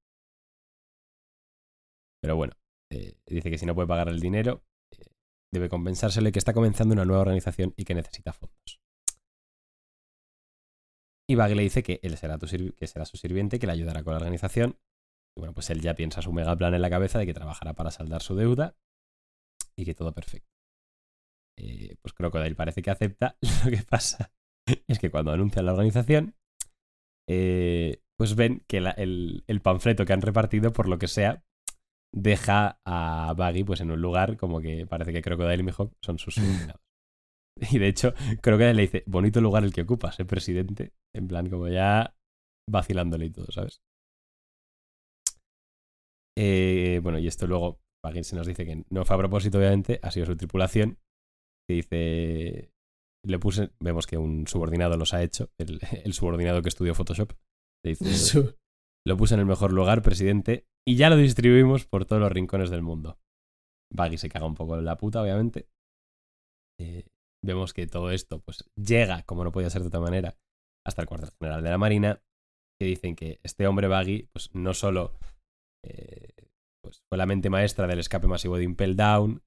Pero 2.26 2.38
bueno, 2.38 2.54
eh, 2.92 3.20
dice 3.28 3.52
que 3.52 3.60
si 3.60 3.68
no 3.68 3.76
puede 3.76 3.88
pagar 3.88 4.10
el 4.10 4.20
dinero, 4.20 4.64
eh, 4.98 5.06
debe 5.54 5.70
compensárselo 5.70 6.32
que 6.32 6.40
está 6.40 6.54
comenzando 6.54 6.94
una 6.94 7.06
nueva 7.06 7.22
organización 7.22 7.76
y 7.78 7.86
que 7.86 7.94
necesita 7.94 8.34
fondos. 8.34 8.82
Y 11.30 11.36
Baggy 11.36 11.54
le 11.54 11.62
dice 11.62 11.84
que 11.84 12.00
él 12.02 12.18
será, 12.18 12.40
su 13.06 13.18
sirviente, 13.18 13.60
que 13.60 13.68
le 13.68 13.74
ayudará 13.74 14.04
con 14.04 14.14
la 14.14 14.18
organización. 14.18 14.80
Y 15.38 15.42
bueno, 15.42 15.54
pues 15.54 15.70
él 15.70 15.82
ya 15.82 15.94
piensa 15.94 16.24
su 16.24 16.34
mega 16.34 16.56
plan 16.56 16.74
en 16.74 16.82
la 16.82 16.90
cabeza 16.90 17.20
de 17.20 17.28
que 17.28 17.36
trabajará 17.36 17.74
para 17.74 17.92
saldar 17.92 18.24
su 18.24 18.34
deuda 18.34 18.76
y 19.78 19.86
que 19.86 19.94
todo 19.94 20.12
perfecto. 20.12 20.50
Eh, 21.60 21.96
pues 22.02 22.14
Crocodile 22.14 22.56
parece 22.56 22.82
que 22.82 22.90
acepta. 22.90 23.38
Lo 23.66 23.70
que 23.70 23.84
pasa 23.84 24.34
es 24.88 24.98
que 24.98 25.12
cuando 25.12 25.32
anuncian 25.32 25.68
la 25.68 25.74
organización, 25.74 26.34
eh, 27.30 28.02
pues 28.18 28.36
ven 28.36 28.64
que 28.68 28.78
el 28.78 29.62
panfleto 29.62 30.06
que 30.06 30.14
han 30.14 30.24
repartido, 30.24 30.74
por 30.74 30.88
lo 30.88 30.98
que 30.98 31.08
sea, 31.08 31.46
deja 32.16 32.80
a 32.86 33.34
Baggy 33.36 33.64
pues 33.66 33.82
en 33.82 33.92
un 33.92 34.02
lugar 34.02 34.38
como 34.38 34.62
que 34.62 34.88
parece 34.88 35.12
que 35.12 35.22
Crocodile 35.22 35.62
y 35.62 35.64
Mihawk 35.64 35.94
son 36.02 36.18
sus 36.18 36.36
subordinados. 36.36 36.82
Y 37.72 37.80
de 37.80 37.88
hecho, 37.88 38.14
Crocodile 38.42 38.74
le 38.74 38.82
dice, 38.82 39.04
bonito 39.06 39.40
lugar 39.40 39.64
el 39.64 39.72
que 39.72 39.84
ocupas, 39.84 40.20
eh, 40.20 40.26
presidente. 40.26 40.92
En 41.16 41.30
plan, 41.30 41.50
como 41.50 41.70
ya 41.70 42.14
vacilándole 42.70 43.28
y 43.28 43.30
todo, 43.30 43.50
¿sabes? 43.50 43.82
Eh, 46.38 47.00
bueno, 47.02 47.18
y 47.18 47.28
esto 47.28 47.48
luego, 47.48 47.80
Baggy 48.04 48.26
se 48.26 48.36
nos 48.36 48.46
dice 48.46 48.66
que 48.66 48.84
no 48.90 49.06
fue 49.06 49.16
a 49.16 49.20
propósito, 49.20 49.58
obviamente, 49.58 50.02
ha 50.04 50.12
sido 50.12 50.26
su 50.26 50.36
tripulación. 50.36 51.00
Que 51.66 51.76
dice, 51.76 52.72
le 53.26 53.40
puse, 53.40 53.72
vemos 53.80 54.06
que 54.06 54.18
un 54.18 54.48
subordinado 54.48 54.98
los 54.98 55.14
ha 55.14 55.24
hecho, 55.24 55.50
el, 55.58 55.80
el 56.04 56.12
subordinado 56.12 56.62
que 56.62 56.68
estudió 56.68 56.94
Photoshop. 56.94 57.32
Le 57.86 57.92
dice. 57.92 58.58
Lo 59.06 59.18
puse 59.18 59.36
en 59.36 59.42
el 59.42 59.46
mejor 59.46 59.72
lugar, 59.72 60.02
presidente, 60.02 60.68
y 60.88 60.96
ya 60.96 61.10
lo 61.10 61.18
distribuimos 61.18 61.86
por 61.86 62.06
todos 62.06 62.22
los 62.22 62.32
rincones 62.32 62.70
del 62.70 62.82
mundo. 62.82 63.20
Baggy 63.94 64.18
se 64.18 64.30
caga 64.30 64.46
un 64.46 64.56
poco 64.56 64.78
en 64.78 64.86
la 64.86 64.98
puta, 64.98 65.22
obviamente. 65.22 65.70
Eh, 66.80 67.06
vemos 67.44 67.74
que 67.74 67.88
todo 67.88 68.12
esto 68.12 68.42
pues 68.42 68.70
llega, 68.76 69.24
como 69.24 69.44
no 69.44 69.52
podía 69.52 69.70
ser 69.70 69.82
de 69.82 69.88
otra 69.88 70.00
manera, 70.00 70.38
hasta 70.86 71.02
el 71.02 71.08
cuartel 71.08 71.32
general 71.40 71.64
de 71.64 71.70
la 71.70 71.78
Marina, 71.78 72.22
que 72.80 72.88
dicen 72.88 73.16
que 73.16 73.40
este 73.44 73.68
hombre 73.68 73.88
Baggy, 73.88 74.28
pues 74.34 74.54
no 74.54 74.74
solo 74.74 75.14
eh, 75.86 76.50
pues, 76.84 77.04
fue 77.08 77.18
la 77.18 77.26
mente 77.26 77.50
maestra 77.50 77.88
del 77.88 78.00
escape 78.00 78.28
masivo 78.28 78.58
de 78.58 78.64
Impel 78.64 78.96
Down, 78.96 79.44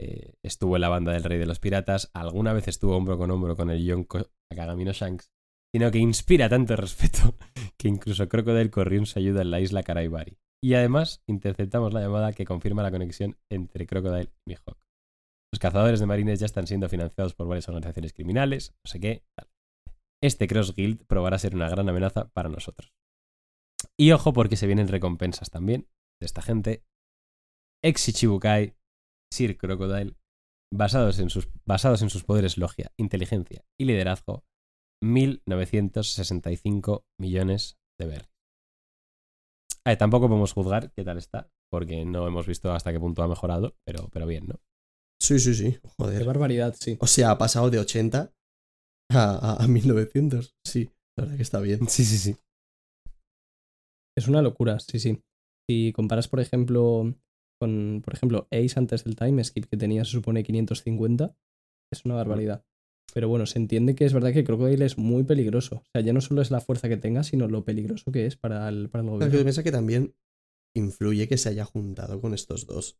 eh, 0.00 0.34
estuvo 0.42 0.76
en 0.76 0.80
la 0.80 0.88
banda 0.88 1.12
del 1.12 1.22
Rey 1.22 1.38
de 1.38 1.46
los 1.46 1.60
Piratas, 1.60 2.10
alguna 2.14 2.52
vez 2.52 2.66
estuvo 2.66 2.96
hombro 2.96 3.18
con 3.18 3.30
hombro 3.30 3.56
con 3.56 3.70
el 3.70 3.84
Yonko 3.84 4.30
Akagamino 4.50 4.92
Shanks, 4.92 5.30
sino 5.74 5.90
que 5.90 5.98
inspira 5.98 6.48
tanto 6.48 6.76
respeto 6.76 7.34
que 7.78 7.88
incluso 7.88 8.28
Crocodile 8.28 8.70
corrió 8.70 8.98
en 8.98 9.06
su 9.06 9.18
ayuda 9.18 9.42
en 9.42 9.50
la 9.50 9.60
isla 9.60 9.82
Karaibari. 9.82 10.38
Y 10.64 10.74
además 10.74 11.22
interceptamos 11.26 11.92
la 11.92 12.00
llamada 12.00 12.32
que 12.32 12.44
confirma 12.44 12.82
la 12.82 12.90
conexión 12.90 13.36
entre 13.50 13.86
Crocodile 13.86 14.30
y 14.46 14.50
Mihawk. 14.50 14.78
Los 15.52 15.58
cazadores 15.58 16.00
de 16.00 16.06
marines 16.06 16.40
ya 16.40 16.46
están 16.46 16.66
siendo 16.66 16.88
financiados 16.88 17.34
por 17.34 17.48
varias 17.48 17.68
organizaciones 17.68 18.12
criminales, 18.12 18.74
no 18.84 18.90
sé 18.90 19.00
qué. 19.00 19.24
Este 20.22 20.46
Cross 20.46 20.74
Guild 20.74 21.04
probará 21.06 21.38
ser 21.38 21.54
una 21.54 21.68
gran 21.68 21.88
amenaza 21.88 22.28
para 22.28 22.48
nosotros. 22.48 22.94
Y 23.98 24.12
ojo 24.12 24.32
porque 24.32 24.56
se 24.56 24.66
vienen 24.66 24.88
recompensas 24.88 25.50
también 25.50 25.88
de 26.20 26.26
esta 26.26 26.42
gente. 26.42 26.84
Ex 27.84 28.08
Ichibukai, 28.08 28.76
Sir 29.32 29.58
Crocodile, 29.58 30.16
basados 30.72 31.18
en 31.18 31.28
sus, 31.28 31.48
basados 31.66 32.02
en 32.02 32.10
sus 32.10 32.24
poderes 32.24 32.56
logia, 32.56 32.92
inteligencia 32.96 33.64
y 33.78 33.84
liderazgo, 33.84 34.44
1.965 35.02 37.04
millones 37.20 37.78
de 37.98 38.06
ver. 38.06 38.28
Eh, 39.84 39.96
tampoco 39.96 40.28
podemos 40.28 40.52
juzgar 40.52 40.92
qué 40.92 41.04
tal 41.04 41.18
está, 41.18 41.50
porque 41.70 42.04
no 42.04 42.26
hemos 42.26 42.46
visto 42.46 42.72
hasta 42.72 42.92
qué 42.92 43.00
punto 43.00 43.22
ha 43.22 43.28
mejorado, 43.28 43.76
pero, 43.84 44.08
pero 44.12 44.26
bien, 44.26 44.46
¿no? 44.46 44.60
Sí, 45.20 45.38
sí, 45.38 45.54
sí. 45.54 45.72
Qué 45.72 45.88
Joder. 45.98 46.24
barbaridad, 46.24 46.74
sí. 46.78 46.96
O 47.00 47.06
sea, 47.06 47.32
ha 47.32 47.38
pasado 47.38 47.70
de 47.70 47.78
80 47.78 48.32
a, 49.10 49.56
a, 49.58 49.64
a 49.64 49.68
1900. 49.68 50.54
Sí, 50.66 50.90
la 51.16 51.24
verdad 51.24 51.36
que 51.36 51.42
está 51.42 51.60
bien. 51.60 51.88
Sí, 51.88 52.04
sí, 52.04 52.18
sí. 52.18 52.36
Es 54.16 54.28
una 54.28 54.42
locura, 54.42 54.78
sí, 54.78 54.98
sí. 54.98 55.20
Si 55.68 55.92
comparas, 55.92 56.28
por 56.28 56.40
ejemplo, 56.40 57.14
con, 57.60 58.02
por 58.04 58.14
ejemplo, 58.14 58.46
Ace 58.50 58.78
antes 58.78 59.04
del 59.04 59.16
time 59.16 59.42
skip 59.42 59.66
que 59.66 59.76
tenía, 59.76 60.04
se 60.04 60.12
supone 60.12 60.42
550, 60.42 61.34
es 61.92 62.04
una 62.04 62.16
barbaridad. 62.16 62.64
Pero 63.14 63.28
bueno, 63.28 63.44
se 63.46 63.58
entiende 63.58 63.94
que 63.94 64.04
es 64.06 64.12
verdad 64.14 64.32
que 64.32 64.42
Crocodile 64.44 64.84
es 64.86 64.96
muy 64.96 65.24
peligroso. 65.24 65.76
O 65.76 65.84
sea, 65.92 66.02
ya 66.02 66.12
no 66.12 66.20
solo 66.20 66.40
es 66.40 66.50
la 66.50 66.60
fuerza 66.60 66.88
que 66.88 66.96
tenga, 66.96 67.22
sino 67.22 67.46
lo 67.46 67.64
peligroso 67.64 68.10
que 68.10 68.26
es 68.26 68.36
para 68.36 68.68
el, 68.68 68.88
para 68.88 69.02
el 69.02 69.06
Lo 69.10 69.18
que 69.18 69.24
gobierno. 69.26 69.42
piensa 69.44 69.62
que 69.62 69.72
también 69.72 70.14
influye 70.74 71.28
que 71.28 71.36
se 71.36 71.50
haya 71.50 71.64
juntado 71.66 72.20
con 72.20 72.32
estos 72.32 72.66
dos. 72.66 72.98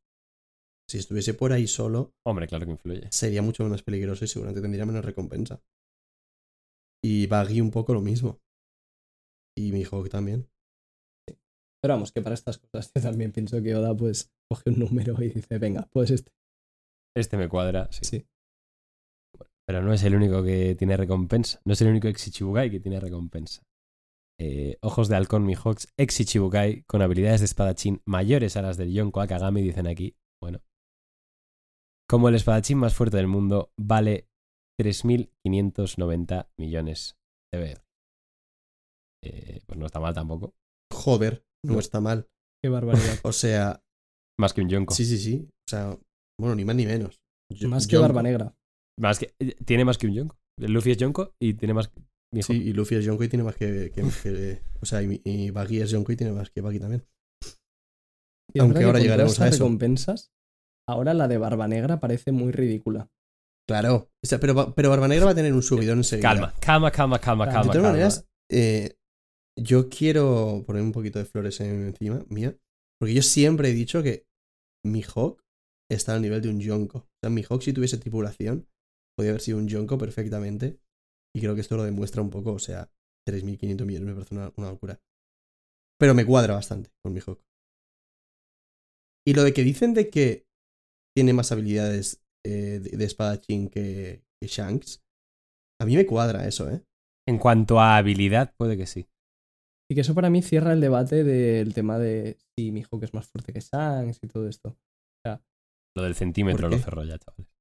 Si 0.89 0.99
estuviese 0.99 1.33
por 1.33 1.53
ahí 1.53 1.67
solo, 1.67 2.13
Hombre, 2.27 2.47
claro 2.47 2.67
que 2.67 2.73
influye. 2.73 3.09
sería 3.11 3.41
mucho 3.41 3.65
menos 3.65 3.83
peligroso 3.83 4.25
y 4.25 4.29
seguramente 4.29 4.61
tendría 4.61 4.85
menos 4.85 5.05
recompensa. 5.05 5.63
Y 7.03 7.27
Baggy 7.27 7.61
un 7.61 7.71
poco 7.71 7.95
lo 7.95 8.03
mismo. 8.03 8.41
Y 9.57 9.73
Mihawk 9.73 10.09
también. 10.11 10.49
Pero 11.81 11.95
vamos, 11.95 12.13
que 12.13 12.21
para 12.23 12.35
estas 12.35 12.59
cosas 12.59 12.93
yo 12.95 13.01
también 13.03 13.33
pienso 13.33 13.61
que 13.63 13.75
Oda 13.75 13.97
pues 13.97 14.31
coge 14.51 14.71
un 14.71 14.79
número 14.81 15.21
y 15.23 15.31
dice, 15.31 15.59
venga, 15.59 15.89
pues 15.91 16.11
este. 16.11 16.33
Este 17.17 17.37
me 17.37 17.49
cuadra, 17.49 17.91
sí. 17.91 18.05
Sí. 18.05 18.27
Pero 19.73 19.83
no 19.85 19.95
es 19.95 20.03
el 20.03 20.15
único 20.15 20.43
que 20.43 20.75
tiene 20.75 20.99
recompensa. 20.99 21.59
No 21.65 21.73
es 21.73 21.81
el 21.81 21.89
único 21.89 22.07
ex 22.07 22.29
Ichibukai 22.29 22.71
que 22.71 22.79
tiene 22.79 23.01
recompensa. 23.01 23.63
Eh, 24.39 24.77
ojos 24.83 25.09
de 25.09 25.17
halcón 25.17 25.47
Mihawks, 25.47 25.89
ex 25.99 26.21
Ichibukai, 26.21 26.83
con 26.83 27.01
habilidades 27.01 27.41
de 27.41 27.47
espadachín 27.47 28.03
mayores 28.05 28.59
a 28.59 28.61
las 28.61 28.77
del 28.77 28.93
Yonko 28.93 29.23
Akagami, 29.23 29.63
dicen 29.63 29.87
aquí. 29.87 30.15
Bueno. 30.43 30.61
Como 32.07 32.29
el 32.29 32.35
espadachín 32.35 32.77
más 32.77 32.95
fuerte 32.95 33.17
del 33.17 33.29
mundo, 33.29 33.73
vale 33.81 34.29
3.590 34.79 36.51
millones 36.59 37.17
de 37.51 37.59
BR. 37.59 37.83
Eh, 39.25 39.61
pues 39.67 39.79
no 39.79 39.87
está 39.87 40.01
mal 40.01 40.13
tampoco. 40.13 40.53
Joder, 40.93 41.47
no 41.65 41.75
No. 41.75 41.79
está 41.81 42.03
mal. 42.03 42.29
Qué 42.63 42.69
barbaridad. 42.69 43.21
O 43.25 43.33
sea, 43.33 43.83
Más 44.39 44.53
que 44.53 44.61
un 44.61 44.69
Yonko. 44.69 44.93
sí, 44.93 45.07
sí, 45.07 45.17
sí. 45.17 45.49
O 45.67 45.71
sea, 45.71 45.99
bueno, 46.39 46.55
ni 46.57 46.67
más 46.67 46.77
ni 46.77 46.85
menos. 46.85 47.23
Yo- 47.51 47.71
Más 47.71 47.87
que 47.87 47.95
Yonko. 47.95 48.09
Barba 48.09 48.23
Negra. 48.23 48.55
Más 48.99 49.19
que, 49.19 49.35
eh, 49.39 49.55
tiene 49.65 49.85
más 49.85 49.99
que 49.99 50.07
un 50.07 50.15
Yonko. 50.15 50.37
Luffy 50.61 50.91
es 50.93 50.99
Yonko 50.99 51.35
y 51.41 51.55
tiene 51.55 51.75
más 51.75 51.89
que. 51.89 52.03
Sí, 52.43 52.55
y 52.55 52.73
Luffy 52.73 52.95
es 52.97 53.05
Yonko 53.05 53.25
y 53.25 53.29
tiene 53.29 53.43
más 53.45 53.57
que. 53.57 53.91
que- 53.95 54.03
que- 54.23 54.63
o 54.81 54.87
sea, 54.87 55.03
y, 55.03 55.21
y 55.25 55.51
Baggy 55.51 55.81
es 55.81 55.91
Yonko 55.91 56.13
y 56.13 56.17
tiene 56.17 56.33
más 56.33 56.51
que 56.51 56.61
Baggy 56.61 56.79
también. 56.79 57.05
Y 58.55 58.61
Aunque 58.61 58.85
ahora 58.85 58.99
llegaremos 59.01 59.39
a 59.41 59.49
eso. 59.49 59.65
recompensas, 59.65 60.31
ahora 60.89 61.15
la 61.15 61.29
de 61.29 61.39
Barba 61.39 61.69
Negra 61.69 62.01
parece 62.01 62.33
muy 62.33 62.53
ridícula. 62.53 63.11
Claro. 63.69 64.11
O 64.23 64.27
sea, 64.27 64.39
pero, 64.41 64.75
pero 64.75 64.91
Barba 64.91 65.09
Negra 65.09 65.27
va 65.27 65.31
a 65.31 65.35
tener 65.35 65.53
un 65.55 65.63
subidón 65.63 65.99
enseguida. 65.99 66.29
Calma, 66.29 66.55
calma, 66.61 66.91
calma, 66.91 67.19
calma, 67.21 67.47
De 67.47 67.53
calma. 67.53 67.63
De 67.63 67.69
todas 67.69 67.75
calma. 67.77 67.89
maneras, 67.93 68.29
eh, 68.51 68.97
yo 69.59 69.89
quiero 69.89 70.65
poner 70.67 70.83
un 70.83 70.93
poquito 70.93 71.19
de 71.19 71.25
flores 71.25 71.61
encima 71.61 72.25
mía. 72.29 72.57
Porque 73.01 73.15
yo 73.15 73.23
siempre 73.23 73.71
he 73.71 73.73
dicho 73.73 74.03
que 74.03 74.27
Mihawk 74.85 75.41
está 75.91 76.15
al 76.15 76.23
nivel 76.23 76.43
de 76.43 76.49
un 76.51 76.61
Yonko. 76.61 76.99
O 76.99 77.09
sea, 77.23 77.31
Mihawk, 77.31 77.63
si 77.63 77.73
tuviese 77.73 77.99
tripulación, 77.99 78.67
podría 79.17 79.33
haber 79.33 79.41
sido 79.41 79.59
un 79.59 79.69
Yonko 79.69 79.99
perfectamente. 79.99 80.81
Y 81.35 81.41
creo 81.41 81.55
que 81.55 81.61
esto 81.61 81.77
lo 81.77 81.85
demuestra 81.85 82.23
un 82.23 82.31
poco. 82.31 82.53
O 82.53 82.59
sea, 82.59 82.91
3.500 83.29 83.85
millones 83.85 84.09
me 84.09 84.15
parece 84.15 84.35
una, 84.35 84.53
una 84.57 84.71
locura. 84.71 85.01
Pero 85.99 86.15
me 86.15 86.27
cuadra 86.27 86.55
bastante 86.55 86.91
con 87.03 87.13
Mihawk. 87.13 87.41
Y 89.27 89.35
lo 89.35 89.45
de 89.45 89.53
que 89.53 89.63
dicen 89.63 89.95
de 89.95 90.11
que 90.11 90.47
tiene 91.17 91.33
más 91.33 91.53
habilidades 91.53 92.25
eh, 92.45 92.81
de, 92.81 92.97
de 92.97 93.05
espadachín 93.05 93.69
que, 93.69 94.25
que 94.41 94.49
Shanks, 94.49 95.03
a 95.81 95.87
mí 95.87 95.97
me 95.97 96.07
cuadra 96.07 96.47
eso, 96.47 96.69
¿eh? 96.71 96.83
En 97.29 97.39
cuanto 97.39 97.79
a 97.79 97.97
habilidad, 97.97 98.53
puede 98.57 98.77
que 98.77 98.87
sí. 98.87 99.09
Y 99.89 99.95
que 99.95 100.01
eso 100.01 100.15
para 100.15 100.31
mí 100.31 100.43
cierra 100.43 100.73
el 100.73 100.81
debate 100.81 101.23
del 101.23 101.73
tema 101.75 101.99
de 101.99 102.37
si 102.57 102.73
Mihawk 102.73 103.03
es 103.05 103.15
más 103.15 103.29
fuerte 103.29 103.53
que 103.53 103.61
Shanks 103.61 104.19
y 104.23 104.29
todo 104.29 104.49
esto. 104.49 104.77
Lo 105.95 106.03
del 106.03 106.15
centímetro 106.15 106.69
¿Por 106.69 106.79
lo 106.79 106.83
cerró 106.83 107.05
ya, 107.05 107.19
chavales. 107.19 107.53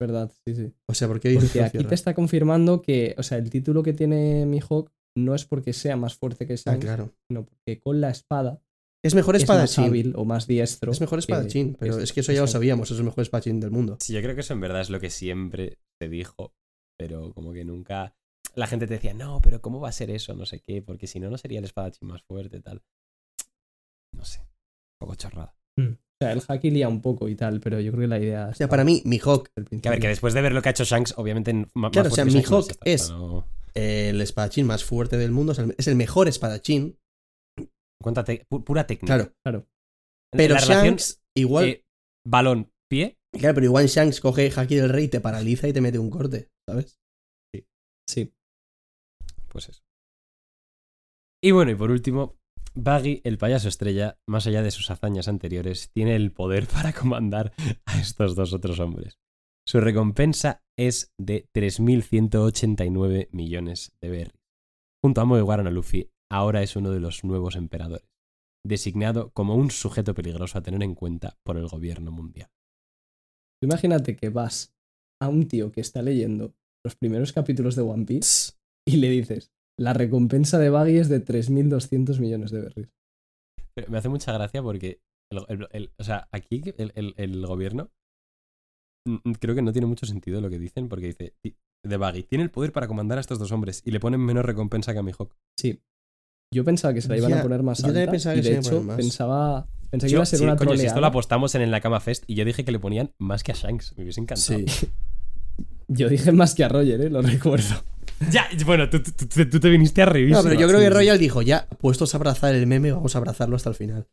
¿Verdad? 0.00 0.32
Sí, 0.46 0.54
sí. 0.54 0.72
O 0.86 0.94
sea, 0.94 1.06
¿por 1.08 1.20
qué 1.20 1.28
dices 1.28 1.44
Porque 1.44 1.58
que 1.60 1.64
aquí 1.64 1.70
cierra? 1.78 1.88
te 1.88 1.94
está 1.94 2.14
confirmando 2.14 2.82
que, 2.82 3.14
o 3.16 3.22
sea, 3.22 3.38
el 3.38 3.48
título 3.50 3.82
que 3.82 3.92
tiene 3.92 4.44
Mihawk 4.46 4.90
no 5.16 5.34
es 5.34 5.44
porque 5.44 5.72
sea 5.72 5.96
más 5.96 6.14
fuerte 6.16 6.46
que 6.46 6.54
Ah, 6.54 6.56
Shanks, 6.56 6.84
claro. 6.84 7.12
sino 7.28 7.44
porque 7.46 7.78
con 7.80 8.00
la 8.00 8.10
espada 8.10 8.60
Es 9.04 9.14
mejor 9.14 9.36
es 9.36 9.42
más 9.42 9.50
espadachín. 9.62 9.84
hábil 9.84 10.12
o 10.16 10.24
más 10.24 10.46
diestro. 10.48 10.90
Es 10.90 11.00
mejor 11.00 11.18
que- 11.18 11.20
espadachín, 11.20 11.76
pero 11.78 11.96
que 11.98 12.02
es 12.02 12.12
que 12.12 12.20
eso 12.20 12.32
ya 12.32 12.40
lo 12.40 12.48
sabíamos, 12.48 12.90
es 12.90 12.98
el 12.98 13.04
mejor 13.04 13.22
espadachín 13.22 13.60
del 13.60 13.70
mundo. 13.70 13.96
Sí, 14.00 14.12
yo 14.12 14.20
creo 14.20 14.34
que 14.34 14.40
eso 14.40 14.52
en 14.54 14.60
verdad 14.60 14.80
es 14.80 14.90
lo 14.90 14.98
que 14.98 15.10
siempre 15.10 15.78
se 16.00 16.08
dijo, 16.08 16.52
pero 16.98 17.32
como 17.32 17.52
que 17.52 17.64
nunca 17.64 18.16
la 18.56 18.66
gente 18.66 18.86
te 18.88 18.94
decía, 18.94 19.14
no, 19.14 19.40
pero 19.40 19.60
¿cómo 19.62 19.80
va 19.80 19.90
a 19.90 19.92
ser 19.92 20.10
eso? 20.10 20.34
No 20.34 20.44
sé 20.46 20.58
qué, 20.60 20.82
porque 20.82 21.06
si 21.06 21.20
no, 21.20 21.30
no 21.30 21.38
sería 21.38 21.60
el 21.60 21.64
espadachín 21.64 22.08
más 22.08 22.22
fuerte, 22.22 22.60
tal. 22.60 22.82
No 24.12 24.24
sé, 24.24 24.40
un 24.40 24.98
poco 24.98 25.14
chorrada. 25.14 25.54
O 25.78 25.82
sea, 26.24 26.32
el 26.32 26.40
hacky 26.40 26.70
lía 26.70 26.88
un 26.88 27.00
poco 27.02 27.28
y 27.28 27.34
tal, 27.34 27.60
pero 27.60 27.80
yo 27.80 27.90
creo 27.92 28.02
que 28.02 28.06
la 28.08 28.18
idea. 28.18 28.48
O 28.48 28.54
sea, 28.54 28.68
para 28.68 28.84
mí, 28.84 29.02
Mihawk, 29.04 29.48
Que 29.80 29.88
a 29.88 29.90
ver, 29.90 30.00
que 30.00 30.08
después 30.08 30.34
de 30.34 30.40
ver 30.42 30.52
lo 30.52 30.62
que 30.62 30.68
ha 30.68 30.72
hecho 30.72 30.84
Shanks, 30.84 31.14
obviamente 31.16 31.52
más 31.74 31.92
Claro, 31.92 32.08
o 32.10 32.12
sea, 32.14 32.24
no 32.24 32.32
Mihawk 32.32 32.70
está, 32.70 32.84
es- 32.90 33.12
el 33.74 34.20
espadachín 34.20 34.66
más 34.66 34.84
fuerte 34.84 35.16
del 35.16 35.32
mundo, 35.32 35.52
es 35.52 35.58
el, 35.58 35.74
es 35.76 35.88
el 35.88 35.96
mejor 35.96 36.28
espadachín. 36.28 36.96
cuenta 38.02 38.24
pu- 38.24 38.62
pura 38.62 38.86
técnica. 38.86 39.14
Claro. 39.16 39.32
Claro. 39.44 39.66
Pero 40.32 40.54
la 40.54 40.60
Shanks, 40.60 41.22
igual. 41.36 41.64
eh, 41.64 41.84
balón, 42.26 42.70
pie, 42.90 43.16
Claro, 43.32 43.54
pero 43.54 43.64
igual 43.66 43.86
Shanks 43.86 44.20
coge 44.20 44.50
Haki 44.54 44.76
del 44.76 44.90
Rey, 44.90 45.08
te 45.08 45.20
paraliza 45.20 45.66
y 45.66 45.72
te 45.72 45.80
mete 45.80 45.98
un 45.98 46.10
corte, 46.10 46.50
¿sabes? 46.68 46.98
Sí. 48.08 48.32
pues 49.48 49.68
eso. 49.68 49.82
Y 51.42 51.50
bueno, 51.52 51.70
y 51.70 51.74
por 51.74 51.90
último, 51.90 52.36
Buggy, 52.76 53.20
el 53.22 53.38
payaso 53.38 53.68
estrella, 53.68 54.18
más 54.26 54.46
allá 54.48 54.62
de 54.62 54.72
sus 54.72 54.90
hazañas 54.90 55.28
anteriores, 55.28 55.90
tiene 55.92 56.16
el 56.16 56.32
poder 56.32 56.66
para 56.72 56.92
comandar 56.92 57.52
a 57.86 58.00
estos 58.00 58.34
dos 58.34 58.52
otros 58.52 58.80
hombres. 58.80 59.18
Su 59.66 59.80
recompensa 59.80 60.62
es 60.76 61.14
de 61.18 61.48
3.189 61.54 63.28
millones 63.30 63.92
de 64.00 64.10
berries. 64.10 64.42
Junto 65.02 65.20
a 65.20 65.24
Mugiwara 65.24 65.62
no 65.62 65.70
Luffy, 65.70 66.10
ahora 66.30 66.62
es 66.62 66.76
uno 66.76 66.90
de 66.90 67.00
los 67.00 67.24
nuevos 67.24 67.56
emperadores, 67.56 68.08
designado 68.66 69.30
como 69.30 69.54
un 69.54 69.70
sujeto 69.70 70.14
peligroso 70.14 70.58
a 70.58 70.62
tener 70.62 70.82
en 70.82 70.94
cuenta 70.94 71.38
por 71.44 71.56
el 71.56 71.68
gobierno 71.68 72.10
mundial. 72.10 72.50
Imagínate 73.62 74.16
que 74.16 74.30
vas 74.30 74.74
a 75.22 75.28
un 75.28 75.46
tío 75.46 75.70
que 75.72 75.80
está 75.80 76.02
leyendo 76.02 76.54
los 76.84 76.96
primeros 76.96 77.32
capítulos 77.32 77.76
de 77.76 77.82
One 77.82 78.04
Piece 78.04 78.54
y 78.86 78.96
le 78.96 79.08
dices, 79.08 79.52
la 79.78 79.92
recompensa 79.92 80.58
de 80.58 80.70
Baggy 80.70 80.98
es 80.98 81.08
de 81.08 81.24
3.200 81.24 82.20
millones 82.20 82.50
de 82.50 82.60
berries. 82.62 82.88
Pero 83.74 83.90
me 83.90 83.98
hace 83.98 84.08
mucha 84.08 84.32
gracia 84.32 84.62
porque, 84.62 85.00
el- 85.32 85.44
el- 85.48 85.68
el- 85.72 85.92
o 85.98 86.04
sea, 86.04 86.28
aquí 86.32 86.62
el, 86.76 86.92
el- 86.94 87.14
el 87.16 87.46
gobierno 87.46 87.90
creo 89.40 89.54
que 89.54 89.62
no 89.62 89.72
tiene 89.72 89.86
mucho 89.86 90.06
sentido 90.06 90.40
lo 90.40 90.48
que 90.48 90.58
dicen 90.58 90.88
porque 90.88 91.06
dice, 91.06 91.34
"Ti- 91.42 91.56
de 91.84 91.96
Baggy, 91.98 92.22
tiene 92.22 92.44
el 92.44 92.50
poder 92.50 92.72
para 92.72 92.86
comandar 92.86 93.18
a 93.18 93.20
estos 93.20 93.38
dos 93.38 93.52
hombres 93.52 93.82
y 93.84 93.90
le 93.90 94.00
ponen 94.00 94.20
menos 94.20 94.44
recompensa 94.44 94.92
que 94.94 95.00
a 95.00 95.02
Mihawk. 95.02 95.34
Sí. 95.58 95.82
Yo 96.54 96.64
pensaba 96.64 96.94
que 96.94 97.02
se 97.02 97.08
la 97.08 97.18
iban 97.18 97.30
Ya, 97.30 97.40
a 97.40 97.42
poner 97.42 97.62
más 97.62 97.78
yo 97.82 97.88
alta 97.88 98.10
pensaba 98.10 98.36
y 98.36 98.40
de 98.40 98.56
hecho 98.58 98.86
pensaba, 98.96 99.66
pensé 99.90 100.06
que 100.06 100.10
Yo- 100.12 100.16
iba 100.16 100.22
a 100.22 100.26
ser 100.26 100.38
sí, 100.38 100.44
una 100.44 100.56
coño, 100.56 100.76
si 100.76 100.86
esto 100.86 101.00
lo 101.00 101.06
apostamos 101.08 101.54
en 101.56 101.62
el 101.62 101.70
Nakama 101.70 102.00
Fest 102.00 102.24
y 102.26 102.36
yo 102.36 102.44
dije 102.46 102.64
que 102.64 102.72
le 102.72 102.78
ponían 102.78 103.12
más 103.18 103.42
que 103.42 103.52
a 103.52 103.54
Shanks, 103.54 103.94
me 103.98 104.04
hubiese 104.04 104.20
encantado. 104.20 104.58
Sí. 104.58 104.64
Yo 105.88 106.08
dije 106.08 106.32
más 106.32 106.54
que 106.54 106.64
a 106.64 106.68
Roger, 106.68 106.98
¿eh? 107.02 107.10
lo 107.10 107.20
recuerdo. 107.20 107.74
Ya, 108.32 108.48
bueno, 108.64 108.88
tú, 108.90 109.02
tú- 109.02 109.26
tú- 109.26 109.48
tú 109.48 109.60
te 109.60 109.68
viniste 109.68 110.02
a 110.02 110.06
revisar. 110.06 110.42
No, 110.44 110.48
pero 110.48 110.60
yo 110.60 110.68
creo 110.68 110.80
que 110.80 110.90
Royal 110.90 111.18
dijo, 111.18 111.42
ya, 111.42 111.68
puestos 111.68 112.14
a 112.14 112.18
abrazar 112.18 112.54
el 112.54 112.66
meme, 112.66 112.92
vamos 112.92 113.14
a 113.14 113.18
abrazarlo 113.18 113.56
hasta 113.56 113.70
el 113.70 113.74
final. 113.76 114.08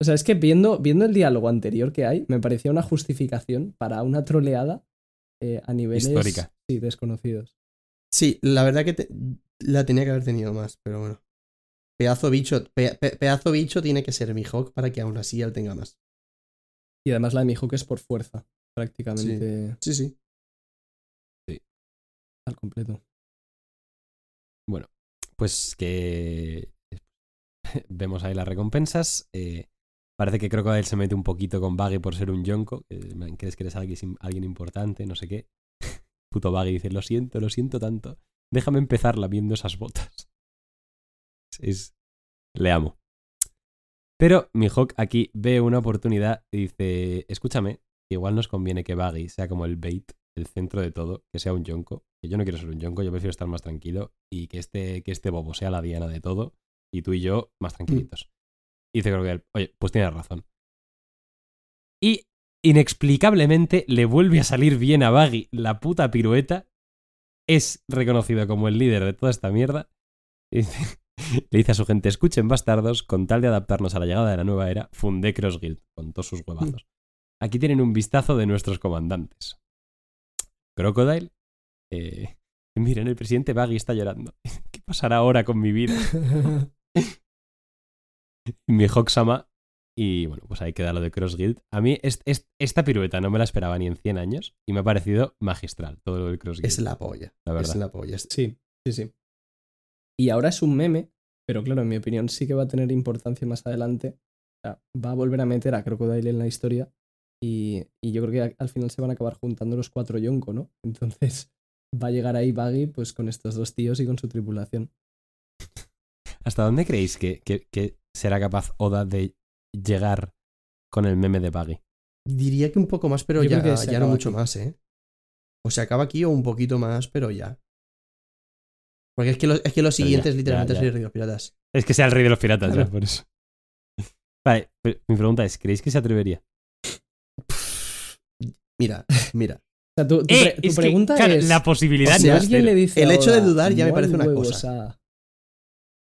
O 0.00 0.04
sea, 0.04 0.14
es 0.14 0.24
que 0.24 0.34
viendo, 0.34 0.78
viendo 0.78 1.04
el 1.04 1.14
diálogo 1.14 1.48
anterior 1.48 1.92
que 1.92 2.04
hay, 2.06 2.24
me 2.28 2.40
parecía 2.40 2.70
una 2.70 2.82
justificación 2.82 3.74
para 3.78 4.02
una 4.02 4.24
troleada 4.24 4.84
eh, 5.40 5.60
a 5.64 5.74
niveles 5.74 6.08
Histórica. 6.08 6.52
Sí, 6.68 6.80
desconocidos. 6.80 7.56
Sí, 8.12 8.38
la 8.42 8.64
verdad 8.64 8.84
que 8.84 8.92
te- 8.94 9.08
la 9.60 9.84
tenía 9.86 10.04
que 10.04 10.10
haber 10.10 10.24
tenido 10.24 10.52
más, 10.52 10.78
pero 10.82 11.00
bueno. 11.00 11.20
Pedazo 11.98 12.30
bicho, 12.30 12.64
pe- 12.74 12.96
pe- 13.00 13.16
pedazo 13.16 13.52
bicho 13.52 13.80
tiene 13.80 14.02
que 14.02 14.12
ser 14.12 14.34
Mihawk 14.34 14.72
para 14.72 14.90
que 14.90 15.00
aún 15.00 15.16
así 15.18 15.40
él 15.40 15.52
tenga 15.52 15.74
más. 15.74 15.98
Y 17.06 17.10
además 17.10 17.34
la 17.34 17.40
de 17.40 17.46
Mihawk 17.46 17.72
es 17.74 17.84
por 17.84 17.98
fuerza, 18.00 18.44
prácticamente 18.76 19.76
Sí, 19.80 19.94
sí. 19.94 20.18
al 22.48 22.56
completo. 22.56 23.00
Pues 25.36 25.74
que 25.76 26.72
vemos 27.88 28.24
ahí 28.24 28.34
las 28.34 28.46
recompensas. 28.46 29.28
eh, 29.32 29.68
parece 30.16 30.38
que 30.38 30.48
Crocodile 30.48 30.84
se 30.84 30.96
mete 30.96 31.14
un 31.14 31.24
poquito 31.24 31.60
con 31.60 31.76
Baggy 31.76 31.98
por 31.98 32.14
ser 32.14 32.30
un 32.30 32.44
yonko. 32.44 32.84
¿Crees 33.38 33.56
que 33.56 33.64
eres 33.64 33.76
alguien, 33.76 34.44
importante? 34.44 35.06
No 35.06 35.14
sé 35.14 35.28
qué. 35.28 35.48
Puto 36.30 36.52
Baggy 36.52 36.72
dice, 36.72 36.90
lo 36.90 37.02
siento, 37.02 37.40
lo 37.40 37.50
siento 37.50 37.80
tanto. 37.80 38.18
Déjame 38.52 38.78
empezar 38.78 39.18
lamiendo 39.18 39.54
esas 39.54 39.78
botas. 39.78 40.28
Es... 41.58 41.94
Le 42.54 42.70
amo. 42.70 42.98
Pero 44.18 44.48
Mihawk 44.54 44.94
aquí 44.96 45.30
ve 45.34 45.60
una 45.60 45.78
oportunidad 45.78 46.44
y 46.52 46.62
dice, 46.62 47.26
escúchame, 47.28 47.80
igual 48.10 48.34
nos 48.34 48.48
conviene 48.48 48.84
que 48.84 48.94
Baggy 48.94 49.28
sea 49.28 49.48
como 49.48 49.64
el 49.64 49.76
bait, 49.76 50.12
el 50.36 50.46
centro 50.46 50.80
de 50.80 50.92
todo, 50.92 51.24
que 51.32 51.38
sea 51.38 51.52
un 51.52 51.64
yonko. 51.64 52.04
Que 52.22 52.28
yo 52.28 52.38
no 52.38 52.44
quiero 52.44 52.58
ser 52.58 52.68
un 52.68 52.78
yonko, 52.78 53.02
yo 53.02 53.10
prefiero 53.10 53.30
estar 53.30 53.48
más 53.48 53.62
tranquilo 53.62 54.12
y 54.32 54.46
que 54.46 54.58
este, 54.58 55.02
que 55.02 55.10
este 55.10 55.30
bobo 55.30 55.54
sea 55.54 55.70
la 55.70 55.82
diana 55.82 56.06
de 56.06 56.20
todo 56.20 56.54
y 56.94 57.02
tú 57.02 57.12
y 57.14 57.20
yo 57.20 57.52
más 57.60 57.74
tranquilitos. 57.74 58.30
Y 58.94 58.98
dice 59.00 59.10
Crocodile, 59.10 59.44
oye, 59.56 59.74
pues 59.78 59.90
tienes 59.92 60.12
razón. 60.14 60.44
Y 62.02 62.26
inexplicablemente 62.64 63.84
le 63.88 64.04
vuelve 64.04 64.40
a 64.40 64.44
salir 64.44 64.78
bien 64.78 65.02
a 65.02 65.10
Baggy 65.10 65.48
la 65.50 65.80
puta 65.80 66.10
pirueta. 66.10 66.68
Es 67.48 67.84
reconocido 67.88 68.46
como 68.46 68.68
el 68.68 68.78
líder 68.78 69.04
de 69.04 69.12
toda 69.14 69.30
esta 69.30 69.50
mierda. 69.50 69.90
Y 70.52 70.58
dice- 70.58 70.98
le 71.50 71.58
dice 71.58 71.72
a 71.72 71.74
su 71.74 71.84
gente, 71.86 72.08
escuchen 72.08 72.48
bastardos, 72.48 73.02
con 73.02 73.26
tal 73.26 73.40
de 73.40 73.48
adaptarnos 73.48 73.94
a 73.94 73.98
la 73.98 74.06
llegada 74.06 74.30
de 74.30 74.36
la 74.36 74.44
nueva 74.44 74.70
era, 74.70 74.88
fundé 74.92 75.34
Cross 75.34 75.60
Guild 75.60 75.80
con 75.96 76.12
todos 76.12 76.28
sus 76.28 76.42
huevazos. 76.46 76.86
Aquí 77.40 77.58
tienen 77.58 77.80
un 77.80 77.92
vistazo 77.92 78.36
de 78.36 78.46
nuestros 78.46 78.78
comandantes. 78.78 79.58
Crocodile. 80.76 81.32
Eh, 81.92 82.36
miren, 82.78 83.06
el 83.08 83.16
presidente 83.16 83.52
Baggy 83.52 83.76
está 83.76 83.94
llorando. 83.94 84.34
¿Qué 84.72 84.80
pasará 84.84 85.16
ahora 85.16 85.44
con 85.44 85.60
mi 85.60 85.72
vida? 85.72 85.94
mi 88.68 88.86
Hoxama. 88.86 89.48
Y 89.94 90.24
bueno, 90.24 90.42
pues 90.48 90.62
ahí 90.62 90.72
queda 90.72 90.94
lo 90.94 91.02
de 91.02 91.10
Cross 91.10 91.36
Guild. 91.36 91.60
A 91.70 91.82
mí 91.82 91.98
est- 92.02 92.22
est- 92.24 92.48
esta 92.58 92.82
pirueta 92.82 93.20
no 93.20 93.30
me 93.30 93.36
la 93.36 93.44
esperaba 93.44 93.78
ni 93.78 93.86
en 93.86 93.96
100 93.96 94.16
años 94.16 94.56
y 94.66 94.72
me 94.72 94.80
ha 94.80 94.84
parecido 94.84 95.36
magistral 95.38 96.00
todo 96.02 96.18
lo 96.18 96.26
del 96.28 96.38
Cross 96.38 96.58
Guild. 96.60 96.66
Es 96.66 96.78
la 96.78 96.96
polla. 96.98 97.34
la 97.46 97.52
verdad. 97.52 97.70
Es 97.70 97.76
la 97.76 97.90
polla. 97.92 98.16
Sí, 98.18 98.56
sí, 98.86 98.92
sí. 98.92 99.12
Y 100.18 100.30
ahora 100.30 100.48
es 100.48 100.62
un 100.62 100.74
meme, 100.76 101.10
pero 101.46 101.62
claro, 101.62 101.82
en 101.82 101.88
mi 101.88 101.96
opinión 101.98 102.30
sí 102.30 102.46
que 102.46 102.54
va 102.54 102.62
a 102.62 102.68
tener 102.68 102.90
importancia 102.90 103.46
más 103.46 103.66
adelante. 103.66 104.16
O 104.64 104.66
sea, 104.66 104.82
va 104.96 105.10
a 105.10 105.14
volver 105.14 105.42
a 105.42 105.46
meter 105.46 105.74
a 105.74 105.84
Crocodile 105.84 106.30
en 106.30 106.38
la 106.38 106.46
historia 106.46 106.90
y, 107.42 107.84
y 108.02 108.12
yo 108.12 108.22
creo 108.26 108.48
que 108.48 108.56
al 108.58 108.68
final 108.70 108.90
se 108.90 109.02
van 109.02 109.10
a 109.10 109.12
acabar 109.14 109.34
juntando 109.34 109.76
los 109.76 109.90
cuatro 109.90 110.18
Yonko, 110.18 110.54
¿no? 110.54 110.70
Entonces 110.82 111.51
va 111.94 112.08
a 112.08 112.10
llegar 112.10 112.36
ahí 112.36 112.52
Baggy 112.52 112.86
pues 112.86 113.12
con 113.12 113.28
estos 113.28 113.54
dos 113.54 113.74
tíos 113.74 114.00
y 114.00 114.06
con 114.06 114.18
su 114.18 114.28
tripulación. 114.28 114.90
¿Hasta 116.44 116.64
dónde 116.64 116.84
creéis 116.86 117.16
que, 117.16 117.40
que- 117.40 117.66
que 117.72 117.96
será 118.16 118.40
capaz 118.40 118.74
Oda 118.78 119.04
de 119.04 119.34
llegar 119.72 120.34
con 120.90 121.04
el 121.06 121.16
meme 121.16 121.40
de 121.40 121.50
Baggy? 121.50 121.80
Diría 122.28 122.70
que 122.70 122.78
un 122.78 122.86
poco 122.86 123.08
más, 123.08 123.24
pero 123.24 123.42
Yo 123.42 123.50
ya, 123.50 123.74
ya 123.84 123.98
no 124.00 124.08
mucho 124.08 124.28
aquí. 124.28 124.36
más, 124.36 124.56
¿eh? 124.56 124.78
O 125.64 125.70
se 125.70 125.80
acaba 125.80 126.04
aquí 126.04 126.24
o 126.24 126.30
un 126.30 126.42
poquito 126.42 126.78
más, 126.78 127.08
pero 127.08 127.30
ya. 127.30 127.58
Porque 129.16 129.30
es 129.30 129.38
que 129.38 129.46
lo, 129.46 129.54
es 129.54 129.72
que 129.72 129.82
lo 129.82 129.92
siguiente 129.92 130.24
ya, 130.26 130.30
es 130.30 130.36
literalmente 130.36 130.74
ya, 130.74 130.80
ser 130.80 130.84
ya. 130.84 130.88
el 130.88 130.92
Rey 130.94 131.00
de 131.00 131.04
los 131.04 131.12
Piratas. 131.12 131.56
Es 131.74 131.84
que 131.84 131.94
sea 131.94 132.06
el 132.06 132.12
rey 132.12 132.22
de 132.22 132.28
los 132.30 132.38
piratas, 132.38 132.72
Claro. 132.72 132.86
ya, 132.86 132.90
por 132.92 133.02
eso. 133.04 133.24
Vale, 134.46 134.70
pero 134.82 135.00
mi 135.08 135.16
pregunta 135.16 135.44
es, 135.44 135.58
¿creéis 135.58 135.82
que 135.82 135.90
se 135.90 135.98
atrevería? 135.98 136.42
Mira, 138.80 139.04
mira. 139.34 139.60
O 139.94 140.00
sea, 140.00 140.08
tu, 140.08 140.24
tu 140.24 140.34
Eh, 140.34 140.52
pre- 140.54 140.62
tu 140.62 140.68
es 140.68 140.74
que, 140.76 140.80
pregunta 140.82 141.14
claro, 141.16 141.34
es... 141.34 141.48
la 141.48 141.62
posibilidad 141.62 142.16
si 142.18 142.28
no 142.28 142.34
es 142.34 142.42
alguien 142.42 142.62
cero. 142.62 142.72
le 142.72 142.74
dice 142.80 143.02
El 143.02 143.10
a 143.10 143.14
hecho 143.14 143.32
de 143.32 143.40
dudar 143.42 143.74
ya 143.74 143.84
me 143.84 143.90
"No 143.90 143.94
parece 143.94 144.14
una 144.14 144.24
huevos 144.26 144.48
cosa". 144.48 144.82
a-". 144.86 144.98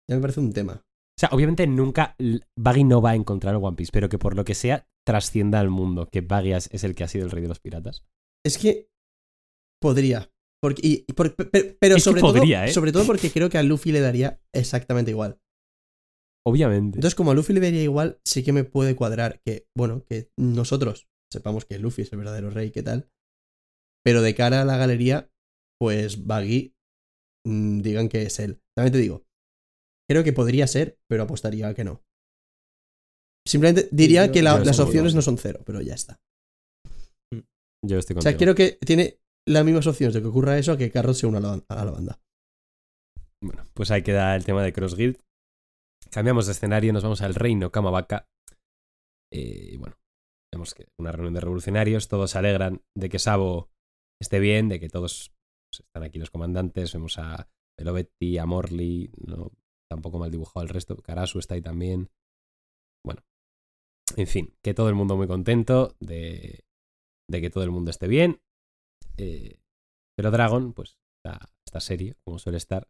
Ya 0.09 0.15
me 0.15 0.21
parece 0.21 0.39
un 0.39 0.53
tema. 0.53 0.73
O 0.73 1.19
sea, 1.19 1.29
obviamente 1.31 1.65
nunca 1.67 2.15
Baggy 2.57 2.83
no 2.83 3.01
va 3.01 3.11
a 3.11 3.15
encontrar 3.15 3.55
el 3.55 3.63
One 3.63 3.75
Piece, 3.75 3.91
pero 3.91 4.07
que 4.09 4.17
por 4.19 4.35
lo 4.35 4.45
que 4.45 4.55
sea 4.55 4.87
trascienda 5.05 5.59
al 5.59 5.69
mundo, 5.69 6.07
que 6.11 6.21
Baggy 6.21 6.53
es 6.53 6.83
el 6.83 6.95
que 6.95 7.03
ha 7.03 7.07
sido 7.07 7.25
el 7.25 7.31
rey 7.31 7.41
de 7.41 7.47
los 7.49 7.59
piratas. 7.59 8.03
Es 8.45 8.57
que 8.57 8.89
podría. 9.81 10.29
Porque, 10.61 10.81
y- 10.83 11.05
y 11.07 11.13
por- 11.13 11.35
pe- 11.35 11.45
pe- 11.45 11.77
pero 11.79 11.95
Es 11.97 12.03
que 12.03 12.09
sobre, 12.09 12.21
podría, 12.21 12.59
todo, 12.61 12.69
¿eh? 12.69 12.73
sobre 12.73 12.91
todo 12.91 13.05
porque 13.05 13.29
creo 13.31 13.49
que 13.49 13.57
a 13.59 13.63
Luffy 13.63 13.91
le 13.91 13.99
daría 13.99 14.39
exactamente 14.53 15.11
igual. 15.11 15.39
Obviamente. 16.45 16.97
Entonces, 16.97 17.13
como 17.15 17.31
a 17.31 17.33
Luffy 17.35 17.53
le 17.53 17.59
daría 17.59 17.83
igual, 17.83 18.19
sí 18.25 18.43
que 18.43 18.53
me 18.53 18.63
puede 18.63 18.95
cuadrar 18.95 19.39
que, 19.45 19.67
bueno, 19.75 20.03
que 20.05 20.31
nosotros 20.37 21.07
sepamos 21.31 21.65
que 21.65 21.77
Luffy 21.77 22.03
es 22.03 22.11
el 22.11 22.19
verdadero 22.19 22.49
rey, 22.49 22.71
¿qué 22.71 22.81
tal? 22.83 23.09
Pero 24.05 24.21
de 24.21 24.35
cara 24.35 24.61
a 24.61 24.65
la 24.65 24.77
galería, 24.77 25.29
pues 25.79 26.25
Baggy 26.25 26.73
mm, 27.45 27.79
digan 27.81 28.09
que 28.09 28.23
es 28.23 28.39
él. 28.39 28.61
También 28.75 28.93
te 28.93 28.99
digo, 28.99 29.25
creo 30.09 30.23
que 30.23 30.33
podría 30.33 30.67
ser, 30.67 30.97
pero 31.09 31.23
apostaría 31.23 31.67
a 31.67 31.73
que 31.73 31.83
no. 31.83 32.03
Simplemente 33.47 33.89
diría 33.91 34.25
yo- 34.27 34.31
que 34.33 34.41
la- 34.41 34.59
las 34.59 34.79
opciones 34.79 35.15
no 35.15 35.21
son 35.21 35.37
cero, 35.37 35.61
pero 35.65 35.81
ya 35.81 35.93
está. 35.93 36.19
Yo 37.85 37.97
estoy 37.99 38.13
O 38.13 38.17
contigo. 38.17 38.21
sea, 38.31 38.37
creo 38.37 38.55
que 38.55 38.77
tiene 38.85 39.19
las 39.47 39.63
mismas 39.63 39.87
opciones 39.87 40.13
de 40.13 40.21
que 40.21 40.27
ocurra 40.27 40.57
eso 40.57 40.71
a 40.73 40.77
que 40.77 40.91
Carrot 40.91 41.15
se 41.15 41.27
una 41.27 41.37
a 41.37 41.41
la, 41.41 41.63
a 41.69 41.85
la 41.85 41.91
banda. 41.91 42.19
Bueno, 43.41 43.63
pues 43.73 43.91
ahí 43.91 44.01
queda 44.03 44.35
el 44.35 44.43
tema 44.43 44.63
de 44.63 44.73
Cross 44.73 44.95
Guild. 44.95 45.21
Cambiamos 46.11 46.47
de 46.47 46.53
escenario, 46.53 46.91
nos 46.91 47.03
vamos 47.03 47.21
al 47.21 47.35
reino 47.35 47.71
Kamabaka. 47.71 48.27
Eh, 49.31 49.69
y 49.73 49.77
bueno, 49.77 49.95
vemos 50.53 50.73
que 50.73 50.87
una 50.99 51.11
reunión 51.11 51.35
de 51.35 51.41
revolucionarios, 51.41 52.07
todos 52.07 52.31
se 52.31 52.37
alegran 52.39 52.81
de 52.97 53.09
que 53.09 53.19
Sabo 53.19 53.69
esté 54.21 54.39
bien, 54.39 54.69
de 54.69 54.79
que 54.79 54.89
todos 54.89 55.33
pues, 55.69 55.85
están 55.85 56.03
aquí 56.03 56.19
los 56.19 56.31
comandantes. 56.31 56.93
Vemos 56.93 57.17
a 57.17 57.49
Belovetti, 57.77 58.37
a 58.37 58.45
Morley, 58.45 59.11
no, 59.25 59.51
tampoco 59.89 60.19
mal 60.19 60.31
dibujado 60.31 60.63
el 60.63 60.69
resto. 60.69 60.97
Karasu 60.97 61.39
está 61.39 61.55
ahí 61.55 61.61
también. 61.61 62.09
Bueno, 63.05 63.23
en 64.15 64.27
fin, 64.27 64.55
que 64.63 64.73
todo 64.73 64.89
el 64.89 64.95
mundo 64.95 65.15
muy 65.15 65.27
contento 65.27 65.95
de, 65.99 66.65
de 67.29 67.41
que 67.41 67.49
todo 67.49 67.63
el 67.63 67.71
mundo 67.71 67.91
esté 67.91 68.07
bien. 68.07 68.41
Eh, 69.17 69.59
pero 70.15 70.31
Dragon, 70.31 70.73
pues, 70.73 70.97
está, 71.17 71.49
está 71.65 71.79
serio, 71.79 72.15
como 72.23 72.39
suele 72.39 72.57
estar. 72.57 72.89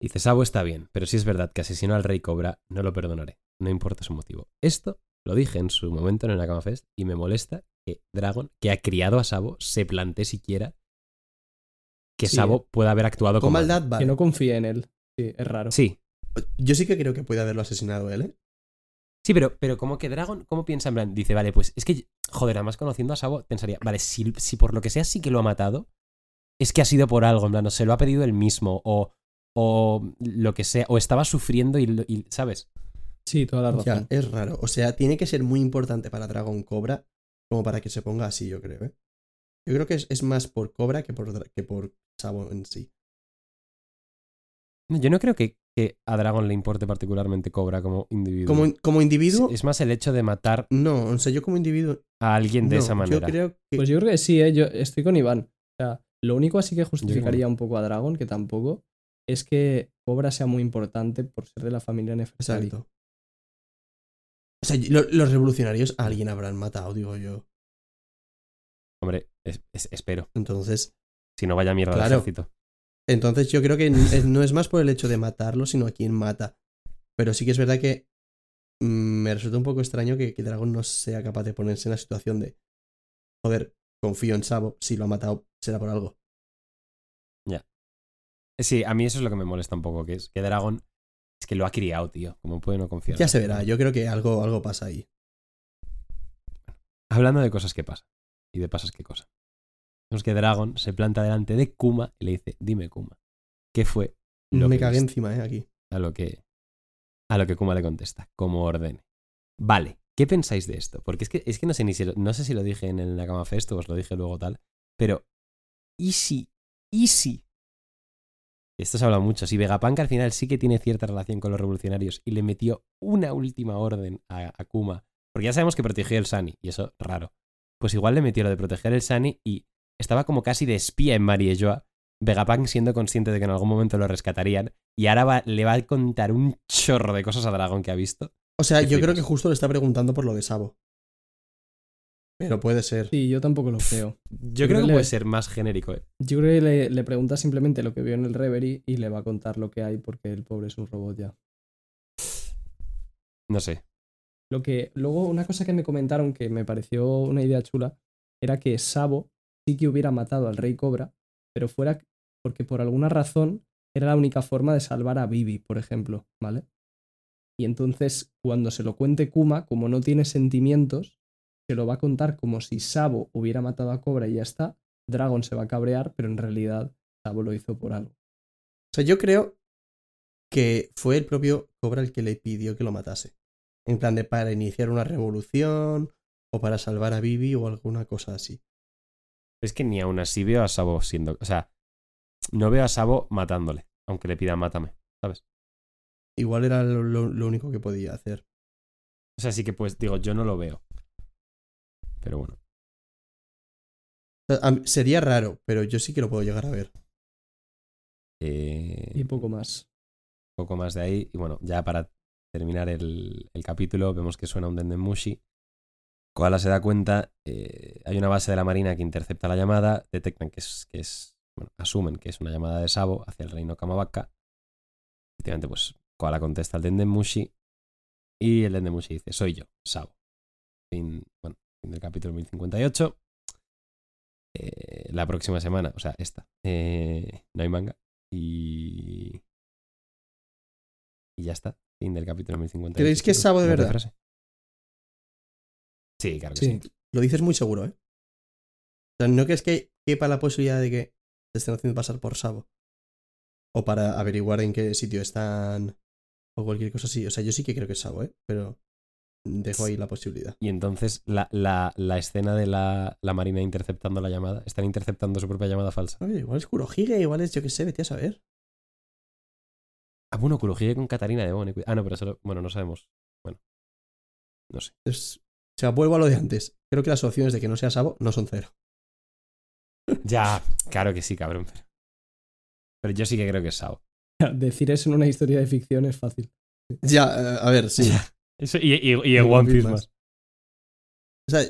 Dice, 0.00 0.18
Sabo 0.18 0.42
está 0.42 0.62
bien, 0.62 0.88
pero 0.92 1.04
si 1.04 1.16
es 1.16 1.26
verdad 1.26 1.52
que 1.52 1.60
asesinó 1.60 1.94
al 1.94 2.04
rey 2.04 2.20
Cobra, 2.20 2.58
no 2.70 2.82
lo 2.82 2.94
perdonaré, 2.94 3.38
no 3.60 3.68
importa 3.68 4.02
su 4.02 4.14
motivo. 4.14 4.48
Esto 4.62 4.98
lo 5.26 5.34
dije 5.34 5.58
en 5.58 5.70
su 5.70 5.90
momento 5.90 6.26
en 6.26 6.32
el 6.32 6.38
Nakama 6.38 6.60
Fest 6.62 6.86
y 6.98 7.04
me 7.04 7.14
molesta 7.14 7.64
que 7.86 8.02
Dragon, 8.14 8.50
que 8.60 8.70
ha 8.70 8.76
criado 8.80 9.18
a 9.18 9.24
Sabo, 9.24 9.56
se 9.60 9.84
plantee 9.86 10.24
siquiera 10.24 10.74
que 12.18 12.26
Sí. 12.26 12.36
Sabo 12.36 12.66
pueda 12.70 12.90
haber 12.90 13.06
actuado 13.06 13.40
Con 13.40 13.48
como 13.48 13.52
maldad, 13.58 13.82
Que 13.82 13.88
vale. 13.88 14.06
no 14.06 14.16
confíe 14.16 14.56
en 14.56 14.64
él. 14.66 14.90
Sí, 15.18 15.34
es 15.36 15.46
raro. 15.46 15.70
Sí, 15.70 15.98
Yo 16.58 16.74
sí 16.74 16.86
que 16.86 16.98
creo 16.98 17.14
que 17.14 17.24
puede 17.24 17.40
haberlo 17.40 17.62
asesinado 17.62 18.10
él, 18.10 18.22
¿eh? 18.22 18.36
sí, 19.26 19.34
pero, 19.34 19.56
pero 19.58 19.76
como 19.76 19.98
que 19.98 20.08
Dragon, 20.08 20.44
¿cómo 20.44 20.64
piensa 20.64 20.88
en 20.90 20.94
plan? 20.94 21.14
Dice, 21.14 21.34
vale, 21.34 21.52
pues 21.52 21.72
es 21.76 21.84
que, 21.84 22.08
joder, 22.30 22.56
además 22.58 22.76
conociendo 22.76 23.12
a 23.14 23.16
Sabo, 23.16 23.42
pensaría, 23.44 23.78
vale, 23.82 23.98
si, 23.98 24.32
si 24.36 24.56
por 24.56 24.74
lo 24.74 24.80
que 24.80 24.90
sea 24.90 25.04
sí 25.04 25.20
que 25.20 25.30
lo 25.30 25.38
ha 25.38 25.42
matado, 25.42 25.88
es 26.60 26.72
que 26.72 26.82
ha 26.82 26.84
sido 26.84 27.06
por 27.06 27.24
algo, 27.24 27.46
en 27.46 27.52
plan, 27.52 27.66
o 27.66 27.70
se 27.70 27.84
lo 27.86 27.92
ha 27.92 27.98
pedido 27.98 28.22
él 28.22 28.32
mismo, 28.32 28.80
o, 28.84 29.12
o 29.56 30.14
lo 30.20 30.54
que 30.54 30.64
sea, 30.64 30.84
o 30.88 30.98
estaba 30.98 31.24
sufriendo 31.24 31.78
y 31.78 32.26
¿sabes? 32.30 32.70
Sí, 33.26 33.46
toda 33.46 33.62
la 33.72 33.84
Ya, 33.84 33.94
razón. 33.94 34.06
es 34.10 34.30
raro. 34.30 34.58
O 34.62 34.66
sea, 34.66 34.96
tiene 34.96 35.16
que 35.16 35.26
ser 35.26 35.42
muy 35.42 35.60
importante 35.60 36.10
para 36.10 36.26
Dragon 36.26 36.62
Cobra 36.62 37.04
como 37.50 37.62
para 37.62 37.80
que 37.80 37.88
se 37.90 38.02
ponga 38.02 38.26
así, 38.26 38.48
yo 38.48 38.60
creo, 38.60 38.84
¿eh? 38.84 38.94
Yo 39.68 39.74
creo 39.74 39.86
que 39.86 39.94
es, 39.94 40.06
es 40.10 40.22
más 40.22 40.46
por 40.48 40.72
Cobra 40.72 41.02
que 41.02 41.12
por, 41.12 41.50
que 41.50 41.62
por 41.62 41.94
Sabo 42.20 42.50
en 42.50 42.64
sí. 42.64 42.90
Yo 44.88 45.10
no 45.10 45.20
creo 45.20 45.34
que, 45.34 45.56
que 45.76 45.98
a 46.08 46.16
Dragon 46.16 46.48
le 46.48 46.54
importe 46.54 46.86
particularmente 46.86 47.50
Cobra 47.50 47.80
como 47.82 48.08
individuo. 48.10 48.54
Como, 48.54 48.72
como 48.82 49.02
individuo, 49.02 49.48
es, 49.48 49.56
es 49.56 49.64
más 49.64 49.80
el 49.80 49.90
hecho 49.90 50.12
de 50.12 50.22
matar 50.22 50.66
no. 50.70 51.04
O 51.04 51.18
sea, 51.18 51.32
yo 51.32 51.42
como 51.42 51.56
individuo. 51.56 52.00
a 52.20 52.34
alguien 52.34 52.68
de 52.68 52.76
no, 52.76 52.82
esa 52.82 52.94
manera. 52.94 53.26
Yo 53.26 53.32
creo 53.32 53.50
que. 53.70 53.76
Pues 53.76 53.88
yo 53.88 53.98
creo 53.98 54.10
que 54.10 54.18
sí, 54.18 54.40
¿eh? 54.40 54.52
yo 54.52 54.64
estoy 54.64 55.04
con 55.04 55.16
Iván. 55.16 55.48
O 55.48 55.82
sea, 55.82 56.00
lo 56.24 56.34
único 56.34 56.58
así 56.58 56.74
que 56.74 56.84
justificaría 56.84 57.46
un 57.46 57.56
poco 57.56 57.76
a 57.76 57.82
Dragon, 57.82 58.16
que 58.16 58.26
tampoco, 58.26 58.82
es 59.28 59.44
que 59.44 59.90
Cobra 60.04 60.30
sea 60.32 60.46
muy 60.46 60.62
importante 60.62 61.22
por 61.24 61.46
ser 61.46 61.62
de 61.62 61.70
la 61.70 61.80
familia 61.80 62.16
Nefertari. 62.16 62.66
Exacto. 62.66 62.88
O 64.62 64.66
sea, 64.66 64.76
lo- 64.90 65.08
los 65.10 65.30
revolucionarios 65.32 65.94
a 65.98 66.06
alguien 66.06 66.28
habrán 66.28 66.56
matado, 66.56 66.92
digo 66.94 67.16
yo. 67.16 67.46
Hombre, 69.02 69.30
es- 69.46 69.62
es- 69.74 69.88
espero. 69.92 70.28
Entonces, 70.34 70.92
Si 71.38 71.46
no 71.46 71.56
vaya 71.56 71.72
mierda 71.74 71.94
Claro. 71.94 72.16
ejército. 72.16 72.50
entonces 73.08 73.50
yo 73.50 73.62
creo 73.62 73.76
que 73.78 73.88
no 73.90 74.42
es 74.42 74.52
más 74.52 74.68
por 74.68 74.82
el 74.82 74.88
hecho 74.90 75.08
de 75.08 75.16
matarlo, 75.16 75.64
sino 75.66 75.86
a 75.86 75.90
quien 75.90 76.12
mata. 76.12 76.54
Pero 77.16 77.32
sí 77.34 77.44
que 77.44 77.50
es 77.52 77.58
verdad 77.58 77.80
que 77.80 78.06
mm, 78.82 79.22
me 79.24 79.34
resulta 79.34 79.56
un 79.58 79.62
poco 79.64 79.80
extraño 79.80 80.16
que, 80.16 80.32
que 80.34 80.42
Dragon 80.42 80.70
no 80.72 80.82
sea 80.82 81.22
capaz 81.22 81.42
de 81.44 81.54
ponerse 81.54 81.88
en 81.88 81.92
la 81.92 81.96
situación 81.96 82.40
de, 82.40 82.56
joder, 83.44 83.74
confío 84.02 84.34
en 84.34 84.42
Sabo, 84.44 84.76
si 84.80 84.96
lo 84.96 85.04
ha 85.04 85.08
matado 85.08 85.46
será 85.62 85.78
por 85.78 85.88
algo. 85.88 86.16
Eh, 88.58 88.62
Sí, 88.62 88.84
a 88.84 88.92
mí 88.92 89.06
eso 89.06 89.18
es 89.18 89.24
lo 89.24 89.30
que 89.30 89.36
me 89.36 89.44
molesta 89.46 89.74
un 89.74 89.80
poco, 89.82 90.04
que 90.04 90.12
es 90.14 90.28
que 90.30 90.42
Dragon 90.42 90.82
es 91.40 91.46
que 91.46 91.54
lo 91.54 91.66
ha 91.66 91.70
criado, 91.70 92.10
tío. 92.10 92.36
Como 92.42 92.60
puede 92.60 92.78
no 92.78 92.88
confiar. 92.88 93.18
Ya 93.18 93.28
se 93.28 93.38
verá, 93.40 93.62
yo 93.62 93.76
creo 93.76 93.92
que 93.92 94.08
algo, 94.08 94.42
algo 94.44 94.62
pasa 94.62 94.86
ahí. 94.86 95.08
Hablando 97.10 97.40
de 97.40 97.50
cosas 97.50 97.74
que 97.74 97.82
pasan 97.84 98.06
y 98.54 98.60
de 98.60 98.68
pasas 98.68 98.92
que 98.92 99.02
cosas. 99.02 99.28
Vemos 100.10 100.22
que 100.22 100.34
Dragon 100.34 100.76
se 100.76 100.92
planta 100.92 101.22
delante 101.22 101.54
de 101.56 101.72
Kuma 101.74 102.14
y 102.20 102.24
le 102.26 102.30
dice, 102.32 102.56
dime 102.60 102.88
Kuma, 102.88 103.18
¿qué 103.74 103.84
fue 103.84 104.16
lo 104.52 104.68
me 104.68 104.76
que 104.76 104.80
cagué 104.80 104.98
viste?". 104.98 105.10
encima, 105.10 105.34
eh, 105.34 105.40
aquí. 105.40 105.66
A 105.92 105.98
lo 105.98 106.12
que 106.12 106.42
a 107.30 107.38
lo 107.38 107.46
que 107.46 107.54
Kuma 107.56 107.74
le 107.74 107.82
contesta, 107.82 108.28
como 108.36 108.64
ordene. 108.64 109.04
Vale, 109.60 109.98
¿qué 110.18 110.26
pensáis 110.26 110.66
de 110.66 110.76
esto? 110.76 111.00
Porque 111.04 111.24
es 111.24 111.28
que, 111.30 111.42
es 111.46 111.58
que 111.60 111.66
no 111.66 111.74
sé 111.74 111.84
ni 111.84 111.94
si 111.94 112.04
lo, 112.04 112.12
no 112.14 112.34
sé 112.34 112.44
si 112.44 112.54
lo 112.54 112.62
dije 112.64 112.88
en 112.88 112.98
el 112.98 113.14
Nakama 113.16 113.44
Fest 113.44 113.70
o 113.70 113.76
os 113.76 113.88
lo 113.88 113.94
dije 113.94 114.16
luego 114.16 114.36
tal, 114.38 114.60
pero 114.98 115.24
¿y 115.98 116.12
si? 116.12 116.48
¿Y 116.92 117.06
si? 117.06 117.44
Esto 118.80 118.98
se 118.98 119.04
habla 119.04 119.18
mucho. 119.18 119.46
Si 119.46 119.56
Vegapunk 119.56 119.98
al 120.00 120.08
final 120.08 120.32
sí 120.32 120.48
que 120.48 120.58
tiene 120.58 120.78
cierta 120.78 121.06
relación 121.06 121.38
con 121.40 121.50
los 121.50 121.60
revolucionarios 121.60 122.22
y 122.24 122.30
le 122.32 122.42
metió 122.42 122.82
una 123.02 123.32
última 123.32 123.76
orden 123.76 124.22
a, 124.30 124.52
a 124.56 124.64
Kuma, 124.64 125.04
porque 125.34 125.44
ya 125.46 125.52
sabemos 125.52 125.76
que 125.76 125.82
protegió 125.82 126.18
el 126.18 126.26
Sani, 126.26 126.54
y 126.62 126.68
eso 126.68 126.94
raro. 126.98 127.32
Pues 127.80 127.94
igual 127.94 128.14
le 128.14 128.22
metió 128.22 128.42
lo 128.42 128.50
de 128.50 128.56
proteger 128.56 128.92
el 128.92 129.02
Sani 129.02 129.40
y 129.44 129.66
estaba 129.98 130.24
como 130.24 130.42
casi 130.42 130.64
de 130.66 130.74
espía 130.74 131.14
en 131.14 131.22
Mariejoa, 131.22 131.84
Vegapunk 132.22 132.66
siendo 132.66 132.92
consciente 132.94 133.30
de 133.30 133.38
que 133.38 133.44
en 133.44 133.50
algún 133.50 133.68
momento 133.68 133.98
lo 133.98 134.08
rescatarían, 134.08 134.72
y 134.98 135.06
ahora 135.06 135.24
va- 135.24 135.42
le 135.46 135.64
va 135.64 135.72
a 135.74 135.82
contar 135.82 136.32
un 136.32 136.56
chorro 136.70 137.12
de 137.12 137.22
cosas 137.22 137.46
a 137.46 137.50
Dragon 137.50 137.82
que 137.82 137.90
ha 137.90 137.94
visto. 137.94 138.32
O 138.58 138.64
sea, 138.64 138.82
yo 138.82 139.00
creo 139.00 139.14
que 139.14 139.22
justo 139.22 139.48
le 139.48 139.54
está 139.54 139.68
preguntando 139.68 140.12
por 140.14 140.24
lo 140.26 140.34
de 140.34 140.42
Sabo. 140.42 140.76
Pero 142.40 142.58
puede 142.58 142.82
ser. 142.82 143.08
Sí, 143.10 143.28
yo 143.28 143.40
tampoco 143.40 143.70
lo 143.70 143.78
creo. 143.78 144.16
Yo 144.30 144.66
creo 144.66 144.68
creo 144.68 144.80
que 144.80 144.86
le- 144.88 144.92
puede 144.94 145.04
ser 145.04 145.24
más 145.24 145.48
genérico, 145.48 145.92
¿eh? 145.92 146.02
Yo 146.18 146.38
creo 146.38 146.54
que 146.58 146.60
le, 146.60 146.90
le 146.90 147.04
pregunta 147.04 147.36
simplemente 147.36 147.82
lo 147.82 147.92
que 147.94 148.02
vio 148.02 148.14
en 148.14 148.24
el 148.24 148.34
Reverie 148.34 148.82
y 148.86 148.96
le 148.96 149.08
va 149.08 149.18
a 149.18 149.22
contar 149.22 149.58
lo 149.58 149.70
que 149.70 149.82
hay 149.82 149.98
porque 149.98 150.32
el 150.32 150.42
pobre 150.42 150.68
es 150.68 150.78
un 150.78 150.86
robot 150.86 151.16
ya. 151.16 151.34
No 153.50 153.60
sé. 153.60 153.82
Lo 154.50 154.62
que 154.62 154.90
luego 154.94 155.28
una 155.28 155.46
cosa 155.46 155.64
que 155.64 155.72
me 155.72 155.82
comentaron 155.84 156.32
que 156.32 156.48
me 156.48 156.64
pareció 156.64 157.18
una 157.18 157.42
idea 157.42 157.62
chula 157.62 157.96
era 158.42 158.58
que 158.58 158.78
Sabo 158.78 159.30
sí 159.68 159.76
que 159.76 159.88
hubiera 159.88 160.10
matado 160.10 160.48
al 160.48 160.56
Rey 160.56 160.74
Cobra, 160.74 161.12
pero 161.54 161.68
fuera 161.68 161.98
porque 162.42 162.64
por 162.64 162.80
alguna 162.80 163.08
razón 163.08 163.64
era 163.94 164.06
la 164.08 164.16
única 164.16 164.42
forma 164.42 164.72
de 164.74 164.80
salvar 164.80 165.18
a 165.18 165.26
Vivi, 165.26 165.58
por 165.58 165.78
ejemplo, 165.78 166.26
¿vale? 166.42 166.64
Y 167.58 167.64
entonces 167.64 168.32
cuando 168.42 168.70
se 168.70 168.82
lo 168.82 168.96
cuente 168.96 169.28
Kuma, 169.28 169.66
como 169.66 169.88
no 169.88 170.00
tiene 170.00 170.24
sentimientos, 170.24 171.19
se 171.70 171.76
lo 171.76 171.86
va 171.86 171.94
a 171.94 171.98
contar 171.98 172.36
como 172.36 172.60
si 172.60 172.80
Sabo 172.80 173.30
hubiera 173.32 173.60
matado 173.60 173.92
a 173.92 174.00
Cobra 174.00 174.26
y 174.26 174.34
ya 174.34 174.42
está. 174.42 174.76
Dragon 175.08 175.44
se 175.44 175.54
va 175.54 175.62
a 175.62 175.68
cabrear, 175.68 176.12
pero 176.16 176.26
en 176.28 176.36
realidad 176.36 176.92
Sabo 177.24 177.44
lo 177.44 177.52
hizo 177.52 177.78
por 177.78 177.92
algo. 177.92 178.10
O 178.10 178.92
sea, 178.92 179.04
yo 179.04 179.18
creo 179.18 179.56
que 180.50 180.90
fue 180.96 181.16
el 181.16 181.26
propio 181.26 181.68
Cobra 181.80 182.02
el 182.02 182.10
que 182.10 182.22
le 182.22 182.34
pidió 182.34 182.76
que 182.76 182.82
lo 182.82 182.90
matase. 182.90 183.36
En 183.86 184.00
plan 184.00 184.16
de 184.16 184.24
para 184.24 184.50
iniciar 184.50 184.90
una 184.90 185.04
revolución 185.04 186.10
o 186.52 186.60
para 186.60 186.76
salvar 186.76 187.12
a 187.12 187.20
Vivi 187.20 187.54
o 187.54 187.68
alguna 187.68 188.04
cosa 188.04 188.34
así. 188.34 188.60
Es 189.62 189.72
que 189.72 189.84
ni 189.84 190.00
aún 190.00 190.18
así 190.18 190.42
veo 190.42 190.64
a 190.64 190.68
Sabo 190.68 191.00
siendo. 191.02 191.38
O 191.40 191.44
sea, 191.44 191.70
no 192.50 192.68
veo 192.70 192.82
a 192.82 192.88
Sabo 192.88 193.28
matándole, 193.30 193.86
aunque 194.08 194.26
le 194.26 194.36
pida 194.36 194.56
mátame, 194.56 194.96
¿sabes? 195.22 195.44
Igual 196.36 196.64
era 196.64 196.82
lo, 196.82 197.04
lo- 197.04 197.28
lo 197.28 197.46
único 197.46 197.70
que 197.70 197.78
podía 197.78 198.12
hacer. 198.12 198.44
O 199.38 199.42
sea, 199.42 199.52
sí 199.52 199.62
que 199.62 199.72
pues, 199.72 199.98
digo, 199.98 200.16
yo 200.16 200.34
no 200.34 200.44
lo 200.44 200.56
veo. 200.58 200.82
Pero 202.22 202.38
bueno. 202.38 202.56
Sería 204.84 205.20
raro, 205.20 205.60
pero 205.64 205.84
yo 205.84 205.98
sí 205.98 206.12
que 206.12 206.20
lo 206.20 206.28
puedo 206.28 206.42
llegar 206.42 206.66
a 206.66 206.70
ver. 206.70 206.92
Eh, 208.42 209.12
Y 209.14 209.24
poco 209.24 209.48
más. 209.48 209.88
poco 210.56 210.76
más 210.76 210.94
de 210.94 211.02
ahí. 211.02 211.30
Y 211.32 211.38
bueno, 211.38 211.58
ya 211.62 211.84
para 211.84 212.10
terminar 212.52 212.88
el, 212.88 213.48
el 213.54 213.62
capítulo, 213.62 214.12
vemos 214.14 214.36
que 214.36 214.46
suena 214.46 214.68
un 214.68 214.76
Dendemushi. 214.76 215.40
Koala 216.34 216.58
se 216.58 216.68
da 216.68 216.80
cuenta, 216.80 217.32
eh, 217.46 218.02
hay 218.04 218.16
una 218.16 218.28
base 218.28 218.52
de 218.52 218.56
la 218.56 218.64
marina 218.64 218.94
que 218.96 219.02
intercepta 219.02 219.48
la 219.48 219.56
llamada, 219.56 220.06
detectan 220.12 220.50
que 220.50 220.60
es, 220.60 220.86
que 220.90 221.00
es 221.00 221.36
bueno, 221.56 221.72
asumen 221.76 222.16
que 222.16 222.28
es 222.28 222.40
una 222.40 222.50
llamada 222.50 222.80
de 222.80 222.88
Sabo 222.88 223.24
hacia 223.28 223.44
el 223.44 223.50
reino 223.50 223.76
Kamabaka. 223.76 224.30
Efectivamente, 225.38 225.68
pues 225.68 225.94
Koala 226.18 226.38
contesta 226.40 226.76
al 226.76 226.82
Dendemushi 226.82 227.52
y 228.40 228.64
el 228.64 228.72
Dendemushi 228.74 229.14
dice, 229.14 229.32
soy 229.32 229.54
yo, 229.54 229.64
Sabo. 229.84 230.14
Fin, 230.92 231.24
bueno, 231.42 231.56
del 231.82 232.00
capítulo 232.00 232.34
1058. 232.34 233.16
Eh, 234.56 235.12
la 235.12 235.26
próxima 235.26 235.60
semana, 235.60 235.92
o 235.94 236.00
sea, 236.00 236.14
esta, 236.18 236.46
eh, 236.64 237.44
no 237.54 237.62
hay 237.62 237.68
manga. 237.68 237.96
Y. 238.32 239.42
Y 241.38 241.44
ya 241.44 241.52
está. 241.52 241.76
Fin 242.02 242.14
del 242.14 242.26
capítulo 242.26 242.58
1058. 242.58 242.96
¿Creéis 242.96 243.22
que 243.22 243.30
es. 243.32 243.40
Sabo 243.40 243.60
de 243.60 243.68
¿No 243.68 243.72
te 243.72 243.76
verdad? 243.76 243.90
frase? 243.90 244.14
Sí, 246.20 246.38
claro 246.38 246.54
que 246.54 246.60
sí. 246.60 246.80
Sí. 246.82 246.90
Lo 247.14 247.20
dices 247.20 247.42
muy 247.42 247.54
seguro, 247.54 247.84
¿eh? 247.84 247.92
O 247.92 249.22
sea, 249.24 249.28
¿no 249.28 249.44
crees 249.44 249.62
que 249.62 249.90
quepa 250.06 250.28
la 250.28 250.38
posibilidad 250.38 250.80
de 250.80 250.90
que 250.90 251.14
se 251.54 251.58
estén 251.58 251.74
haciendo 251.74 251.94
pasar 251.94 252.20
por 252.20 252.36
Sabo? 252.36 252.66
O 253.74 253.84
para 253.84 254.18
averiguar 254.18 254.60
en 254.60 254.72
qué 254.72 254.94
sitio 254.94 255.22
están 255.22 255.96
o 256.58 256.64
cualquier 256.64 256.92
cosa 256.92 257.06
así. 257.06 257.26
O 257.26 257.30
sea, 257.30 257.44
yo 257.44 257.52
sí 257.52 257.62
que 257.64 257.74
creo 257.74 257.86
que 257.86 257.92
es 257.94 258.00
Sabo, 258.00 258.22
¿eh? 258.22 258.32
Pero 258.46 258.78
dejo 259.44 259.84
ahí 259.84 259.96
la 259.96 260.06
posibilidad. 260.08 260.54
Y 260.60 260.68
entonces 260.68 261.22
la, 261.26 261.48
la- 261.50 261.92
la 261.96 262.18
escena 262.18 262.54
de 262.54 262.66
la, 262.66 263.18
la 263.22 263.34
marina 263.34 263.60
interceptando 263.60 264.20
la 264.20 264.28
llamada. 264.28 264.62
Están 264.66 264.84
interceptando 264.84 265.40
su 265.40 265.48
propia 265.48 265.68
llamada 265.68 265.90
falsa. 265.92 266.18
Oye, 266.24 266.40
igual 266.40 266.58
es 266.58 266.66
Kurohige, 266.66 267.20
igual 267.20 267.40
es 267.40 267.52
yo 267.52 267.62
qué 267.62 267.70
sé, 267.70 267.84
vete 267.84 268.02
a 268.02 268.04
saber. 268.04 268.42
Ah, 270.32 270.36
bueno, 270.36 270.58
Kurohige 270.58 270.94
con 270.94 271.06
Katarina 271.08 271.44
de 271.44 271.52
Bone. 271.52 271.74
Ah, 271.86 271.94
no, 271.94 272.04
pero 272.04 272.16
solo. 272.16 272.38
Bueno, 272.44 272.62
no 272.62 272.70
sabemos. 272.70 273.08
Bueno. 273.44 273.58
No 274.72 274.80
sé. 274.80 274.92
Es- 275.06 275.38
o 275.38 275.80
sea, 275.80 275.90
vuelvo 275.90 276.16
a 276.16 276.18
lo 276.18 276.26
de 276.26 276.36
antes. 276.36 276.76
Creo 276.92 277.02
que 277.02 277.10
las 277.10 277.24
opciones 277.24 277.52
de 277.52 277.60
que 277.60 277.68
no 277.68 277.76
sea 277.76 277.90
Sabo 277.90 278.16
no 278.20 278.32
son 278.32 278.46
cero. 278.46 278.68
Ya, 280.24 280.62
claro 280.90 281.14
que 281.14 281.22
sí, 281.22 281.36
cabrón. 281.36 281.64
Pero, 281.66 281.84
pero 283.02 283.14
yo 283.14 283.24
sí 283.26 283.36
que 283.36 283.48
creo 283.48 283.62
que 283.62 283.68
es 283.68 283.76
Sao. 283.76 284.02
Decir 284.54 284.90
eso 284.90 285.08
en 285.08 285.16
una 285.16 285.26
historia 285.26 285.58
de 285.58 285.66
ficción 285.66 286.04
es 286.04 286.16
fácil. 286.18 286.50
Ya, 287.02 287.24
eh, 287.54 287.58
a 287.60 287.70
ver, 287.70 287.88
sí. 287.90 288.10
Eso, 288.60 288.78
y, 288.78 288.94
y, 288.94 289.28
y 289.32 289.36
en 289.36 289.50
One 289.52 289.70
Piece 289.72 289.88
más. 289.88 290.10
O 291.48 291.50
sea, 291.50 291.62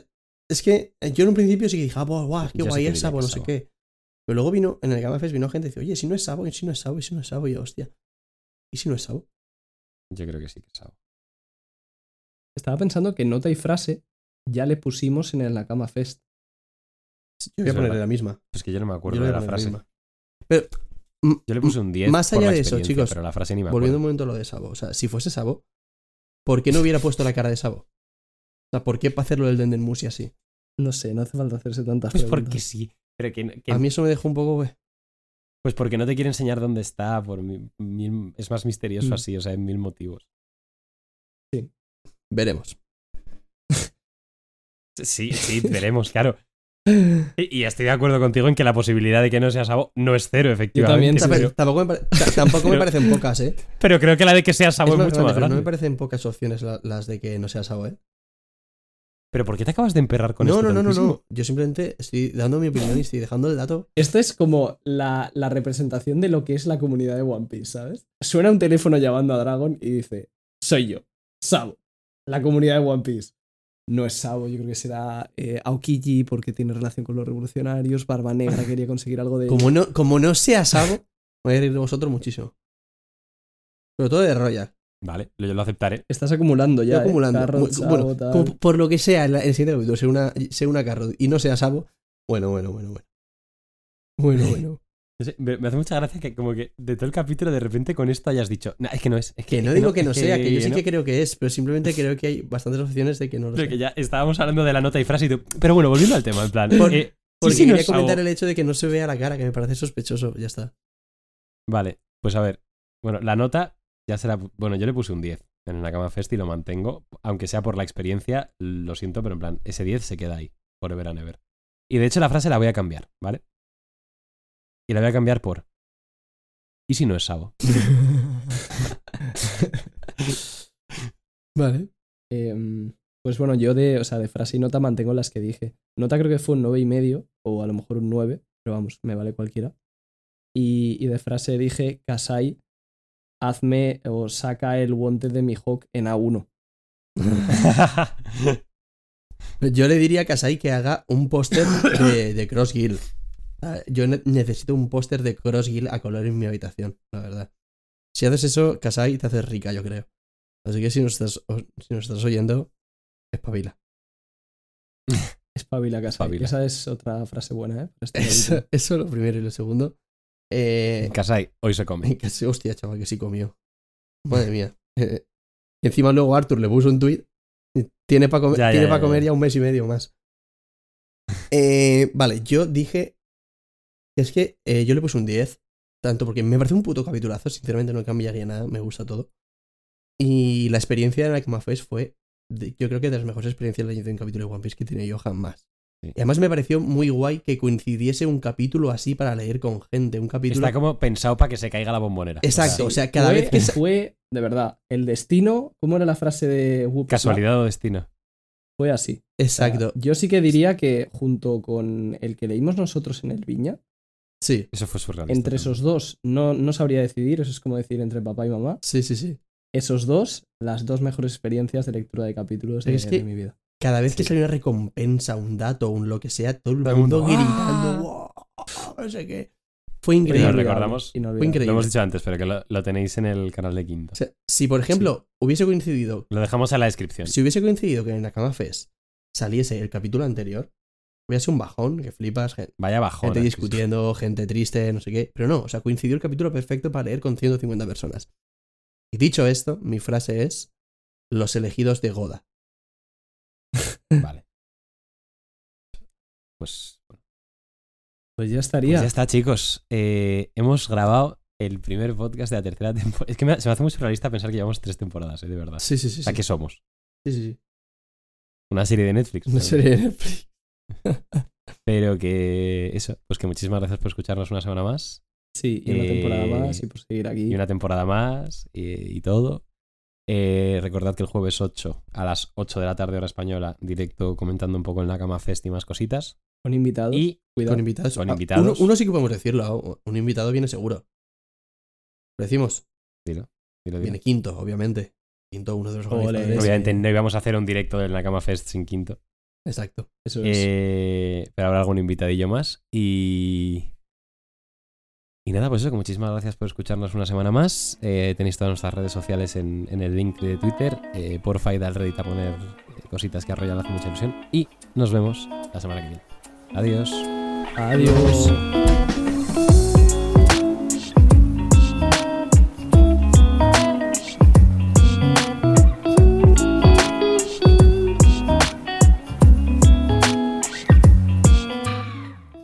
es 0.50 0.62
que 0.62 0.94
yo 1.14 1.22
en 1.22 1.28
un 1.28 1.34
principio 1.34 1.68
sí 1.68 1.76
que 1.76 1.84
dije, 1.84 1.98
ah, 1.98 2.04
buah, 2.04 2.50
qué 2.50 2.58
Yo 2.58 2.66
guay 2.66 2.86
es 2.88 3.00
Sabo, 3.00 3.20
no 3.20 3.26
es 3.26 3.30
sé 3.32 3.34
Sabo. 3.34 3.46
qué. 3.46 3.70
Pero 4.26 4.34
luego 4.34 4.50
vino, 4.50 4.78
en 4.82 4.92
el 4.92 5.00
Gamma 5.00 5.18
Fest 5.18 5.32
vino 5.32 5.48
gente 5.48 5.68
y 5.68 5.70
dice, 5.70 5.80
oye, 5.80 5.96
si 5.96 6.06
no 6.06 6.14
es 6.14 6.24
Sabo, 6.24 6.46
y 6.46 6.52
si 6.52 6.66
no 6.66 6.72
es 6.72 6.80
Sabo, 6.80 6.98
y 6.98 7.02
si 7.02 7.14
no 7.14 7.20
es 7.20 7.28
Sabo, 7.28 7.48
y 7.48 7.54
yo, 7.54 7.62
hostia. 7.62 7.90
¿Y 8.72 8.76
si 8.76 8.88
no 8.88 8.94
es 8.94 9.02
Sabo? 9.02 9.28
Yo 10.12 10.26
creo 10.26 10.40
que 10.40 10.48
sí 10.48 10.60
que 10.60 10.66
es 10.66 10.72
Sao. 10.76 10.94
Estaba 12.56 12.76
pensando 12.76 13.14
que 13.14 13.24
nota 13.24 13.48
y 13.48 13.54
frase 13.54 14.02
ya 14.48 14.66
le 14.66 14.76
pusimos 14.76 15.34
en 15.34 15.42
el 15.42 15.54
Nakama 15.54 15.86
Fest. 15.88 16.20
Yo 17.56 17.64
voy 17.64 17.66
a 17.66 17.70
Es 17.70 17.74
ponerle 17.76 17.98
la 18.00 18.06
misma. 18.06 18.40
Pues 18.52 18.62
que 18.62 18.72
yo 18.72 18.80
no 18.80 18.86
me 18.86 18.94
acuerdo 18.94 19.22
de 19.24 19.32
la 19.32 19.40
frase. 19.40 19.66
misma. 19.66 19.86
Pero, 20.48 20.66
Yo 21.22 21.54
le 21.54 21.60
puse 21.60 21.78
un 21.78 21.92
10. 21.92 22.10
Más 22.10 22.30
por 22.30 22.38
allá 22.38 22.46
la 22.48 22.52
de 22.52 22.60
eso, 22.60 22.80
chicos, 22.80 23.08
Pero 23.08 23.22
la 23.22 23.32
frase 23.32 23.54
ni 23.54 23.62
me 23.64 23.70
volviendo 23.70 23.96
un 23.98 24.02
momento 24.02 24.24
a 24.24 24.26
lo 24.26 24.34
de 24.34 24.44
Sabo. 24.44 24.68
O 24.68 24.74
sea, 24.74 24.92
si 24.94 25.06
fuese 25.08 25.30
Sabo, 25.30 25.64
¿por 26.44 26.62
qué 26.62 26.72
no 26.72 26.80
hubiera 26.80 26.98
puesto 26.98 27.24
la 27.24 27.32
cara 27.32 27.48
de 27.50 27.56
Sabo? 27.56 27.76
O 27.78 28.70
sea, 28.76 28.84
¿por 28.84 28.98
qué 28.98 29.10
para 29.10 29.24
hacerlo 29.24 29.46
del 29.46 29.56
Dendenmusi 29.58 30.06
así? 30.06 30.32
No 30.78 30.92
sé, 30.92 31.12
no 31.14 31.22
hace 31.22 31.36
falta 31.36 31.56
hacerse 31.56 31.84
tantas 31.84 32.12
Pues 32.12 32.22
preguntas. 32.24 32.44
porque 32.48 32.60
sí. 32.60 32.90
Pero 33.18 33.34
que, 33.34 33.60
que- 33.62 33.72
A 33.72 33.78
mí 33.78 33.88
eso 33.88 34.02
me 34.02 34.08
dejó 34.08 34.28
un 34.28 34.34
poco, 34.34 34.54
güey. 34.54 34.70
Pues 35.62 35.74
porque 35.74 35.98
no 35.98 36.06
te 36.06 36.14
quiere 36.14 36.28
enseñar 36.30 36.58
dónde 36.60 36.80
está. 36.80 37.22
Por 37.22 37.42
mil- 37.42 37.70
mil- 37.78 38.32
es 38.38 38.50
más 38.50 38.64
misterioso 38.64 39.08
Mm. 39.10 39.12
así, 39.12 39.36
o 39.36 39.40
sea, 39.40 39.52
en 39.52 39.64
mil 39.64 39.78
motivos. 39.78 40.26
Veremos. 42.32 42.78
Sí, 45.02 45.32
sí, 45.32 45.60
veremos, 45.60 46.12
claro. 46.12 46.36
Y, 46.86 47.64
estoy 47.64 47.84
de 47.84 47.90
acuerdo 47.90 48.18
contigo 48.18 48.48
en 48.48 48.54
que 48.54 48.64
la 48.64 48.72
posibilidad 48.72 49.22
de 49.22 49.30
que 49.30 49.38
no 49.38 49.50
sea 49.50 49.64
Sabo 49.64 49.92
no 49.94 50.14
es 50.14 50.28
cero, 50.30 50.50
efectivamente. 50.50 50.92
también, 50.92 51.16
O 51.16 51.18
sea, 51.18 51.28
sí, 51.28 51.34
pero 51.34 51.52
tampoco 51.52 51.80
me, 51.80 51.86
pare- 51.86 52.00
ta- 52.10 52.30
tampoco 52.34 52.64
me 52.64 52.70
Pero- 52.78 52.78
parecen 52.80 53.10
pocas, 53.10 53.40
¿eh? 53.40 53.54
Pero 53.78 54.00
creo 54.00 54.16
que 54.16 54.24
la 54.24 54.32
de 54.34 54.42
que 54.42 54.52
sea 54.54 54.72
Sabo 54.72 54.88
Es 54.88 54.94
es, 54.94 54.98
más 54.98 55.06
mucho 55.06 55.14
grande, 55.16 55.24
más 55.26 55.34
pero 55.34 55.40
grande. 55.40 55.54
no 55.56 55.60
me 55.60 55.64
parecen 55.64 55.96
pocas 55.96 56.24
opciones 56.26 56.62
la- 56.62 56.80
las 56.82 57.06
de 57.06 57.20
que 57.20 57.38
no 57.38 57.48
sea 57.48 57.62
Sabo, 57.64 57.86
¿eh? 57.86 57.96
Pero 59.32 59.44
¿por 59.44 59.56
qué 59.56 59.64
te 59.64 59.70
acabas 59.70 59.94
de 59.94 60.00
emperrar 60.00 60.34
con 60.34 60.48
No, 60.48 60.54
esto 60.54 60.72
no, 60.72 60.82
no, 60.82 60.92
no, 60.92 60.92
no. 61.06 61.22
Yo 61.28 61.44
simplemente 61.44 61.94
estoy 62.00 62.30
dando 62.30 62.58
mi 62.58 62.66
opinión 62.68 62.98
y 62.98 63.02
estoy 63.02 63.20
dejando 63.20 63.48
el 63.48 63.56
dato. 63.56 63.88
Esto 63.94 64.18
es 64.18 64.32
como 64.32 64.80
la, 64.82 65.30
la 65.34 65.48
representación 65.48 66.20
de 66.20 66.28
lo 66.30 66.44
que 66.44 66.54
es 66.54 66.66
la 66.66 66.80
comunidad 66.80 67.14
de 67.14 67.22
One 67.22 67.46
Piece, 67.46 67.66
¿sabes? 67.72 68.08
Suena 68.20 68.50
un 68.50 68.58
teléfono 68.58 68.96
llamando 68.96 69.34
a 69.34 69.38
Dragon 69.38 69.78
y 69.80 69.90
dice, 69.90 70.30
soy 70.60 70.88
yo, 70.88 71.04
Sabo, 71.40 71.76
la 72.26 72.42
comunidad 72.42 72.80
de 72.80 72.86
One 72.86 73.02
Piece. 73.04 73.34
No 73.90 74.06
es 74.06 74.12
Sabo, 74.12 74.46
yo 74.46 74.54
creo 74.54 74.68
que 74.68 74.76
será 74.76 75.32
eh, 75.36 75.60
Aokiji 75.64 76.22
porque 76.22 76.52
tiene 76.52 76.72
relación 76.72 77.02
con 77.04 77.16
los 77.16 77.26
revolucionarios, 77.26 78.06
Barba 78.06 78.32
Negra 78.32 78.64
quería 78.64 78.86
conseguir 78.86 79.18
algo 79.18 79.36
de... 79.36 79.48
Como 79.48 79.72
no, 79.72 79.92
como 79.92 80.20
no 80.20 80.36
sea 80.36 80.64
Sabo, 80.64 81.04
voy 81.44 81.56
a 81.56 81.58
reír 81.58 81.72
de 81.72 81.78
vosotros 81.80 82.08
muchísimo. 82.08 82.54
Sobre 83.98 84.10
todo 84.10 84.20
de 84.20 84.34
Royal. 84.34 84.72
Vale, 85.04 85.32
yo 85.36 85.52
lo 85.52 85.62
aceptaré. 85.62 86.04
Estás 86.08 86.30
acumulando 86.30 86.84
ya, 86.84 86.98
Estoy 86.98 87.08
¿eh? 87.08 87.10
acumulando. 87.10 87.72
Sabo, 87.72 87.88
bueno, 87.88 88.16
tal. 88.16 88.30
como 88.30 88.44
por 88.58 88.78
lo 88.78 88.88
que 88.88 88.98
sea, 88.98 89.24
el 89.24 89.54
siguiente 89.54 89.72
capítulo 89.72 89.96
sea 89.96 90.08
una, 90.08 90.32
sea 90.50 90.68
una 90.68 90.84
Carrot 90.84 91.14
y 91.18 91.26
no 91.26 91.40
sea 91.40 91.56
Sabo. 91.56 91.88
Bueno, 92.28 92.50
bueno, 92.50 92.70
bueno, 92.70 92.90
bueno. 92.90 93.06
Bueno, 94.20 94.48
bueno. 94.50 94.79
No 95.20 95.24
sé, 95.26 95.34
me, 95.38 95.58
me 95.58 95.68
hace 95.68 95.76
mucha 95.76 95.96
gracia 95.96 96.18
que 96.18 96.34
como 96.34 96.54
que 96.54 96.72
de 96.78 96.96
todo 96.96 97.04
el 97.04 97.12
capítulo 97.12 97.50
de 97.50 97.60
repente 97.60 97.94
con 97.94 98.08
esto 98.08 98.30
hayas 98.30 98.48
dicho, 98.48 98.74
"Nah, 98.78 98.88
es 98.90 99.02
que 99.02 99.10
no 99.10 99.18
es. 99.18 99.34
Es 99.36 99.44
Que 99.44 99.60
no 99.60 99.74
digo 99.74 99.92
que 99.92 100.02
no 100.02 100.14
sea, 100.14 100.38
que 100.38 100.50
yo 100.52 100.60
sí 100.62 100.70
no". 100.70 100.76
que 100.76 100.82
creo 100.82 101.04
que 101.04 101.20
es, 101.20 101.36
pero 101.36 101.50
simplemente 101.50 101.92
creo 101.92 102.16
que 102.16 102.26
hay 102.26 102.40
bastantes 102.40 102.80
opciones 102.80 103.18
de 103.18 103.28
que 103.28 103.38
no 103.38 103.50
lo 103.50 103.56
Pero 103.56 103.64
sea. 103.64 103.68
que 103.70 103.78
ya 103.78 103.88
estábamos 103.96 104.40
hablando 104.40 104.64
de 104.64 104.72
la 104.72 104.80
nota 104.80 104.98
y 104.98 105.04
frase 105.04 105.26
y 105.26 105.28
tú... 105.28 105.42
Pero 105.60 105.74
bueno, 105.74 105.90
volviendo 105.90 106.16
al 106.16 106.22
tema, 106.22 106.42
en 106.42 106.50
plan... 106.50 106.70
Por- 106.70 106.94
eh, 106.94 107.12
Porque 107.38 107.54
sí, 107.54 107.64
sí, 107.64 107.68
quería 107.70 107.84
comentar 107.84 108.18
el 108.18 108.28
hecho 108.28 108.46
de 108.46 108.54
que 108.54 108.64
no 108.64 108.72
se 108.72 108.86
vea 108.86 109.06
la 109.06 109.18
cara, 109.18 109.36
que 109.36 109.44
me 109.44 109.52
parece 109.52 109.74
sospechoso. 109.74 110.34
Ya 110.38 110.46
está. 110.46 110.74
Vale, 111.68 112.00
pues 112.22 112.34
a 112.36 112.40
ver. 112.40 112.62
Bueno, 113.02 113.20
la 113.20 113.36
nota 113.36 113.76
ya 114.08 114.16
será... 114.18 114.38
Bueno, 114.56 114.76
yo 114.76 114.86
le 114.86 114.94
puse 114.94 115.12
un 115.12 115.20
10 115.20 115.44
en 115.68 115.76
el 115.76 115.82
Nakama 115.82 116.10
Fest 116.10 116.32
y 116.32 116.36
lo 116.38 116.46
mantengo. 116.46 117.06
Aunque 117.22 117.46
sea 117.46 117.60
por 117.62 117.76
la 117.76 117.82
experiencia, 117.82 118.54
lo 118.58 118.94
siento, 118.94 119.22
pero 119.22 119.34
en 119.34 119.38
plan, 119.38 119.60
ese 119.64 119.84
10 119.84 120.02
se 120.02 120.16
queda 120.16 120.36
ahí. 120.36 120.52
Forever 120.82 121.08
and 121.08 121.18
ever. 121.18 121.40
Y 121.90 121.98
de 121.98 122.06
hecho 122.06 122.20
la 122.20 122.28
frase 122.30 122.48
la 122.48 122.56
voy 122.58 122.68
a 122.68 122.72
cambiar, 122.72 123.10
¿vale? 123.22 123.42
Y 124.90 124.92
la 124.92 124.98
voy 124.98 125.10
a 125.10 125.12
cambiar 125.12 125.40
por... 125.40 125.64
¿Y 126.90 126.94
si 126.94 127.06
no 127.06 127.14
es 127.14 127.24
Sabo? 127.24 127.54
Vale. 131.56 131.90
Em, 132.28 132.92
pues 133.24 133.38
bueno, 133.38 133.54
yo 133.54 133.72
de, 133.72 134.00
o 134.00 134.04
sea, 134.04 134.18
de 134.18 134.26
frase 134.26 134.56
y 134.56 134.60
nota 134.60 134.80
mantengo 134.80 135.14
las 135.14 135.30
que 135.30 135.38
dije. 135.38 135.76
Nota 135.96 136.18
creo 136.18 136.28
que 136.28 136.40
fue 136.40 136.56
un 136.56 136.62
9 136.62 136.80
y 136.80 136.86
medio, 136.86 137.28
o 137.46 137.62
a 137.62 137.68
lo 137.68 137.74
mejor 137.74 137.98
un 137.98 138.10
9, 138.10 138.42
pero 138.64 138.74
vamos, 138.74 138.98
me 139.04 139.14
vale 139.14 139.32
cualquiera. 139.32 139.76
Y, 140.56 140.96
y 140.98 141.06
de 141.06 141.20
frase 141.20 141.56
dije, 141.56 142.02
Kasai, 142.04 142.58
hazme 143.40 144.00
o 144.08 144.28
saca 144.28 144.80
el 144.80 144.92
wanted 144.92 145.30
de 145.30 145.42
mi 145.42 145.54
Hawk 145.54 145.86
en 145.94 146.06
A1. 146.06 146.48
Yo 149.72 149.86
le 149.86 149.98
diría 149.98 150.22
a 150.22 150.24
Kasai 150.24 150.58
que 150.58 150.72
haga 150.72 151.04
un 151.06 151.28
póster 151.28 151.68
de, 151.68 152.34
de 152.34 152.48
Cross 152.48 152.72
Guild. 152.72 153.19
Ah, 153.62 153.80
Yo 153.86 154.06
ne- 154.06 154.22
necesito 154.24 154.74
un 154.74 154.88
póster 154.88 155.22
de 155.22 155.34
Cross 155.36 155.68
Guild 155.68 155.88
a 155.88 156.00
color 156.00 156.26
en 156.26 156.38
mi 156.38 156.46
habitación, 156.46 156.98
la 157.12 157.20
verdad. 157.20 157.52
Si 158.16 158.26
haces 158.26 158.44
eso, 158.44 158.80
Kasai 158.80 159.18
te 159.18 159.26
haces 159.26 159.44
rica, 159.48 159.72
yo 159.72 159.82
creo. 159.82 160.06
Así 160.66 160.80
que 160.80 160.90
si 160.90 161.02
nos 161.02 161.12
estás, 161.12 161.44
si 161.80 161.94
nos 161.94 162.04
estás 162.04 162.24
oyendo, 162.24 162.70
espabila. 163.34 163.78
Espabila 165.56 166.00
Kasai. 166.00 166.26
Espabila. 166.26 166.46
Esa 166.46 166.64
es 166.64 166.88
otra 166.88 167.26
frase 167.26 167.54
buena, 167.54 167.82
¿eh? 167.84 167.88
Este 168.00 168.20
Eso, 168.20 168.64
eso 168.70 168.96
lo 168.98 169.06
primero 169.06 169.38
y 169.38 169.42
lo 169.42 169.50
segundo. 169.50 169.96
Eh, 170.52 171.10
Kasai, 171.12 171.50
hoy 171.62 171.74
se 171.74 171.84
come. 171.84 172.16
que 172.18 172.30
sí, 172.30 172.44
hostia, 172.46 172.74
chaval, 172.74 172.98
que 172.98 173.06
sí 173.06 173.18
comió. 173.18 173.56
Madre 174.26 174.50
mía. 174.50 174.76
Eh, 174.98 175.24
y 175.84 175.86
encima 175.88 176.12
luego 176.12 176.34
Arthur 176.36 176.60
le 176.60 176.68
puso 176.68 176.88
un 176.88 176.98
tweet. 176.98 177.24
Tiene 178.08 178.28
para 178.28 178.40
comer, 178.42 178.58
Ya, 178.58 178.66
ya, 178.68 178.70
tiene 178.72 178.86
ya, 178.86 178.90
pa' 178.90 179.00
comer 179.00 179.22
ya. 179.22 179.26
ya 179.26 179.32
un 179.32 179.40
mes 179.40 179.54
y 179.56 179.60
medio 179.60 179.86
más. 179.86 180.12
Eh, 181.50 182.10
vale, 182.14 182.40
yo 182.42 182.66
dije. 182.66 183.16
Es 184.20 184.32
que 184.32 184.58
eh, 184.66 184.84
yo 184.84 184.94
le 184.94 185.00
puse 185.00 185.18
un 185.18 185.26
10. 185.26 185.60
Tanto 186.02 186.24
porque 186.24 186.42
me 186.42 186.56
parece 186.56 186.74
un 186.74 186.82
puto 186.82 187.04
capitulazo. 187.04 187.50
Sinceramente 187.50 187.92
no 187.92 188.04
cambiaría 188.04 188.46
nada. 188.46 188.66
Me 188.66 188.80
gusta 188.80 189.04
todo. 189.04 189.30
Y 190.18 190.68
la 190.70 190.78
experiencia 190.78 191.26
en 191.26 191.32
la 191.32 191.40
que 191.40 191.50
me 191.50 191.60
fue 191.60 191.76
fue. 191.76 192.16
de- 192.52 192.74
yo 192.78 192.88
creo 192.88 193.00
que 193.00 193.10
de 193.10 193.16
las 193.18 193.24
mejores 193.26 193.50
experiencias 193.52 193.86
de 193.86 194.10
un 194.10 194.16
capítulo 194.18 194.46
de 194.48 194.52
One 194.52 194.60
Piece 194.62 194.76
que 194.76 194.84
tiene 194.84 195.06
yo 195.06 195.18
jamás. 195.18 195.66
Sí. 196.02 196.08
Y 196.16 196.20
además 196.20 196.38
me 196.40 196.48
pareció 196.48 196.80
muy 196.80 197.08
guay 197.08 197.38
que 197.40 197.58
coincidiese 197.58 198.26
un 198.26 198.40
capítulo 198.40 198.90
así 198.90 199.14
para 199.14 199.34
leer 199.36 199.60
con 199.60 199.80
gente. 199.92 200.18
Un 200.18 200.26
capítulo. 200.26 200.66
Está 200.66 200.72
como 200.76 200.98
pensado 200.98 201.36
para 201.36 201.48
que 201.48 201.56
se 201.56 201.70
caiga 201.70 201.92
la 201.92 201.98
bombonera. 202.00 202.40
Exacto, 202.42 202.84
O 202.84 202.86
o 202.88 202.90
sea, 202.90 203.10
cada 203.12 203.26
fue, 203.30 203.40
vez 203.42 203.50
que 203.50 203.60
fue, 203.60 204.16
de 204.32 204.40
verdad, 204.40 204.80
el 204.90 205.06
destino, 205.06 205.74
¿cómo 205.80 205.96
era 205.96 206.06
la 206.06 206.16
frase 206.16 206.48
de 206.48 206.86
Whoop 206.88 207.06
casualidad 207.08 207.60
o 207.60 207.64
destino. 207.64 208.08
Fue 208.78 208.90
así. 208.90 209.22
O 209.40 209.44
sea, 209.46 209.66
Exacto. 209.68 209.92
yo 209.94 210.14
sí 210.16 210.26
que 210.26 210.40
diría 210.40 210.76
que 210.76 211.08
junto 211.12 211.60
con 211.62 212.18
el 212.20 212.36
que 212.36 212.48
leímos 212.48 212.76
nosotros 212.76 213.22
en 213.22 213.30
el 213.30 213.44
Viña, 213.44 213.78
Sí, 214.42 214.68
Eso 214.72 214.86
fue 214.86 215.00
surrealista. 215.00 215.32
entre 215.38 215.56
también. 215.56 215.60
esos 215.72 215.80
dos 215.80 216.18
no, 216.24 216.54
no 216.54 216.72
sabría 216.72 217.00
decidir, 217.02 217.40
eso 217.40 217.50
es 217.50 217.60
como 217.60 217.76
decir 217.76 218.00
entre 218.00 218.22
papá 218.22 218.46
y 218.46 218.50
mamá. 218.50 218.78
sí, 218.82 219.02
sí, 219.02 219.16
sí. 219.16 219.38
Esos 219.74 220.06
dos, 220.06 220.44
las 220.60 220.84
dos 220.86 221.00
mejores 221.00 221.32
experiencias 221.32 221.86
de 221.86 221.92
lectura 221.92 222.24
de 222.24 222.34
capítulos 222.34 222.84
de, 222.84 222.94
Es 222.94 223.06
que- 223.06 223.18
de 223.18 223.24
mi 223.24 223.34
vida. 223.34 223.56
Cada 223.80 224.00
vez 224.00 224.14
que 224.16 224.24
Sí. 224.24 224.28
sale 224.28 224.40
una 224.40 224.48
recompensa, 224.48 225.36
un 225.36 225.56
dato, 225.56 225.88
un 225.90 226.08
lo 226.08 226.20
que 226.20 226.28
sea, 226.28 226.58
todo 226.58 226.74
el 226.74 226.82
Todo 226.82 226.90
el 226.94 227.00
mundo 227.00 227.18
mundo, 227.22 227.34
gritando. 227.36 228.32
¡ah! 228.36 228.46
"Wow", 228.56 228.94
No 229.04 229.10
sé 229.10 229.26
qué. 229.26 229.52
Fue 230.02 230.16
increíble. 230.16 230.50
lo 230.50 230.56
recordamos. 230.56 231.12
Fue 231.12 231.20
increíble. 231.46 231.66
Lo 231.66 231.72
hemos 231.72 231.86
dicho 231.86 232.00
antes, 232.00 232.22
pero 232.22 232.36
que 232.38 232.46
lo, 232.46 232.64
lo 232.68 232.82
tenéis 232.82 233.16
en 233.18 233.26
el 233.26 233.52
canal 233.52 233.74
de 233.74 233.84
Quinto. 233.86 234.12
O 234.12 234.16
sea, 234.16 234.30
si 234.48 234.66
por 234.66 234.80
ejemplo 234.80 235.28
hubiese 235.40 235.64
coincidido, 235.66 236.26
Lo 236.30 236.40
dejamos 236.40 236.72
en 236.72 236.80
la 236.80 236.86
descripción. 236.86 237.26
si 237.26 237.40
hubiese 237.42 237.60
coincidido 237.62 238.02
que 238.04 238.10
en 238.10 238.22
la 238.22 238.30
Cama 238.32 238.52
Fest 238.52 238.90
saliese 239.36 239.78
el 239.78 239.88
capítulo 239.90 240.24
anterior, 240.24 240.70
hubiese 241.28 241.44
sido 241.46 241.52
un 241.54 241.58
bajón, 241.58 242.02
que 242.02 242.12
flipas, 242.12 242.54
gen- 242.54 242.72
Vaya 242.78 243.00
bajón. 243.00 243.28
gente 243.28 243.40
discutiendo, 243.40 244.14
gente 244.14 244.46
triste, 244.46 244.92
no 244.92 245.00
sé 245.00 245.10
qué. 245.12 245.30
Pero 245.34 245.48
no, 245.48 245.60
o 245.62 245.68
sea, 245.68 245.80
coincidió 245.80 246.14
el 246.16 246.22
capítulo 246.22 246.52
perfecto 246.52 246.90
para 246.90 247.04
leer 247.04 247.20
con 247.20 247.36
150 247.36 247.86
personas. 247.86 248.30
Y 249.12 249.18
dicho 249.18 249.46
esto, 249.46 249.76
mi 249.82 249.98
frase 249.98 250.42
es: 250.42 250.72
Los 251.32 251.54
elegidos 251.56 252.00
de 252.02 252.10
Goda. 252.10 252.44
Vale. 254.10 254.44
Pues, 256.58 257.00
bueno, 257.08 257.22
Pues 258.36 258.50
ya 258.50 258.56
pues 258.56 258.66
estaría. 258.66 259.00
ya 259.00 259.06
está, 259.06 259.26
chicos. 259.26 259.86
Eh, 259.90 260.52
hemos 260.56 260.88
grabado 260.88 261.40
el 261.60 261.80
primer 261.80 262.14
podcast 262.16 262.50
de 262.50 262.56
la 262.58 262.62
tercera 262.62 262.92
temporada. 262.94 263.26
Es 263.30 263.36
que 263.36 263.44
me- 263.44 263.60
se 263.60 263.68
me 263.68 263.72
hace 263.72 263.82
muy 263.82 263.90
surrealista 263.90 264.30
pensar 264.30 264.50
que 264.50 264.56
llevamos 264.56 264.80
tres 264.80 264.96
temporadas, 264.96 265.42
eh, 265.42 265.46
de 265.48 265.56
verdad. 265.56 265.78
Sí, 265.78 265.96
sí, 265.98 266.08
sí. 266.10 266.22
Sea, 266.22 266.32
sí. 266.32 266.36
¿qué 266.36 266.42
somos? 266.42 266.82
Sí, 267.26 267.32
sí, 267.32 267.42
sí. 267.52 267.60
Una 268.72 268.86
serie 268.86 269.04
de 269.06 269.12
Netflix. 269.14 269.46
Una 269.46 269.60
serie 269.60 269.90
de 269.90 269.96
Netflix. 269.96 270.49
Pero 271.84 272.18
que 272.18 272.90
eso, 272.94 273.16
pues 273.26 273.38
que 273.38 273.46
muchísimas 273.46 273.80
gracias 273.80 273.98
por 273.98 274.08
escucharnos 274.08 274.50
una 274.50 274.60
semana 274.60 274.82
más. 274.82 275.22
Sí, 275.56 275.82
y 275.84 275.90
una 275.92 276.04
Eh, 276.04 276.08
temporada 276.08 276.46
más 276.46 276.82
y 276.82 276.86
por 276.86 276.98
seguir 277.00 277.28
aquí. 277.28 277.42
y 277.48 277.54
una 277.54 277.66
temporada 277.66 278.04
más 278.04 278.68
y, 278.72 279.16
y 279.16 279.20
todo. 279.20 279.64
Eh, 280.28 280.78
recordad 280.82 281.16
que 281.16 281.24
el 281.24 281.28
jueves 281.28 281.60
8 281.60 282.04
a 282.12 282.24
las 282.24 282.52
8 282.54 282.78
de 282.78 282.86
la 282.86 282.94
tarde 282.94 283.16
hora 283.16 283.26
española, 283.26 283.76
directo 283.80 284.36
comentando 284.36 284.76
un 284.76 284.84
poco 284.84 285.00
el 285.02 285.08
Nakama 285.08 285.38
Fest 285.40 285.66
y 285.66 285.70
más 285.70 285.84
cositas. 285.84 286.38
Con 286.64 286.74
invitados. 286.74 287.16
Y 287.16 287.40
Cuidado. 287.56 287.72
Con 287.74 287.78
invitados. 287.80 288.16
Con 288.16 288.30
Ah, 288.30 288.32
invitados. 288.34 288.78
Uno, 288.78 288.84
uno 288.86 288.96
sí 288.96 289.04
que 289.04 289.10
podemos 289.10 289.30
decirlo. 289.32 290.00
Un 290.04 290.16
invitado 290.16 290.52
viene 290.52 290.68
seguro. 290.68 291.06
Lo 292.38 292.42
decimos. 292.44 292.86
dilo, 293.26 293.48
dilo, 293.84 293.98
dilo. 293.98 294.00
Viene 294.00 294.20
quinto, 294.20 294.56
obviamente. 294.58 295.14
Quinto, 295.52 295.74
uno 295.74 295.90
de 295.90 295.98
los. 295.98 296.06
Obviamente 296.06 296.94
no 296.94 297.08
íbamos 297.08 297.34
a 297.34 297.38
hacer 297.38 297.56
un 297.56 297.66
directo 297.66 297.98
del 297.98 298.12
Nakama 298.12 298.40
Fest 298.40 298.68
sin 298.68 298.86
quinto. 298.86 299.20
Exacto. 299.70 300.08
Eso 300.26 300.44
es. 300.44 300.56
Eh, 300.60 301.50
pero 301.54 301.68
habrá 301.68 301.80
algún 301.80 301.98
invitadillo 301.98 302.48
más. 302.48 302.84
Y. 302.92 303.92
Y 305.46 305.52
nada, 305.52 305.68
pues 305.68 305.82
eso, 305.82 305.90
que 305.90 305.96
muchísimas 305.96 306.30
gracias 306.32 306.56
por 306.56 306.66
escucharnos 306.66 307.14
una 307.14 307.26
semana 307.26 307.50
más. 307.50 307.98
Eh, 308.02 308.34
tenéis 308.36 308.58
todas 308.58 308.70
nuestras 308.70 308.94
redes 308.94 309.10
sociales 309.10 309.56
en, 309.56 309.88
en 309.90 310.02
el 310.02 310.14
link 310.14 310.38
de 310.40 310.58
Twitter. 310.58 310.98
Eh, 311.14 311.40
porfa, 311.42 311.74
id 311.74 311.82
al 311.82 311.94
Reddit 311.94 312.18
a 312.18 312.24
poner 312.24 312.54
cositas 313.08 313.44
que 313.44 313.52
a 313.52 313.56
Royal 313.56 313.80
hace 313.80 313.88
mucha 313.88 314.08
ilusión. 314.08 314.34
Y 314.52 314.68
nos 314.94 315.12
vemos 315.12 315.48
la 315.72 315.80
semana 315.80 316.02
que 316.02 316.08
viene. 316.08 316.22
Adiós. 316.74 317.12
Adiós. 317.76 319.09